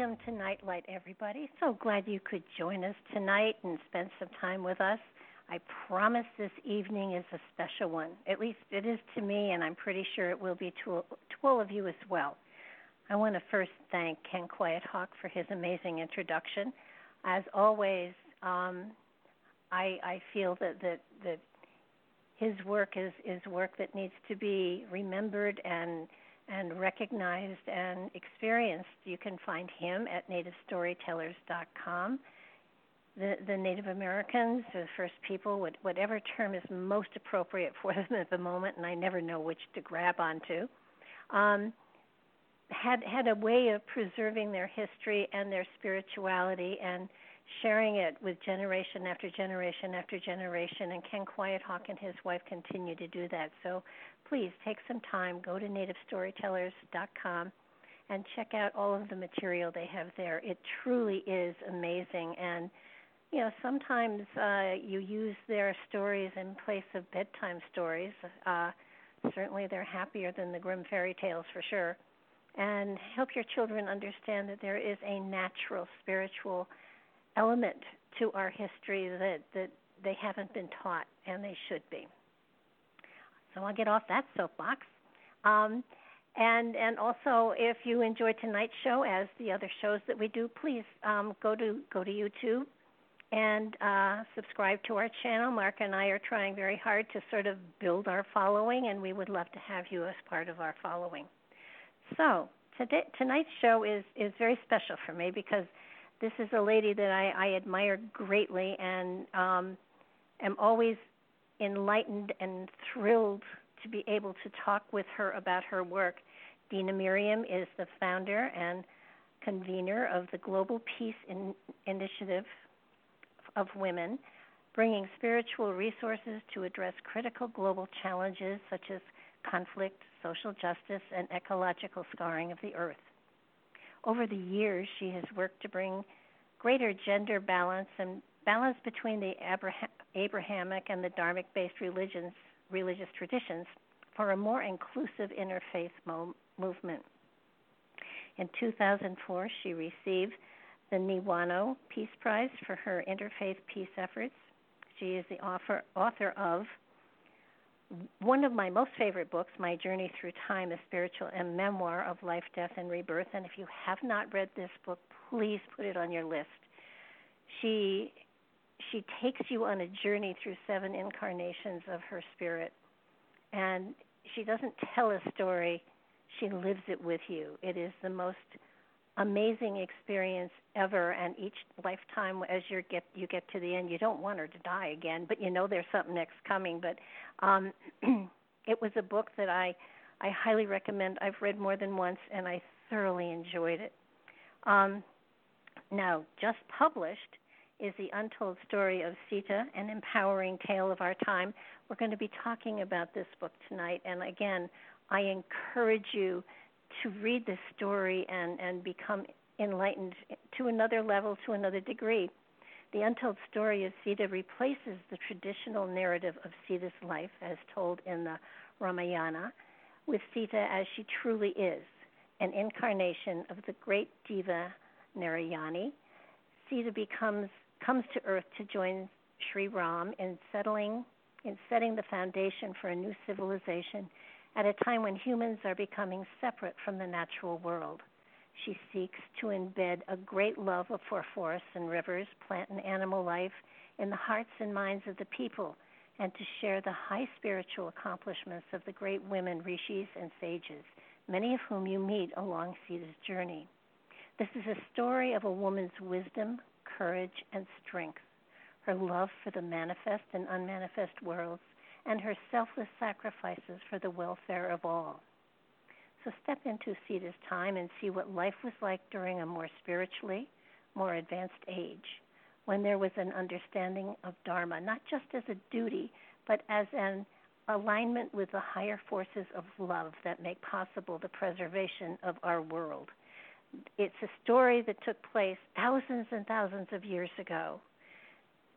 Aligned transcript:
Welcome 0.00 0.16
to 0.24 0.32
Nightlight, 0.32 0.86
everybody. 0.88 1.50
So 1.60 1.76
glad 1.78 2.04
you 2.06 2.20
could 2.24 2.42
join 2.58 2.84
us 2.84 2.94
tonight 3.12 3.56
and 3.62 3.78
spend 3.86 4.08
some 4.18 4.28
time 4.40 4.64
with 4.64 4.80
us. 4.80 4.98
I 5.50 5.58
promise 5.86 6.24
this 6.38 6.50
evening 6.64 7.12
is 7.12 7.24
a 7.34 7.38
special 7.52 7.90
one. 7.90 8.12
At 8.26 8.40
least 8.40 8.56
it 8.70 8.86
is 8.86 8.98
to 9.14 9.20
me, 9.20 9.50
and 9.50 9.62
I'm 9.62 9.74
pretty 9.74 10.06
sure 10.16 10.30
it 10.30 10.40
will 10.40 10.54
be 10.54 10.72
to, 10.84 11.04
to 11.12 11.46
all 11.46 11.60
of 11.60 11.70
you 11.70 11.86
as 11.86 11.94
well. 12.08 12.38
I 13.10 13.16
want 13.16 13.34
to 13.34 13.42
first 13.50 13.72
thank 13.92 14.16
Ken 14.30 14.48
Quiet 14.48 14.82
Hawk 14.90 15.10
for 15.20 15.28
his 15.28 15.44
amazing 15.50 15.98
introduction. 15.98 16.72
As 17.26 17.42
always, 17.52 18.14
um, 18.42 18.92
I, 19.70 19.98
I 20.02 20.22
feel 20.32 20.56
that, 20.60 20.80
that, 20.80 21.02
that 21.24 21.40
his 22.36 22.54
work 22.64 22.94
is, 22.96 23.12
is 23.26 23.44
work 23.44 23.72
that 23.76 23.94
needs 23.94 24.14
to 24.28 24.34
be 24.34 24.86
remembered 24.90 25.60
and 25.62 26.08
and 26.50 26.78
recognized 26.78 27.68
and 27.68 28.10
experienced. 28.14 28.88
You 29.04 29.18
can 29.18 29.38
find 29.44 29.68
him 29.78 30.06
at 30.08 30.28
nativestorytellers.com. 30.28 32.18
The, 33.16 33.36
the 33.46 33.56
Native 33.56 33.86
Americans, 33.86 34.64
the 34.72 34.86
First 34.96 35.14
People, 35.26 35.66
whatever 35.82 36.20
term 36.36 36.54
is 36.54 36.62
most 36.70 37.08
appropriate 37.16 37.72
for 37.82 37.92
them 37.92 38.18
at 38.18 38.30
the 38.30 38.38
moment, 38.38 38.76
and 38.76 38.86
I 38.86 38.94
never 38.94 39.20
know 39.20 39.40
which 39.40 39.58
to 39.74 39.80
grab 39.80 40.16
onto, 40.18 40.68
um, 41.30 41.72
had 42.70 43.02
had 43.02 43.26
a 43.26 43.34
way 43.34 43.68
of 43.74 43.84
preserving 43.86 44.52
their 44.52 44.68
history 44.68 45.28
and 45.32 45.50
their 45.50 45.66
spirituality 45.78 46.78
and 46.82 47.08
sharing 47.62 47.96
it 47.96 48.16
with 48.22 48.36
generation 48.44 49.06
after 49.06 49.28
generation 49.30 49.94
after 49.94 50.18
generation. 50.20 50.92
And 50.92 51.02
Ken 51.10 51.24
Quiet 51.24 51.62
Hawk 51.62 51.82
and 51.88 51.98
his 51.98 52.14
wife 52.24 52.42
continue 52.48 52.94
to 52.94 53.08
do 53.08 53.28
that. 53.28 53.50
So 53.62 53.82
please 54.30 54.50
take 54.64 54.78
some 54.88 55.00
time, 55.10 55.40
go 55.44 55.58
to 55.58 55.66
nativestorytellers.com 55.66 57.52
and 58.08 58.24
check 58.34 58.54
out 58.54 58.74
all 58.74 58.94
of 58.94 59.08
the 59.10 59.16
material 59.16 59.70
they 59.74 59.88
have 59.92 60.06
there. 60.16 60.40
It 60.42 60.58
truly 60.82 61.18
is 61.26 61.54
amazing 61.68 62.34
and 62.40 62.70
you 63.32 63.38
know, 63.40 63.50
sometimes 63.62 64.22
uh, 64.36 64.72
you 64.82 64.98
use 64.98 65.36
their 65.46 65.76
stories 65.88 66.32
in 66.36 66.56
place 66.64 66.82
of 66.94 67.08
bedtime 67.12 67.60
stories. 67.72 68.12
Uh, 68.44 68.72
certainly, 69.34 69.68
they're 69.70 69.84
happier 69.84 70.32
than 70.36 70.50
the 70.50 70.58
Grimm 70.58 70.84
fairy 70.90 71.14
tales 71.20 71.44
for 71.52 71.62
sure. 71.70 71.96
And 72.56 72.98
help 73.14 73.28
your 73.36 73.44
children 73.54 73.86
understand 73.86 74.48
that 74.48 74.58
there 74.60 74.76
is 74.76 74.98
a 75.06 75.20
natural 75.20 75.86
spiritual 76.02 76.66
element 77.36 77.76
to 78.18 78.32
our 78.32 78.50
history 78.50 79.08
that, 79.08 79.38
that 79.54 79.70
they 80.02 80.16
haven't 80.20 80.52
been 80.52 80.68
taught, 80.82 81.06
and 81.26 81.44
they 81.44 81.56
should 81.68 81.82
be. 81.90 82.08
So 83.54 83.62
I'll 83.62 83.74
get 83.74 83.88
off 83.88 84.02
that 84.08 84.24
soapbox. 84.36 84.80
Um, 85.44 85.82
and 86.36 86.76
and 86.76 86.98
also, 86.98 87.54
if 87.58 87.78
you 87.84 88.02
enjoyed 88.02 88.36
tonight's 88.40 88.72
show, 88.84 89.02
as 89.02 89.26
the 89.38 89.50
other 89.50 89.70
shows 89.82 90.00
that 90.06 90.18
we 90.18 90.28
do, 90.28 90.48
please 90.60 90.84
um, 91.04 91.34
go 91.42 91.56
to 91.56 91.80
go 91.92 92.04
to 92.04 92.10
YouTube 92.10 92.66
and 93.32 93.76
uh, 93.80 94.22
subscribe 94.34 94.78
to 94.84 94.96
our 94.96 95.08
channel. 95.22 95.50
Mark 95.50 95.76
and 95.80 95.94
I 95.94 96.06
are 96.06 96.20
trying 96.28 96.54
very 96.54 96.80
hard 96.82 97.06
to 97.12 97.20
sort 97.30 97.46
of 97.46 97.56
build 97.80 98.08
our 98.08 98.24
following, 98.32 98.88
and 98.88 99.02
we 99.02 99.12
would 99.12 99.28
love 99.28 99.50
to 99.52 99.58
have 99.58 99.86
you 99.90 100.04
as 100.04 100.14
part 100.28 100.48
of 100.48 100.60
our 100.60 100.74
following. 100.82 101.26
So 102.16 102.48
today, 102.78 103.02
tonight's 103.18 103.48
show 103.60 103.84
is 103.84 104.04
is 104.14 104.32
very 104.38 104.58
special 104.66 104.96
for 105.04 105.12
me 105.12 105.32
because 105.32 105.64
this 106.20 106.32
is 106.38 106.48
a 106.56 106.60
lady 106.60 106.92
that 106.92 107.10
I, 107.10 107.32
I 107.52 107.56
admire 107.56 107.98
greatly 108.12 108.76
and 108.78 109.26
um, 109.34 109.76
am 110.42 110.56
always 110.58 110.96
enlightened 111.60 112.32
and 112.40 112.68
thrilled 112.92 113.42
to 113.82 113.88
be 113.88 114.04
able 114.06 114.34
to 114.42 114.50
talk 114.64 114.82
with 114.92 115.06
her 115.16 115.32
about 115.32 115.64
her 115.64 115.82
work. 115.82 116.16
Dena 116.70 116.92
Merriam 116.92 117.44
is 117.44 117.66
the 117.76 117.86
founder 117.98 118.50
and 118.56 118.84
convener 119.42 120.06
of 120.06 120.26
the 120.32 120.38
Global 120.38 120.80
Peace 120.98 121.14
in- 121.28 121.54
Initiative 121.86 122.44
of 123.56 123.68
Women, 123.74 124.18
bringing 124.74 125.08
spiritual 125.18 125.72
resources 125.72 126.40
to 126.54 126.64
address 126.64 126.94
critical 127.04 127.48
global 127.48 127.88
challenges 128.02 128.60
such 128.70 128.90
as 128.90 129.00
conflict, 129.50 130.00
social 130.22 130.52
justice, 130.52 131.02
and 131.16 131.26
ecological 131.34 132.04
scarring 132.14 132.52
of 132.52 132.58
the 132.62 132.74
earth. 132.74 132.96
Over 134.04 134.26
the 134.26 134.36
years, 134.36 134.88
she 134.98 135.10
has 135.10 135.24
worked 135.36 135.60
to 135.62 135.68
bring 135.68 136.04
greater 136.58 136.92
gender 137.06 137.40
balance 137.40 137.88
and 137.98 138.22
balance 138.50 138.76
between 138.82 139.20
the 139.20 139.32
Abrahamic 140.16 140.86
and 140.88 141.04
the 141.04 141.10
Dharmic 141.10 141.44
based 141.54 141.80
religions, 141.80 142.32
religious 142.68 143.06
traditions 143.16 143.64
for 144.16 144.32
a 144.32 144.36
more 144.36 144.62
inclusive 144.62 145.30
interfaith 145.38 145.92
mo- 146.04 146.34
movement. 146.58 147.00
In 148.38 148.48
2004, 148.58 149.48
she 149.62 149.72
received 149.72 150.32
the 150.90 150.96
Niwano 150.96 151.76
Peace 151.94 152.08
Prize 152.20 152.50
for 152.66 152.74
her 152.74 153.04
interfaith 153.08 153.54
peace 153.72 153.94
efforts. 153.96 154.34
She 154.98 155.10
is 155.10 155.24
the 155.30 155.38
author, 155.46 155.84
author 155.94 156.30
of 156.36 156.64
one 158.20 158.42
of 158.44 158.52
my 158.52 158.68
most 158.68 158.90
favorite 158.98 159.30
books, 159.30 159.52
My 159.60 159.76
Journey 159.76 160.10
Through 160.20 160.32
Time, 160.48 160.72
a 160.72 160.76
spiritual 160.88 161.28
and 161.32 161.56
memoir 161.56 162.04
of 162.04 162.16
life, 162.24 162.44
death, 162.56 162.72
and 162.76 162.90
rebirth. 162.90 163.28
And 163.32 163.46
if 163.46 163.52
you 163.56 163.66
have 163.86 163.98
not 164.02 164.32
read 164.34 164.48
this 164.56 164.70
book, 164.84 164.98
please 165.28 165.60
put 165.76 165.84
it 165.84 165.96
on 165.96 166.10
your 166.10 166.24
list. 166.24 166.48
She 167.60 168.12
she 168.90 169.04
takes 169.22 169.40
you 169.48 169.64
on 169.64 169.80
a 169.82 169.86
journey 170.02 170.36
through 170.42 170.56
seven 170.66 170.94
incarnations 170.94 171.82
of 171.92 172.00
her 172.08 172.22
spirit, 172.36 172.72
and 173.52 173.94
she 174.34 174.42
doesn't 174.42 174.74
tell 174.94 175.10
a 175.10 175.20
story; 175.34 175.82
she 176.38 176.48
lives 176.48 176.82
it 176.88 177.02
with 177.02 177.20
you. 177.28 177.58
It 177.62 177.76
is 177.76 177.92
the 178.02 178.10
most 178.10 178.36
amazing 179.16 179.76
experience 179.76 180.52
ever 180.76 181.12
and 181.12 181.34
each 181.38 181.54
lifetime 181.84 182.42
as 182.48 182.62
you 182.68 182.82
get 182.90 183.04
you 183.14 183.26
get 183.26 183.46
to 183.52 183.58
the 183.58 183.74
end 183.74 183.90
you 183.90 183.98
don't 183.98 184.20
want 184.20 184.38
her 184.38 184.46
to 184.46 184.58
die 184.60 184.94
again 184.96 185.26
but 185.28 185.40
you 185.40 185.50
know 185.50 185.66
there's 185.66 185.84
something 185.92 186.14
next 186.14 186.34
coming. 186.46 186.80
But 186.80 186.96
um 187.44 187.72
it 188.66 188.80
was 188.80 188.92
a 188.96 189.02
book 189.02 189.30
that 189.36 189.48
i 189.48 189.74
i 190.20 190.30
highly 190.30 190.66
recommend. 190.66 191.18
I've 191.20 191.34
read 191.40 191.58
more 191.58 191.76
than 191.76 191.96
once 191.96 192.18
and 192.32 192.46
i 192.46 192.62
thoroughly 192.88 193.30
enjoyed 193.30 193.80
it. 193.80 193.92
Um 194.64 195.02
now 195.90 196.22
just 196.40 196.58
published 196.78 197.36
is 197.82 197.92
the 197.98 198.10
untold 198.12 198.56
story 198.66 199.02
of 199.02 199.14
sita 199.28 199.64
an 199.74 199.90
empowering 199.90 200.58
tale 200.66 200.90
of 200.90 201.00
our 201.00 201.14
time 201.24 201.52
we're 201.88 201.96
going 201.96 202.10
to 202.10 202.16
be 202.16 202.30
talking 202.42 202.82
about 202.82 203.12
this 203.14 203.26
book 203.40 203.52
tonight 203.68 204.00
and 204.04 204.22
again 204.22 204.68
i 205.10 205.20
encourage 205.20 206.06
you 206.12 206.42
to 207.02 207.10
read 207.22 207.44
this 207.46 207.58
story 207.76 208.26
and 208.28 208.58
and 208.60 208.82
become 208.84 209.24
enlightened 209.60 210.14
to 210.56 210.68
another 210.68 211.02
level, 211.02 211.36
to 211.46 211.52
another 211.52 211.80
degree. 211.80 212.30
The 212.92 213.02
untold 213.02 213.36
story 213.50 213.84
of 213.84 213.92
Sita 214.02 214.26
replaces 214.26 214.98
the 215.10 215.18
traditional 215.28 215.86
narrative 215.86 216.34
of 216.44 216.50
Sita's 216.66 216.92
life 217.06 217.30
as 217.40 217.56
told 217.72 218.00
in 218.06 218.24
the 218.24 218.36
Ramayana 218.80 219.52
with 220.06 220.20
Sita 220.34 220.66
as 220.72 220.86
she 220.96 221.06
truly 221.22 221.50
is, 221.50 221.82
an 222.40 222.52
incarnation 222.52 223.44
of 223.50 223.58
the 223.66 223.74
great 223.84 224.08
Devi 224.26 224.64
Narayani. 225.16 225.92
Sita 226.68 226.90
becomes 226.90 227.48
comes 227.84 228.04
to 228.14 228.24
earth 228.24 228.44
to 228.58 228.64
join 228.64 229.08
Sri 229.52 229.68
Ram 229.68 230.12
in 230.18 230.38
settling 230.52 231.04
in 231.44 231.56
setting 231.70 231.96
the 231.96 232.02
foundation 232.10 232.74
for 232.80 232.88
a 232.88 232.94
new 232.94 233.14
civilization 233.26 234.08
at 234.56 234.66
a 234.66 234.74
time 234.84 235.02
when 235.02 235.16
humans 235.16 235.58
are 235.64 235.74
becoming 235.74 236.26
separate 236.40 236.74
from 236.84 236.98
the 236.98 237.06
natural 237.06 237.58
world. 237.58 238.02
She 238.64 238.76
seeks 238.92 239.18
to 239.40 239.46
embed 239.46 240.00
a 240.08 240.16
great 240.16 240.58
love 240.58 240.86
for 241.08 241.24
forests 241.34 241.68
and 241.74 241.88
rivers, 241.88 242.26
plant 242.46 242.68
and 242.68 242.84
animal 242.84 243.24
life 243.24 243.52
in 243.98 244.10
the 244.10 244.16
hearts 244.16 244.50
and 244.58 244.74
minds 244.74 245.04
of 245.06 245.16
the 245.16 245.24
people, 245.26 245.76
and 246.18 246.32
to 246.34 246.44
share 246.60 246.80
the 246.82 246.92
high 246.92 247.28
spiritual 247.38 247.88
accomplishments 247.88 248.66
of 248.72 248.82
the 248.84 248.92
great 248.92 249.22
women, 249.24 249.62
rishis, 249.62 250.08
and 250.20 250.30
sages, 250.40 250.84
many 251.28 251.54
of 251.54 251.60
whom 251.68 251.86
you 251.86 251.98
meet 251.98 252.30
along 252.36 252.74
Sita's 252.86 253.08
journey. 253.26 253.66
This 254.38 254.48
is 254.54 254.66
a 254.66 254.80
story 254.92 255.32
of 255.32 255.44
a 255.44 255.50
woman's 255.50 255.98
wisdom, 256.00 256.60
courage, 257.00 257.44
and 257.54 257.66
strength, 257.86 258.20
her 258.82 258.94
love 258.94 259.30
for 259.42 259.50
the 259.52 259.62
manifest 259.62 260.24
and 260.34 260.46
unmanifest 260.50 261.22
worlds, 261.22 261.62
and 262.04 262.20
her 262.20 262.36
selfless 262.50 262.88
sacrifices 262.98 263.80
for 263.88 263.98
the 263.98 264.10
welfare 264.10 264.70
of 264.70 264.84
all. 264.84 265.20
So 266.24 266.30
step 266.42 266.58
into 266.66 266.94
Sita's 267.08 267.32
time 267.48 267.78
and 267.78 267.88
see 268.00 268.10
what 268.10 268.34
life 268.34 268.54
was 268.62 268.74
like 268.82 269.00
during 269.10 269.40
a 269.40 269.46
more 269.46 269.68
spiritually, 269.82 270.46
more 270.94 271.14
advanced 271.14 271.54
age, 271.68 272.20
when 272.66 272.82
there 272.82 272.98
was 272.98 273.12
an 273.16 273.32
understanding 273.32 274.14
of 274.22 274.34
Dharma, 274.44 274.78
not 274.78 275.00
just 275.10 275.24
as 275.32 275.42
a 275.48 275.74
duty, 275.74 276.12
but 276.46 276.60
as 276.68 276.86
an 276.92 277.24
alignment 277.68 278.34
with 278.34 278.50
the 278.52 278.60
higher 278.60 279.00
forces 279.08 279.46
of 279.56 279.64
love 279.78 280.12
that 280.24 280.42
make 280.42 280.60
possible 280.60 281.18
the 281.18 281.28
preservation 281.28 282.18
of 282.22 282.36
our 282.42 282.60
world. 282.60 283.08
It's 283.98 284.14
a 284.22 284.28
story 284.42 284.82
that 284.82 284.96
took 285.04 285.16
place 285.32 285.58
thousands 285.76 286.26
and 286.30 286.46
thousands 286.46 286.88
of 286.92 287.04
years 287.04 287.30
ago. 287.38 287.80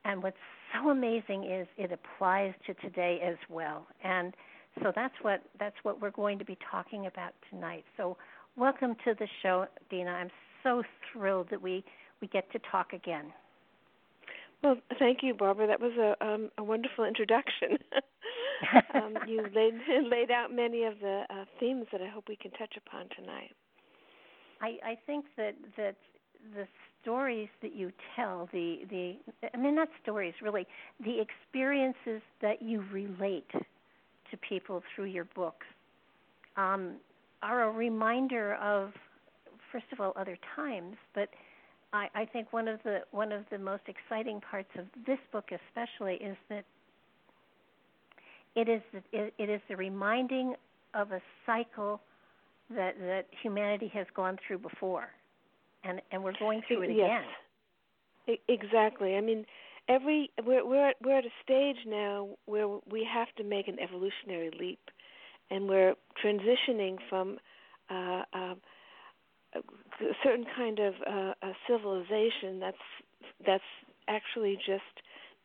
And 0.05 0.21
what's 0.21 0.37
so 0.73 0.89
amazing 0.89 1.45
is 1.45 1.67
it 1.77 1.91
applies 1.91 2.53
to 2.67 2.73
today 2.75 3.19
as 3.23 3.37
well. 3.49 3.87
And 4.03 4.33
so 4.81 4.91
that's 4.95 5.13
what 5.21 5.41
that's 5.59 5.75
what 5.83 6.01
we're 6.01 6.11
going 6.11 6.39
to 6.39 6.45
be 6.45 6.57
talking 6.69 7.05
about 7.05 7.33
tonight. 7.49 7.85
So 7.97 8.17
welcome 8.57 8.95
to 9.05 9.13
the 9.17 9.27
show, 9.41 9.65
Dena. 9.89 10.11
I'm 10.11 10.31
so 10.63 10.83
thrilled 11.11 11.47
that 11.51 11.61
we 11.61 11.83
we 12.21 12.27
get 12.27 12.51
to 12.51 12.59
talk 12.71 12.93
again. 12.93 13.31
Well, 14.63 14.77
thank 14.97 15.19
you, 15.21 15.33
Barbara. 15.33 15.67
That 15.67 15.81
was 15.81 15.91
a 15.97 16.25
um, 16.25 16.49
a 16.57 16.63
wonderful 16.63 17.05
introduction. 17.05 17.77
um, 18.95 19.17
you 19.27 19.45
laid 19.53 19.73
laid 20.09 20.31
out 20.31 20.53
many 20.53 20.83
of 20.83 20.99
the 20.99 21.23
uh, 21.29 21.45
themes 21.59 21.87
that 21.91 22.01
I 22.01 22.07
hope 22.07 22.25
we 22.27 22.35
can 22.35 22.51
touch 22.51 22.75
upon 22.77 23.07
tonight. 23.15 23.51
I, 24.63 24.77
I 24.83 24.97
think 25.05 25.25
that 25.35 25.55
that 25.77 25.95
the 26.55 26.65
stories 27.01 27.49
that 27.61 27.75
you 27.75 27.91
tell, 28.15 28.49
the 28.53 28.79
the 28.89 29.15
I 29.53 29.57
mean 29.57 29.75
not 29.75 29.89
stories 30.01 30.33
really, 30.41 30.65
the 31.03 31.19
experiences 31.19 32.21
that 32.41 32.61
you 32.61 32.83
relate 32.91 33.51
to 33.51 34.37
people 34.37 34.81
through 34.95 35.05
your 35.05 35.25
books 35.35 35.65
um, 36.55 36.93
are 37.41 37.63
a 37.63 37.71
reminder 37.71 38.55
of, 38.55 38.93
first 39.71 39.85
of 39.91 39.99
all, 39.99 40.13
other 40.15 40.37
times, 40.55 40.95
but 41.13 41.27
I, 41.91 42.07
I 42.15 42.25
think 42.25 42.53
one 42.53 42.69
of 42.69 42.79
the 42.83 42.99
one 43.11 43.33
of 43.33 43.43
the 43.51 43.57
most 43.57 43.83
exciting 43.87 44.39
parts 44.49 44.69
of 44.79 44.85
this 45.05 45.19
book, 45.33 45.49
especially, 45.51 46.15
is 46.15 46.37
that 46.49 46.63
it 48.55 48.69
is 48.69 48.81
it, 49.11 49.33
it 49.37 49.49
is 49.49 49.59
the 49.67 49.75
reminding 49.75 50.55
of 50.93 51.11
a 51.11 51.19
cycle 51.45 51.99
that 52.69 52.97
that 52.99 53.25
humanity 53.41 53.91
has 53.93 54.07
gone 54.15 54.37
through 54.45 54.59
before, 54.59 55.09
and 55.83 56.01
and 56.11 56.23
we're 56.23 56.37
going 56.39 56.61
through 56.67 56.83
it 56.83 56.91
yes. 56.95 57.23
again. 58.25 58.37
Exactly. 58.47 59.15
I 59.15 59.21
mean, 59.21 59.45
every 59.89 60.31
we're 60.45 60.65
we're 60.65 60.93
we're 61.03 61.17
at 61.17 61.25
a 61.25 61.33
stage 61.43 61.85
now 61.85 62.29
where 62.45 62.67
we 62.89 63.07
have 63.11 63.27
to 63.37 63.43
make 63.43 63.67
an 63.67 63.77
evolutionary 63.79 64.51
leap, 64.57 64.79
and 65.49 65.67
we're 65.67 65.95
transitioning 66.23 66.97
from 67.09 67.37
uh, 67.89 68.23
uh, 68.33 68.55
a 69.55 69.61
certain 70.23 70.45
kind 70.55 70.79
of 70.79 70.93
uh, 71.05 71.33
a 71.41 71.51
civilization 71.67 72.59
that's 72.59 72.77
that's 73.45 73.63
actually 74.07 74.55
just 74.55 74.83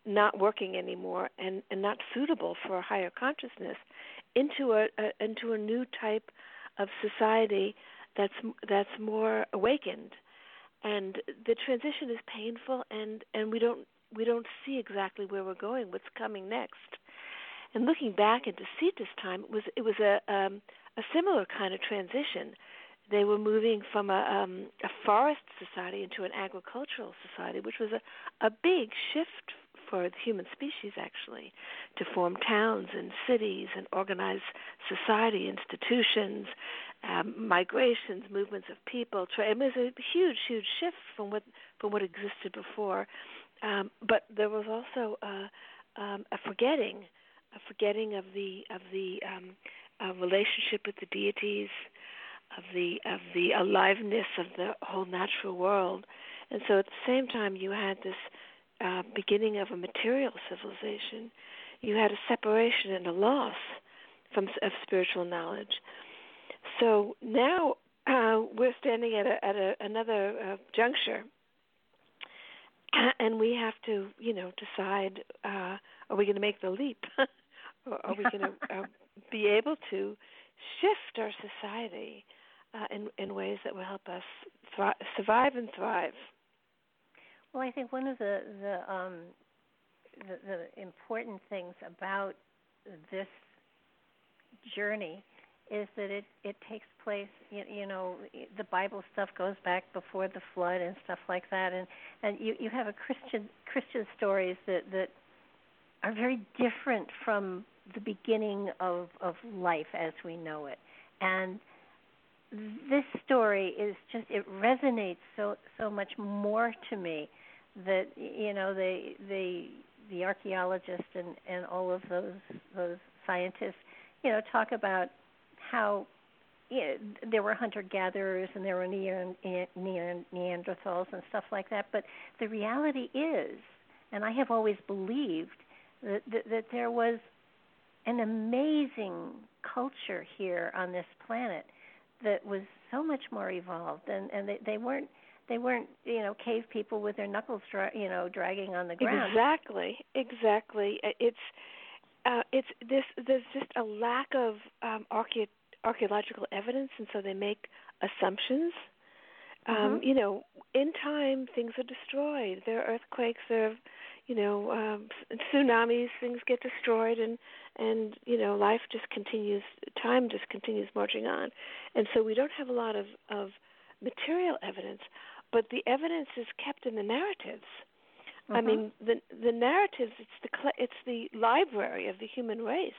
not 0.07 0.39
working 0.39 0.77
anymore 0.77 1.29
and, 1.39 1.63
and 1.71 1.83
not 1.83 1.99
suitable 2.15 2.57
for 2.67 2.79
a 2.79 2.83
higher 2.83 3.11
consciousness 3.11 3.77
into 4.35 4.73
a, 4.73 4.87
a 4.99 5.25
into 5.25 5.53
a 5.53 5.59
new 5.59 5.85
type 6.01 6.31
of 6.79 6.89
society 7.03 7.75
that's 8.17 8.33
that's 8.69 8.89
more 9.01 9.47
awakened 9.53 10.13
and 10.85 11.17
the 11.47 11.57
transition 11.65 12.11
is 12.11 12.19
painful 12.33 12.85
and 12.91 13.25
and 13.35 13.51
we 13.53 13.59
don't 13.59 13.87
we 14.17 14.25
don't 14.25 14.47
see 14.65 14.79
exactly 14.79 15.27
where 15.27 15.45
we're 15.45 15.55
going, 15.55 15.91
what's 15.91 16.05
coming 16.17 16.49
next. 16.49 16.97
And 17.75 17.85
looking 17.85 18.13
back 18.13 18.47
into 18.47 18.63
Sita's 18.81 19.09
time, 19.21 19.45
it 19.45 19.51
was 19.51 19.63
it 19.77 19.83
was 19.83 19.99
a 20.01 20.21
um, 20.33 20.63
a 20.97 21.03
similar 21.15 21.47
kind 21.47 21.75
of 21.75 21.81
transition. 21.83 22.55
They 23.11 23.25
were 23.25 23.39
moving 23.39 23.81
from 23.91 24.11
a, 24.11 24.21
um, 24.21 24.67
a 24.85 24.89
forest 25.07 25.41
society 25.59 26.03
into 26.03 26.25
an 26.25 26.31
agricultural 26.37 27.15
society, 27.25 27.61
which 27.61 27.77
was 27.81 27.89
a, 27.93 28.47
a 28.47 28.51
big 28.51 28.91
shift 29.13 29.57
for 29.91 30.03
the 30.09 30.15
human 30.25 30.47
species, 30.53 30.93
actually, 30.97 31.53
to 31.97 32.05
form 32.15 32.37
towns 32.37 32.89
and 32.97 33.11
cities 33.27 33.69
and 33.77 33.87
organize 33.93 34.41
society, 34.89 35.49
institutions, 35.49 36.47
um, 37.05 37.35
migrations, 37.49 38.25
movements 38.31 38.69
of 38.71 38.77
people. 38.87 39.27
It 39.39 39.59
was 39.59 39.73
a 39.77 39.93
huge, 40.13 40.37
huge 40.47 40.67
shift 40.81 40.97
from 41.17 41.31
what 41.31 41.43
from 41.81 41.93
what 41.93 42.03
existed 42.03 42.53
before. 42.53 43.07
Um, 43.63 43.91
but 44.07 44.25
there 44.35 44.49
was 44.49 44.67
also 44.69 45.17
a, 45.23 45.51
um, 46.01 46.25
a 46.33 46.39
forgetting, 46.47 47.05
a 47.55 47.59
forgetting 47.67 48.15
of 48.15 48.25
the 48.35 48.63
of 48.71 48.81
the 48.93 49.21
um, 49.27 50.21
relationship 50.21 50.87
with 50.87 50.97
the 51.01 51.07
deities, 51.11 51.69
of 52.57 52.65
the 52.75 53.01
of 53.05 53.21
the 53.35 53.53
aliveness 53.53 54.27
of 54.39 54.47
the 54.57 54.73
whole 54.83 55.07
natural 55.07 55.57
world, 55.57 56.07
and 56.51 56.61
so 56.69 56.79
at 56.79 56.87
the 56.87 57.07
same 57.07 57.27
time 57.27 57.57
you 57.57 57.71
had 57.71 57.99
this 58.03 58.15
uh, 58.85 59.03
beginning 59.15 59.59
of 59.59 59.69
a 59.73 59.77
material 59.77 60.33
civilization, 60.49 61.31
you 61.81 61.95
had 61.95 62.11
a 62.11 62.19
separation 62.29 62.93
and 62.93 63.07
a 63.07 63.13
loss 63.13 63.55
from 64.35 64.45
of 64.63 64.73
spiritual 64.83 65.25
knowledge. 65.25 65.81
So 66.81 67.17
now 67.23 67.75
uh, 68.07 68.43
we're 68.57 68.75
standing 68.81 69.15
at 69.15 69.27
a, 69.27 69.45
at 69.45 69.57
a, 69.57 69.75
another 69.81 70.35
uh, 70.39 70.57
juncture 70.75 71.25
and 73.19 73.39
we 73.39 73.55
have 73.55 73.75
to, 73.87 74.09
you 74.19 74.35
know, 74.35 74.53
decide: 74.57 75.21
uh, 75.45 75.77
are 76.11 76.17
we 76.17 76.25
going 76.25 76.35
to 76.35 76.41
make 76.41 76.61
the 76.61 76.71
leap, 76.71 77.05
or 77.87 78.05
are 78.05 78.15
we 78.17 78.25
going 78.25 78.41
to 78.41 78.75
uh, 78.75 78.83
be 79.31 79.47
able 79.47 79.77
to 79.91 80.17
shift 80.81 81.19
our 81.19 81.31
society 81.41 82.25
uh, 82.75 82.87
in 82.91 83.09
in 83.19 83.35
ways 83.35 83.59
that 83.65 83.75
will 83.75 83.85
help 83.85 84.09
us 84.09 84.23
thri- 84.75 85.07
survive 85.17 85.57
and 85.57 85.69
thrive? 85.77 86.15
Well, 87.53 87.63
I 87.63 87.71
think 87.71 87.93
one 87.93 88.07
of 88.07 88.19
the 88.19 88.41
the, 88.61 88.93
um, 88.93 89.15
the 90.19 90.39
the 90.47 90.83
important 90.83 91.41
things 91.49 91.75
about 91.87 92.35
this 93.11 93.27
journey 94.75 95.25
is 95.71 95.87
that 95.97 96.11
it 96.11 96.25
it 96.45 96.57
takes 96.71 96.87
place 97.05 97.29
you, 97.51 97.63
you 97.71 97.87
know 97.87 98.17
the 98.57 98.65
bible 98.65 99.03
stuff 99.13 99.29
goes 99.37 99.55
back 99.65 99.85
before 99.93 100.29
the 100.29 100.41
flood 100.55 100.81
and 100.81 100.97
stuff 101.05 101.19
like 101.29 101.45
that. 101.51 101.73
And 101.73 101.87
and 102.23 102.39
you 102.41 102.55
you 102.59 102.71
have 102.71 102.87
a 102.87 102.95
christian 102.95 103.49
christian 103.71 104.07
stories 104.17 104.57
that 104.67 104.83
that 104.93 105.09
are 106.03 106.13
very 106.13 106.41
different 106.59 107.09
from 107.25 107.65
the 107.95 108.01
beginning 108.01 108.71
of 108.81 109.09
of 109.21 109.35
life 109.55 109.87
as 109.95 110.13
we 110.25 110.37
know 110.37 110.67
it. 110.67 110.79
And 111.21 111.61
this 112.51 113.05
story 113.25 113.69
is 113.79 113.95
just 114.11 114.25
it 114.31 114.47
resonates 114.51 115.19
so 115.37 115.57
so 115.79 115.91
much 115.91 116.13
more 116.17 116.73
to 116.89 116.97
me 116.97 117.29
that 117.85 118.07
you 118.17 118.55
know 118.55 118.73
they 118.73 119.15
they 119.29 119.69
the 120.11 120.25
archaeologists 120.25 121.05
and 121.15 121.37
and 121.49 121.67
all 121.67 121.93
of 121.93 122.01
those 122.09 122.33
those 122.75 122.97
scientists 123.27 123.75
you 124.25 124.31
know 124.31 124.41
talk 124.51 124.73
about 124.73 125.09
how 125.71 126.07
you 126.71 126.81
know, 126.81 126.95
there 127.31 127.43
were 127.43 127.55
hunter 127.55 127.83
gatherers 127.83 128.49
and 128.55 128.65
there 128.65 128.77
were 128.77 128.87
Neanderthals 128.87 131.07
and 131.13 131.23
stuff 131.29 131.45
like 131.51 131.71
that. 131.71 131.87
But 131.93 132.05
the 132.41 132.47
reality 132.47 133.09
is, 133.15 133.59
and 134.13 134.23
I 134.23 134.33
have 134.33 134.51
always 134.51 134.77
believed 134.87 135.57
that, 136.03 136.23
that, 136.31 136.51
that 136.51 136.65
there 136.71 136.91
was 136.91 137.19
an 138.07 138.21
amazing 138.21 139.31
culture 139.63 140.27
here 140.37 140.73
on 140.77 140.93
this 140.93 141.07
planet 141.27 141.65
that 142.23 142.45
was 142.45 142.63
so 142.91 143.03
much 143.05 143.23
more 143.31 143.51
evolved, 143.51 144.09
and 144.09 144.31
and 144.33 144.49
they, 144.49 144.59
they 144.65 144.79
weren't. 144.79 145.09
they 145.49 145.59
weren't 145.59 145.89
you 146.05 146.21
know 146.21 146.35
cave 146.45 146.65
people 146.71 147.01
with 147.01 147.17
their 147.17 147.27
knuckles 147.27 147.63
dra- 147.71 147.91
you 147.95 148.09
know 148.09 148.29
dragging 148.29 148.75
on 148.75 148.89
the 148.89 148.97
ground. 148.97 149.31
Exactly, 149.33 149.99
exactly. 150.15 151.01
It's 151.21 151.37
uh, 152.27 152.43
it's 152.53 152.69
this. 152.81 153.05
There's 153.27 153.43
just 153.53 153.71
a 153.77 153.83
lack 153.83 154.29
of 154.35 154.57
um, 154.83 155.07
archae- 155.13 155.49
archaeological 155.85 156.47
evidence, 156.53 156.91
and 156.99 157.07
so 157.13 157.21
they 157.23 157.35
make 157.35 157.67
assumptions. 158.03 158.73
Um, 159.67 159.77
mm-hmm. 159.77 160.03
You 160.03 160.15
know, 160.15 160.43
in 160.75 160.93
time 161.03 161.47
things 161.55 161.73
are 161.79 161.85
destroyed. 161.85 162.63
There 162.67 162.81
are 162.81 162.95
earthquakes. 162.95 163.41
There 163.49 163.69
are, 163.71 163.75
you 164.27 164.35
know, 164.35 164.71
um, 164.71 165.09
tsunamis. 165.53 166.09
Things 166.21 166.39
get 166.47 166.61
destroyed, 166.61 167.19
and 167.19 167.39
and 167.79 168.15
you 168.25 168.39
know, 168.39 168.57
life 168.57 168.81
just 168.91 169.09
continues. 169.11 169.63
Time 170.03 170.29
just 170.29 170.49
continues 170.49 170.89
marching 170.95 171.27
on, 171.27 171.51
and 171.95 172.07
so 172.15 172.23
we 172.23 172.35
don't 172.35 172.53
have 172.57 172.69
a 172.69 172.73
lot 172.73 172.97
of 172.97 173.07
of 173.31 173.51
material 174.03 174.57
evidence, 174.63 175.01
but 175.53 175.67
the 175.71 175.83
evidence 175.87 176.29
is 176.37 176.47
kept 176.63 176.87
in 176.87 176.95
the 176.95 177.03
narratives. 177.03 177.67
Mm-hmm. 178.51 178.57
I 178.57 178.61
mean, 178.61 178.93
the 179.01 179.21
the 179.43 179.53
narratives. 179.53 180.13
It's 180.19 180.39
the 180.43 180.49
it's 180.77 180.93
the 181.07 181.29
library 181.37 182.09
of 182.09 182.19
the 182.19 182.27
human 182.27 182.63
race. 182.63 182.93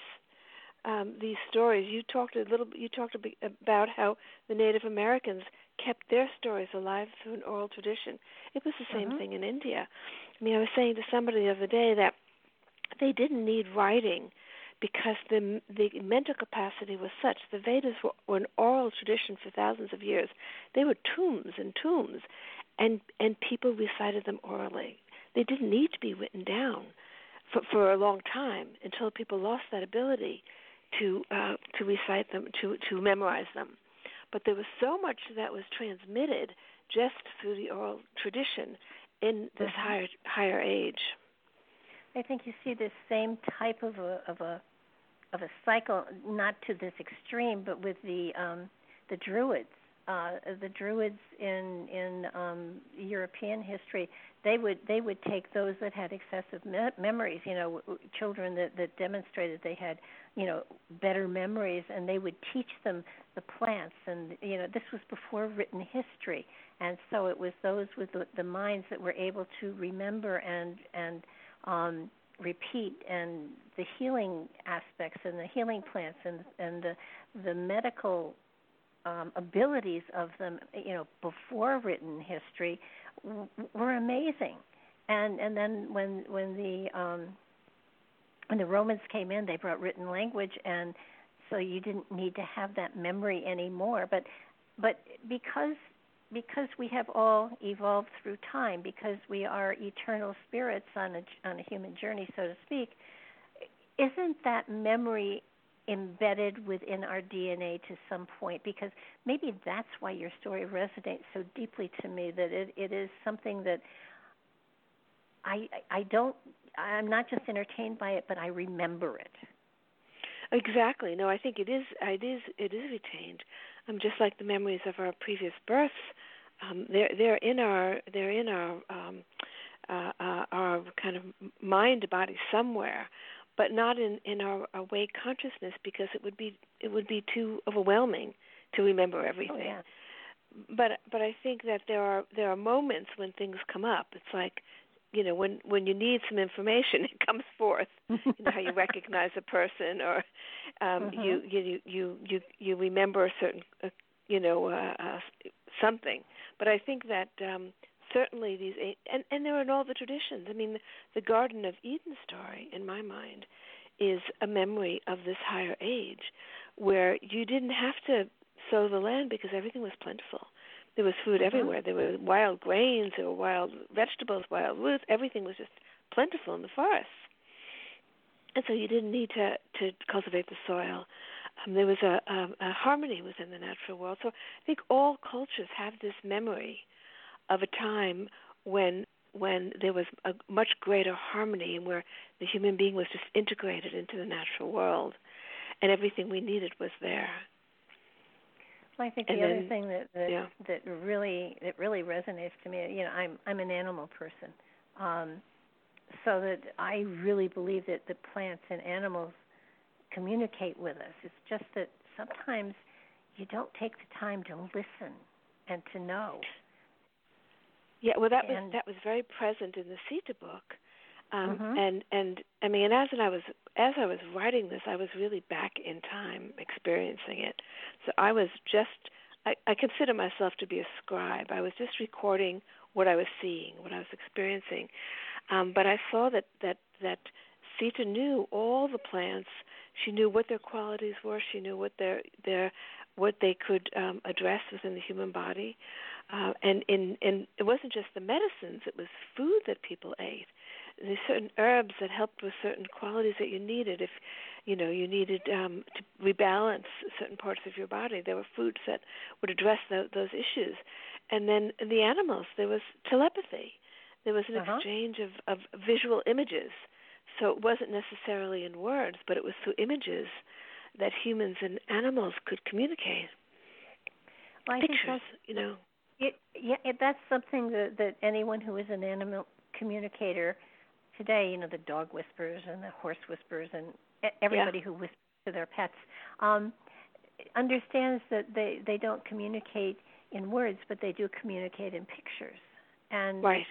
Um, 0.86 1.16
these 1.20 1.36
stories. 1.50 1.88
You 1.92 2.04
talked 2.04 2.36
a 2.36 2.46
little. 2.50 2.68
You 2.74 2.90
talked 2.90 3.16
about 3.16 3.90
how 3.90 4.18
the 4.48 4.56
Native 4.56 4.84
Americans 4.86 5.44
kept 5.84 6.10
their 6.10 6.30
stories 6.38 6.70
alive 6.74 7.08
through 7.22 7.34
an 7.34 7.44
oral 7.44 7.68
tradition. 7.68 8.20
It 8.54 8.64
was 8.66 8.74
the 8.80 8.86
same 8.94 9.10
mm-hmm. 9.10 9.18
thing 9.18 9.34
in 9.34 9.44
India. 9.44 9.88
I 10.40 10.44
mean, 10.44 10.56
I 10.56 10.60
was 10.60 10.70
saying 10.76 10.96
to 10.96 11.02
somebody 11.12 11.42
the 11.42 11.52
other 11.52 11.68
day 11.68 11.94
that 11.96 12.14
they 13.00 13.12
didn't 13.12 13.44
need 13.44 13.66
writing 13.76 14.32
because 14.82 15.18
the 15.30 15.62
the 15.70 16.00
mental 16.02 16.34
capacity 16.34 16.96
was 16.96 17.12
such. 17.22 17.38
The 17.52 17.60
Vedas 17.60 17.96
were, 18.04 18.12
were 18.28 18.38
an 18.38 18.46
oral 18.58 18.92
tradition 18.92 19.38
for 19.42 19.52
thousands 19.52 19.90
of 19.94 20.04
years. 20.04 20.30
They 20.76 20.86
were 20.86 20.96
tombs 21.16 21.54
and 21.58 21.74
tombs, 21.82 22.22
and 22.78 23.02
and 23.20 23.36
people 23.40 23.74
recited 23.74 24.26
them 24.26 24.40
orally. 24.44 24.98
They 25.36 25.44
didn't 25.44 25.70
need 25.70 25.92
to 25.94 26.00
be 26.00 26.14
written 26.14 26.44
down 26.44 26.86
for 27.52 27.62
for 27.72 27.92
a 27.92 27.98
long 27.98 28.22
time 28.34 28.68
until 28.84 29.12
people 29.12 29.40
lost 29.40 29.64
that 29.72 29.84
ability 29.84 30.44
to 31.00 31.24
uh, 31.32 31.56
to 31.78 31.86
recite 31.86 32.32
them 32.32 32.46
to 32.62 32.78
to 32.90 33.02
memorize 33.02 33.52
them. 33.54 33.70
But 34.32 34.44
there 34.46 34.56
was 34.56 34.66
so 34.80 34.98
much 35.00 35.20
that 35.36 35.52
was 35.52 35.64
transmitted 35.76 36.52
just 36.94 37.16
through 37.42 37.56
the 37.56 37.70
oral 37.72 38.00
tradition 38.22 38.78
in 39.22 39.50
this 39.58 39.70
mm-hmm. 39.70 39.88
higher 39.88 40.08
higher 40.24 40.62
age. 40.62 41.02
I 42.16 42.22
think 42.24 42.42
you 42.46 42.54
see 42.64 42.74
this 42.74 42.92
same 43.08 43.38
type 43.60 43.84
of 43.84 43.98
a 44.00 44.22
of 44.28 44.42
a 44.42 44.62
of 45.34 45.42
a 45.42 45.50
cycle, 45.66 46.04
not 46.28 46.56
to 46.68 46.74
this 46.74 46.94
extreme, 47.00 47.64
but 47.66 47.84
with 47.84 47.98
the 48.04 48.32
um, 48.40 48.70
the 49.10 49.18
Druids. 49.18 49.68
Uh, 50.08 50.32
the 50.60 50.70
Druids 50.70 51.20
in 51.40 51.88
in 51.90 52.26
um, 52.34 52.82
European 52.98 53.62
history, 53.62 54.10
they 54.44 54.58
would 54.58 54.80
they 54.88 55.02
would 55.02 55.22
take 55.24 55.54
those 55.54 55.76
that 55.82 55.94
had 55.94 56.12
excessive 56.12 56.66
me- 56.66 56.90
memories, 57.00 57.42
you 57.46 57.54
know, 57.54 57.82
children 58.18 58.56
that 58.56 58.76
that 58.76 58.98
demonstrated 58.98 59.60
they 59.64 59.76
had, 59.76 60.00
you 60.36 60.48
know, 60.48 60.64
better 61.00 61.28
memories, 61.28 61.84
and 61.94 62.10
they 62.10 62.18
would 62.18 62.36
teach 62.52 62.70
them 62.84 63.04
the 63.36 63.42
plants, 63.42 63.94
and 64.08 64.36
you 64.42 64.58
know, 64.58 64.66
this 64.74 64.82
was 64.92 65.02
before 65.12 65.48
written 65.48 65.82
history, 65.92 66.48
and 66.80 66.98
so 67.12 67.28
it 67.28 67.40
was 67.40 67.52
those 67.62 67.88
with 67.96 68.12
the, 68.12 68.26
the 68.36 68.44
minds 68.44 68.88
that 68.90 69.00
were 69.00 69.12
able 69.12 69.46
to 69.60 69.74
remember 69.74 70.38
and 70.38 70.78
and 70.96 71.24
um, 71.66 72.10
repeat 72.40 73.02
and 73.10 73.50
the 73.78 73.86
healing 73.98 74.48
aspects 74.66 75.22
and 75.24 75.38
the 75.38 75.48
healing 75.54 75.82
plants 75.92 76.20
and 76.26 76.40
and 76.60 76.84
the 76.84 76.96
the 77.44 77.54
medical 77.54 78.36
um, 79.06 79.32
abilities 79.36 80.02
of 80.16 80.30
them, 80.40 80.60
you 80.74 80.94
know, 80.94 81.08
before 81.22 81.80
written 81.80 82.20
history, 82.20 82.80
w- 83.24 83.48
were 83.74 83.96
amazing. 83.96 84.58
And 85.08 85.40
and 85.40 85.56
then 85.56 85.88
when 85.92 86.26
when 86.28 86.56
the 86.56 87.00
um, 87.00 87.28
when 88.48 88.60
the 88.60 88.66
Romans 88.66 89.02
came 89.12 89.32
in, 89.32 89.46
they 89.46 89.58
brought 89.58 89.80
written 89.80 90.10
language, 90.10 90.52
and 90.66 90.94
so 91.50 91.58
you 91.58 91.80
didn't 91.80 92.12
need 92.12 92.36
to 92.36 92.42
have 92.42 92.76
that 92.76 92.98
memory 92.98 93.44
anymore. 93.46 94.08
But 94.10 94.24
but 94.78 95.00
because 95.28 95.76
because 96.34 96.68
we 96.78 96.88
have 96.90 97.08
all 97.14 97.50
evolved 97.62 98.10
through 98.22 98.38
time, 98.52 98.82
because 98.82 99.18
we 99.30 99.46
are 99.46 99.76
eternal 99.80 100.36
spirits 100.48 100.86
on 100.96 101.16
a 101.16 101.22
on 101.50 101.60
a 101.60 101.64
human 101.70 101.96
journey, 102.00 102.28
so 102.36 102.44
to 102.44 102.56
speak, 102.66 102.92
isn't 103.98 104.38
that 104.44 104.70
memory 104.70 105.44
embedded 105.88 106.66
within 106.68 107.04
our 107.04 107.22
DNA 107.22 107.82
to 107.88 107.96
some 108.10 108.28
point? 108.40 108.64
Because 108.64 108.92
maybe 109.26 109.54
that's 109.66 109.88
why 110.00 110.12
your 110.12 110.30
story 110.40 110.66
resonates 110.66 111.24
so 111.34 111.44
deeply 111.56 111.92
to 112.02 112.08
me 112.08 112.32
that 112.32 112.52
it, 112.52 112.74
it 112.78 112.94
is 112.94 113.10
something 113.26 113.64
that 113.64 113.82
I 115.46 115.68
I 115.90 116.04
don't 116.04 116.36
I'm 116.78 117.08
not 117.08 117.30
just 117.30 117.42
entertained 117.48 117.98
by 117.98 118.12
it, 118.12 118.26
but 118.28 118.38
I 118.38 118.48
remember 118.48 119.18
it. 119.18 119.32
Exactly. 120.52 121.16
No, 121.16 121.30
I 121.30 121.38
think 121.38 121.60
it 121.60 121.70
is. 121.70 121.84
It 122.02 122.24
is. 122.24 122.42
It 122.58 122.74
is 122.74 122.92
retained 122.92 123.44
um, 123.90 123.98
just 124.02 124.16
like 124.20 124.38
the 124.38 124.44
memories 124.44 124.82
of 124.86 124.96
our 124.98 125.14
previous 125.20 125.54
births. 125.68 125.94
Um, 126.62 126.86
they're 126.90 127.10
they're 127.18 127.38
in 127.38 127.60
our 127.60 127.98
they're 128.14 128.32
in 128.32 128.48
our 128.48 128.72
um, 128.90 129.24
uh, 129.90 130.12
uh, 130.20 130.46
our 130.52 130.84
kind 131.02 131.16
of 131.16 131.24
mind 131.62 132.06
body 132.10 132.38
somewhere, 132.52 133.08
but 133.58 133.72
not 133.72 133.98
in 133.98 134.20
in 134.26 134.42
our 134.42 134.68
awake 134.74 135.12
consciousness 135.22 135.74
because 135.84 136.08
it 136.14 136.24
would 136.24 136.38
be 136.38 136.58
it 136.80 136.92
would 136.92 137.08
be 137.08 137.24
too 137.34 137.60
overwhelming 137.68 138.34
to 138.76 138.84
remember 138.84 139.26
everything. 139.26 139.58
Oh, 139.60 139.64
yeah. 139.64 139.82
But 140.76 141.00
but 141.12 141.22
I 141.22 141.36
think 141.42 141.64
that 141.64 141.82
there 141.88 142.02
are 142.04 142.26
there 142.36 142.50
are 142.50 142.56
moments 142.58 143.10
when 143.16 143.32
things 143.34 143.56
come 143.72 143.86
up. 143.86 144.08
It's 144.14 144.34
like 144.34 144.62
you 145.12 145.24
know 145.24 145.36
when 145.36 145.60
when 145.66 145.88
you 145.88 145.94
need 145.94 146.22
some 146.30 146.38
information 146.38 147.04
it 147.12 147.26
comes 147.26 147.44
forth. 147.58 147.88
You 148.10 148.18
know 148.40 148.52
how 148.52 148.60
you 148.60 148.74
recognize 148.74 149.32
a 149.36 149.42
person 149.42 150.02
or 150.02 150.18
um 150.82 151.12
mm-hmm. 151.12 151.22
you 151.22 151.42
you 151.50 151.80
you 151.86 152.18
you 152.26 152.42
you 152.60 152.76
remember 152.76 153.26
a 153.26 153.32
certain 153.40 153.62
uh, 153.84 153.90
you 154.28 154.40
know 154.40 154.68
uh, 154.68 154.94
uh 155.00 155.20
something. 155.82 156.22
But 156.58 156.68
i 156.68 156.78
think 156.78 157.08
that 157.08 157.30
um 157.42 157.74
certainly 158.14 158.58
these 158.58 158.74
and 159.12 159.24
and 159.32 159.46
there 159.46 159.56
are 159.56 159.62
in 159.62 159.70
all 159.70 159.84
the 159.84 159.94
traditions. 159.94 160.48
I 160.50 160.54
mean 160.54 160.78
the 161.16 161.22
garden 161.22 161.66
of 161.66 161.76
eden 161.84 162.16
story 162.28 162.70
in 162.74 162.86
my 162.86 163.02
mind 163.02 163.46
is 164.00 164.22
a 164.42 164.48
memory 164.48 165.02
of 165.08 165.20
this 165.26 165.38
higher 165.46 165.76
age 165.82 166.32
where 166.76 167.18
you 167.22 167.46
didn't 167.46 167.72
have 167.72 167.96
to 168.08 168.24
sow 168.72 168.88
the 168.88 169.00
land 169.00 169.30
because 169.30 169.50
everything 169.54 169.82
was 169.82 169.92
plentiful 170.02 170.48
there 171.00 171.06
was 171.06 171.16
food 171.24 171.40
mm-hmm. 171.40 171.56
everywhere. 171.56 171.82
There 171.82 171.96
were 171.96 172.18
wild 172.20 172.60
grains, 172.60 173.14
there 173.16 173.26
were 173.26 173.34
wild 173.34 173.72
vegetables, 173.96 174.44
wild 174.52 174.78
roots. 174.80 175.06
Everything 175.08 175.46
was 175.46 175.56
just 175.56 175.70
plentiful 176.14 176.56
in 176.56 176.62
the 176.62 176.68
forests, 176.76 177.08
and 178.54 178.66
so 178.68 178.74
you 178.74 178.90
didn't 178.90 179.10
need 179.10 179.30
to 179.30 179.52
to 179.80 179.92
cultivate 180.12 180.48
the 180.48 180.58
soil. 180.68 181.06
Um, 181.66 181.74
there 181.74 181.86
was 181.86 182.04
a, 182.04 182.20
a, 182.28 182.48
a 182.60 182.74
harmony 182.74 183.22
within 183.22 183.50
the 183.50 183.60
natural 183.60 183.98
world. 183.98 184.18
So 184.22 184.28
I 184.28 184.66
think 184.66 184.80
all 184.90 185.16
cultures 185.32 185.70
have 185.78 185.94
this 186.02 186.14
memory 186.22 186.80
of 187.50 187.62
a 187.62 187.68
time 187.68 188.28
when 188.66 189.06
when 189.32 189.72
there 189.80 189.94
was 189.94 190.06
a 190.26 190.34
much 190.50 190.72
greater 190.82 191.16
harmony 191.16 191.78
and 191.78 191.86
where 191.86 192.04
the 192.42 192.46
human 192.46 192.76
being 192.76 192.94
was 192.94 193.06
just 193.14 193.24
integrated 193.34 193.94
into 193.94 194.18
the 194.18 194.26
natural 194.26 194.70
world, 194.70 195.14
and 195.82 195.94
everything 195.94 196.28
we 196.28 196.42
needed 196.42 196.74
was 196.78 196.92
there. 197.00 197.30
Well, 199.00 199.08
I 199.08 199.12
think 199.12 199.30
and 199.30 199.38
the 199.38 199.48
then, 199.48 199.58
other 199.60 199.68
thing 199.70 199.88
that 199.88 200.10
that, 200.14 200.30
yeah. 200.30 200.46
that 200.68 200.82
really 200.86 201.56
that 201.62 201.80
really 201.80 202.04
resonates 202.04 202.52
to 202.66 202.70
me, 202.70 202.86
you 202.92 203.04
know, 203.04 203.12
I'm 203.12 203.40
I'm 203.48 203.62
an 203.62 203.72
animal 203.72 204.08
person, 204.08 204.54
um, 205.00 205.42
so 206.26 206.42
that 206.42 206.60
I 206.78 207.06
really 207.24 207.48
believe 207.48 207.86
that 207.88 208.02
the 208.10 208.16
plants 208.34 208.64
and 208.70 208.82
animals 208.82 209.32
communicate 210.12 210.78
with 210.78 210.98
us. 210.98 211.14
It's 211.24 211.34
just 211.48 211.64
that 211.76 211.90
sometimes 212.18 212.74
you 213.38 213.46
don't 213.46 213.70
take 213.80 213.94
the 213.94 214.20
time 214.20 214.44
to 214.44 214.56
listen 214.76 215.16
and 215.70 215.82
to 215.94 216.00
know. 216.00 216.42
Yeah, 218.02 218.14
well, 218.18 218.30
that 218.30 218.50
and, 218.50 218.66
was 218.66 218.74
that 218.74 218.86
was 218.86 218.96
very 219.02 219.24
present 219.24 219.78
in 219.78 219.88
the 219.88 219.98
Sita 220.10 220.38
book. 220.42 220.76
Um, 221.32 221.58
mm-hmm. 221.58 221.78
And 221.78 222.04
and 222.12 222.40
I 222.64 222.68
mean, 222.68 222.92
as 222.92 223.10
and 223.12 223.22
I 223.22 223.30
was 223.30 223.42
as 223.78 223.94
I 223.98 224.06
was 224.06 224.20
writing 224.36 224.70
this, 224.70 224.82
I 224.88 224.96
was 224.96 225.10
really 225.16 225.44
back 225.50 225.74
in 225.84 226.02
time 226.02 226.54
experiencing 226.58 227.40
it. 227.40 227.62
So 228.06 228.12
I 228.18 228.32
was 228.32 228.50
just 228.70 229.10
I, 229.46 229.54
I 229.68 229.76
consider 229.76 230.14
myself 230.14 230.54
to 230.60 230.68
be 230.68 230.80
a 230.80 230.88
scribe. 231.02 231.48
I 231.50 231.62
was 231.62 231.72
just 231.78 232.00
recording 232.00 232.62
what 232.94 233.08
I 233.08 233.16
was 233.16 233.28
seeing, 233.42 233.74
what 233.80 233.94
I 233.94 233.98
was 233.98 234.08
experiencing. 234.12 234.88
Um, 235.52 235.72
but 235.74 235.86
I 235.86 236.00
saw 236.12 236.30
that 236.30 236.46
that 236.62 236.78
that 237.02 237.20
Sita 237.80 238.06
knew 238.06 238.48
all 238.52 238.88
the 238.88 238.98
plants. 238.98 239.50
She 240.04 240.12
knew 240.12 240.30
what 240.30 240.48
their 240.50 240.60
qualities 240.60 241.16
were. 241.24 241.42
She 241.52 241.60
knew 241.60 241.78
what 241.78 241.94
their 242.00 242.22
their 242.46 242.72
what 243.20 243.36
they 243.42 243.56
could 243.56 243.90
um, 243.96 244.22
address 244.26 244.62
within 244.72 244.96
the 244.96 245.02
human 245.02 245.32
body. 245.32 245.78
Uh, 246.32 246.54
and 246.62 246.84
in 246.88 247.18
and 247.22 247.48
it 247.58 247.64
wasn't 247.64 247.92
just 247.92 248.08
the 248.14 248.22
medicines; 248.22 248.82
it 248.86 248.96
was 248.98 249.08
food 249.36 249.62
that 249.68 249.82
people 249.82 250.14
ate 250.20 250.48
there's 251.02 251.18
certain 251.28 251.50
herbs 251.58 251.94
that 252.02 252.10
helped 252.10 252.44
with 252.44 252.54
certain 252.62 252.86
qualities 252.86 253.36
that 253.40 253.50
you 253.50 253.60
needed. 253.60 254.02
If 254.02 254.10
you 254.66 254.76
know 254.76 254.90
you 254.90 255.08
needed 255.08 255.42
um, 255.54 255.84
to 255.96 256.04
rebalance 256.24 256.86
certain 257.20 257.38
parts 257.38 257.62
of 257.66 257.78
your 257.78 257.88
body. 257.88 258.22
There 258.26 258.36
were 258.36 258.46
foods 258.56 258.78
that 258.88 259.02
would 259.42 259.50
address 259.50 259.80
the, 259.90 260.10
those 260.14 260.30
issues, 260.34 260.76
and 261.32 261.48
then 261.48 261.72
the 261.80 262.02
animals 262.02 262.46
there 262.58 262.68
was 262.68 262.82
telepathy. 263.10 263.74
There 264.26 264.34
was 264.34 264.46
an 264.50 264.58
uh-huh. 264.58 264.76
exchange 264.76 265.18
of, 265.20 265.30
of 265.48 265.60
visual 265.88 266.22
images. 266.28 266.72
So 267.40 267.52
it 267.52 267.64
wasn't 267.64 267.92
necessarily 267.92 268.66
in 268.66 268.80
words, 268.80 269.18
but 269.26 269.38
it 269.38 269.46
was 269.46 269.54
through 269.64 269.76
images 269.78 270.28
that 271.00 271.12
humans 271.24 271.58
and 271.62 271.80
animals 271.90 272.34
could 272.46 272.64
communicate. 272.66 273.30
Well, 274.68 274.80
Pictures, 274.82 275.22
you 275.46 275.56
know. 275.56 275.76
It, 276.20 276.36
yeah, 276.54 276.76
it, 276.84 276.98
that's 277.00 277.20
something 277.30 277.72
that, 277.72 277.96
that 277.98 278.18
anyone 278.22 278.60
who 278.60 278.76
is 278.76 278.86
an 278.90 279.04
animal 279.04 279.48
communicator 279.78 280.58
today, 281.18 281.50
you 281.52 281.58
know, 281.58 281.68
the 281.72 281.78
dog 281.80 282.10
whispers 282.12 282.62
and 282.70 282.84
the 282.84 282.90
horse 282.90 283.18
whispers 283.30 283.70
and 283.74 283.86
everybody 284.42 284.80
yeah. 284.80 284.84
who 284.84 284.94
whispers 284.94 285.16
to 285.46 285.52
their 285.52 285.66
pets, 285.66 285.94
um, 286.42 286.74
understands 287.56 288.22
that 288.30 288.46
they 288.54 288.82
they 288.86 288.98
don't 288.98 289.24
communicate 289.26 289.98
in 290.32 290.52
words, 290.52 290.78
but 290.88 291.00
they 291.02 291.12
do 291.12 291.30
communicate 291.42 291.94
in 291.94 292.06
pictures. 292.06 292.60
And 293.12 293.44
right. 293.44 293.66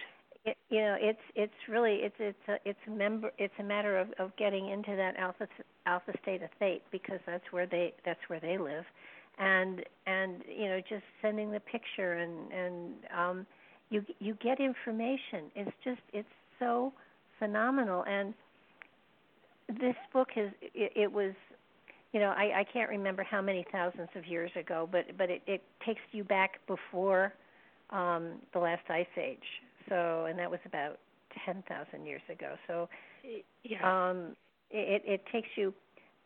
It, 0.45 0.57
you 0.69 0.79
know, 0.81 0.95
it's 0.99 1.19
it's 1.35 1.53
really 1.67 1.95
it's 1.95 2.15
it's 2.19 2.47
a 2.47 2.57
it's 2.65 2.79
a 2.87 2.91
member 2.91 3.31
it's 3.37 3.53
a 3.59 3.63
matter 3.63 3.99
of 3.99 4.09
of 4.19 4.35
getting 4.37 4.69
into 4.69 4.95
that 4.95 5.17
alpha 5.17 5.47
alpha 5.85 6.13
state 6.21 6.41
of 6.41 6.49
theta 6.59 6.81
because 6.91 7.19
that's 7.25 7.43
where 7.51 7.67
they 7.67 7.93
that's 8.05 8.19
where 8.27 8.39
they 8.39 8.57
live, 8.57 8.85
and 9.37 9.83
and 10.07 10.41
you 10.47 10.67
know 10.69 10.79
just 10.87 11.03
sending 11.21 11.51
the 11.51 11.59
picture 11.59 12.13
and 12.13 12.51
and 12.53 12.93
um, 13.17 13.45
you 13.89 14.03
you 14.19 14.35
get 14.41 14.59
information. 14.61 15.51
It's 15.55 15.75
just 15.83 16.01
it's 16.13 16.27
so 16.57 16.93
phenomenal. 17.37 18.05
And 18.07 18.33
this 19.67 19.95
book 20.13 20.29
is 20.35 20.51
it, 20.61 20.91
it 20.95 21.11
was 21.11 21.33
you 22.13 22.19
know 22.19 22.29
I, 22.29 22.61
I 22.61 22.65
can't 22.71 22.89
remember 22.89 23.23
how 23.23 23.41
many 23.41 23.65
thousands 23.71 24.09
of 24.15 24.25
years 24.25 24.51
ago 24.59 24.87
but 24.91 25.05
but 25.17 25.29
it, 25.29 25.41
it 25.47 25.61
takes 25.85 26.01
you 26.11 26.23
back 26.23 26.59
before 26.67 27.33
um 27.91 28.33
the 28.53 28.59
last 28.59 28.83
ice 28.89 29.07
age 29.17 29.43
so 29.89 30.25
and 30.25 30.37
that 30.39 30.49
was 30.49 30.59
about 30.65 30.99
ten 31.45 31.63
thousand 31.67 32.05
years 32.05 32.21
ago 32.29 32.55
so 32.67 32.89
yeah. 33.63 34.09
um 34.09 34.35
it 34.71 35.03
it 35.05 35.23
takes 35.31 35.49
you 35.55 35.73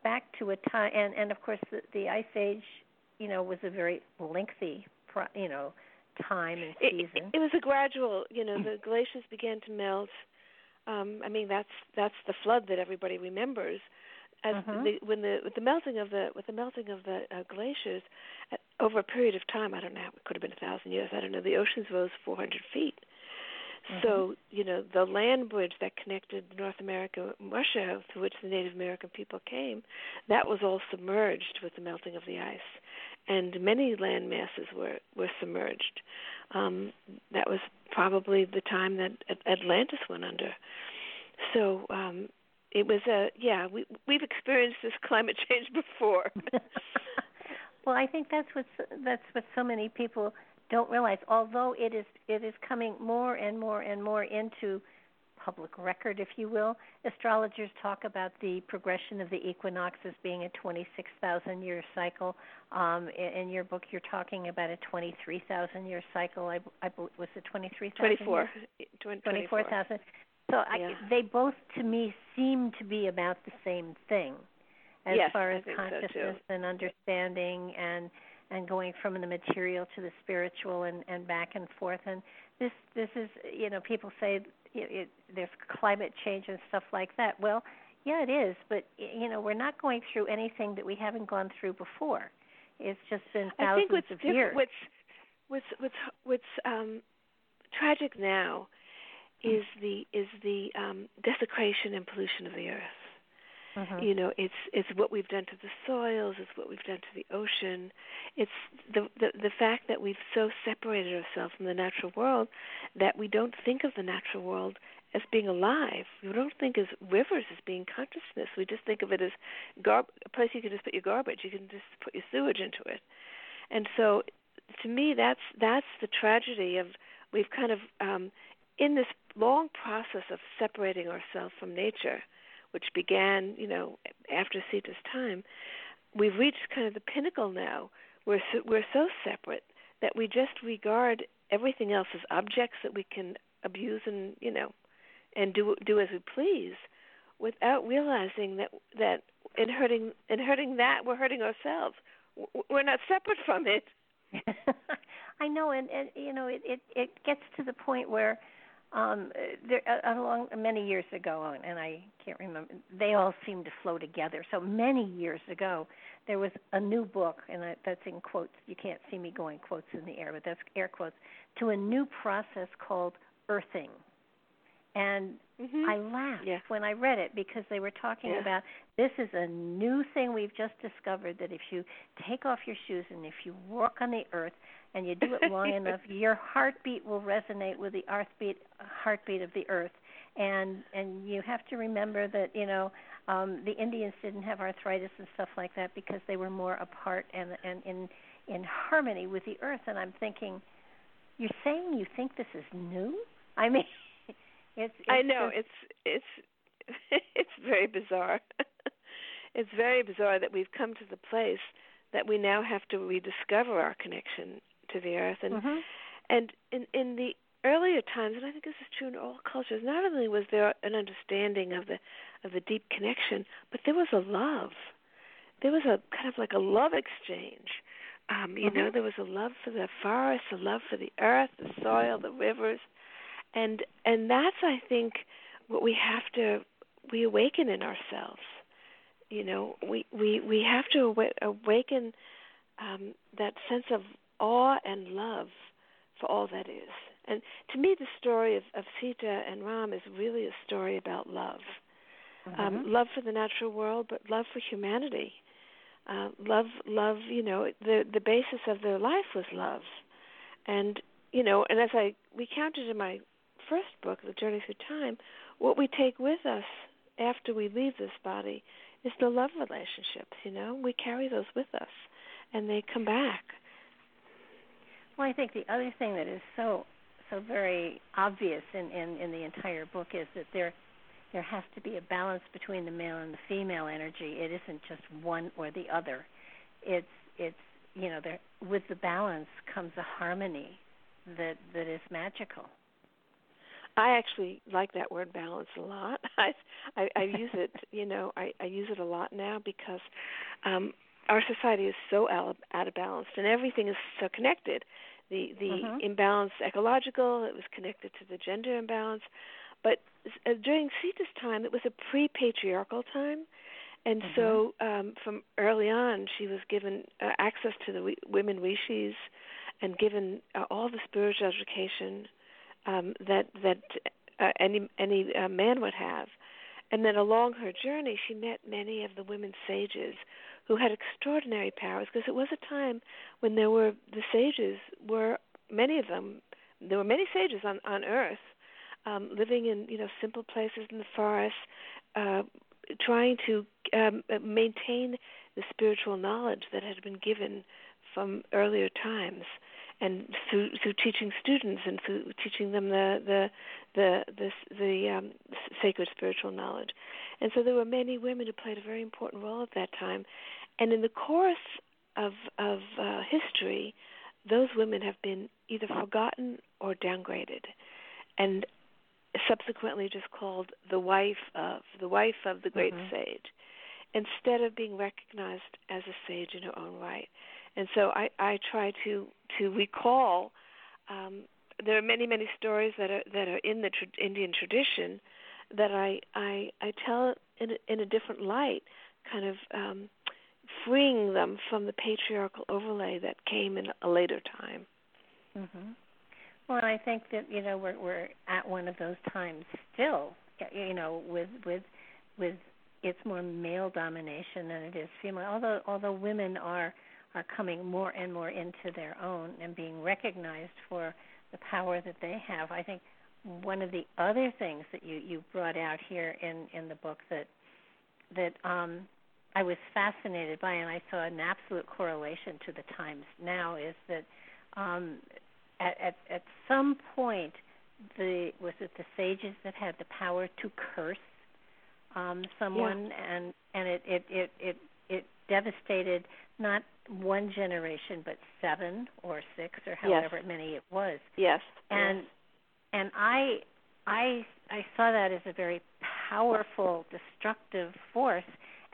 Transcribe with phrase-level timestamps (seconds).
[0.03, 2.63] back to a time and and of course the, the ice age
[3.19, 5.73] you know was a very lengthy pro, you know
[6.27, 10.09] time and season it, it was a gradual you know the glaciers began to melt
[10.87, 13.79] um, I mean, that's that's the flood that everybody remembers.
[14.43, 14.83] As uh-huh.
[14.83, 18.03] the, when the with the melting of the with the melting of the uh, glaciers,
[18.51, 20.91] at, over a period of time, I don't know, it could have been a thousand
[20.91, 21.09] years.
[21.13, 21.41] I don't know.
[21.41, 22.99] The oceans rose 400 feet.
[24.01, 28.49] So you know the land bridge that connected North America and Russia, through which the
[28.49, 29.83] Native American people came,
[30.29, 32.59] that was all submerged with the melting of the ice,
[33.27, 36.01] and many land masses were were submerged.
[36.51, 36.93] Um,
[37.33, 37.59] that was
[37.91, 39.11] probably the time that
[39.45, 40.53] Atlantis went under.
[41.53, 42.29] So um,
[42.71, 43.67] it was a yeah.
[43.67, 46.31] We we've experienced this climate change before.
[47.85, 48.65] well, I think that's what
[49.03, 50.33] that's what so many people
[50.73, 51.19] don't realize.
[51.27, 54.81] Although it is it is coming more and more and more into
[55.43, 56.75] public record, if you will.
[57.05, 62.35] Astrologers talk about the progression of the equinoxes being a 26,000 year cycle.
[62.71, 66.47] Um, in, in, your book, you're talking about a 23,000 year cycle.
[66.47, 68.17] I, I was it 23,000?
[68.17, 68.49] 24.
[69.01, 69.99] 24,000.
[70.49, 70.89] so I, yeah.
[71.09, 74.33] they both, to me, seem to be about the same thing,
[75.05, 78.09] as yes, far as consciousness so and understanding and
[78.53, 82.21] and going from the material to the spiritual and and back and forth and
[82.59, 87.15] this this is you know people say it, it, there's climate change and stuff like
[87.17, 87.39] that.
[87.39, 87.63] Well,
[88.05, 91.49] yeah, it is, but you know we're not going through anything that we haven't gone
[91.59, 92.31] through before.
[92.79, 94.55] It's just been thousands I think what's of years.
[94.55, 94.71] What's
[95.47, 97.01] what's what's what's um,
[97.77, 98.67] tragic now
[99.43, 103.02] is the is the um, desecration and pollution of the earth.
[103.75, 104.03] Mm-hmm.
[104.03, 107.13] You know, it's it's what we've done to the soils, it's what we've done to
[107.15, 107.91] the ocean.
[108.37, 108.51] It's
[108.93, 112.49] the, the the fact that we've so separated ourselves from the natural world
[112.99, 114.77] that we don't think of the natural world
[115.15, 116.05] as being alive.
[116.23, 118.49] We don't think as rivers as being consciousness.
[118.57, 119.31] We just think of it as
[119.81, 121.39] gar- a place you can just put your garbage.
[121.43, 123.01] You can just put your sewage into it.
[123.71, 124.21] And so,
[124.83, 126.87] to me, that's that's the tragedy of
[127.31, 128.31] we've kind of um,
[128.77, 132.21] in this long process of separating ourselves from nature
[132.73, 133.99] which began, you know,
[134.31, 135.43] after Sita's time,
[136.15, 137.89] we've reached kind of the pinnacle now.
[138.25, 139.63] We're so, we're so separate
[140.01, 144.73] that we just regard everything else as objects that we can abuse and you know,
[145.35, 146.75] and do do as we please,
[147.39, 149.23] without realizing that that
[149.57, 151.95] in hurting in hurting that we're hurting ourselves.
[152.69, 153.83] We're not separate from it.
[155.39, 158.39] I know, and, and you know, it, it it gets to the point where
[158.93, 159.31] um
[159.67, 163.97] there uh, along many years ago and i can't remember they all seem to flow
[163.97, 164.45] together.
[164.51, 165.87] So many years ago
[166.27, 169.87] there was a new book and that's in quotes you can't see me going quotes
[169.93, 171.15] in the air but that's air quotes
[171.59, 173.13] to a new process called
[173.49, 173.89] earthing
[174.95, 175.89] and mm-hmm.
[175.89, 176.59] I laughed yeah.
[176.67, 178.41] when I read it because they were talking yeah.
[178.41, 178.63] about
[178.97, 181.83] this is a new thing we've just discovered that if you
[182.29, 184.53] take off your shoes and if you walk on the earth
[184.93, 189.49] and you do it long enough, your heartbeat will resonate with the heartbeat heartbeat of
[189.55, 189.91] the earth.
[190.35, 192.91] And and you have to remember that you know
[193.27, 197.25] um, the Indians didn't have arthritis and stuff like that because they were more apart
[197.33, 198.09] and and in
[198.47, 199.81] in harmony with the earth.
[199.87, 200.61] And I'm thinking,
[201.37, 203.17] you're saying you think this is new?
[203.57, 203.85] I mean.
[204.75, 205.67] It's, it's I know just,
[206.05, 206.23] it's
[207.11, 208.39] it's it's very bizarre.
[209.55, 211.63] it's very bizarre that we've come to the place
[212.11, 215.77] that we now have to rediscover our connection to the earth and mm-hmm.
[216.29, 219.81] and in in the earlier times, and I think this is true in all cultures,
[219.83, 221.99] not only was there an understanding of the
[222.43, 224.71] of the deep connection, but there was a love.
[225.61, 227.81] There was a kind of like a love exchange.
[228.29, 228.77] Um, you mm-hmm.
[228.77, 232.19] know, there was a love for the forest, a love for the earth, the soil,
[232.19, 232.79] the rivers,
[233.53, 235.13] and and that's I think
[235.67, 236.63] what we have to
[237.11, 238.41] we awaken in ourselves.
[239.29, 242.13] You know, we we we have to awaken
[242.79, 244.01] um, that sense of
[244.39, 245.47] awe and love
[246.19, 246.89] for all that is.
[247.25, 251.29] And to me, the story of, of Sita and Ram is really a story about
[251.29, 251.61] love.
[252.45, 252.61] Um, mm-hmm.
[252.61, 255.31] Um, love for the natural world, but love for humanity.
[256.07, 257.17] Uh, love, love.
[257.29, 259.81] You know, the the basis of their life was love,
[260.67, 263.19] and you know, and as I recounted in my
[263.73, 265.17] first book, The Journey Through Time,
[265.57, 266.63] what we take with us
[267.17, 268.63] after we leave this body
[269.03, 270.37] is the love relationships.
[270.43, 271.87] You know, we carry those with us,
[272.53, 273.43] and they come back.
[275.17, 276.85] Well, I think the other thing that is so
[277.31, 280.71] so very obvious in, in, in the entire book is that there
[281.31, 284.37] there has to be a balance between the male and the female energy.
[284.37, 286.25] It isn't just one or the other.
[286.83, 287.07] It's
[287.39, 287.55] it's
[287.95, 290.77] you know there with the balance comes a harmony
[291.37, 292.65] that that is magical.
[293.95, 296.19] I actually like that word balance a lot.
[296.37, 296.53] I
[296.97, 300.01] I, I use it, you know, I, I use it a lot now because
[300.65, 300.93] um
[301.29, 304.83] our society is so out, out of balance and everything is so connected
[305.29, 305.97] the the mm-hmm.
[306.01, 307.43] imbalance ecological.
[307.45, 309.23] It was connected to the gender imbalance,
[309.83, 309.99] but
[310.45, 313.45] uh, during Sita's time, it was a pre-patriarchal time,
[314.05, 314.35] and mm-hmm.
[314.35, 319.15] so um, from early on, she was given uh, access to the w- women rishis,
[319.81, 322.27] and given uh, all the spiritual education
[322.85, 323.81] um, that that
[324.39, 326.27] uh, any any uh, man would have.
[326.91, 330.13] And then along her journey, she met many of the women sages
[330.67, 333.01] who had extraordinary powers because it was a time
[333.39, 335.37] when there were the sages were
[335.71, 336.41] many of them
[336.81, 338.37] there were many sages on on earth
[339.05, 341.55] um, living in you know simple places in the forest
[342.15, 342.43] uh,
[343.01, 345.17] trying to um, maintain
[345.55, 347.63] the spiritual knowledge that had been given
[348.13, 349.43] from earlier times
[350.03, 353.49] and through through teaching students and through teaching them the the
[353.95, 355.31] the the, the um,
[355.81, 356.89] sacred spiritual knowledge.
[357.39, 360.25] And so there were many women who played a very important role at that time.
[360.77, 361.55] And in the course
[362.17, 363.95] of of uh, history,
[364.47, 367.63] those women have been either forgotten or downgraded,
[368.37, 368.65] and
[369.47, 373.15] subsequently just called the wife of the wife of the great mm-hmm.
[373.15, 373.45] sage,
[374.13, 377.29] instead of being recognized as a sage in her own right.
[377.75, 379.27] And so I, I try to
[379.59, 380.51] to recall.
[381.09, 381.43] Um,
[381.85, 385.19] there are many many stories that are that are in the tra- Indian tradition
[385.75, 388.83] that I I, I tell in a, in a different light,
[389.31, 390.09] kind of um,
[390.85, 394.85] freeing them from the patriarchal overlay that came in a later time.
[395.57, 395.91] Mm-hmm.
[396.67, 400.31] Well, I think that you know we're we're at one of those times still.
[400.71, 401.83] You know, with with
[402.37, 402.55] with
[403.01, 405.45] it's more male domination than it is female.
[405.45, 406.93] Although although women are
[407.35, 411.13] are coming more and more into their own and being recognized for
[411.51, 412.71] the power that they have.
[412.71, 413.01] I think
[413.43, 417.19] one of the other things that you you brought out here in in the book
[417.29, 417.47] that
[418.35, 419.01] that um
[419.55, 423.95] I was fascinated by and I saw an absolute correlation to the times now is
[424.07, 424.25] that
[424.77, 425.17] um
[425.79, 427.53] at at, at some point
[428.17, 431.17] the was it the sages that had the power to curse
[432.15, 433.35] um someone yeah.
[433.35, 434.77] and and it it it it
[435.09, 436.23] it devastated
[436.59, 440.45] not one generation but seven or six or however yes.
[440.47, 441.19] many it was.
[441.37, 441.59] Yes.
[441.89, 442.27] And yes.
[442.93, 443.59] and I
[444.07, 445.81] I I saw that as a very
[446.29, 448.43] powerful destructive force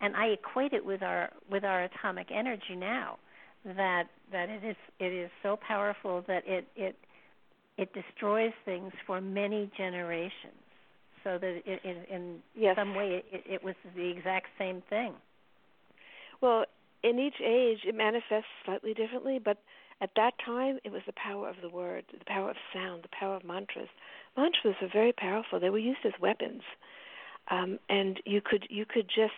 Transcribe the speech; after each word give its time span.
and 0.02 0.16
I 0.16 0.28
equate 0.28 0.74
it 0.74 0.86
with 0.86 1.04
our 1.04 1.30
with 1.50 1.64
our 1.64 1.84
atomic 1.84 2.28
energy 2.32 2.76
now 2.76 3.18
that 3.66 4.04
that 4.32 4.50
it 4.50 4.64
is 4.64 4.76
it 5.00 5.14
is 5.14 5.30
so 5.44 5.58
powerful 5.68 6.24
that 6.28 6.44
it 6.46 6.68
it 6.76 6.96
it 7.78 7.94
destroys 7.94 8.52
things 8.66 8.92
for 9.06 9.22
many 9.22 9.72
generations 9.78 10.34
so 11.24 11.38
that 11.38 11.62
it, 11.66 11.82
in, 11.84 12.16
in 12.16 12.36
yes. 12.56 12.76
some 12.78 12.96
way 12.96 13.24
it, 13.32 13.44
it 13.46 13.64
was 13.64 13.76
the 13.96 14.10
exact 14.10 14.48
same 14.58 14.82
thing 14.90 15.14
well 16.42 16.66
in 17.04 17.20
each 17.20 17.42
age 17.44 17.80
it 17.86 17.96
manifests 17.96 18.50
slightly 18.66 18.94
differently, 18.94 19.40
but 19.44 19.58
at 20.02 20.12
that 20.16 20.34
time 20.44 20.80
it 20.84 20.92
was 20.92 21.02
the 21.06 21.14
power 21.14 21.50
of 21.50 21.58
the 21.62 21.70
word, 21.70 22.06
the 22.18 22.26
power 22.26 22.50
of 22.50 22.56
sound, 22.74 23.04
the 23.04 23.10
power 23.18 23.36
of 23.36 23.44
mantras. 23.44 23.90
Mantras 24.38 24.76
are 24.82 24.90
very 24.92 25.14
powerful. 25.14 25.60
They 25.60 25.70
were 25.70 25.78
used 25.78 26.06
as 26.06 26.14
weapons, 26.22 26.62
um, 27.50 27.80
and 27.90 28.20
you 28.26 28.42
could 28.42 28.68
you 28.70 28.86
could 28.86 29.08
just 29.08 29.34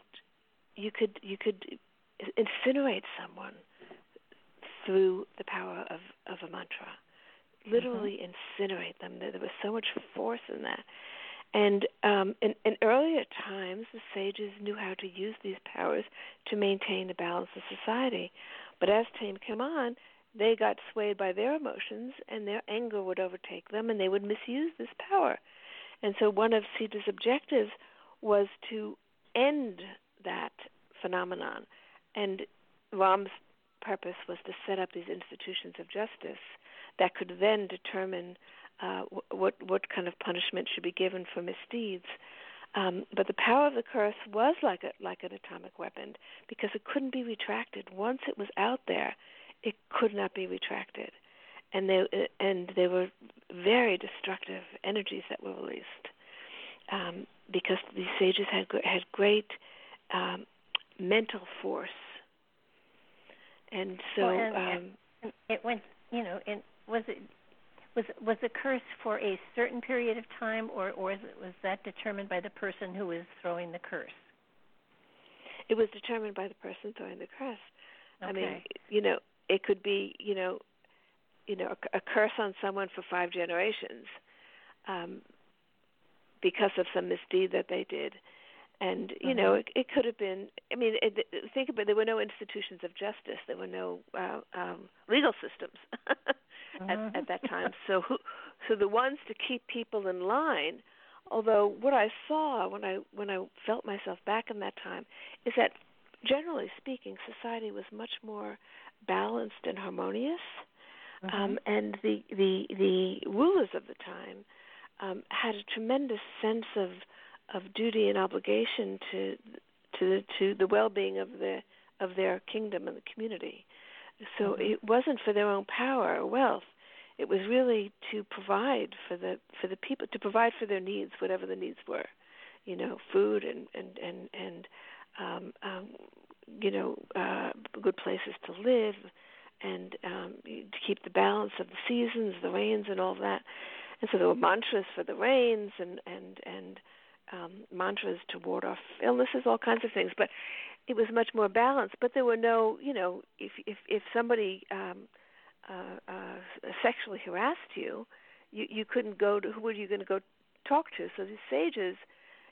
you 0.75 0.91
could 0.91 1.19
you 1.21 1.37
could 1.37 1.65
incinerate 2.37 3.03
someone 3.21 3.53
through 4.85 5.25
the 5.37 5.43
power 5.45 5.85
of 5.89 5.99
of 6.27 6.37
a 6.47 6.51
mantra. 6.51 6.87
Literally 7.69 8.19
mm-hmm. 8.21 8.63
incinerate 8.63 8.97
them. 8.99 9.19
There, 9.19 9.31
there 9.31 9.41
was 9.41 9.51
so 9.63 9.71
much 9.71 9.85
force 10.15 10.39
in 10.53 10.63
that. 10.63 10.83
And 11.53 11.85
um, 12.03 12.35
in, 12.41 12.55
in 12.63 12.77
earlier 12.81 13.23
times, 13.47 13.85
the 13.93 13.99
sages 14.13 14.51
knew 14.61 14.75
how 14.75 14.93
to 14.99 15.07
use 15.07 15.35
these 15.43 15.57
powers 15.65 16.05
to 16.47 16.55
maintain 16.55 17.07
the 17.07 17.13
balance 17.13 17.49
of 17.55 17.61
society. 17.69 18.31
But 18.79 18.89
as 18.89 19.05
time 19.19 19.37
came 19.45 19.59
on, 19.59 19.95
they 20.33 20.55
got 20.57 20.77
swayed 20.91 21.17
by 21.17 21.33
their 21.33 21.55
emotions, 21.55 22.13
and 22.29 22.47
their 22.47 22.61
anger 22.69 23.03
would 23.03 23.19
overtake 23.19 23.69
them, 23.69 23.89
and 23.89 23.99
they 23.99 24.07
would 24.07 24.23
misuse 24.23 24.71
this 24.77 24.87
power. 25.09 25.37
And 26.01 26.15
so, 26.19 26.29
one 26.29 26.53
of 26.53 26.63
Sita's 26.79 27.03
objectives 27.07 27.71
was 28.21 28.47
to 28.69 28.97
end 29.35 29.81
that 30.23 30.53
phenomenon. 31.01 31.65
And 32.15 32.43
Ram's 32.93 33.29
purpose 33.81 34.15
was 34.27 34.37
to 34.45 34.53
set 34.67 34.79
up 34.79 34.93
these 34.93 35.09
institutions 35.09 35.75
of 35.79 35.87
justice 35.87 36.41
that 36.99 37.15
could 37.15 37.37
then 37.39 37.67
determine 37.67 38.37
uh, 38.81 39.03
what 39.31 39.55
what 39.65 39.89
kind 39.89 40.07
of 40.07 40.13
punishment 40.19 40.67
should 40.73 40.83
be 40.83 40.91
given 40.91 41.25
for 41.33 41.41
misdeeds. 41.41 42.05
Um, 42.73 43.03
but 43.15 43.27
the 43.27 43.33
power 43.33 43.67
of 43.67 43.73
the 43.73 43.83
curse 43.83 44.15
was 44.33 44.55
like 44.63 44.83
a 44.83 44.91
like 45.03 45.23
an 45.23 45.31
atomic 45.33 45.77
weapon 45.77 46.15
because 46.47 46.69
it 46.73 46.83
couldn't 46.85 47.11
be 47.11 47.23
retracted. 47.23 47.87
Once 47.93 48.19
it 48.27 48.37
was 48.37 48.47
out 48.57 48.81
there, 48.87 49.15
it 49.63 49.75
could 49.89 50.13
not 50.13 50.33
be 50.33 50.47
retracted, 50.47 51.11
and 51.73 51.89
they 51.89 52.29
and 52.39 52.71
they 52.75 52.87
were 52.87 53.07
very 53.53 53.97
destructive 53.97 54.63
energies 54.83 55.23
that 55.29 55.43
were 55.43 55.53
released 55.53 56.07
um, 56.91 57.27
because 57.51 57.77
these 57.95 58.05
sages 58.19 58.45
had 58.49 58.67
had 58.83 59.01
great 59.11 59.51
um, 60.13 60.45
mental 60.99 61.41
force, 61.61 61.89
and 63.71 63.99
so 64.15 64.27
well, 64.27 64.55
and, 64.55 64.91
um, 65.23 65.31
it 65.49 65.63
went. 65.63 65.81
You 66.11 66.23
know, 66.23 66.39
and 66.45 66.61
was 66.87 67.03
it 67.07 67.19
was 67.95 68.05
was 68.25 68.37
the 68.41 68.49
curse 68.49 68.81
for 69.03 69.19
a 69.19 69.39
certain 69.55 69.81
period 69.81 70.17
of 70.17 70.23
time, 70.39 70.69
or 70.73 70.91
or 70.91 71.17
was 71.41 71.53
that 71.63 71.83
determined 71.83 72.29
by 72.29 72.39
the 72.39 72.49
person 72.51 72.95
who 72.95 73.07
was 73.07 73.23
throwing 73.41 73.71
the 73.71 73.79
curse? 73.79 74.11
It 75.69 75.75
was 75.75 75.87
determined 75.93 76.35
by 76.35 76.47
the 76.47 76.55
person 76.55 76.93
throwing 76.97 77.19
the 77.19 77.27
curse. 77.37 77.57
Okay. 78.21 78.29
I 78.29 78.31
mean, 78.33 78.61
you 78.89 79.01
know, 79.01 79.17
it 79.49 79.63
could 79.63 79.81
be, 79.81 80.15
you 80.19 80.35
know, 80.35 80.59
you 81.47 81.55
know, 81.55 81.75
a, 81.93 81.97
a 81.97 82.01
curse 82.01 82.31
on 82.39 82.53
someone 82.61 82.87
for 82.93 83.03
five 83.09 83.31
generations, 83.31 84.05
um, 84.87 85.21
because 86.41 86.71
of 86.77 86.85
some 86.93 87.09
misdeed 87.09 87.51
that 87.51 87.65
they 87.69 87.85
did, 87.89 88.13
and 88.79 89.11
you 89.21 89.29
mm-hmm. 89.29 89.37
know, 89.37 89.53
it, 89.55 89.67
it 89.75 89.87
could 89.93 90.05
have 90.05 90.17
been. 90.17 90.47
I 90.71 90.75
mean, 90.75 90.95
it, 91.01 91.25
think 91.53 91.69
about 91.69 91.83
it, 91.83 91.85
there 91.87 91.95
were 91.95 92.05
no 92.05 92.19
institutions 92.19 92.81
of 92.83 92.91
justice. 92.91 93.39
There 93.47 93.57
were 93.57 93.67
no 93.67 93.99
uh, 94.17 94.39
um, 94.53 94.89
legal 95.09 95.33
systems. 95.41 95.77
at, 96.79 97.15
at 97.15 97.27
that 97.27 97.47
time. 97.49 97.71
So 97.87 98.01
who, 98.01 98.17
so 98.67 98.75
the 98.75 98.87
ones 98.87 99.17
to 99.27 99.33
keep 99.47 99.65
people 99.67 100.07
in 100.07 100.21
line. 100.21 100.81
Although 101.29 101.75
what 101.79 101.93
I 101.93 102.09
saw 102.27 102.67
when 102.67 102.83
I 102.83 102.97
when 103.15 103.29
I 103.29 103.45
felt 103.65 103.85
myself 103.85 104.19
back 104.25 104.45
in 104.49 104.59
that 104.59 104.73
time 104.83 105.05
is 105.45 105.53
that 105.55 105.71
generally 106.27 106.69
speaking, 106.77 107.15
society 107.25 107.71
was 107.71 107.85
much 107.91 108.11
more 108.25 108.57
balanced 109.07 109.63
and 109.65 109.77
harmonious, 109.77 110.39
mm-hmm. 111.23 111.35
um, 111.35 111.59
and 111.65 111.97
the 112.03 112.23
the 112.29 112.65
the 112.69 113.29
rulers 113.29 113.69
of 113.73 113.83
the 113.87 113.95
time 114.05 114.45
um, 115.01 115.23
had 115.29 115.55
a 115.55 115.63
tremendous 115.73 116.19
sense 116.41 116.65
of 116.75 116.89
of 117.53 117.73
duty 117.73 118.09
and 118.09 118.17
obligation 118.17 118.99
to 119.11 119.35
to 119.99 120.21
to 120.39 120.55
the 120.55 120.67
well-being 120.67 121.19
of 121.19 121.29
the 121.39 121.59
of 121.99 122.11
their 122.15 122.41
kingdom 122.51 122.87
and 122.87 122.97
the 122.97 123.01
community. 123.13 123.65
So 124.37 124.43
mm-hmm. 124.53 124.61
it 124.61 124.83
wasn't 124.83 125.19
for 125.23 125.33
their 125.33 125.49
own 125.49 125.65
power 125.65 126.17
or 126.17 126.25
wealth. 126.25 126.63
It 127.17 127.29
was 127.29 127.39
really 127.47 127.91
to 128.11 128.23
provide 128.23 128.95
for 129.07 129.17
the 129.17 129.39
for 129.61 129.67
the 129.67 129.75
people 129.75 130.07
to 130.11 130.19
provide 130.19 130.53
for 130.59 130.65
their 130.65 130.79
needs, 130.79 131.11
whatever 131.19 131.45
the 131.45 131.55
needs 131.55 131.77
were, 131.87 132.05
you 132.65 132.75
know, 132.75 132.97
food 133.13 133.43
and 133.43 133.67
and 133.75 133.97
and 133.99 134.29
and 134.33 134.67
um, 135.19 135.53
um, 135.61 135.89
you 136.61 136.71
know, 136.71 136.95
uh, 137.15 137.51
good 137.81 137.97
places 137.97 138.33
to 138.45 138.53
live, 138.53 138.95
and 139.61 139.95
um, 140.03 140.33
to 140.45 140.79
keep 140.87 141.03
the 141.03 141.09
balance 141.09 141.51
of 141.59 141.67
the 141.67 141.75
seasons, 141.87 142.35
the 142.41 142.49
rains, 142.49 142.85
and 142.89 142.99
all 142.99 143.15
that. 143.15 143.41
And 144.01 144.09
so 144.11 144.17
there 144.17 144.27
were 144.27 144.35
mantras 144.35 144.85
for 144.95 145.03
the 145.03 145.15
rains 145.15 145.71
and 145.77 146.01
and 146.07 146.39
and 146.45 146.79
um, 147.31 147.51
mantras 147.73 148.19
to 148.29 148.39
ward 148.39 148.65
off 148.65 148.79
illnesses, 149.03 149.43
all 149.45 149.57
kinds 149.57 149.85
of 149.85 149.91
things. 149.93 150.11
But 150.17 150.29
it 150.91 150.97
was 150.97 151.07
much 151.11 151.29
more 151.33 151.47
balanced. 151.47 151.95
But 152.01 152.11
there 152.13 152.25
were 152.25 152.37
no, 152.37 152.77
you 152.81 152.93
know, 152.93 153.21
if 153.39 153.51
if 153.65 153.77
if 153.87 154.03
somebody 154.13 154.63
um, 154.71 155.07
uh, 155.69 155.97
uh, 156.07 156.69
sexually 156.83 157.19
harassed 157.25 157.73
you, 157.75 158.05
you 158.51 158.65
you 158.69 158.85
couldn't 158.85 159.17
go 159.17 159.39
to 159.39 159.51
who 159.51 159.61
were 159.61 159.71
you 159.71 159.87
going 159.87 160.01
to 160.01 160.05
go 160.05 160.19
talk 160.67 160.87
to? 160.97 161.07
So 161.15 161.23
these 161.23 161.45
sages, 161.49 161.95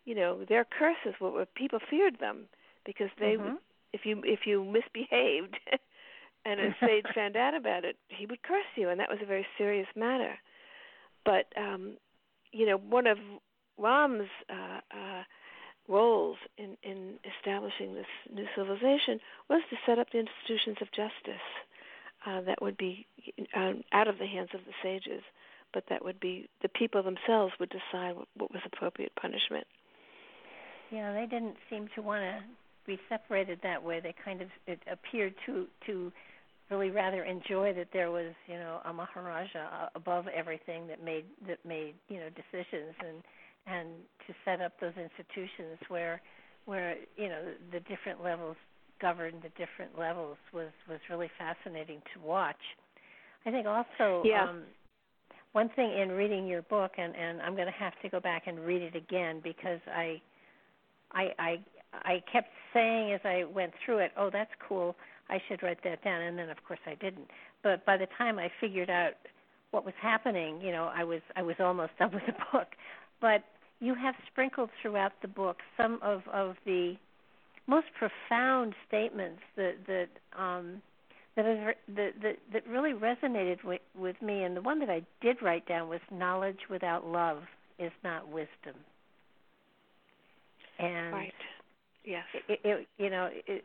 you 0.05 0.15
know, 0.15 0.45
their 0.47 0.65
curses 0.65 1.19
were, 1.19 1.31
were 1.31 1.45
people 1.45 1.79
feared 1.89 2.19
them 2.19 2.45
because 2.85 3.09
they 3.19 3.35
mm-hmm. 3.35 3.55
if 3.91 4.05
you 4.05 4.21
if 4.23 4.47
you 4.47 4.63
misbehaved. 4.63 5.59
and 6.45 6.61
a 6.61 6.73
sage 6.79 7.05
found 7.13 7.35
out 7.35 7.53
about 7.53 7.83
it, 7.83 7.97
he 8.07 8.25
would 8.25 8.41
curse 8.43 8.71
you, 8.77 8.87
and 8.87 8.97
that 9.01 9.09
was 9.09 9.19
a 9.21 9.25
very 9.25 9.45
serious 9.57 9.87
matter. 9.93 10.35
But 11.25 11.51
um, 11.57 11.97
you 12.53 12.65
know, 12.65 12.77
one 12.77 13.05
of 13.05 13.17
Ram's 13.77 14.29
uh, 14.49 14.79
uh, 14.89 15.23
roles 15.89 16.37
in, 16.57 16.77
in 16.83 17.15
establishing 17.37 17.95
this 17.95 18.05
new 18.33 18.45
civilization 18.55 19.19
was 19.49 19.61
to 19.69 19.75
set 19.85 19.99
up 19.99 20.07
the 20.11 20.19
institutions 20.19 20.77
of 20.81 20.87
justice 20.91 21.43
uh, 22.25 22.41
that 22.41 22.61
would 22.61 22.77
be 22.77 23.05
uh, 23.55 23.73
out 23.91 24.07
of 24.07 24.19
the 24.19 24.27
hands 24.27 24.49
of 24.53 24.61
the 24.65 24.73
sages, 24.83 25.23
but 25.73 25.83
that 25.89 26.03
would 26.03 26.19
be 26.19 26.47
the 26.61 26.69
people 26.69 27.01
themselves 27.01 27.53
would 27.59 27.69
decide 27.69 28.15
what, 28.15 28.27
what 28.37 28.51
was 28.51 28.61
appropriate 28.65 29.11
punishment. 29.19 29.65
Yeah, 30.91 31.13
they 31.13 31.25
didn't 31.25 31.55
seem 31.69 31.87
to 31.95 32.01
want 32.01 32.23
to 32.23 32.43
be 32.85 32.99
separated 33.09 33.59
that 33.63 33.83
way. 33.83 33.99
They 33.99 34.15
kind 34.23 34.41
of 34.41 34.47
it 34.67 34.81
appeared 34.91 35.33
to 35.45 35.67
to 35.85 36.11
really 36.69 36.89
rather 36.89 37.23
enjoy 37.23 37.73
that 37.73 37.87
there 37.93 38.11
was 38.11 38.33
you 38.47 38.55
know 38.55 38.79
a 38.85 38.93
maharaja 38.93 39.89
above 39.95 40.27
everything 40.27 40.87
that 40.87 41.03
made 41.03 41.25
that 41.47 41.63
made 41.65 41.93
you 42.09 42.17
know 42.17 42.29
decisions 42.29 42.95
and 43.07 43.23
and 43.69 43.89
to 44.27 44.33
set 44.45 44.61
up 44.61 44.73
those 44.79 44.93
institutions 44.97 45.77
where 45.87 46.21
where 46.65 46.95
you 47.15 47.29
know 47.29 47.41
the 47.71 47.79
different 47.81 48.23
levels 48.23 48.55
governed 49.01 49.41
the 49.41 49.49
different 49.49 49.97
levels 49.97 50.37
was 50.53 50.69
was 50.89 50.99
really 51.09 51.29
fascinating 51.37 52.01
to 52.13 52.19
watch. 52.19 52.61
I 53.45 53.51
think 53.51 53.65
also 53.65 54.23
yeah. 54.25 54.43
um, 54.49 54.63
one 55.53 55.69
thing 55.75 55.97
in 55.97 56.09
reading 56.09 56.47
your 56.47 56.61
book, 56.63 56.91
and 56.97 57.15
and 57.15 57.41
I'm 57.41 57.55
going 57.55 57.67
to 57.67 57.79
have 57.79 57.93
to 58.01 58.09
go 58.09 58.19
back 58.19 58.43
and 58.47 58.59
read 58.59 58.81
it 58.81 58.95
again 58.95 59.41
because 59.43 59.79
I 59.87 60.21
I 61.11 61.29
I 61.39 61.59
I 61.93 62.23
kept 62.31 62.49
saying 62.73 63.13
as 63.13 63.21
I 63.23 63.45
went 63.45 63.73
through 63.85 63.99
it, 63.99 64.11
oh 64.17 64.29
that's 64.31 64.51
cool, 64.67 64.95
I 65.29 65.41
should 65.47 65.63
write 65.63 65.83
that 65.83 66.03
down, 66.03 66.21
and 66.21 66.37
then 66.37 66.49
of 66.49 66.57
course 66.67 66.79
I 66.85 66.95
didn't. 66.95 67.27
But 67.63 67.85
by 67.85 67.97
the 67.97 68.07
time 68.17 68.37
I 68.39 68.51
figured 68.59 68.89
out 68.89 69.13
what 69.71 69.85
was 69.85 69.93
happening, 70.01 70.61
you 70.61 70.71
know, 70.71 70.91
I 70.93 71.03
was 71.03 71.21
I 71.35 71.41
was 71.41 71.55
almost 71.59 71.91
done 71.99 72.11
with 72.13 72.25
the 72.25 72.35
book. 72.51 72.67
But 73.21 73.43
you 73.79 73.95
have 73.95 74.15
sprinkled 74.31 74.69
throughout 74.81 75.13
the 75.21 75.27
book 75.27 75.57
some 75.77 75.99
of, 76.01 76.21
of 76.31 76.55
the 76.65 76.95
most 77.67 77.87
profound 77.97 78.73
statements 78.87 79.41
that 79.55 79.75
that 79.87 80.07
um, 80.37 80.81
that, 81.35 81.45
is, 81.45 81.75
that 81.95 82.11
that 82.21 82.35
that 82.53 82.67
really 82.67 82.93
resonated 82.93 83.63
with, 83.63 83.81
with 83.97 84.21
me. 84.21 84.43
And 84.43 84.55
the 84.55 84.61
one 84.61 84.79
that 84.79 84.89
I 84.89 85.01
did 85.21 85.37
write 85.41 85.67
down 85.67 85.87
was 85.87 86.01
knowledge 86.11 86.59
without 86.69 87.05
love 87.05 87.43
is 87.77 87.91
not 88.03 88.27
wisdom. 88.27 88.75
And 90.79 91.13
right. 91.13 91.33
Yes. 92.05 92.23
It, 92.47 92.59
it, 92.63 92.87
you 92.97 93.09
know, 93.09 93.29
it, 93.47 93.63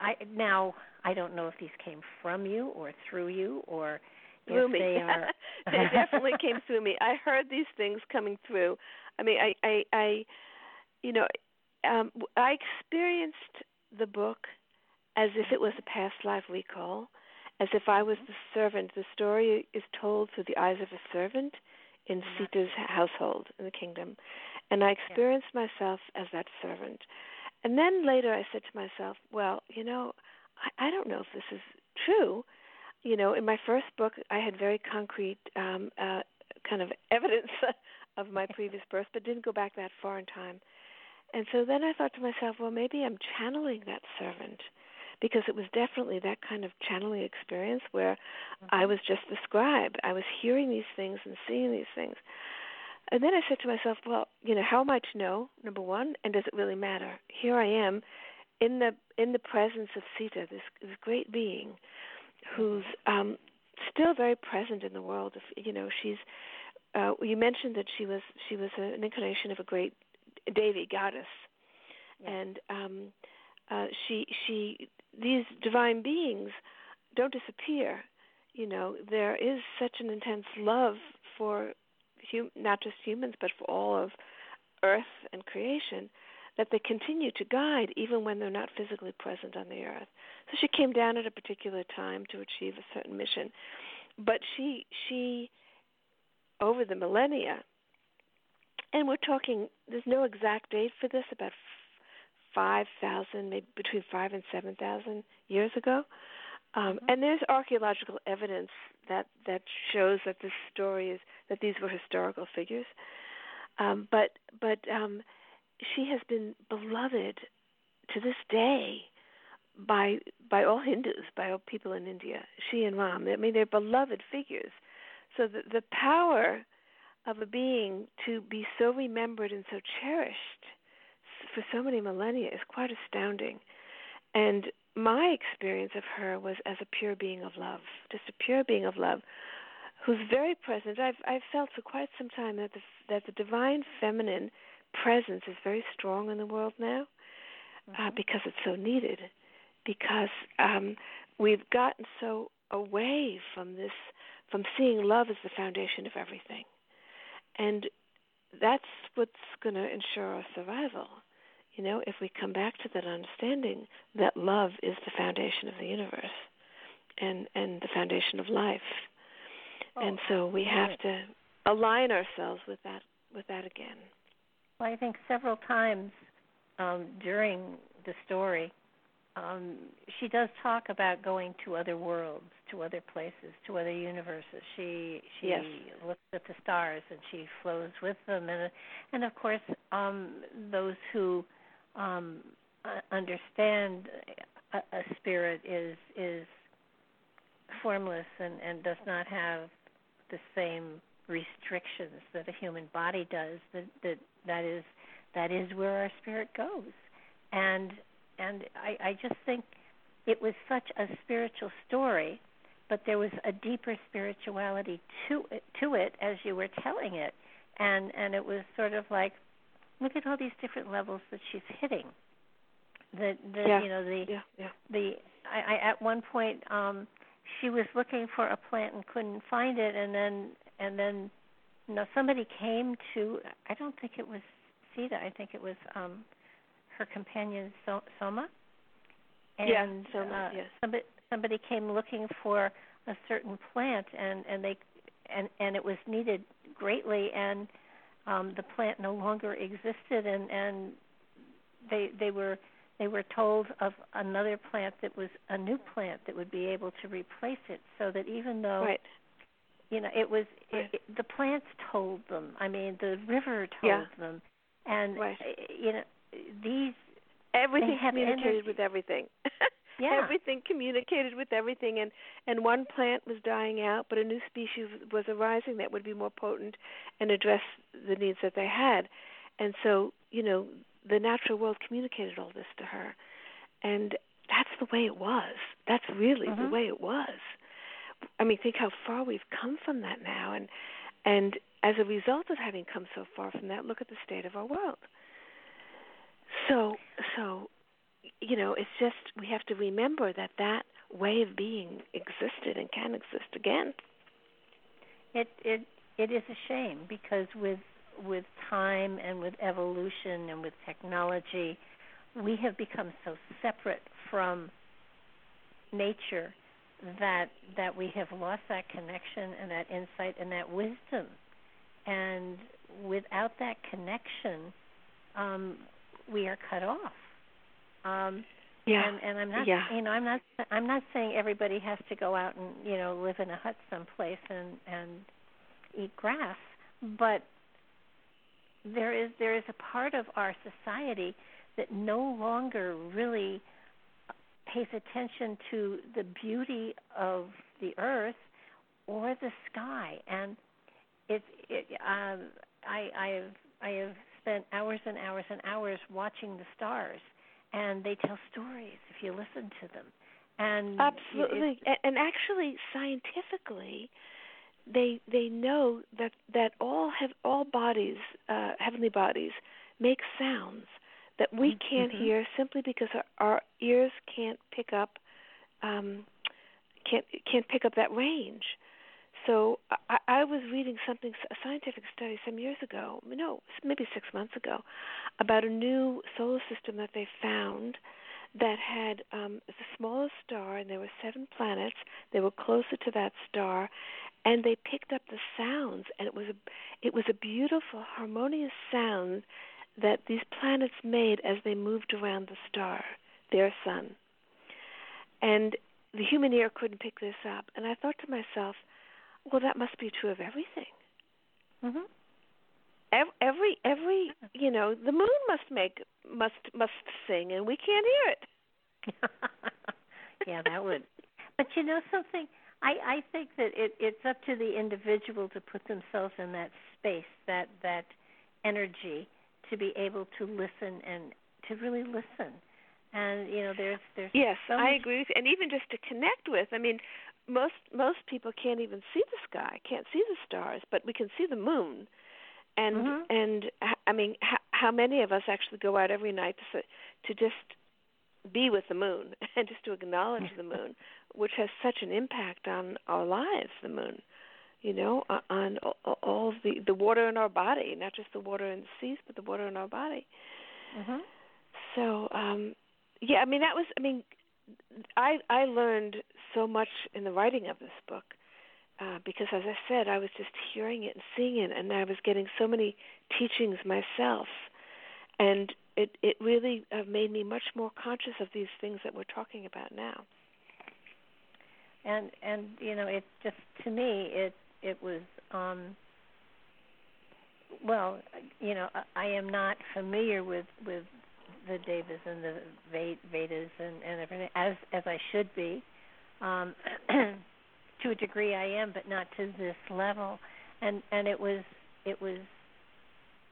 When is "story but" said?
211.86-213.00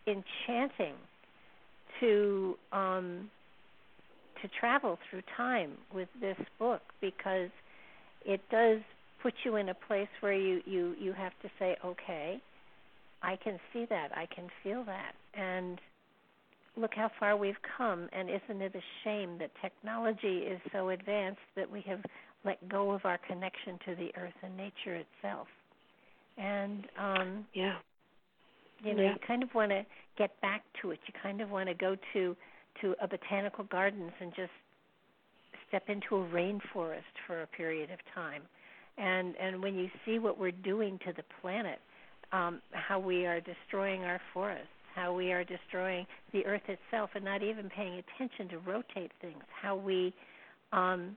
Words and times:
enchanting 0.07 0.95
to 2.01 2.57
um 2.73 3.31
to 4.43 4.49
travel 4.61 4.99
through 5.11 5.23
time 5.37 5.73
with 5.93 6.09
this 6.21 6.39
book 6.59 6.83
because 7.01 7.51
it 8.25 8.41
does 8.51 8.79
put 9.23 9.35
you 9.45 9.57
in 9.57 9.69
a 9.69 9.75
place 9.75 10.09
where 10.21 10.33
you 10.33 10.61
you 10.65 10.95
you 11.01 11.13
have 11.13 11.33
to 11.43 11.49
say 11.59 11.77
okay 11.85 12.41
i 13.23 13.37
can 13.43 13.59
see 13.73 13.87
that. 13.89 14.11
I 14.17 14.27
can 14.27 14.49
feel 14.63 14.85
that. 14.85 15.13
And 15.35 15.81
look 16.79 16.93
how 16.95 17.11
far 17.19 17.37
we've 17.37 17.61
come 17.77 18.09
and 18.13 18.29
isn't 18.31 18.63
it 18.63 18.75
a 18.75 18.83
shame 19.05 19.37
that 19.39 19.51
technology 19.61 20.39
is 20.39 20.61
so 20.73 20.91
advanced 20.91 21.41
that 21.57 21.71
we 21.71 21.83
have 21.87 22.01
let 22.45 22.67
go 22.69 22.93
of 22.93 23.05
our 23.05 23.19
connection 23.27 23.79
to 23.85 23.95
the 23.97 24.11
earth 24.17 24.35
and 24.43 24.57
nature 24.57 24.95
itself 24.95 25.49
and 26.37 26.87
um 26.99 27.47
Yeah. 27.53 27.77
you 28.83 28.95
know 28.95 29.03
Yeah. 29.03 29.13
you 29.15 29.19
kind 29.27 29.43
of 29.43 29.53
want 29.55 29.71
to 29.71 29.85
get 30.17 30.41
back 30.41 30.63
to 30.83 30.93
it 30.93 31.01
you 31.07 31.15
kind 31.23 31.41
of 31.41 31.51
want 31.51 31.69
to 31.69 31.75
go 31.75 31.97
to 32.13 32.37
to 32.81 32.95
a 33.03 33.09
botanical 33.09 33.65
gardens 33.65 34.13
and 34.21 34.33
just 34.35 34.53
step 35.69 35.89
into 35.89 36.17
a 36.17 36.25
rainforest 36.29 37.13
for 37.27 37.43
a 37.43 37.47
period 37.47 37.91
of 37.91 37.99
time 38.15 38.43
and 38.97 39.35
and 39.37 39.61
when 39.63 39.75
you 39.75 39.89
see 40.05 40.19
what 40.19 40.39
we're 40.39 40.53
doing 40.53 40.99
to 41.05 41.13
the 41.13 41.25
planet 41.41 41.81
um 42.33 42.61
how 42.73 42.99
we 42.99 43.27
are 43.27 43.41
destroying 43.41 44.05
our 44.05 44.21
forests 44.33 44.69
how 44.99 45.13
we 45.15 45.33
are 45.33 45.45
destroying 45.45 46.07
the 46.33 46.45
earth 46.45 46.63
itself 46.69 47.11
and 47.15 47.25
not 47.25 47.43
even 47.43 47.71
paying 47.71 48.03
attention 48.03 48.49
to 48.49 48.59
rotate 48.59 49.13
things 49.21 49.43
how 49.63 49.77
we 49.77 50.13
um 50.73 51.17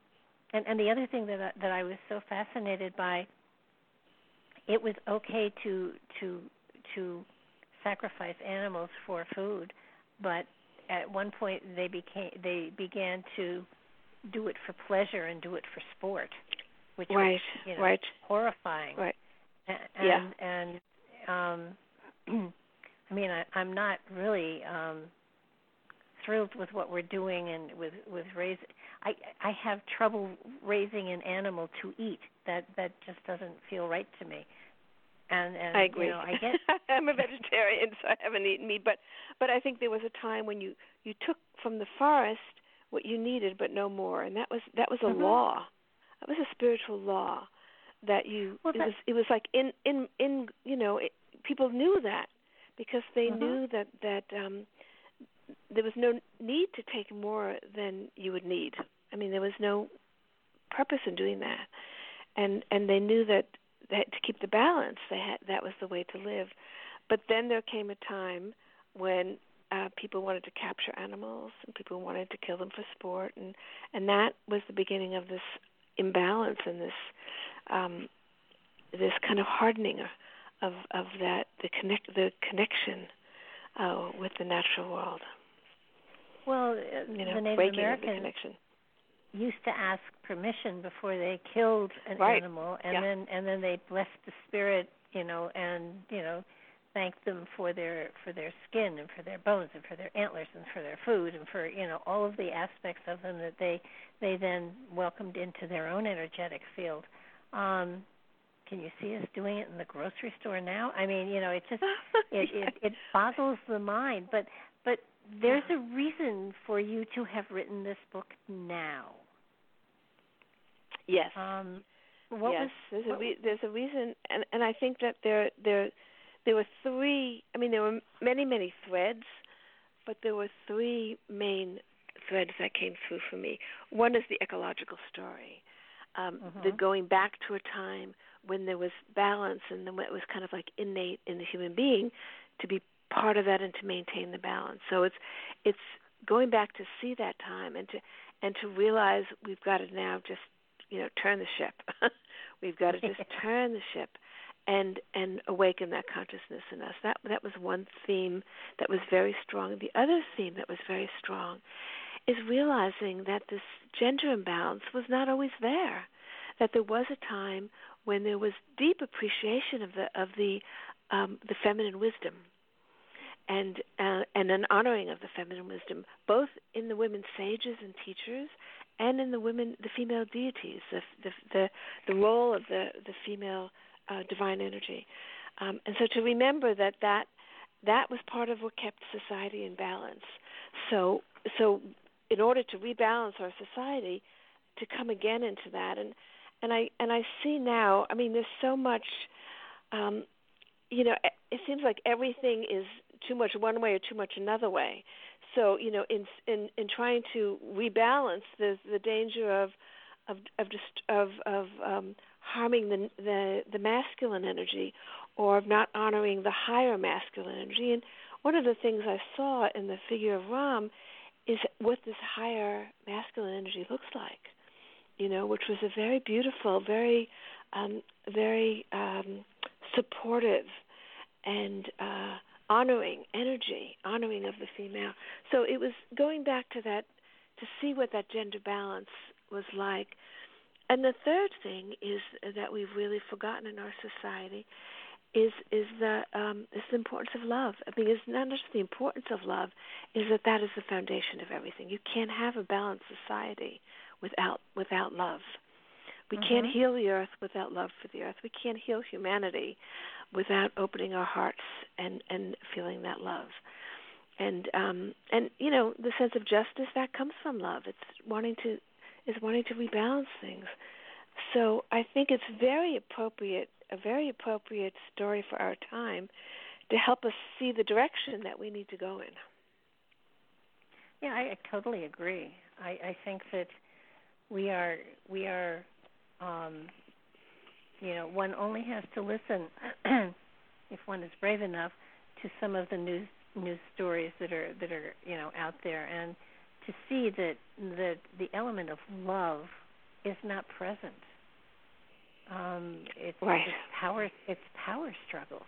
and 0.53 0.65
and 0.67 0.79
the 0.79 0.89
other 0.89 1.07
thing 1.07 1.25
that 1.25 1.41
I, 1.41 1.51
that 1.61 1.71
I 1.71 1.83
was 1.83 1.95
so 2.07 2.19
fascinated 2.29 2.95
by 2.95 3.25
it 4.67 4.81
was 4.81 4.93
okay 5.09 5.51
to 5.63 5.93
to 6.19 6.41
to 6.95 7.25
sacrifice 7.83 8.35
animals 8.47 8.89
for 9.05 9.25
food 9.35 9.73
but 10.21 10.45
at 10.89 11.11
one 11.11 11.31
point 11.39 11.63
they 11.75 11.87
became 11.87 12.31
they 12.43 12.71
began 12.77 13.23
to 13.35 13.65
do 14.31 14.47
it 14.47 14.55
for 14.65 14.75
pleasure 14.87 15.25
and 15.25 15.41
do 15.41 15.55
it 15.55 15.63
for 15.73 15.81
sport 15.97 16.29
which 16.97 17.09
Right. 17.09 17.33
was 17.33 17.41
you 17.65 17.75
know, 17.75 17.81
Right. 17.81 17.99
horrifying 18.21 18.95
Right. 18.97 19.15
and 19.67 19.79
Yeah. 20.03 20.29
and 20.39 20.81
um 22.27 22.53
I 23.11 23.13
mean 23.13 23.29
I 23.29 23.43
I'm 23.53 23.73
not 23.73 23.99
really 24.15 24.63
um 24.63 25.01
thrilled 26.25 26.53
with 26.55 26.69
what 26.71 26.91
we're 26.91 27.01
doing 27.01 27.49
and 27.49 27.77
with 27.77 27.93
with 28.11 28.25
raising 28.35 28.65
I 29.03 29.11
I 29.41 29.51
have 29.63 29.81
trouble 29.97 30.29
raising 30.65 31.11
an 31.11 31.21
animal 31.23 31.69
to 31.81 31.93
eat 31.97 32.19
that 32.47 32.65
that 32.77 32.91
just 33.05 33.23
doesn't 33.25 33.53
feel 33.69 33.87
right 33.87 34.07
to 34.19 34.25
me 34.25 34.45
and 35.29 35.55
and 35.55 35.77
I 35.77 35.83
agree. 35.83 36.05
you 36.05 36.11
know 36.11 36.19
I 36.19 36.33
get 36.39 36.55
I'm 36.89 37.07
a 37.07 37.13
vegetarian, 37.13 37.89
so 38.01 38.09
I 38.09 38.15
haven't 38.19 38.45
eaten 38.45 38.67
meat. 38.67 38.83
But 38.83 38.97
but 39.39 39.49
I 39.49 39.59
think 39.59 39.79
there 39.79 39.89
was 39.89 40.01
a 40.05 40.21
time 40.21 40.45
when 40.45 40.61
you 40.61 40.73
you 41.03 41.13
took 41.25 41.37
from 41.63 41.79
the 41.79 41.85
forest 41.97 42.39
what 42.89 43.05
you 43.05 43.17
needed, 43.17 43.57
but 43.57 43.71
no 43.71 43.87
more, 43.89 44.23
and 44.23 44.35
that 44.35 44.49
was 44.51 44.61
that 44.75 44.91
was 44.91 44.99
a 45.01 45.05
Mhm. 45.05 45.21
law. 45.21 45.65
That 46.19 46.29
was 46.29 46.37
a 46.39 46.51
spiritual 46.53 46.99
law 46.99 47.47
that 48.05 48.25
you. 48.25 48.59
Well, 48.63 48.73
it 48.75 48.79
that- 48.79 48.87
was 48.87 48.95
it 49.07 49.13
was 49.13 49.25
like 49.29 49.47
in 49.53 49.71
in 49.85 50.09
in 50.19 50.49
you 50.65 50.75
know 50.75 50.97
it, 50.97 51.13
people 51.43 51.69
knew 51.69 52.01
that 52.01 52.27
because 52.81 53.03
they 53.13 53.29
Mhm. 53.29 53.39
knew 53.39 53.67
that 53.67 53.87
that 54.01 54.23
um 54.33 54.65
there 55.69 55.83
was 55.83 55.93
no 55.95 56.19
need 56.39 56.67
to 56.73 56.81
take 56.83 57.11
more 57.13 57.57
than 57.75 58.09
you 58.15 58.31
would 58.31 58.45
need. 58.45 58.73
I 59.13 59.15
mean, 59.17 59.29
there 59.29 59.41
was 59.41 59.57
no 59.59 59.87
purpose 60.71 61.01
in 61.05 61.13
doing 61.13 61.39
that, 61.41 61.67
and 62.35 62.65
and 62.71 62.89
they 62.89 62.99
knew 62.99 63.23
that 63.25 63.45
that 63.91 64.11
to 64.11 64.19
keep 64.25 64.39
the 64.39 64.47
balance, 64.47 64.97
they 65.11 65.19
had 65.19 65.37
that 65.47 65.61
was 65.61 65.73
the 65.79 65.87
way 65.87 66.03
to 66.11 66.17
live. 66.17 66.47
But 67.07 67.21
then 67.29 67.49
there 67.49 67.61
came 67.61 67.91
a 67.91 67.95
time 67.95 68.55
when 68.93 69.37
uh, 69.71 69.89
people 69.95 70.23
wanted 70.23 70.43
to 70.45 70.51
capture 70.51 70.97
animals 70.97 71.51
and 71.65 71.75
people 71.75 72.01
wanted 72.01 72.31
to 72.31 72.37
kill 72.37 72.57
them 72.57 72.71
for 72.73 72.83
sport, 72.97 73.33
and 73.35 73.53
and 73.93 74.09
that 74.09 74.31
was 74.47 74.61
the 74.65 74.73
beginning 74.73 75.13
of 75.15 75.27
this 75.27 75.45
imbalance 75.97 76.59
and 76.65 76.81
this 76.81 76.99
um, 77.69 78.09
this 78.91 79.13
kind 79.27 79.39
of 79.39 79.45
hardening 79.45 79.99
of 80.61 80.73
of 80.91 81.05
that 81.19 81.45
the 81.61 81.69
connect 81.79 82.07
the 82.15 82.31
connection 82.47 83.07
uh, 83.79 84.09
with 84.19 84.31
the 84.39 84.45
natural 84.45 84.91
world. 84.91 85.21
well 86.45 86.71
uh, 86.73 87.11
You 87.11 87.25
know, 87.25 87.35
the 87.35 87.41
Native 87.41 87.55
breaking 87.57 87.79
of 87.93 88.01
the 88.01 88.07
Americans 88.07 88.17
connection. 88.17 88.51
used 89.33 89.63
to 89.65 89.71
ask 89.71 90.01
permission 90.23 90.81
before 90.81 91.17
they 91.17 91.39
killed 91.53 91.91
an 92.09 92.17
Right. 92.17 92.41
animal 92.41 92.77
and 92.83 92.93
Yeah. 92.93 93.01
then 93.01 93.27
and 93.31 93.47
then 93.47 93.61
they 93.61 93.79
blessed 93.89 94.09
the 94.25 94.31
spirit 94.47 94.89
you 95.13 95.23
know 95.23 95.49
and 95.55 95.93
you 96.09 96.21
know 96.21 96.43
thanked 96.93 97.23
them 97.23 97.45
for 97.55 97.71
their 97.71 98.09
for 98.23 98.33
their 98.33 98.53
skin 98.67 98.99
and 98.99 99.07
for 99.15 99.23
their 99.23 99.39
bones 99.39 99.69
and 99.73 99.83
for 99.85 99.95
their 99.95 100.11
antlers 100.17 100.47
and 100.53 100.65
for 100.73 100.81
their 100.81 100.99
food 101.05 101.33
and 101.33 101.47
for 101.47 101.65
you 101.65 101.87
know 101.87 101.99
all 102.05 102.25
of 102.25 102.35
the 102.37 102.51
aspects 102.51 103.03
of 103.07 103.21
them 103.21 103.37
that 103.37 103.53
they 103.59 103.81
they 104.19 104.35
then 104.35 104.71
welcomed 104.93 105.37
into 105.37 105.67
their 105.69 105.87
own 105.87 106.05
energetic 106.05 106.61
field 106.75 107.05
um 107.53 108.03
can 108.71 108.79
you 108.79 108.89
see 109.01 109.15
us 109.17 109.27
doing 109.35 109.57
it 109.57 109.67
in 109.69 109.77
the 109.77 109.85
grocery 109.85 110.33
store 110.39 110.61
now 110.61 110.91
i 110.95 111.05
mean 111.05 111.27
you 111.27 111.41
know 111.41 111.51
it 111.51 111.63
just 111.69 111.83
it 112.31 112.49
it, 112.53 112.73
it 112.81 112.93
boggles 113.13 113.57
the 113.67 113.77
mind 113.77 114.27
but 114.31 114.45
but 114.85 114.99
there's 115.41 115.63
a 115.69 115.77
reason 115.95 116.53
for 116.65 116.79
you 116.79 117.05
to 117.13 117.23
have 117.25 117.45
written 117.51 117.83
this 117.83 117.97
book 118.11 118.27
now 118.47 119.11
yes. 121.07 121.31
um, 121.35 121.81
What 122.29 122.51
yes, 122.51 122.61
was, 122.61 122.71
there's 122.91 123.05
what, 123.05 123.15
a 123.15 123.19
re- 123.19 123.37
there's 123.43 123.59
a 123.63 123.69
reason, 123.69 124.15
and 124.29 124.45
and 124.53 124.63
I 124.63 124.73
think 124.73 124.97
that 125.01 125.17
there 125.23 125.49
there 125.63 125.89
there 126.45 126.55
were 126.55 126.67
three. 126.83 127.43
I 127.53 127.57
mean, 127.57 127.71
there 127.71 127.81
were 127.81 127.99
many 128.21 128.45
many 128.45 128.73
threads, 128.87 129.23
but 130.05 130.17
there 130.23 130.35
were 130.35 130.49
three 130.67 131.17
main 131.29 131.79
threads 132.29 132.51
that 132.59 132.73
came 132.73 132.93
through 133.07 133.19
for 133.29 133.37
me. 133.37 133.59
One 133.89 134.15
is 134.15 134.23
the 134.29 134.37
ecological 134.41 134.97
story, 135.11 135.61
um, 136.15 136.39
mm-hmm. 136.39 136.59
the 136.63 136.71
going 136.71 137.05
back 137.05 137.33
to 137.47 137.55
a 137.55 137.59
time 137.75 138.13
when 138.45 138.65
there 138.65 138.77
was 138.77 138.91
balance 139.15 139.61
and 139.69 139.85
then 139.85 139.93
it 139.99 140.11
was 140.11 140.21
kind 140.31 140.43
of 140.43 140.51
like 140.51 140.71
innate 140.77 141.19
in 141.27 141.37
the 141.37 141.45
human 141.45 141.75
being 141.75 142.11
to 142.59 142.67
be 142.67 142.81
part 143.13 143.37
of 143.37 143.45
that 143.45 143.61
and 143.61 143.73
to 143.79 143.85
maintain 143.85 144.31
the 144.31 144.37
balance. 144.37 144.79
So 144.89 145.03
it's 145.03 145.15
it's 145.65 145.77
going 146.25 146.49
back 146.49 146.73
to 146.73 146.83
see 147.01 147.15
that 147.17 147.35
time 147.39 147.75
and 147.75 147.87
to 147.89 147.97
and 148.41 148.55
to 148.61 148.67
realize 148.67 149.23
we've 149.45 149.61
got 149.63 149.77
to 149.77 149.93
now 149.93 150.21
just 150.27 150.39
you 150.89 150.99
know 150.99 151.09
turn 151.21 151.39
the 151.39 151.45
ship. 151.57 151.73
we've 152.61 152.77
got 152.77 152.91
to 152.91 153.01
just 153.01 153.21
turn 153.41 153.73
the 153.73 153.81
ship 153.93 154.09
and 154.67 154.99
and 155.13 155.41
awaken 155.47 155.89
that 155.91 156.05
consciousness 156.13 156.63
in 156.71 156.81
us. 156.81 156.95
That 157.03 157.17
that 157.27 157.43
was 157.43 157.53
one 157.59 157.87
theme 158.05 158.43
that 158.79 158.89
was 158.89 158.99
very 159.09 159.35
strong. 159.43 159.77
The 159.79 159.91
other 159.99 160.21
theme 160.37 160.55
that 160.57 160.69
was 160.69 160.79
very 160.87 161.09
strong 161.19 161.59
is 162.27 162.35
realizing 162.47 163.23
that 163.25 163.43
this 163.49 163.61
gender 163.99 164.31
imbalance 164.31 164.83
was 164.93 165.03
not 165.09 165.29
always 165.29 165.51
there. 165.61 166.03
That 166.59 166.71
there 166.73 166.83
was 166.83 167.05
a 167.09 167.25
time 167.25 167.69
when 168.05 168.23
there 168.23 168.37
was 168.37 168.53
deep 168.77 169.01
appreciation 169.01 169.81
of 169.81 169.91
the 169.93 170.21
of 170.21 170.29
the 170.37 170.59
um, 171.11 171.39
the 171.47 171.55
feminine 171.63 171.99
wisdom 171.99 172.33
and 173.47 173.77
uh, 173.99 174.21
and 174.35 174.51
an 174.51 174.65
honoring 174.69 175.09
of 175.09 175.19
the 175.19 175.27
feminine 175.35 175.67
wisdom, 175.67 176.05
both 176.27 176.49
in 176.73 176.87
the 176.87 176.95
women 176.95 177.23
sages 177.37 177.77
and 177.83 177.93
teachers, 178.05 178.49
and 178.99 179.19
in 179.19 179.31
the 179.31 179.39
women, 179.39 179.75
the 179.81 179.89
female 179.95 180.25
deities, 180.31 180.81
the 180.91 181.01
the 181.23 181.29
the, 181.53 181.69
the 182.07 182.15
role 182.15 182.55
of 182.55 182.63
the 182.69 182.87
the 183.05 183.13
female 183.25 183.69
uh, 184.09 184.23
divine 184.29 184.61
energy, 184.61 185.05
um, 185.59 185.79
and 185.85 185.95
so 185.99 186.05
to 186.13 186.21
remember 186.21 186.73
that 186.75 186.95
that 187.01 187.25
that 187.85 188.09
was 188.09 188.19
part 188.31 188.49
of 188.49 188.59
what 188.59 188.75
kept 188.77 188.99
society 189.11 189.65
in 189.65 189.75
balance. 189.75 190.23
So 190.89 191.21
so 191.57 191.81
in 192.29 192.39
order 192.39 192.63
to 192.63 192.77
rebalance 192.77 193.33
our 193.39 193.51
society, 193.59 194.21
to 194.77 194.85
come 194.97 195.09
again 195.09 195.43
into 195.43 195.69
that 195.73 195.97
and 195.97 196.13
and 196.61 196.73
I 196.73 196.89
and 196.99 197.11
I 197.11 197.21
see 197.43 197.57
now. 197.59 198.05
I 198.09 198.13
mean, 198.13 198.33
there's 198.33 198.45
so 198.61 198.75
much. 198.77 199.05
Um, 199.91 200.23
you 200.89 201.03
know, 201.03 201.15
it 201.51 201.59
seems 201.65 201.81
like 201.83 202.01
everything 202.05 202.65
is 202.69 202.85
too 203.27 203.35
much 203.35 203.51
one 203.57 203.81
way 203.81 203.93
or 203.93 203.99
too 203.99 204.15
much 204.15 204.33
another 204.37 204.69
way. 204.69 205.03
So 205.55 205.77
you 205.77 205.91
know, 205.91 206.05
in 206.09 206.25
in 206.47 206.69
in 206.77 206.87
trying 206.93 207.23
to 207.33 207.57
rebalance, 207.75 208.43
there's 208.57 208.79
the 208.89 208.99
danger 208.99 209.63
of 209.63 209.71
of 210.27 210.37
of 210.59 210.69
just 210.69 211.01
of 211.09 211.29
of 211.45 211.65
um, 211.85 212.15
harming 212.39 212.89
the 212.89 213.09
the 213.17 213.61
the 213.71 213.79
masculine 213.79 214.45
energy, 214.45 214.93
or 215.35 215.57
of 215.57 215.67
not 215.67 215.89
honoring 215.95 216.43
the 216.43 216.51
higher 216.51 216.97
masculine 216.97 217.57
energy. 217.61 217.91
And 217.91 218.03
one 218.41 218.55
of 218.55 218.63
the 218.63 218.75
things 218.81 219.03
I 219.05 219.17
saw 219.35 219.67
in 219.75 219.87
the 219.87 219.97
figure 220.09 220.35
of 220.35 220.47
Ram 220.49 220.89
is 221.47 221.57
what 221.79 221.99
this 222.05 222.15
higher 222.35 222.87
masculine 223.07 223.57
energy 223.57 223.85
looks 223.89 224.05
like. 224.15 224.39
You 225.17 225.29
know, 225.29 225.45
which 225.45 225.63
was 225.69 225.77
a 225.83 225.89
very 225.95 226.19
beautiful, 226.19 226.81
very 226.85 227.29
um, 227.73 228.01
very 228.33 228.85
um, 228.91 229.45
supportive 229.95 230.65
and 231.45 231.85
uh, 231.99 232.35
honoring 232.69 233.23
energy, 233.33 233.97
honoring 234.05 234.45
of 234.45 234.55
the 234.59 234.67
female. 234.77 235.11
So 235.51 235.63
it 235.63 235.79
was 235.79 235.91
going 236.17 236.43
back 236.43 236.69
to 236.71 236.81
that 236.83 237.05
to 237.59 237.65
see 237.79 237.93
what 237.93 238.11
that 238.13 238.29
gender 238.29 238.59
balance 238.63 239.09
was 239.51 239.65
like. 239.77 240.07
And 240.89 241.03
the 241.03 241.13
third 241.23 241.51
thing 241.63 241.93
is 242.01 242.19
that 242.55 242.73
we've 242.73 242.95
really 242.95 243.19
forgotten 243.29 243.67
in 243.67 243.79
our 243.79 243.93
society 244.01 244.65
is 245.33 245.51
is 245.71 245.85
the 245.99 246.23
um, 246.33 246.67
is 246.73 246.81
the 246.89 246.97
importance 246.97 247.31
of 247.35 247.47
love. 247.47 247.75
I 247.87 247.91
mean, 247.97 248.09
it's 248.09 248.21
not 248.27 248.49
just 248.49 248.63
the 248.73 248.79
importance 248.79 249.27
of 249.31 249.39
love, 249.45 249.69
is 250.13 250.23
that 250.29 250.41
that 250.43 250.61
is 250.61 250.69
the 250.75 250.81
foundation 250.89 251.39
of 251.41 251.51
everything. 251.51 251.89
You 251.89 251.99
can't 252.13 252.31
have 252.31 252.57
a 252.57 252.63
balanced 252.63 253.05
society 253.07 253.79
without 254.21 254.61
without 254.75 255.13
love. 255.13 255.41
We 256.29 256.37
mm-hmm. 256.37 256.47
can't 256.47 256.67
heal 256.73 256.93
the 256.93 257.09
earth 257.09 257.29
without 257.41 257.71
love 257.73 257.89
for 258.01 258.07
the 258.13 258.23
earth. 258.23 258.35
We 258.43 258.51
can't 258.63 258.77
heal 258.77 259.01
humanity 259.09 259.77
without 260.33 260.71
opening 260.77 261.13
our 261.13 261.25
hearts 261.25 261.61
and 261.97 262.23
and 262.29 262.55
feeling 262.73 263.01
that 263.03 263.21
love. 263.21 263.47
And 264.39 264.69
um 264.73 265.13
and 265.31 265.49
you 265.59 265.71
know, 265.71 265.93
the 265.97 266.11
sense 266.17 266.33
of 266.35 266.43
justice 266.43 266.91
that 266.95 267.13
comes 267.13 267.33
from 267.43 267.59
love. 267.59 267.83
It's 267.85 267.97
wanting 268.27 268.55
to 268.63 268.77
is 269.27 269.35
wanting 269.41 269.63
to 269.65 269.73
rebalance 269.75 270.27
things. 270.39 270.65
So 271.53 271.85
I 271.91 272.05
think 272.13 272.29
it's 272.31 272.43
very 272.59 272.95
appropriate 272.95 273.69
a 273.91 273.97
very 273.97 274.29
appropriate 274.29 274.93
story 275.13 275.43
for 275.49 275.61
our 275.61 275.75
time 275.89 276.29
to 276.91 276.97
help 276.97 277.25
us 277.25 277.33
see 277.59 277.71
the 277.71 277.83
direction 277.83 278.41
that 278.43 278.59
we 278.59 278.69
need 278.69 278.87
to 278.89 278.97
go 278.97 279.19
in. 279.19 279.33
Yeah, 281.21 281.33
I, 281.33 281.51
I 281.51 281.57
totally 281.69 282.05
agree. 282.05 282.53
I, 282.81 282.89
I 282.89 283.17
think 283.23 283.41
that 283.51 283.67
we 284.51 284.69
are 284.69 284.97
we 285.29 285.47
are 285.47 285.83
um, 286.41 286.87
you 287.99 288.13
know 288.13 288.27
one 288.27 288.53
only 288.55 288.83
has 288.83 289.03
to 289.15 289.21
listen 289.21 289.67
if 290.91 290.99
one 291.05 291.23
is 291.23 291.31
brave 291.39 291.61
enough 291.61 291.91
to 292.41 292.49
some 292.59 292.75
of 292.75 292.87
the 292.89 292.97
news 292.97 293.27
news 293.55 293.79
stories 293.95 294.31
that 294.39 294.51
are 294.51 294.73
that 294.79 294.91
are 294.91 295.13
you 295.25 295.35
know 295.35 295.51
out 295.57 295.75
there 295.83 296.05
and 296.05 296.35
to 296.85 296.93
see 297.07 297.29
that 297.35 297.55
that 297.97 298.17
the 298.39 298.49
element 298.53 298.89
of 298.89 298.97
love 299.23 299.61
is 300.25 300.35
not 300.43 300.65
present 300.77 301.13
um 302.53 302.97
it's, 303.15 303.37
right. 303.41 303.61
it's 303.61 303.75
power 303.99 304.29
it's 304.47 304.61
power 304.85 305.13
struggles 305.27 305.63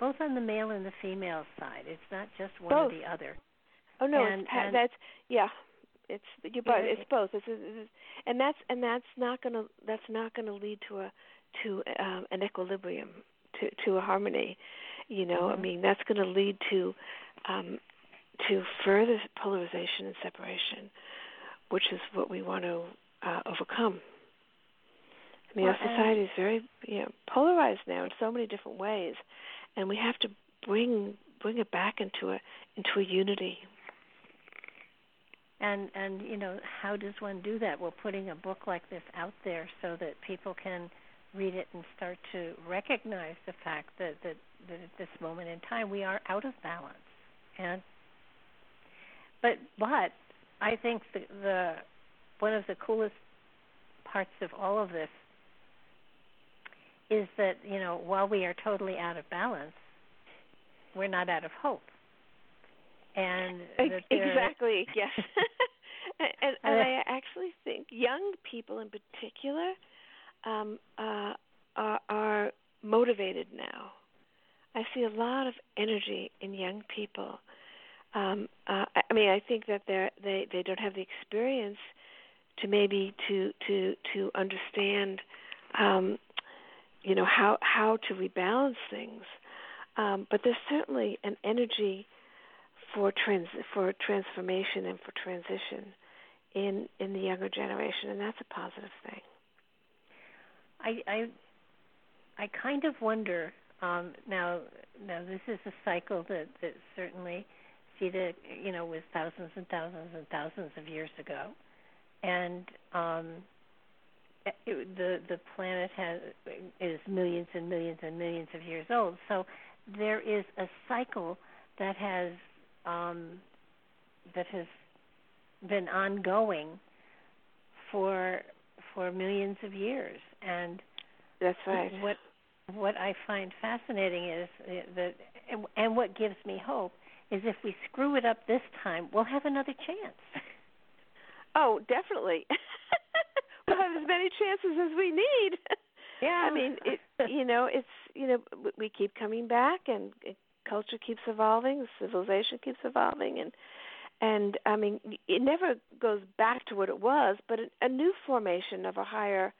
both 0.00 0.16
on 0.20 0.34
the 0.34 0.40
male 0.40 0.70
and 0.70 0.84
the 0.84 0.92
female 1.02 1.44
side 1.58 1.84
it's 1.86 2.00
not 2.10 2.28
just 2.38 2.52
one 2.60 2.70
both. 2.70 2.92
or 2.92 2.96
the 2.96 3.04
other 3.04 3.36
oh 4.00 4.06
no 4.06 4.24
and, 4.24 4.42
it's 4.42 4.50
pa- 4.50 4.66
and, 4.66 4.74
that's 4.74 4.92
yeah 5.28 5.48
it's 6.08 6.24
you. 6.42 6.62
Yeah, 6.64 6.72
it's 6.78 7.02
both. 7.10 7.30
It's, 7.32 7.44
it's, 7.46 7.90
and 8.26 8.40
that's 8.40 8.58
and 8.68 8.82
that's 8.82 9.04
not 9.16 9.42
going 9.42 9.54
to 9.54 9.64
that's 9.86 10.02
not 10.08 10.34
going 10.34 10.46
to 10.46 10.54
lead 10.54 10.78
to 10.88 11.00
a 11.00 11.12
to 11.62 11.82
um, 11.98 12.26
an 12.30 12.42
equilibrium 12.42 13.10
to 13.60 13.70
to 13.84 13.96
a 13.96 14.00
harmony. 14.00 14.56
You 15.08 15.26
know, 15.26 15.42
mm-hmm. 15.42 15.58
I 15.58 15.62
mean 15.62 15.82
that's 15.82 16.00
going 16.06 16.22
to 16.22 16.28
lead 16.28 16.56
to 16.70 16.94
um, 17.48 17.78
to 18.48 18.62
further 18.84 19.20
polarization 19.42 20.06
and 20.06 20.14
separation, 20.22 20.90
which 21.70 21.84
is 21.92 22.00
what 22.14 22.30
we 22.30 22.42
want 22.42 22.64
to 22.64 22.82
uh, 23.22 23.40
overcome. 23.46 24.00
I 25.50 25.56
mean, 25.56 25.66
well, 25.66 25.74
our 25.80 25.88
society 25.88 26.22
is 26.22 26.30
very 26.36 26.68
you 26.86 27.00
know, 27.00 27.12
polarized 27.32 27.80
now 27.86 28.04
in 28.04 28.10
so 28.18 28.32
many 28.32 28.46
different 28.46 28.78
ways, 28.78 29.14
and 29.76 29.88
we 29.88 29.96
have 29.96 30.18
to 30.20 30.28
bring 30.66 31.14
bring 31.40 31.58
it 31.58 31.70
back 31.70 32.00
into 32.00 32.32
a 32.32 32.40
into 32.76 32.98
a 32.98 33.02
unity 33.02 33.58
and 35.64 35.88
and 35.94 36.20
you 36.20 36.36
know 36.36 36.58
how 36.82 36.96
does 36.96 37.14
one 37.20 37.40
do 37.40 37.58
that? 37.58 37.80
Well 37.80 37.94
putting 38.02 38.30
a 38.30 38.34
book 38.34 38.66
like 38.66 38.88
this 38.90 39.02
out 39.16 39.32
there 39.44 39.68
so 39.80 39.96
that 39.98 40.14
people 40.26 40.54
can 40.62 40.90
read 41.34 41.54
it 41.54 41.66
and 41.72 41.82
start 41.96 42.18
to 42.32 42.52
recognize 42.68 43.34
the 43.46 43.54
fact 43.64 43.88
that 43.98 44.14
that, 44.22 44.36
that 44.68 44.74
at 44.74 44.98
this 44.98 45.08
moment 45.20 45.48
in 45.48 45.60
time 45.60 45.90
we 45.90 46.04
are 46.04 46.20
out 46.28 46.44
of 46.44 46.52
balance. 46.62 46.96
And 47.58 47.82
but 49.44 49.58
but 49.78 50.12
i 50.60 50.74
think 50.80 51.02
the 51.12 51.20
the 51.42 51.74
one 52.40 52.54
of 52.54 52.64
the 52.66 52.74
coolest 52.74 53.14
parts 54.10 54.30
of 54.40 54.50
all 54.58 54.82
of 54.82 54.90
this 54.90 55.08
is 57.10 57.28
that 57.36 57.58
you 57.64 57.78
know 57.78 58.00
while 58.04 58.26
we 58.26 58.44
are 58.44 58.54
totally 58.64 58.96
out 58.98 59.16
of 59.16 59.28
balance 59.30 59.74
we're 60.96 61.06
not 61.06 61.28
out 61.28 61.44
of 61.44 61.50
hope 61.60 61.82
and 63.16 63.60
exactly 64.10 64.86
yes 64.94 65.10
and, 66.20 66.56
and 66.62 66.80
I 66.80 67.02
actually 67.06 67.54
think 67.64 67.86
young 67.90 68.34
people 68.50 68.78
in 68.78 68.88
particular 68.88 69.72
um, 70.44 70.78
uh, 70.98 71.32
are, 71.76 72.00
are 72.08 72.52
motivated 72.82 73.48
now. 73.54 73.92
I 74.74 74.82
see 74.94 75.04
a 75.04 75.08
lot 75.08 75.46
of 75.46 75.54
energy 75.76 76.30
in 76.40 76.52
young 76.52 76.82
people. 76.94 77.38
Um, 78.14 78.48
uh, 78.66 78.84
I 78.94 79.14
mean, 79.14 79.28
I 79.28 79.40
think 79.40 79.66
that 79.66 79.82
they 79.86 80.08
they 80.22 80.46
they 80.52 80.62
don't 80.62 80.78
have 80.78 80.94
the 80.94 81.02
experience 81.02 81.78
to 82.58 82.68
maybe 82.68 83.14
to 83.28 83.52
to 83.66 83.94
to 84.14 84.30
understand, 84.34 85.20
um, 85.78 86.18
you 87.02 87.14
know, 87.14 87.24
how 87.24 87.58
how 87.60 87.98
to 88.08 88.14
rebalance 88.14 88.76
things. 88.90 89.22
Um, 89.96 90.26
but 90.30 90.40
there's 90.42 90.56
certainly 90.68 91.18
an 91.22 91.36
energy 91.44 92.06
for 92.94 93.12
trans 93.24 93.48
for 93.72 93.92
transformation 94.06 94.86
and 94.86 94.98
for 95.00 95.12
transition 95.22 95.92
in 96.54 96.88
in 97.00 97.12
the 97.12 97.20
younger 97.20 97.48
generation, 97.48 98.10
and 98.10 98.20
that's 98.20 98.38
a 98.40 98.54
positive 98.54 98.90
thing. 99.04 99.20
I 100.80 101.02
I 101.06 101.28
I 102.38 102.50
kind 102.62 102.84
of 102.84 102.94
wonder 103.00 103.52
um, 103.82 104.12
now. 104.28 104.60
Now 105.06 105.22
this 105.24 105.40
is 105.48 105.58
a 105.66 105.72
cycle 105.84 106.24
that 106.28 106.46
that 106.62 106.74
certainly 106.96 107.44
Sita, 107.98 108.32
you 108.62 108.72
know, 108.72 108.86
was 108.86 109.02
thousands 109.12 109.50
and 109.56 109.68
thousands 109.68 110.10
and 110.16 110.28
thousands 110.28 110.70
of 110.76 110.88
years 110.88 111.10
ago, 111.18 111.50
and 112.22 112.64
um, 112.92 113.26
the 114.66 115.20
the 115.28 115.40
planet 115.56 115.90
has 115.96 116.20
is 116.80 117.00
millions 117.08 117.48
and 117.54 117.68
millions 117.68 117.98
and 118.02 118.18
millions 118.18 118.48
of 118.54 118.62
years 118.62 118.86
old. 118.90 119.16
So 119.28 119.46
there 119.98 120.20
is 120.20 120.44
a 120.58 120.66
cycle 120.88 121.38
that 121.78 121.96
has 121.96 122.32
um, 122.86 123.40
that 124.34 124.46
has 124.48 124.66
been 125.68 125.88
ongoing 125.88 126.68
for 127.90 128.40
for 128.94 129.10
millions 129.10 129.56
of 129.62 129.72
years, 129.72 130.18
and 130.42 130.80
that's 131.40 131.58
right. 131.66 131.92
What 132.00 132.16
what 132.74 132.96
I 132.96 133.14
find 133.26 133.52
fascinating 133.60 134.28
is 134.28 134.48
that, 134.96 135.14
and, 135.50 135.66
and 135.76 135.96
what 135.96 136.16
gives 136.16 136.36
me 136.46 136.60
hope 136.64 136.92
is 137.30 137.42
if 137.44 137.56
we 137.62 137.74
screw 137.90 138.16
it 138.16 138.24
up 138.24 138.46
this 138.46 138.62
time, 138.82 139.08
we'll 139.12 139.24
have 139.24 139.44
another 139.44 139.74
chance. 139.86 140.18
Oh, 141.56 141.78
definitely. 141.86 142.46
we'll 143.68 143.76
have 143.76 144.02
as 144.02 144.08
many 144.08 144.28
chances 144.40 144.76
as 144.90 144.96
we 144.96 145.10
need. 145.10 145.58
Yeah. 146.22 146.48
I 146.50 146.54
mean, 146.54 146.76
it, 146.86 147.00
you 147.28 147.44
know, 147.44 147.68
it's 147.70 147.86
you 148.14 148.26
know, 148.26 148.38
we 148.78 148.88
keep 148.88 149.14
coming 149.14 149.46
back, 149.46 149.80
and 149.88 150.10
culture 150.68 150.98
keeps 151.04 151.20
evolving, 151.26 151.86
civilization 152.00 152.58
keeps 152.62 152.78
evolving, 152.84 153.38
and 153.40 153.52
and 154.20 154.58
I 154.64 154.76
mean, 154.76 155.00
it 155.28 155.42
never 155.42 155.74
goes 156.00 156.20
back 156.38 156.64
to 156.66 156.74
what 156.74 156.88
it 156.88 157.00
was, 157.00 157.36
but 157.48 157.58
a, 157.58 157.66
a 157.82 157.88
new 157.88 158.12
formation 158.26 158.86
of 158.86 158.96
a 158.96 159.04
higher 159.04 159.52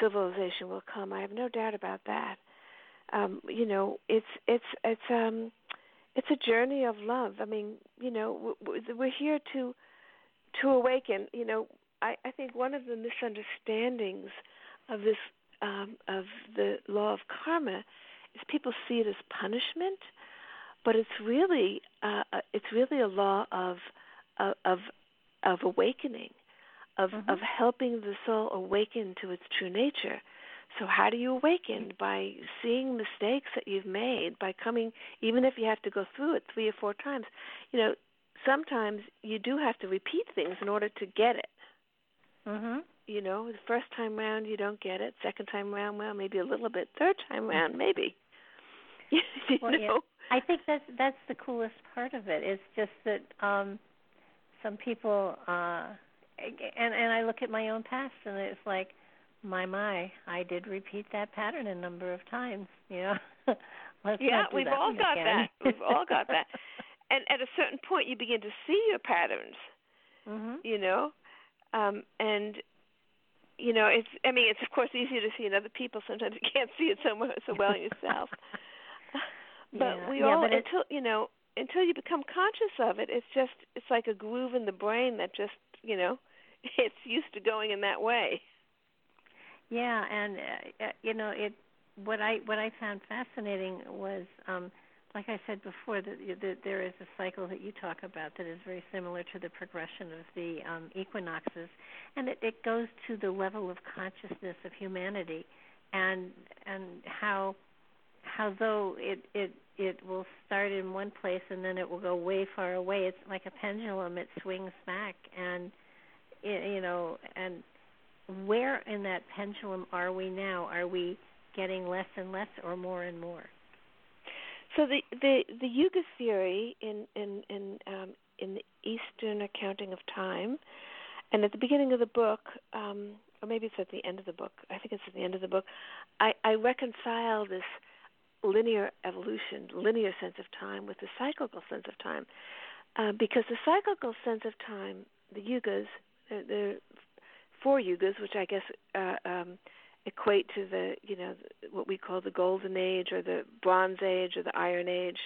civilization 0.00 0.68
will 0.68 0.82
come. 0.92 1.12
I 1.12 1.20
have 1.20 1.32
no 1.32 1.48
doubt 1.48 1.74
about 1.74 2.00
that. 2.06 2.36
Um, 3.12 3.40
you 3.48 3.66
know, 3.66 3.98
it's 4.08 4.26
it's 4.46 4.64
it's 4.84 5.00
um 5.10 5.52
it's 6.14 6.28
a 6.30 6.36
journey 6.36 6.84
of 6.84 6.96
love. 6.98 7.34
I 7.40 7.44
mean, 7.44 7.74
you 8.00 8.10
know, 8.10 8.56
we're 8.64 9.10
here 9.16 9.38
to 9.52 9.74
to 10.60 10.68
awaken. 10.68 11.26
You 11.32 11.46
know, 11.46 11.66
I 12.02 12.16
I 12.24 12.30
think 12.30 12.54
one 12.54 12.74
of 12.74 12.82
the 12.86 12.96
misunderstandings 12.96 14.30
of 14.88 15.00
this 15.00 15.16
um 15.62 15.96
of 16.08 16.24
the 16.54 16.76
law 16.88 17.12
of 17.12 17.20
karma 17.44 17.84
is 18.34 18.40
people 18.48 18.72
see 18.88 18.96
it 18.96 19.06
as 19.06 19.14
punishment, 19.30 20.00
but 20.86 20.94
it's 20.94 21.10
really 21.22 21.82
uh 22.02 22.22
it's 22.54 22.64
really 22.72 23.02
a 23.02 23.08
law 23.08 23.44
of 23.52 23.76
of 24.64 24.78
of 25.42 25.58
awakening 25.62 26.30
of 26.96 27.10
mm-hmm. 27.10 27.28
of 27.28 27.38
helping 27.40 28.00
the 28.00 28.14
soul 28.24 28.48
awaken 28.52 29.14
to 29.20 29.30
its 29.30 29.42
true 29.58 29.68
nature. 29.68 30.22
So 30.78 30.86
how 30.86 31.10
do 31.10 31.16
you 31.16 31.32
awaken? 31.32 31.92
By 31.98 32.32
seeing 32.62 32.96
mistakes 32.96 33.48
that 33.54 33.66
you've 33.66 33.86
made, 33.86 34.38
by 34.38 34.54
coming 34.62 34.92
even 35.20 35.44
if 35.44 35.54
you 35.58 35.66
have 35.66 35.82
to 35.82 35.90
go 35.90 36.06
through 36.14 36.36
it 36.36 36.44
three 36.54 36.68
or 36.68 36.74
four 36.80 36.94
times. 36.94 37.26
You 37.72 37.80
know, 37.80 37.94
sometimes 38.46 39.00
you 39.22 39.38
do 39.38 39.58
have 39.58 39.78
to 39.80 39.88
repeat 39.88 40.26
things 40.34 40.56
in 40.62 40.68
order 40.68 40.88
to 40.88 41.06
get 41.06 41.36
it. 41.36 41.50
Mhm. 42.46 42.82
You 43.08 43.22
know, 43.22 43.50
the 43.50 43.58
first 43.66 43.86
time 43.96 44.16
round 44.16 44.46
you 44.46 44.56
don't 44.56 44.80
get 44.80 45.00
it, 45.00 45.14
second 45.22 45.46
time 45.46 45.74
round 45.74 45.98
well 45.98 46.14
maybe 46.14 46.38
a 46.38 46.44
little 46.44 46.68
bit, 46.68 46.88
third 46.98 47.16
time 47.28 47.48
round 47.48 47.76
maybe. 47.76 48.14
you 49.10 49.20
well, 49.60 49.72
know? 49.72 49.78
Yeah. 49.78 49.98
I 50.30 50.40
think 50.40 50.62
that's 50.66 50.84
that's 50.98 51.16
the 51.28 51.34
coolest 51.34 51.74
part 51.94 52.14
of 52.14 52.28
it. 52.28 52.42
It's 52.42 52.62
just 52.74 52.90
that 53.04 53.46
um 53.46 53.78
some 54.62 54.76
people 54.76 55.36
uh 55.46 55.86
and 56.38 56.94
and 56.94 57.12
I 57.12 57.22
look 57.24 57.36
at 57.42 57.50
my 57.50 57.70
own 57.70 57.82
past 57.82 58.14
and 58.24 58.36
it's 58.38 58.60
like 58.66 58.88
my 59.42 59.66
my 59.66 60.10
I 60.26 60.42
did 60.42 60.66
repeat 60.66 61.06
that 61.12 61.32
pattern 61.32 61.66
a 61.68 61.74
number 61.74 62.12
of 62.12 62.20
times 62.30 62.66
you 62.88 63.02
know? 63.02 63.14
Let's 64.04 64.20
yeah 64.22 64.44
we've 64.52 64.66
all 64.66 64.92
got 64.94 65.12
again. 65.12 65.24
that. 65.24 65.48
We've 65.64 65.82
all 65.82 66.04
got 66.08 66.28
that. 66.28 66.46
And 67.08 67.22
at 67.30 67.40
a 67.40 67.46
certain 67.56 67.78
point 67.88 68.08
you 68.08 68.16
begin 68.16 68.40
to 68.40 68.50
see 68.66 68.82
your 68.90 68.98
patterns 68.98 69.56
mhm 70.28 70.56
you 70.64 70.78
know? 70.78 71.10
Um 71.72 72.02
and 72.18 72.56
you 73.58 73.72
know 73.72 73.86
it's 73.86 74.08
i 74.24 74.32
mean 74.32 74.50
it's 74.50 74.60
of 74.62 74.70
course 74.70 74.90
easier 74.92 75.20
to 75.20 75.30
see 75.38 75.46
in 75.46 75.54
other 75.54 75.70
people. 75.70 76.00
Sometimes 76.06 76.34
you 76.34 76.50
can't 76.52 76.70
see 76.76 76.84
it 76.86 76.98
so 77.02 77.10
so 77.46 77.54
well 77.56 77.72
in 77.72 77.82
yourself 77.82 78.30
but 79.72 79.96
yeah. 79.96 80.10
we 80.10 80.20
yeah, 80.20 80.26
all 80.26 80.42
but 80.42 80.52
until 80.52 80.84
you 80.90 81.00
know 81.00 81.28
until 81.56 81.82
you 81.82 81.94
become 81.94 82.22
conscious 82.22 82.74
of 82.80 82.98
it 82.98 83.08
it's 83.10 83.26
just 83.34 83.52
it's 83.74 83.86
like 83.90 84.06
a 84.06 84.14
groove 84.14 84.54
in 84.54 84.66
the 84.66 84.72
brain 84.72 85.16
that 85.16 85.34
just 85.34 85.56
you 85.82 85.96
know 85.96 86.18
it's 86.78 86.94
used 87.04 87.32
to 87.34 87.40
going 87.40 87.70
in 87.70 87.80
that 87.82 88.00
way. 88.00 88.40
Yeah, 89.68 90.04
and 90.10 90.36
uh, 90.36 90.84
uh, 90.84 90.88
you 91.02 91.14
know 91.14 91.32
it. 91.34 91.52
What 92.04 92.20
I 92.20 92.38
what 92.44 92.58
I 92.58 92.70
found 92.78 93.00
fascinating 93.08 93.80
was, 93.88 94.24
um, 94.46 94.70
like 95.14 95.28
I 95.28 95.40
said 95.46 95.62
before, 95.62 96.02
that, 96.02 96.18
that 96.42 96.58
there 96.62 96.82
is 96.82 96.92
a 97.00 97.06
cycle 97.16 97.48
that 97.48 97.62
you 97.62 97.72
talk 97.80 98.02
about 98.02 98.36
that 98.36 98.46
is 98.46 98.58
very 98.66 98.84
similar 98.92 99.22
to 99.32 99.38
the 99.40 99.48
progression 99.48 100.12
of 100.12 100.26
the 100.34 100.58
um, 100.70 100.90
equinoxes, 100.94 101.68
and 102.16 102.28
it, 102.28 102.38
it 102.42 102.62
goes 102.62 102.86
to 103.06 103.16
the 103.16 103.30
level 103.30 103.70
of 103.70 103.78
consciousness 103.94 104.56
of 104.64 104.72
humanity, 104.78 105.46
and 105.92 106.30
and 106.66 106.84
how 107.06 107.56
how 108.26 108.54
though 108.58 108.96
it 108.98 109.24
it 109.34 109.52
it 109.78 109.98
will 110.06 110.26
start 110.46 110.72
in 110.72 110.92
one 110.92 111.12
place 111.20 111.42
and 111.50 111.64
then 111.64 111.78
it 111.78 111.88
will 111.88 112.00
go 112.00 112.16
way 112.16 112.46
far 112.56 112.74
away. 112.74 113.06
It's 113.06 113.18
like 113.28 113.42
a 113.46 113.50
pendulum; 113.50 114.18
it 114.18 114.28
swings 114.42 114.72
back 114.86 115.16
and 115.38 115.70
you 116.42 116.80
know, 116.80 117.18
and 117.34 117.62
where 118.46 118.80
in 118.86 119.02
that 119.04 119.22
pendulum 119.34 119.86
are 119.92 120.12
we 120.12 120.30
now? 120.30 120.68
Are 120.70 120.86
we 120.86 121.18
getting 121.54 121.88
less 121.88 122.06
and 122.16 122.32
less, 122.32 122.48
or 122.64 122.76
more 122.76 123.02
and 123.04 123.20
more? 123.20 123.44
So 124.76 124.86
the 124.86 125.00
the 125.20 125.44
the 125.60 125.66
Yuga 125.66 126.00
theory 126.18 126.76
in 126.80 127.06
in 127.14 127.42
in 127.48 127.78
um, 127.86 128.10
in 128.38 128.54
the 128.54 128.64
Eastern 128.84 129.42
accounting 129.42 129.92
of 129.92 129.98
time, 130.14 130.58
and 131.32 131.44
at 131.44 131.52
the 131.52 131.58
beginning 131.58 131.92
of 131.92 132.00
the 132.00 132.06
book, 132.06 132.40
um, 132.72 133.12
or 133.42 133.48
maybe 133.48 133.66
it's 133.66 133.74
at 133.78 133.90
the 133.90 134.04
end 134.04 134.18
of 134.18 134.26
the 134.26 134.32
book. 134.32 134.52
I 134.70 134.78
think 134.78 134.92
it's 134.92 135.02
at 135.06 135.14
the 135.14 135.22
end 135.22 135.34
of 135.34 135.40
the 135.40 135.48
book. 135.48 135.64
I, 136.20 136.32
I 136.44 136.54
reconcile 136.54 137.46
this 137.46 137.62
linear 138.46 138.90
evolution, 139.04 139.68
linear 139.74 140.12
sense 140.20 140.34
of 140.38 140.46
time, 140.58 140.86
with 140.86 140.98
the 141.00 141.08
cyclical 141.18 141.62
sense 141.68 141.84
of 141.88 141.98
time, 141.98 142.26
uh, 142.96 143.12
because 143.18 143.44
the 143.48 143.56
cyclical 143.64 144.14
sense 144.24 144.42
of 144.44 144.52
time, 144.66 145.04
the 145.34 145.40
yugas, 145.40 145.86
the, 146.28 146.44
the 146.46 146.76
four 147.62 147.80
yugas, 147.80 148.20
which 148.20 148.34
I 148.34 148.44
guess 148.44 148.62
uh, 148.94 149.16
um, 149.24 149.58
equate 150.06 150.46
to 150.54 150.66
the 150.70 150.94
you 151.02 151.16
know 151.16 151.34
what 151.72 151.88
we 151.88 151.98
call 151.98 152.20
the 152.20 152.30
golden 152.30 152.76
age 152.76 153.08
or 153.12 153.22
the 153.22 153.42
bronze 153.62 153.98
age 154.02 154.36
or 154.36 154.42
the 154.42 154.56
iron 154.56 154.88
age. 154.88 155.18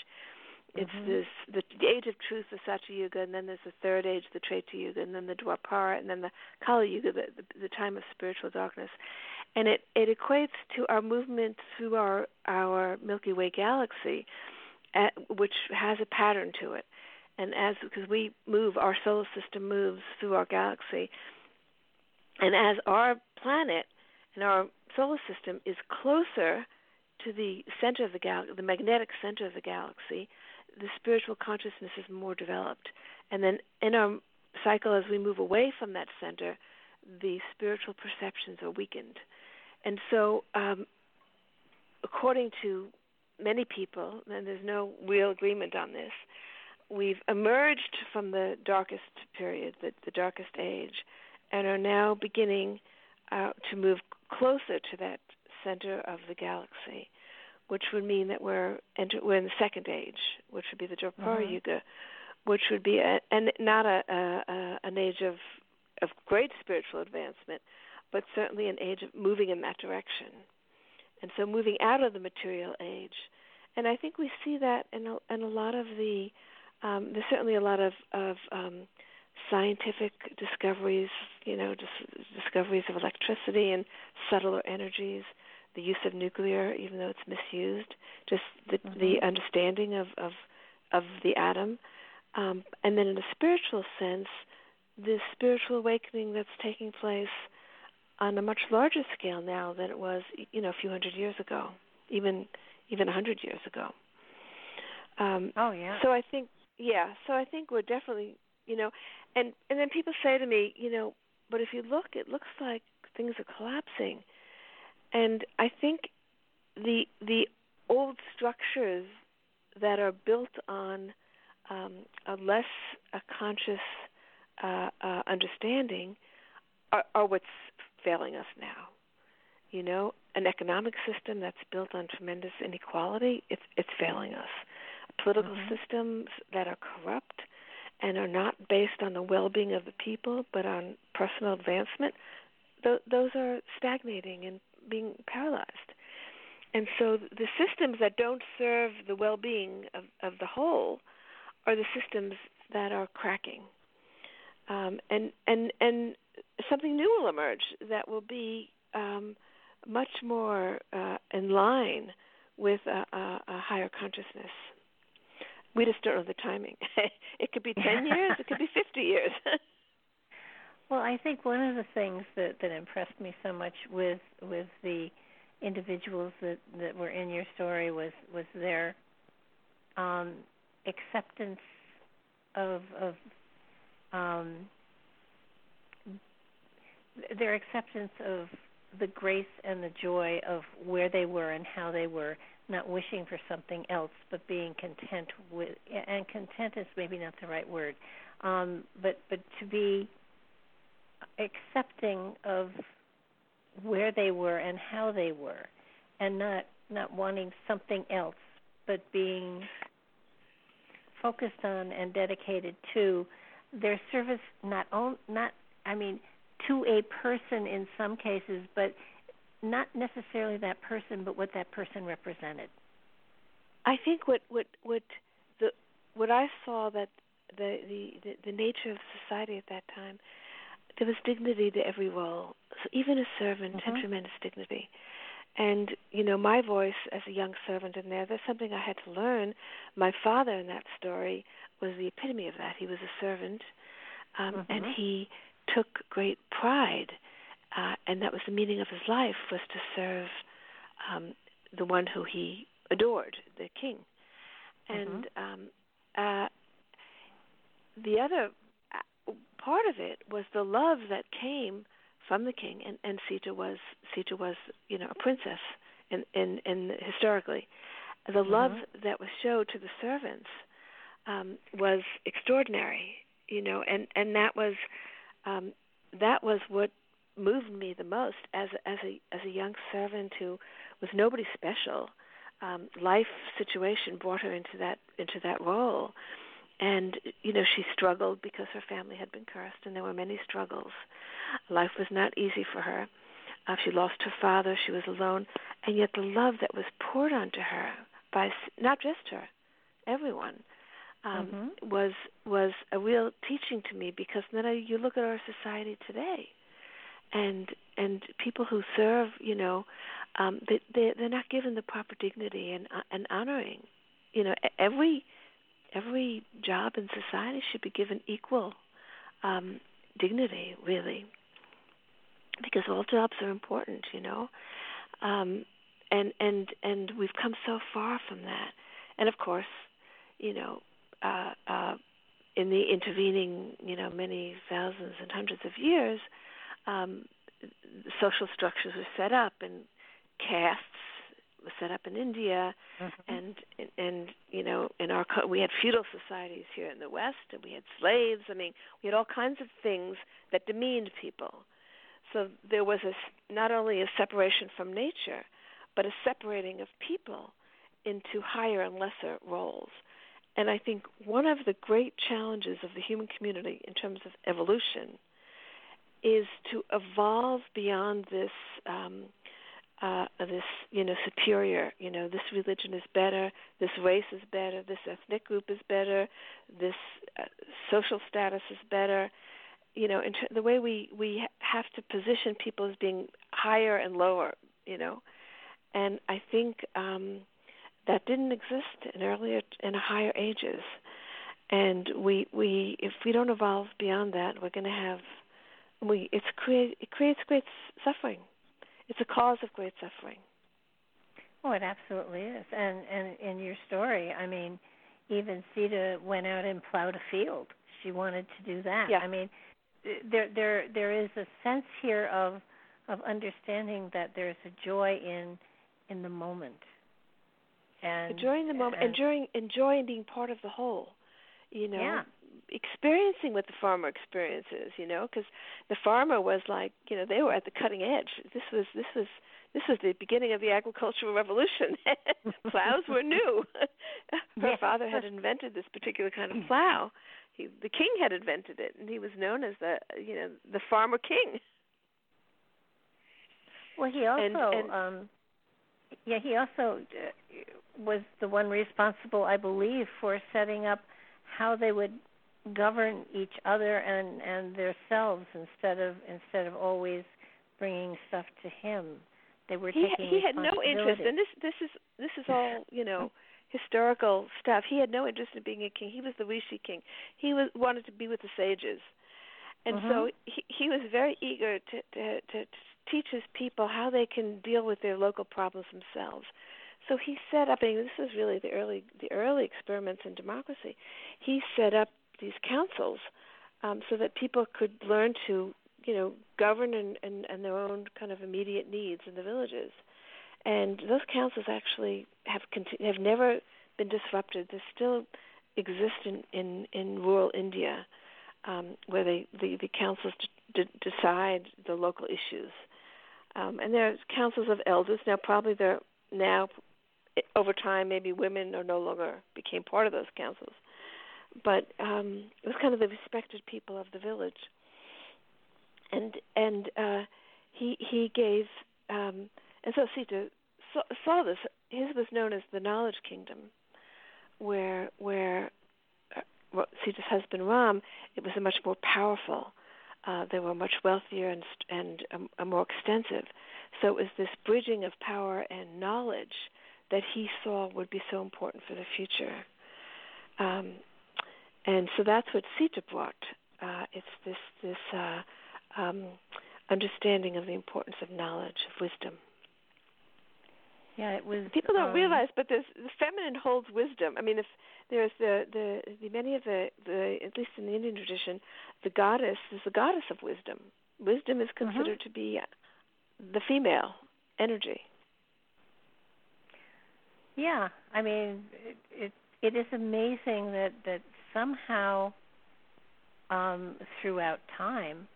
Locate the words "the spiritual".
30.79-31.35, 37.21-37.95, 95.05-95.79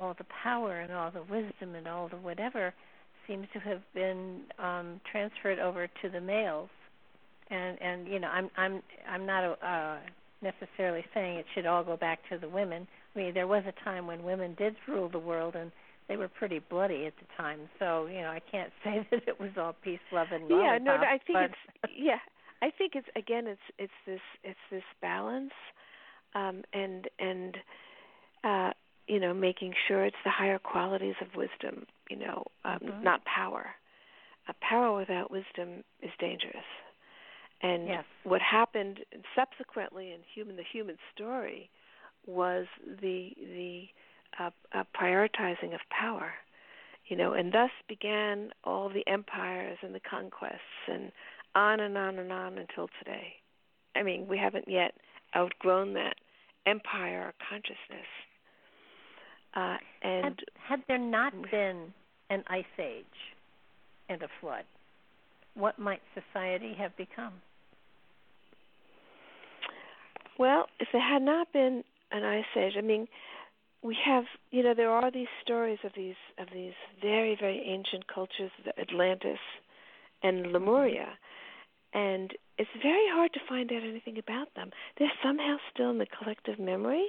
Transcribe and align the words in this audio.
all 0.00 0.14
the 0.16 0.26
power 0.44 0.78
and 0.78 0.92
all 0.92 1.10
the 1.10 1.22
wisdom 1.22 1.74
and 1.74 1.88
all 1.88 2.08
the 2.08 2.16
whatever 2.16 2.72
seems 3.28 3.46
to 3.52 3.58
have 3.60 3.82
been 3.94 4.40
um, 4.58 5.00
transferred 5.10 5.58
over 5.58 5.86
to 5.86 6.08
the 6.08 6.20
males, 6.20 6.70
and 7.50 7.80
and 7.80 8.08
you 8.08 8.18
know 8.18 8.28
I'm 8.28 8.50
I'm 8.56 8.82
I'm 9.08 9.26
not 9.26 9.58
uh, 9.62 9.98
necessarily 10.42 11.04
saying 11.14 11.38
it 11.38 11.46
should 11.54 11.66
all 11.66 11.84
go 11.84 11.96
back 11.96 12.20
to 12.30 12.38
the 12.38 12.48
women. 12.48 12.88
I 13.14 13.18
mean 13.18 13.34
there 13.34 13.46
was 13.46 13.62
a 13.66 13.84
time 13.84 14.06
when 14.06 14.22
women 14.24 14.54
did 14.58 14.74
rule 14.86 15.08
the 15.08 15.18
world 15.18 15.54
and 15.54 15.70
they 16.08 16.16
were 16.16 16.28
pretty 16.28 16.58
bloody 16.58 17.06
at 17.06 17.12
the 17.16 17.26
time. 17.36 17.60
So 17.78 18.06
you 18.06 18.20
know 18.20 18.30
I 18.30 18.40
can't 18.50 18.72
say 18.84 19.06
that 19.10 19.28
it 19.28 19.38
was 19.38 19.50
all 19.56 19.74
peace, 19.84 20.00
love, 20.12 20.28
and 20.32 20.48
yeah. 20.48 20.78
No, 20.80 20.92
I 20.92 21.18
think 21.26 21.38
it's 21.38 21.92
yeah. 21.96 22.18
I 22.60 22.70
think 22.76 22.92
it's 22.94 23.08
again 23.14 23.46
it's 23.46 23.60
it's 23.78 23.92
this 24.06 24.20
it's 24.42 24.58
this 24.70 24.82
balance, 25.00 25.52
um, 26.34 26.62
and 26.72 27.08
and 27.18 27.56
uh, 28.42 28.70
you 29.08 29.18
know 29.18 29.34
making 29.34 29.74
sure 29.86 30.04
it's 30.04 30.16
the 30.24 30.30
higher 30.30 30.58
qualities 30.58 31.16
of 31.20 31.28
wisdom 31.34 31.86
you 32.08 32.16
know, 32.16 32.44
um, 32.64 32.78
mm-hmm. 32.82 33.02
not 33.02 33.24
power. 33.24 33.66
A 34.48 34.54
power 34.60 34.98
without 34.98 35.30
wisdom 35.30 35.84
is 36.02 36.10
dangerous. 36.18 36.56
And 37.62 37.88
yes. 37.88 38.04
what 38.24 38.40
happened 38.40 39.00
subsequently 39.34 40.12
in 40.12 40.20
human 40.34 40.56
the 40.56 40.62
human 40.62 40.96
story 41.14 41.70
was 42.26 42.66
the 43.00 43.30
the 43.36 43.84
uh, 44.38 44.50
uh, 44.72 44.84
prioritizing 44.98 45.74
of 45.74 45.80
power, 45.90 46.32
you 47.08 47.16
know, 47.16 47.32
and 47.32 47.52
thus 47.52 47.70
began 47.88 48.50
all 48.64 48.88
the 48.88 49.06
empires 49.08 49.78
and 49.82 49.94
the 49.94 50.00
conquests 50.00 50.86
and 50.86 51.10
on 51.54 51.80
and 51.80 51.98
on 51.98 52.18
and 52.18 52.32
on 52.32 52.58
until 52.58 52.88
today. 52.98 53.34
I 53.96 54.02
mean, 54.02 54.28
we 54.28 54.38
haven't 54.38 54.68
yet 54.68 54.94
outgrown 55.36 55.94
that 55.94 56.14
empire 56.64 57.22
or 57.22 57.34
consciousness. 57.48 58.06
Uh, 59.54 59.76
and 60.02 60.24
had, 60.24 60.34
had 60.68 60.80
there 60.88 60.98
not 60.98 61.32
been 61.50 61.92
an 62.30 62.44
ice 62.48 62.64
age 62.78 63.04
and 64.08 64.22
a 64.22 64.28
flood, 64.40 64.64
what 65.54 65.78
might 65.78 66.00
society 66.14 66.74
have 66.78 66.96
become? 66.96 67.34
Well, 70.38 70.66
if 70.78 70.88
there 70.92 71.02
had 71.02 71.22
not 71.22 71.52
been 71.52 71.82
an 72.12 72.22
ice 72.24 72.44
age, 72.56 72.74
I 72.76 72.80
mean, 72.80 73.08
we 73.82 73.96
have, 74.04 74.24
you 74.50 74.62
know, 74.62 74.74
there 74.74 74.90
are 74.90 75.10
these 75.10 75.26
stories 75.42 75.78
of 75.84 75.92
these 75.96 76.14
of 76.38 76.48
these 76.52 76.74
very 77.00 77.36
very 77.38 77.62
ancient 77.66 78.06
cultures, 78.12 78.50
Atlantis 78.78 79.38
and 80.22 80.52
Lemuria, 80.52 81.08
and 81.94 82.32
it's 82.56 82.70
very 82.82 83.06
hard 83.08 83.32
to 83.34 83.40
find 83.48 83.70
out 83.72 83.82
anything 83.82 84.18
about 84.18 84.54
them. 84.54 84.70
They're 84.98 85.12
somehow 85.22 85.56
still 85.72 85.90
in 85.90 85.98
the 85.98 86.06
collective 86.06 86.58
memory, 86.58 87.06